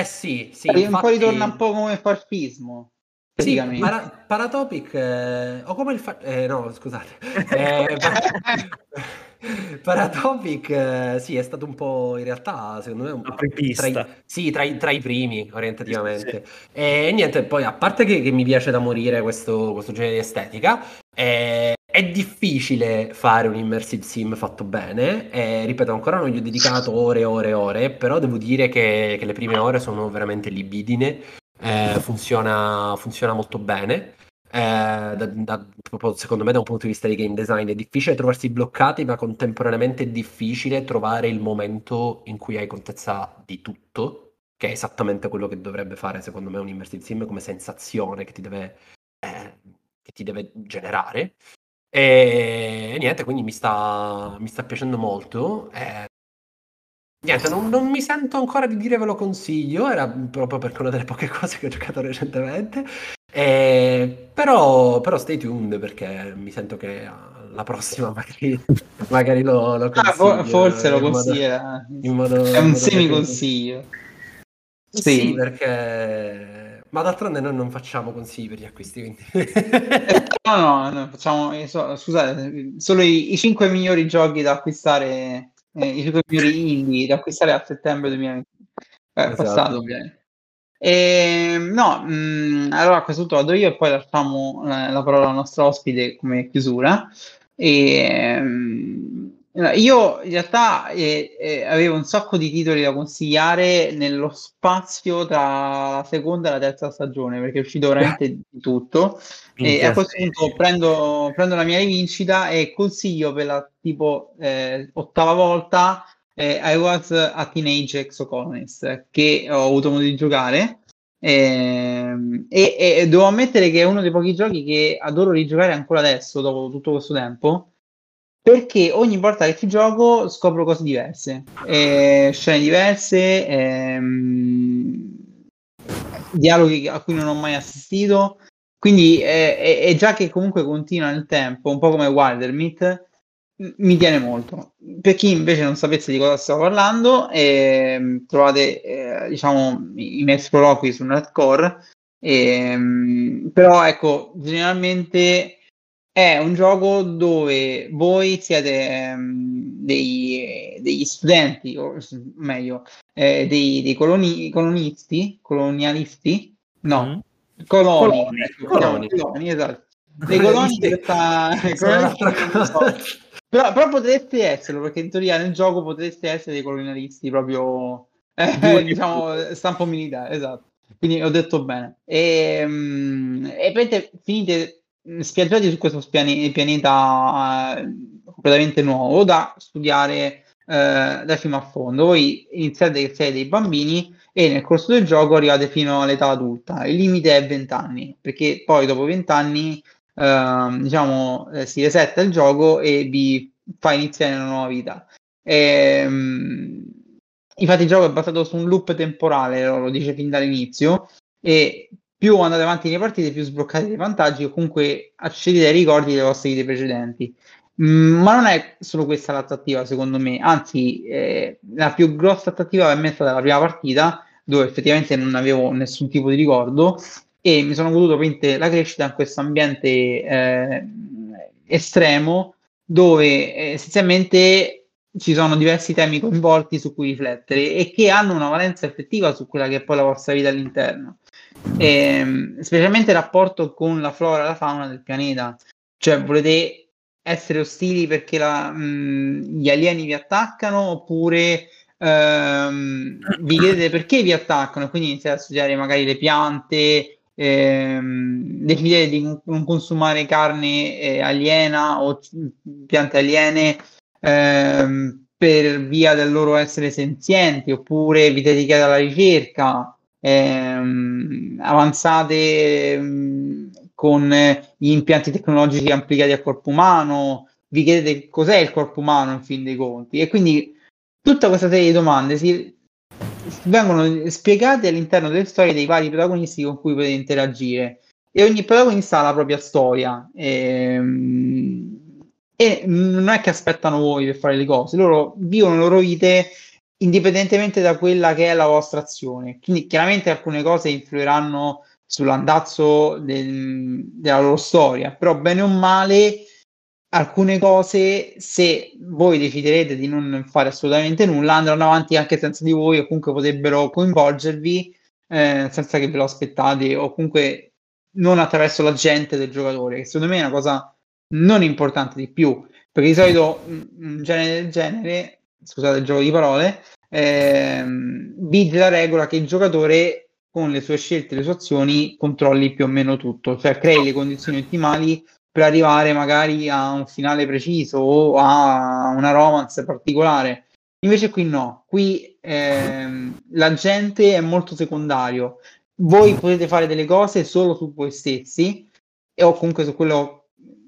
eh 0.00 0.04
sì, 0.04 0.50
sì. 0.52 0.66
Infatti... 0.66 0.84
Un 0.92 1.00
po' 1.00 1.08
ritorna 1.08 1.44
un 1.44 1.54
po' 1.54 1.72
come 1.72 1.96
farfismo. 1.96 2.90
Sì, 3.36 3.54
para- 3.78 4.24
Paratopic 4.26 4.94
eh, 4.94 5.62
o 5.64 5.76
come 5.76 5.92
il 5.92 6.00
fa- 6.00 6.18
eh, 6.18 6.48
no 6.48 6.72
scusate 6.72 7.18
eh, 7.50 7.96
par- 7.96 9.78
Paratopic 9.80 10.70
eh, 10.70 11.18
sì 11.20 11.36
è 11.36 11.42
stato 11.42 11.64
un 11.64 11.76
po' 11.76 12.16
in 12.18 12.24
realtà 12.24 12.80
secondo 12.82 13.04
me 13.04 13.10
un 13.12 13.22
tra 13.22 13.86
i, 13.86 14.06
sì, 14.26 14.50
tra 14.50 14.64
i, 14.64 14.76
tra 14.76 14.90
i 14.90 14.98
primi 14.98 15.48
orientativamente 15.52 16.42
sì, 16.44 16.50
sì. 16.52 16.68
e 16.72 17.12
niente 17.12 17.44
poi 17.44 17.62
a 17.62 17.72
parte 17.72 18.04
che, 18.04 18.22
che 18.22 18.32
mi 18.32 18.42
piace 18.42 18.72
da 18.72 18.80
morire 18.80 19.22
questo, 19.22 19.72
questo 19.72 19.92
genere 19.92 20.14
di 20.14 20.18
estetica 20.18 20.82
eh, 21.14 21.76
è 21.90 22.04
difficile 22.04 23.12
fare 23.14 23.48
un 23.48 23.56
immersive 23.56 24.02
sim 24.04 24.36
fatto 24.36 24.62
bene, 24.62 25.30
e, 25.30 25.64
ripeto, 25.64 25.92
ancora 25.92 26.18
non 26.18 26.28
gli 26.28 26.36
ho 26.36 26.42
dedicato 26.42 26.92
ore 26.94 27.20
e 27.20 27.24
ore 27.24 27.48
e 27.48 27.52
ore, 27.54 27.90
però 27.90 28.18
devo 28.18 28.36
dire 28.36 28.68
che, 28.68 29.16
che 29.18 29.24
le 29.24 29.32
prime 29.32 29.56
ore 29.58 29.80
sono 29.80 30.08
veramente 30.10 30.50
libidine, 30.50 31.20
eh, 31.60 31.96
funziona, 32.00 32.94
funziona, 32.96 33.32
molto 33.32 33.58
bene. 33.58 34.14
Eh, 34.50 35.14
da, 35.16 35.26
da, 35.26 35.66
secondo 36.14 36.44
me 36.44 36.52
da 36.52 36.58
un 36.58 36.64
punto 36.64 36.82
di 36.86 36.92
vista 36.92 37.08
di 37.08 37.16
game 37.16 37.34
design 37.34 37.68
è 37.68 37.74
difficile 37.74 38.16
trovarsi 38.16 38.48
bloccati 38.48 39.04
ma 39.04 39.14
contemporaneamente 39.14 40.04
è 40.04 40.06
difficile 40.06 40.84
trovare 40.84 41.28
il 41.28 41.38
momento 41.38 42.22
in 42.26 42.38
cui 42.38 42.56
hai 42.56 42.66
contezza 42.66 43.42
di 43.44 43.60
tutto 43.60 44.36
che 44.56 44.68
è 44.68 44.70
esattamente 44.70 45.28
quello 45.28 45.48
che 45.48 45.60
dovrebbe 45.60 45.96
fare 45.96 46.22
secondo 46.22 46.48
me 46.48 46.58
un 46.58 46.68
immersive 46.68 47.02
sim 47.04 47.26
come 47.26 47.40
sensazione 47.40 48.24
che 48.24 48.32
ti 48.32 48.40
deve, 48.40 48.78
eh, 49.18 49.58
che 50.00 50.12
ti 50.12 50.24
deve 50.24 50.50
generare 50.54 51.34
e 51.90 52.96
niente, 52.98 53.24
quindi 53.24 53.42
mi 53.42 53.52
sta, 53.52 54.36
mi 54.38 54.48
sta 54.48 54.62
piacendo 54.64 54.98
molto. 54.98 55.70
E... 55.72 56.06
Niente, 57.26 57.48
non, 57.48 57.68
non, 57.68 57.88
mi 57.88 58.00
sento 58.00 58.36
ancora 58.36 58.66
di 58.66 58.76
dire 58.76 58.98
ve 58.98 59.04
lo 59.04 59.14
consiglio, 59.14 59.90
era 59.90 60.06
proprio 60.06 60.58
perché 60.58 60.80
una 60.80 60.90
delle 60.90 61.04
poche 61.04 61.28
cose 61.30 61.58
che 61.58 61.66
ho 61.66 61.70
giocato 61.70 62.00
recentemente. 62.00 62.84
E... 63.32 64.30
Però, 64.32 65.00
però 65.00 65.18
stay 65.18 65.36
tuned 65.38 65.78
perché 65.78 66.32
mi 66.36 66.50
sento 66.50 66.76
che 66.76 67.10
la 67.50 67.64
prossima 67.64 68.12
magari, 68.14 68.64
magari 69.08 69.42
lo, 69.42 69.76
lo 69.76 69.90
consiglio. 69.90 70.32
Ah, 70.32 70.44
forse 70.44 70.90
lo 70.90 71.00
consiglia. 71.00 71.86
è 72.00 72.58
un 72.58 72.74
semi-consiglio. 72.74 73.84
Sì. 74.90 75.02
sì, 75.02 75.34
perché 75.34 76.67
ma 76.90 77.02
d'altronde 77.02 77.40
noi 77.40 77.54
non 77.54 77.70
facciamo 77.70 78.12
consigli 78.12 78.48
per 78.48 78.58
gli 78.58 78.64
acquisti, 78.64 79.00
quindi... 79.00 79.24
no, 80.44 80.56
no, 80.56 80.90
no, 80.90 81.08
facciamo, 81.08 81.52
eh, 81.52 81.66
scusate, 81.66 82.74
solo 82.78 83.02
i, 83.02 83.32
i 83.32 83.36
5 83.36 83.68
migliori 83.68 84.06
giochi 84.06 84.42
da 84.42 84.52
acquistare, 84.52 85.52
eh, 85.72 85.86
i 85.86 86.02
5 86.02 86.22
migliori 86.26 86.78
indie 86.78 87.06
da 87.06 87.16
acquistare 87.16 87.52
a 87.52 87.62
settembre 87.64 88.10
2020. 88.10 88.48
Eh, 89.14 89.22
esatto. 89.22 89.42
passato 89.42 89.76
ovviamente. 89.78 90.18
E, 90.78 91.54
ehm, 91.54 91.72
no, 91.72 92.04
mh, 92.04 92.12
mm, 92.12 92.72
allora 92.72 92.96
a 92.98 93.02
questo 93.02 93.22
punto 93.22 93.36
vado 93.36 93.52
io 93.52 93.68
e 93.68 93.76
poi 93.76 93.90
lasciamo 93.90 94.62
la, 94.64 94.90
la 94.90 95.02
parola 95.02 95.28
al 95.28 95.34
nostro 95.34 95.64
ospite 95.64 96.16
come 96.16 96.48
chiusura. 96.50 97.08
E, 97.56 98.40
mh, 98.40 99.27
io 99.74 100.20
in 100.22 100.30
realtà 100.30 100.88
eh, 100.90 101.36
eh, 101.36 101.64
avevo 101.64 101.96
un 101.96 102.04
sacco 102.04 102.36
di 102.36 102.48
titoli 102.48 102.82
da 102.82 102.92
consigliare 102.92 103.90
nello 103.90 104.30
spazio 104.30 105.26
tra 105.26 105.96
la 105.96 106.06
seconda 106.08 106.48
e 106.48 106.52
la 106.52 106.58
terza 106.60 106.90
stagione 106.92 107.40
perché 107.40 107.58
è 107.58 107.62
uscito 107.62 107.88
veramente 107.94 108.38
di 108.48 108.60
tutto. 108.60 109.20
E 109.56 109.84
a 109.84 109.92
questo 109.92 110.16
punto 110.16 110.54
prendo, 110.56 111.32
prendo, 111.34 111.56
la 111.56 111.64
mia 111.64 111.78
rivincita 111.78 112.50
e 112.50 112.72
consiglio 112.72 113.32
per 113.32 113.46
la 113.46 113.70
tipo 113.80 114.34
eh, 114.38 114.90
ottava 114.92 115.32
volta 115.32 116.04
eh, 116.34 116.60
I 116.62 116.76
Was 116.76 117.10
a 117.10 117.50
Teenage 117.52 117.98
Exocolonist 117.98 119.06
che 119.10 119.48
ho 119.50 119.64
avuto 119.66 119.90
modo 119.90 120.02
di 120.02 120.14
giocare. 120.14 120.82
Ehm, 121.18 122.46
e, 122.48 122.76
e, 122.78 123.08
devo 123.08 123.24
ammettere 123.24 123.70
che 123.70 123.80
è 123.80 123.84
uno 123.84 124.02
dei 124.02 124.12
pochi 124.12 124.36
giochi 124.36 124.62
che 124.62 124.98
adoro 125.00 125.32
rigiocare 125.32 125.72
ancora 125.72 125.98
adesso, 125.98 126.40
dopo 126.40 126.70
tutto 126.70 126.92
questo 126.92 127.12
tempo 127.12 127.72
perché 128.50 128.90
ogni 128.92 129.18
volta 129.18 129.44
che 129.44 129.56
ci 129.56 129.68
gioco 129.68 130.26
scopro 130.30 130.64
cose 130.64 130.82
diverse, 130.82 131.44
eh, 131.66 132.30
scene 132.32 132.60
diverse, 132.60 133.46
ehm, 133.46 135.16
dialoghi 136.30 136.88
a 136.88 136.98
cui 137.00 137.12
non 137.12 137.26
ho 137.26 137.34
mai 137.34 137.54
assistito, 137.54 138.38
Quindi 138.80 139.20
è, 139.20 139.80
è, 139.80 139.94
già 139.96 140.14
che 140.14 140.30
comunque 140.30 140.62
continua 140.62 141.10
nel 141.10 141.26
tempo, 141.26 141.70
un 141.70 141.80
po' 141.80 141.90
come 141.90 142.06
Wildermeat, 142.06 143.06
mi 143.78 143.96
tiene 143.96 144.20
molto. 144.20 144.74
Per 145.00 145.16
chi 145.16 145.32
invece 145.32 145.64
non 145.64 145.74
sapesse 145.74 146.12
di 146.12 146.18
cosa 146.18 146.36
stavo 146.36 146.60
parlando, 146.60 147.28
eh, 147.30 148.22
trovate 148.28 148.80
eh, 148.80 149.28
diciamo 149.30 149.90
i 149.96 150.22
miei 150.22 150.38
sproloqui 150.38 150.92
su 150.92 151.04
Netcore. 151.04 151.84
Eh, 152.20 153.50
però 153.52 153.84
ecco, 153.84 154.32
generalmente 154.36 155.57
è 156.12 156.38
un 156.38 156.54
gioco 156.54 157.02
dove 157.02 157.88
voi 157.92 158.40
siete 158.40 159.12
um, 159.14 159.58
dei, 159.84 160.76
degli 160.80 161.04
studenti, 161.04 161.76
o 161.76 161.96
meglio, 162.36 162.84
eh, 163.14 163.46
dei, 163.46 163.82
dei 163.82 163.94
coloni, 163.94 164.50
colonisti, 164.50 165.38
colonialisti, 165.40 166.56
no, 166.80 167.04
mm. 167.06 167.64
coloni, 167.66 168.24
coloni, 168.24 168.40
ecco, 168.42 168.66
coloni. 168.66 169.08
coloni 169.08 169.50
esatto. 169.50 169.86
Dei 170.14 170.40
coloni 170.40 170.78
che 170.78 171.00
sta... 171.00 171.50
però, 173.48 173.72
però 173.72 173.88
potreste 173.88 174.42
esserlo, 174.42 174.80
perché 174.80 174.98
in 175.00 175.10
teoria 175.10 175.38
nel 175.38 175.52
gioco 175.52 175.84
potreste 175.84 176.28
essere 176.28 176.54
dei 176.54 176.62
colonialisti 176.62 177.30
proprio, 177.30 178.08
eh, 178.34 178.82
diciamo, 178.82 179.54
stampo 179.54 179.84
militare, 179.84 180.34
esatto. 180.34 180.64
Quindi 180.98 181.22
ho 181.22 181.28
detto 181.28 181.64
bene. 181.64 181.98
E, 182.04 182.64
um, 182.64 183.48
e 183.56 184.10
finite 184.22 184.77
spiaggiati 185.20 185.70
su 185.70 185.78
questo 185.78 186.02
piani- 186.10 186.50
pianeta 186.50 187.78
eh, 187.78 187.88
completamente 188.24 188.82
nuovo 188.82 189.24
da 189.24 189.54
studiare 189.58 190.44
eh, 190.66 191.22
da 191.24 191.36
fino 191.36 191.56
a 191.56 191.60
fondo. 191.62 192.06
Voi 192.06 192.46
iniziate 192.52 193.08
che 193.08 193.14
siete 193.14 193.32
dei 193.32 193.46
bambini 193.46 194.14
e 194.32 194.48
nel 194.48 194.62
corso 194.62 194.92
del 194.92 195.04
gioco 195.04 195.36
arrivate 195.36 195.68
fino 195.68 196.02
all'età 196.02 196.28
adulta. 196.28 196.84
Il 196.84 196.96
limite 196.96 197.36
è 197.36 197.46
20 197.46 197.72
anni, 197.72 198.16
perché 198.20 198.62
poi 198.64 198.86
dopo 198.86 199.04
20 199.04 199.32
anni 199.32 199.82
eh, 200.14 200.78
diciamo, 200.80 201.50
eh, 201.52 201.66
si 201.66 201.82
resetta 201.82 202.20
il 202.20 202.30
gioco 202.30 202.80
e 202.80 203.04
vi 203.04 203.52
fa 203.78 203.92
iniziare 203.92 204.34
una 204.34 204.46
nuova 204.46 204.68
vita. 204.68 205.06
E, 205.42 206.02
ehm, 206.04 206.84
infatti 207.56 207.82
il 207.82 207.88
gioco 207.88 208.04
è 208.04 208.10
basato 208.10 208.44
su 208.44 208.56
un 208.56 208.68
loop 208.68 208.94
temporale, 208.94 209.66
lo 209.66 209.90
dice 209.90 210.14
fin 210.14 210.30
dall'inizio, 210.30 211.08
e 211.40 211.88
più 212.18 212.38
andate 212.40 212.62
avanti 212.62 212.88
nelle 212.88 212.98
partite, 212.98 213.30
più 213.30 213.44
sbloccate 213.44 213.86
dei 213.86 213.96
vantaggi 213.96 214.42
o 214.42 214.50
comunque 214.50 215.12
accedete 215.14 215.68
ai 215.68 215.72
ricordi 215.72 216.10
delle 216.10 216.24
vostre 216.24 216.50
vite 216.50 216.64
precedenti. 216.64 217.32
Mm, 217.80 218.20
ma 218.20 218.34
non 218.34 218.46
è 218.46 218.76
solo 218.80 219.04
questa 219.06 219.32
l'attrattiva, 219.32 219.84
secondo 219.84 220.18
me, 220.18 220.38
anzi, 220.38 221.04
eh, 221.04 221.60
la 221.74 221.92
più 221.92 222.16
grossa 222.16 222.50
attrattiva 222.50 222.90
è 222.90 223.12
stata 223.12 223.32
la 223.32 223.40
prima 223.40 223.58
partita, 223.60 224.24
dove 224.42 224.64
effettivamente 224.64 225.14
non 225.14 225.36
avevo 225.36 225.70
nessun 225.70 226.08
tipo 226.08 226.28
di 226.30 226.36
ricordo 226.36 227.00
e 227.40 227.62
mi 227.62 227.74
sono 227.74 227.90
goduto 227.90 228.18
la 228.58 228.68
crescita 228.68 229.04
in 229.04 229.12
questo 229.14 229.40
ambiente 229.40 229.88
eh, 229.88 230.86
estremo 231.66 232.54
dove 232.84 233.54
eh, 233.54 233.72
essenzialmente 233.72 234.86
ci 235.18 235.34
sono 235.34 235.56
diversi 235.56 235.94
temi 235.94 236.18
coinvolti 236.18 236.78
su 236.78 236.94
cui 236.94 237.10
riflettere 237.10 237.74
e 237.74 237.92
che 237.94 238.10
hanno 238.10 238.34
una 238.34 238.48
valenza 238.48 238.86
effettiva 238.86 239.34
su 239.34 239.46
quella 239.46 239.68
che 239.68 239.76
è 239.76 239.82
poi 239.82 239.96
la 239.96 240.02
vostra 240.02 240.32
vita 240.32 240.48
all'interno 240.48 241.18
e, 241.78 241.86
ehm, 241.86 242.60
specialmente 242.60 243.10
il 243.10 243.16
rapporto 243.16 243.74
con 243.74 244.00
la 244.00 244.12
flora 244.12 244.44
e 244.44 244.46
la 244.46 244.54
fauna 244.54 244.86
del 244.86 245.02
pianeta. 245.02 245.56
Cioè, 245.96 246.22
volete 246.22 246.88
essere 247.22 247.60
ostili 247.60 248.06
perché 248.06 248.38
la, 248.38 248.70
mh, 248.70 249.58
gli 249.58 249.68
alieni 249.68 250.04
vi 250.04 250.14
attaccano 250.14 250.80
oppure 250.80 251.68
ehm, 251.98 253.18
vi 253.40 253.58
chiedete 253.58 253.90
perché 253.90 254.22
vi 254.22 254.32
attaccano 254.32 254.86
e 254.86 254.90
quindi 254.90 255.10
iniziate 255.10 255.36
a 255.36 255.40
studiare 255.40 255.76
magari 255.76 256.04
le 256.04 256.16
piante, 256.16 257.18
ehm, 257.34 258.42
decidete 258.64 259.08
di 259.10 259.38
non 259.44 259.64
consumare 259.64 260.26
carne 260.26 260.98
eh, 260.98 261.20
aliena 261.20 262.02
o 262.02 262.18
piante 262.86 263.18
aliene 263.18 263.76
ehm, 264.20 265.26
per 265.36 265.86
via 265.86 266.14
del 266.14 266.32
loro 266.32 266.56
essere 266.56 266.90
senzienti 266.90 267.70
oppure 267.70 268.30
vi 268.32 268.42
dedicate 268.42 268.82
alla 268.82 268.96
ricerca 268.96 269.97
ehm, 270.20 271.58
avanzate 271.62 272.92
ehm, 272.94 273.70
con 273.94 274.32
gli 274.76 274.90
impianti 274.90 275.30
tecnologici 275.30 275.90
applicati 275.90 276.32
al 276.32 276.42
corpo 276.42 276.70
umano, 276.70 277.48
vi 277.68 277.82
chiedete 277.82 278.28
cos'è 278.28 278.56
il 278.56 278.70
corpo 278.70 279.00
umano 279.00 279.32
in 279.32 279.42
fin 279.42 279.64
dei 279.64 279.76
conti? 279.76 280.20
E 280.20 280.28
quindi 280.28 280.76
tutta 281.20 281.48
questa 281.48 281.68
serie 281.68 281.86
di 281.86 281.92
domande 281.92 282.36
si, 282.36 282.74
vengono 283.64 284.28
spiegate 284.30 284.88
all'interno 284.88 285.28
delle 285.28 285.44
storie 285.44 285.74
dei 285.74 285.86
vari 285.86 286.10
protagonisti 286.10 286.62
con 286.62 286.78
cui 286.80 286.94
potete 286.94 287.12
interagire. 287.12 288.00
E 288.30 288.44
ogni 288.44 288.62
protagonista 288.62 289.18
ha 289.18 289.22
la 289.22 289.32
propria 289.32 289.58
storia 289.58 290.30
e, 290.34 290.46
ehm, 290.46 291.98
e 292.54 292.82
non 292.86 293.28
è 293.28 293.40
che 293.40 293.50
aspettano 293.50 293.98
voi 293.98 294.26
per 294.26 294.36
fare 294.36 294.56
le 294.56 294.64
cose, 294.64 294.96
loro 294.96 295.34
vivono 295.36 295.74
le 295.74 295.80
loro 295.80 295.98
vite 296.00 296.46
indipendentemente 296.98 297.80
da 297.80 297.96
quella 297.98 298.34
che 298.34 298.50
è 298.50 298.54
la 298.54 298.66
vostra 298.66 299.00
azione. 299.00 299.58
Quindi 299.62 299.86
chiaramente 299.86 300.30
alcune 300.30 300.62
cose 300.62 300.88
influiranno 300.88 301.84
sull'andazzo 302.04 303.18
del, 303.18 304.02
della 304.04 304.40
loro 304.40 304.56
storia, 304.56 305.12
però 305.12 305.36
bene 305.36 305.60
o 305.62 305.66
male 305.68 306.44
alcune 307.10 307.58
cose, 307.58 308.34
se 308.38 308.92
voi 309.00 309.38
deciderete 309.38 309.96
di 309.96 310.08
non 310.08 310.44
fare 310.46 310.68
assolutamente 310.68 311.26
nulla, 311.26 311.54
andranno 311.54 311.84
avanti 311.84 312.16
anche 312.16 312.38
senza 312.38 312.64
di 312.64 312.72
voi 312.72 312.98
o 312.98 313.06
comunque 313.06 313.32
potrebbero 313.32 313.90
coinvolgervi 313.90 314.94
eh, 315.28 315.68
senza 315.70 315.98
che 315.98 316.08
ve 316.08 316.16
lo 316.16 316.24
aspettate 316.24 316.96
o 316.96 317.12
comunque 317.14 317.72
non 318.16 318.38
attraverso 318.38 318.82
la 318.82 318.92
gente 318.92 319.36
del 319.36 319.50
giocatore, 319.50 319.96
che 319.96 320.04
secondo 320.04 320.32
me 320.32 320.38
è 320.38 320.44
una 320.44 320.50
cosa 320.50 320.94
non 321.34 321.62
importante 321.62 322.14
di 322.16 322.28
più, 322.28 322.66
perché 322.90 323.08
di 323.08 323.14
solito 323.14 323.62
un 323.66 324.22
genere 324.22 324.62
del 324.62 324.70
genere 324.70 325.37
scusate 325.62 325.98
il 325.98 326.04
gioco 326.04 326.20
di 326.20 326.30
parole, 326.30 326.82
ehm, 327.08 328.34
vige 328.48 328.78
la 328.78 328.88
regola 328.88 329.26
che 329.26 329.36
il 329.36 329.46
giocatore 329.46 330.30
con 330.50 330.70
le 330.70 330.80
sue 330.80 330.96
scelte 330.96 331.34
e 331.34 331.38
le 331.38 331.42
sue 331.42 331.52
azioni 331.52 332.16
controlli 332.16 332.74
più 332.74 332.84
o 332.84 332.88
meno 332.88 333.16
tutto, 333.16 333.58
cioè 333.58 333.78
crei 333.78 334.02
le 334.02 334.12
condizioni 334.12 334.58
ottimali 334.58 335.24
per 335.50 335.64
arrivare 335.64 336.12
magari 336.12 336.68
a 336.68 336.92
un 336.92 337.06
finale 337.06 337.46
preciso 337.46 337.98
o 337.98 338.36
a 338.38 339.14
una 339.16 339.32
romance 339.32 339.84
particolare. 339.84 340.66
Invece 341.00 341.30
qui 341.30 341.44
no, 341.44 341.84
qui 341.86 342.38
ehm, 342.40 343.42
la 343.52 343.72
gente 343.74 344.34
è 344.34 344.40
molto 344.40 344.74
secondario. 344.74 345.58
Voi 346.00 346.34
potete 346.34 346.68
fare 346.68 346.86
delle 346.86 347.04
cose 347.04 347.44
solo 347.44 347.74
su 347.74 347.92
voi 347.92 348.10
stessi 348.10 348.88
e 349.34 349.44
o 349.44 349.52
comunque 349.54 349.84
su 349.84 349.94
quello 349.94 350.46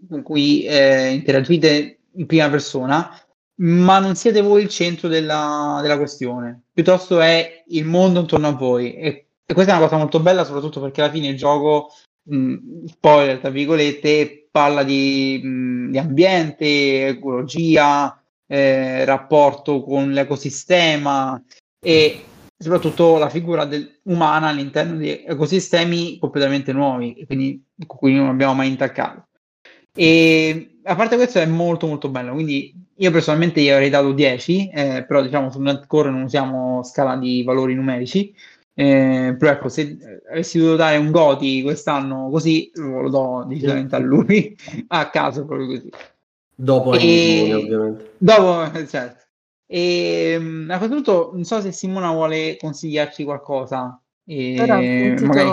con 0.09 0.22
cui 0.22 0.64
eh, 0.64 1.10
interagite 1.10 2.01
in 2.14 2.26
prima 2.26 2.48
persona, 2.51 3.16
ma 3.61 3.99
non 3.99 4.15
siete 4.16 4.41
voi 4.41 4.62
il 4.62 4.69
centro 4.69 5.09
della, 5.09 5.81
della 5.82 5.99
questione, 5.99 6.62
piuttosto 6.73 7.20
è 7.20 7.65
il 7.69 7.85
mondo 7.85 8.20
intorno 8.20 8.49
a 8.49 8.53
voi. 8.53 8.95
E, 8.95 9.27
e, 9.45 9.55
questa 9.55 9.73
è 9.73 9.77
una 9.77 9.85
cosa 9.85 9.99
molto 9.99 10.20
bella, 10.20 10.45
soprattutto 10.45 10.81
perché 10.81 11.03
alla 11.03 11.11
fine 11.11 11.28
il 11.28 11.37
gioco, 11.37 11.93
mh, 12.23 12.87
spoiler 12.87 13.39
tra 13.39 13.51
virgolette, 13.51 14.49
parla 14.51 14.82
di, 14.82 15.41
mh, 15.43 15.91
di 15.91 15.99
ambiente, 15.99 17.09
ecologia, 17.09 18.23
eh, 18.47 19.05
rapporto 19.05 19.82
con 19.82 20.11
l'ecosistema 20.11 21.43
e 21.82 22.24
soprattutto 22.57 23.16
la 23.16 23.28
figura 23.28 23.65
del, 23.65 24.01
umana 24.05 24.49
all'interno 24.49 24.97
di 24.97 25.23
ecosistemi 25.24 26.19
completamente 26.19 26.73
nuovi, 26.73 27.24
quindi 27.27 27.62
con 27.87 27.97
cui 27.99 28.15
non 28.15 28.28
abbiamo 28.28 28.55
mai 28.55 28.69
intaccato. 28.69 29.28
E 29.95 30.69
a 30.91 30.97
parte 30.97 31.15
questo 31.15 31.39
è 31.39 31.47
molto 31.47 31.87
molto 31.87 32.09
bello, 32.09 32.33
quindi 32.33 32.75
io 32.97 33.11
personalmente 33.12 33.61
gli 33.61 33.71
avrei 33.71 33.91
dato 33.91 34.12
10, 34.12 34.71
eh, 34.71 35.05
però 35.07 35.23
diciamo 35.23 35.49
su 35.49 35.61
Netcore 35.61 36.11
non 36.11 36.23
usiamo 36.23 36.83
scala 36.83 37.17
di 37.17 37.45
valori 37.45 37.75
numerici, 37.75 38.35
eh, 38.75 39.37
però 39.39 39.53
ecco 39.53 39.69
se 39.69 39.97
avessi 40.31 40.59
dovuto 40.59 40.77
dare 40.77 40.97
un 40.97 41.12
Goti 41.12 41.62
quest'anno 41.62 42.29
così 42.31 42.71
lo 42.75 43.09
do 43.09 43.45
decisamente 43.47 43.95
a 43.95 43.99
lui, 44.01 44.57
a 44.89 45.09
caso 45.11 45.45
proprio 45.45 45.69
così. 45.69 45.91
Dopo 46.53 46.95
e... 46.95 47.55
ovviamente. 47.55 48.15
Dopo, 48.19 48.87
certo. 48.87 49.25
E 49.67 50.67
a 50.69 50.77
questo 50.77 50.95
punto 50.95 51.31
non 51.33 51.45
so 51.45 51.61
se 51.61 51.71
Simona 51.71 52.11
vuole 52.11 52.57
consigliarci 52.59 53.23
qualcosa. 53.23 54.01
E... 54.25 54.55
Però, 54.59 54.75
sentito... 54.81 55.27
magari 55.27 55.51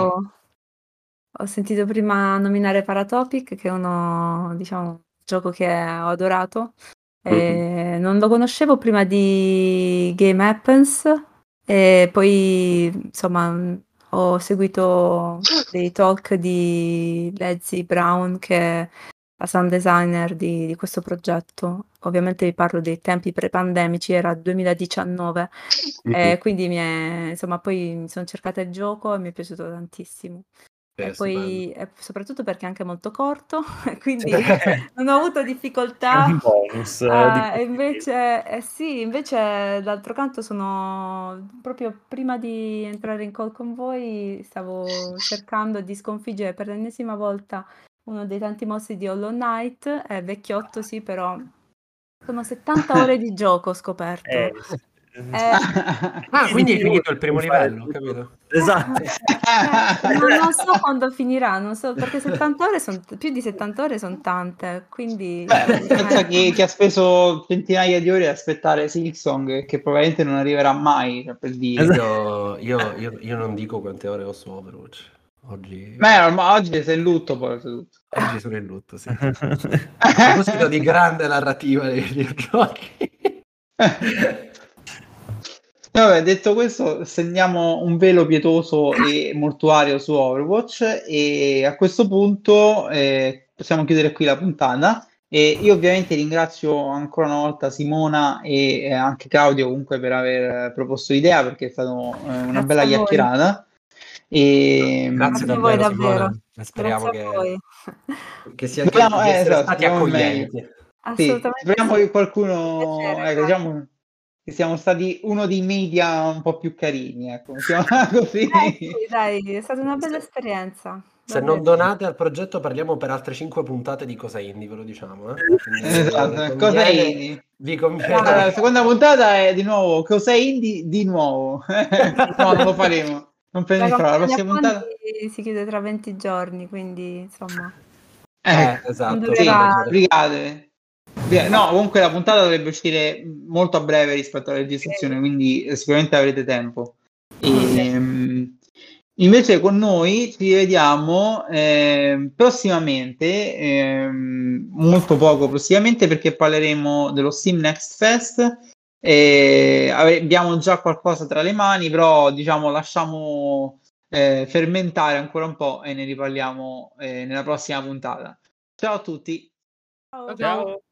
ho 1.40 1.46
sentito 1.46 1.86
prima 1.86 2.36
nominare 2.38 2.82
Paratopic, 2.82 3.54
che 3.54 3.68
è 3.68 3.70
uno, 3.70 4.54
diciamo, 4.56 5.04
gioco 5.28 5.50
che 5.50 5.66
ho 5.66 6.08
adorato. 6.08 6.72
Mm-hmm. 7.28 8.00
non 8.00 8.18
lo 8.18 8.28
conoscevo 8.28 8.78
prima 8.78 9.04
di 9.04 10.14
Game 10.16 10.42
Happens 10.48 11.04
e 11.66 12.08
poi, 12.10 12.86
insomma, 12.86 13.54
ho 14.10 14.38
seguito 14.38 15.40
dei 15.70 15.92
talk 15.92 16.34
di 16.34 17.30
Leslie 17.36 17.84
Brown, 17.84 18.38
che 18.38 18.56
è 18.56 18.88
la 19.36 19.46
sound 19.46 19.68
designer 19.68 20.34
di, 20.34 20.66
di 20.66 20.74
questo 20.76 21.02
progetto. 21.02 21.88
Ovviamente 22.02 22.46
vi 22.46 22.54
parlo 22.54 22.80
dei 22.80 23.00
tempi 23.00 23.32
pre-pandemici, 23.32 24.14
era 24.14 24.34
2019, 24.34 25.50
mm-hmm. 26.08 26.18
e 26.18 26.38
quindi 26.38 26.68
mi 26.68 26.76
è, 26.76 27.28
insomma, 27.30 27.58
poi 27.58 27.94
mi 27.96 28.08
sono 28.08 28.24
cercata 28.24 28.62
il 28.62 28.70
gioco 28.70 29.14
e 29.14 29.18
mi 29.18 29.28
è 29.28 29.32
piaciuto 29.32 29.68
tantissimo. 29.68 30.44
E 31.00 31.12
poi 31.12 31.72
e 31.72 31.88
soprattutto 31.96 32.42
perché 32.42 32.64
è 32.64 32.68
anche 32.68 32.82
molto 32.84 33.10
corto, 33.12 33.62
quindi 34.00 34.32
non 34.96 35.08
ho 35.08 35.16
avuto 35.18 35.40
È 35.40 35.44
difficoltà. 35.46 36.26
un 36.26 36.38
bonus, 36.38 37.02
Ah, 37.02 37.54
di 37.56 37.62
invece 37.62 38.44
eh 38.44 38.60
sì, 38.60 39.00
invece 39.02 39.80
d'altro 39.82 40.12
canto 40.12 40.42
sono 40.42 41.48
proprio 41.62 41.96
prima 42.08 42.36
di 42.36 42.82
entrare 42.82 43.22
in 43.22 43.30
call 43.30 43.52
con 43.52 43.74
voi 43.74 44.40
stavo 44.42 45.16
cercando 45.20 45.80
di 45.80 45.94
sconfiggere 45.94 46.52
per 46.52 46.66
l'ennesima 46.66 47.14
volta 47.14 47.64
uno 48.08 48.26
dei 48.26 48.38
tanti 48.38 48.66
mostri 48.66 48.96
di 48.96 49.06
Hollow 49.06 49.30
Knight, 49.30 49.88
è 49.88 50.22
vecchiotto 50.24 50.82
sì, 50.82 51.00
però 51.00 51.38
sono 52.26 52.42
70 52.42 52.94
ore 53.02 53.18
di 53.18 53.32
gioco 53.34 53.70
ho 53.70 53.74
scoperto. 53.74 54.28
Eh. 54.28 54.52
Eh, 55.18 56.26
Ah, 56.30 56.48
quindi 56.50 56.72
hai 56.72 56.78
sì. 56.78 56.84
finito 56.84 57.10
il 57.10 57.18
primo 57.18 57.40
livello, 57.40 57.86
capito? 57.86 58.30
Esatto. 58.50 59.02
Eh, 59.02 60.14
non, 60.16 60.28
non 60.38 60.52
so 60.52 60.78
quando 60.80 61.10
finirà, 61.10 61.58
non 61.58 61.74
so, 61.74 61.94
perché 61.94 62.20
70 62.20 62.64
ore 62.64 62.80
son, 62.80 63.02
più 63.18 63.30
di 63.30 63.40
70 63.40 63.82
ore 63.82 63.98
sono 63.98 64.20
tante, 64.20 64.86
quindi 64.88 65.44
Beh, 65.46 65.64
pensa 65.86 66.18
eh, 66.20 66.26
che, 66.26 66.52
che 66.54 66.62
ha 66.62 66.68
speso 66.68 67.44
centinaia 67.48 68.00
di 68.00 68.10
ore 68.10 68.28
a 68.28 68.32
aspettare 68.32 68.88
Silksong, 68.88 69.64
che 69.66 69.80
probabilmente 69.80 70.24
non 70.24 70.34
arriverà 70.36 70.72
mai, 70.72 71.24
cioè, 71.24 71.34
per 71.34 71.50
dire. 71.56 71.84
Io, 71.94 72.56
io, 72.58 72.94
io, 72.96 73.18
io 73.20 73.36
non 73.36 73.54
dico 73.54 73.80
quante 73.80 74.08
ore 74.08 74.22
ho 74.24 74.32
su 74.32 74.50
Overwatch. 74.50 75.16
Oggi, 75.50 75.94
Beh, 75.96 76.18
ormai 76.24 76.58
oggi 76.60 76.82
sei 76.82 76.98
in 76.98 77.02
lutto 77.02 77.38
poi. 77.38 77.58
oggi 77.62 78.38
sono 78.38 78.56
in 78.56 78.66
lutto, 78.66 78.98
sì. 78.98 79.08
A 79.18 80.12
proposito 80.12 80.68
di 80.68 80.78
grande 80.80 81.26
narrativa 81.26 81.86
dei 81.86 82.00
videogiochi. 82.00 82.90
Vabbè, 85.98 86.22
detto 86.22 86.54
questo, 86.54 87.04
stendiamo 87.04 87.82
un 87.82 87.96
velo 87.96 88.24
pietoso 88.24 88.92
e 88.92 89.32
mortuario 89.34 89.98
su 89.98 90.12
Overwatch 90.12 91.02
e 91.08 91.64
a 91.64 91.74
questo 91.74 92.06
punto 92.06 92.88
eh, 92.88 93.48
possiamo 93.52 93.84
chiudere 93.84 94.12
qui 94.12 94.24
la 94.24 94.36
puntata. 94.36 95.08
E 95.28 95.58
io 95.60 95.74
ovviamente 95.74 96.14
ringrazio 96.14 96.86
ancora 96.86 97.26
una 97.26 97.40
volta 97.40 97.68
Simona 97.68 98.40
e 98.42 98.84
eh, 98.84 98.92
anche 98.92 99.28
Claudio 99.28 99.66
comunque 99.66 99.98
per 99.98 100.12
aver 100.12 100.72
proposto 100.72 101.12
l'idea 101.12 101.42
perché 101.42 101.66
è 101.66 101.70
stata 101.70 101.90
una 101.90 102.16
Grazie 102.16 102.62
bella 102.62 102.84
chiacchierata. 102.84 103.66
E, 104.28 105.10
Grazie 105.12 105.46
Grazie 105.46 105.52
a 105.52 105.58
voi 105.58 105.76
davvero. 105.76 106.38
Speriamo 106.60 107.10
voi. 107.10 107.58
che, 108.46 108.54
che 108.54 108.66
sia 108.68 108.84
che, 108.84 108.88
Speriamo- 108.88 109.22
di 109.22 109.28
eh, 109.28 109.32
esatto, 109.32 109.62
stati 109.62 109.82
speriamo 109.82 109.96
accoglienti. 109.96 110.58
Sì, 110.58 110.66
Assolutamente 111.00 111.60
speriamo 111.62 111.94
che 111.94 112.10
qualcuno, 112.10 112.96
Piacere, 112.98 113.30
ecco, 113.30 113.40
diciamo 113.42 113.86
che 114.48 114.54
siamo 114.54 114.76
stati 114.78 115.20
uno 115.24 115.46
dei 115.46 115.60
media 115.60 116.22
un 116.24 116.40
po' 116.40 116.56
più 116.56 116.74
carini, 116.74 117.30
ecco, 117.30 117.52
così. 118.10 118.48
Eh 118.48 118.76
sì, 118.78 118.90
dai, 119.10 119.54
è 119.54 119.60
stata 119.60 119.82
una 119.82 119.96
bella 119.96 120.16
esperienza. 120.16 121.02
Se 121.22 121.40
non 121.40 121.62
donate 121.62 122.06
al 122.06 122.14
progetto 122.14 122.58
parliamo 122.58 122.96
per 122.96 123.10
altre 123.10 123.34
5 123.34 123.62
puntate 123.62 124.06
di 124.06 124.16
Cosa 124.16 124.38
Indie, 124.38 124.66
ve 124.66 124.76
lo 124.76 124.82
diciamo. 124.84 125.36
Eh? 125.36 125.42
Quindi, 125.62 125.98
Esatto, 125.98 126.54
vi 126.54 126.58
cosa 126.58 126.88
indie? 126.88 127.44
Vi 127.56 127.72
Allora, 127.74 127.88
conviene... 127.88 128.22
la 128.46 128.50
seconda 128.52 128.82
puntata 128.82 129.36
è 129.36 129.52
di 129.52 129.62
nuovo 129.62 130.02
cosa 130.02 130.32
indie 130.32 130.88
di 130.88 131.04
nuovo. 131.04 131.62
no, 132.38 132.52
non 132.54 132.64
lo 132.64 132.72
faremo. 132.72 133.32
Non 133.50 133.64
penso 133.64 133.96
la 133.98 134.16
prossima 134.16 134.52
puntata. 134.52 134.84
si 135.30 135.42
chiude 135.42 135.66
tra 135.66 135.80
20 135.80 136.16
giorni, 136.16 136.68
quindi 136.68 137.18
insomma. 137.18 137.70
Eh, 138.40 138.62
Eh, 138.62 138.80
esatto. 138.86 139.14
Sì, 139.14 139.20
durerà- 139.20 139.84
brigate. 139.86 140.67
No, 141.48 141.68
comunque 141.68 142.00
la 142.00 142.10
puntata 142.10 142.42
dovrebbe 142.42 142.68
uscire 142.70 143.24
molto 143.46 143.76
a 143.76 143.80
breve 143.80 144.14
rispetto 144.14 144.50
alla 144.50 144.60
registrazione, 144.60 145.18
quindi 145.18 145.64
eh, 145.64 145.76
sicuramente 145.76 146.16
avrete 146.16 146.44
tempo. 146.44 146.96
Ehm, 147.40 148.58
invece 149.16 149.60
con 149.60 149.76
noi 149.76 150.34
ci 150.36 150.52
vediamo 150.52 151.46
ehm, 151.48 152.32
prossimamente, 152.34 153.56
ehm, 153.56 154.68
molto 154.70 155.16
poco 155.16 155.48
prossimamente, 155.48 156.06
perché 156.06 156.34
parleremo 156.34 157.12
dello 157.12 157.30
Steam 157.30 157.58
Next 157.58 157.96
Fest. 157.96 158.58
E 159.00 159.92
ave- 159.94 160.20
abbiamo 160.20 160.58
già 160.58 160.80
qualcosa 160.80 161.26
tra 161.26 161.42
le 161.42 161.52
mani, 161.52 161.88
però 161.88 162.32
diciamo 162.32 162.70
lasciamo 162.70 163.80
eh, 164.08 164.46
fermentare 164.48 165.18
ancora 165.18 165.44
un 165.44 165.56
po' 165.56 165.82
e 165.82 165.94
ne 165.94 166.04
riparliamo 166.04 166.94
eh, 166.98 167.24
nella 167.24 167.42
prossima 167.42 167.82
puntata. 167.82 168.38
Ciao 168.74 168.94
a 168.94 169.00
tutti. 169.00 169.48
Ciao. 170.10 170.34
Ciao. 170.36 170.82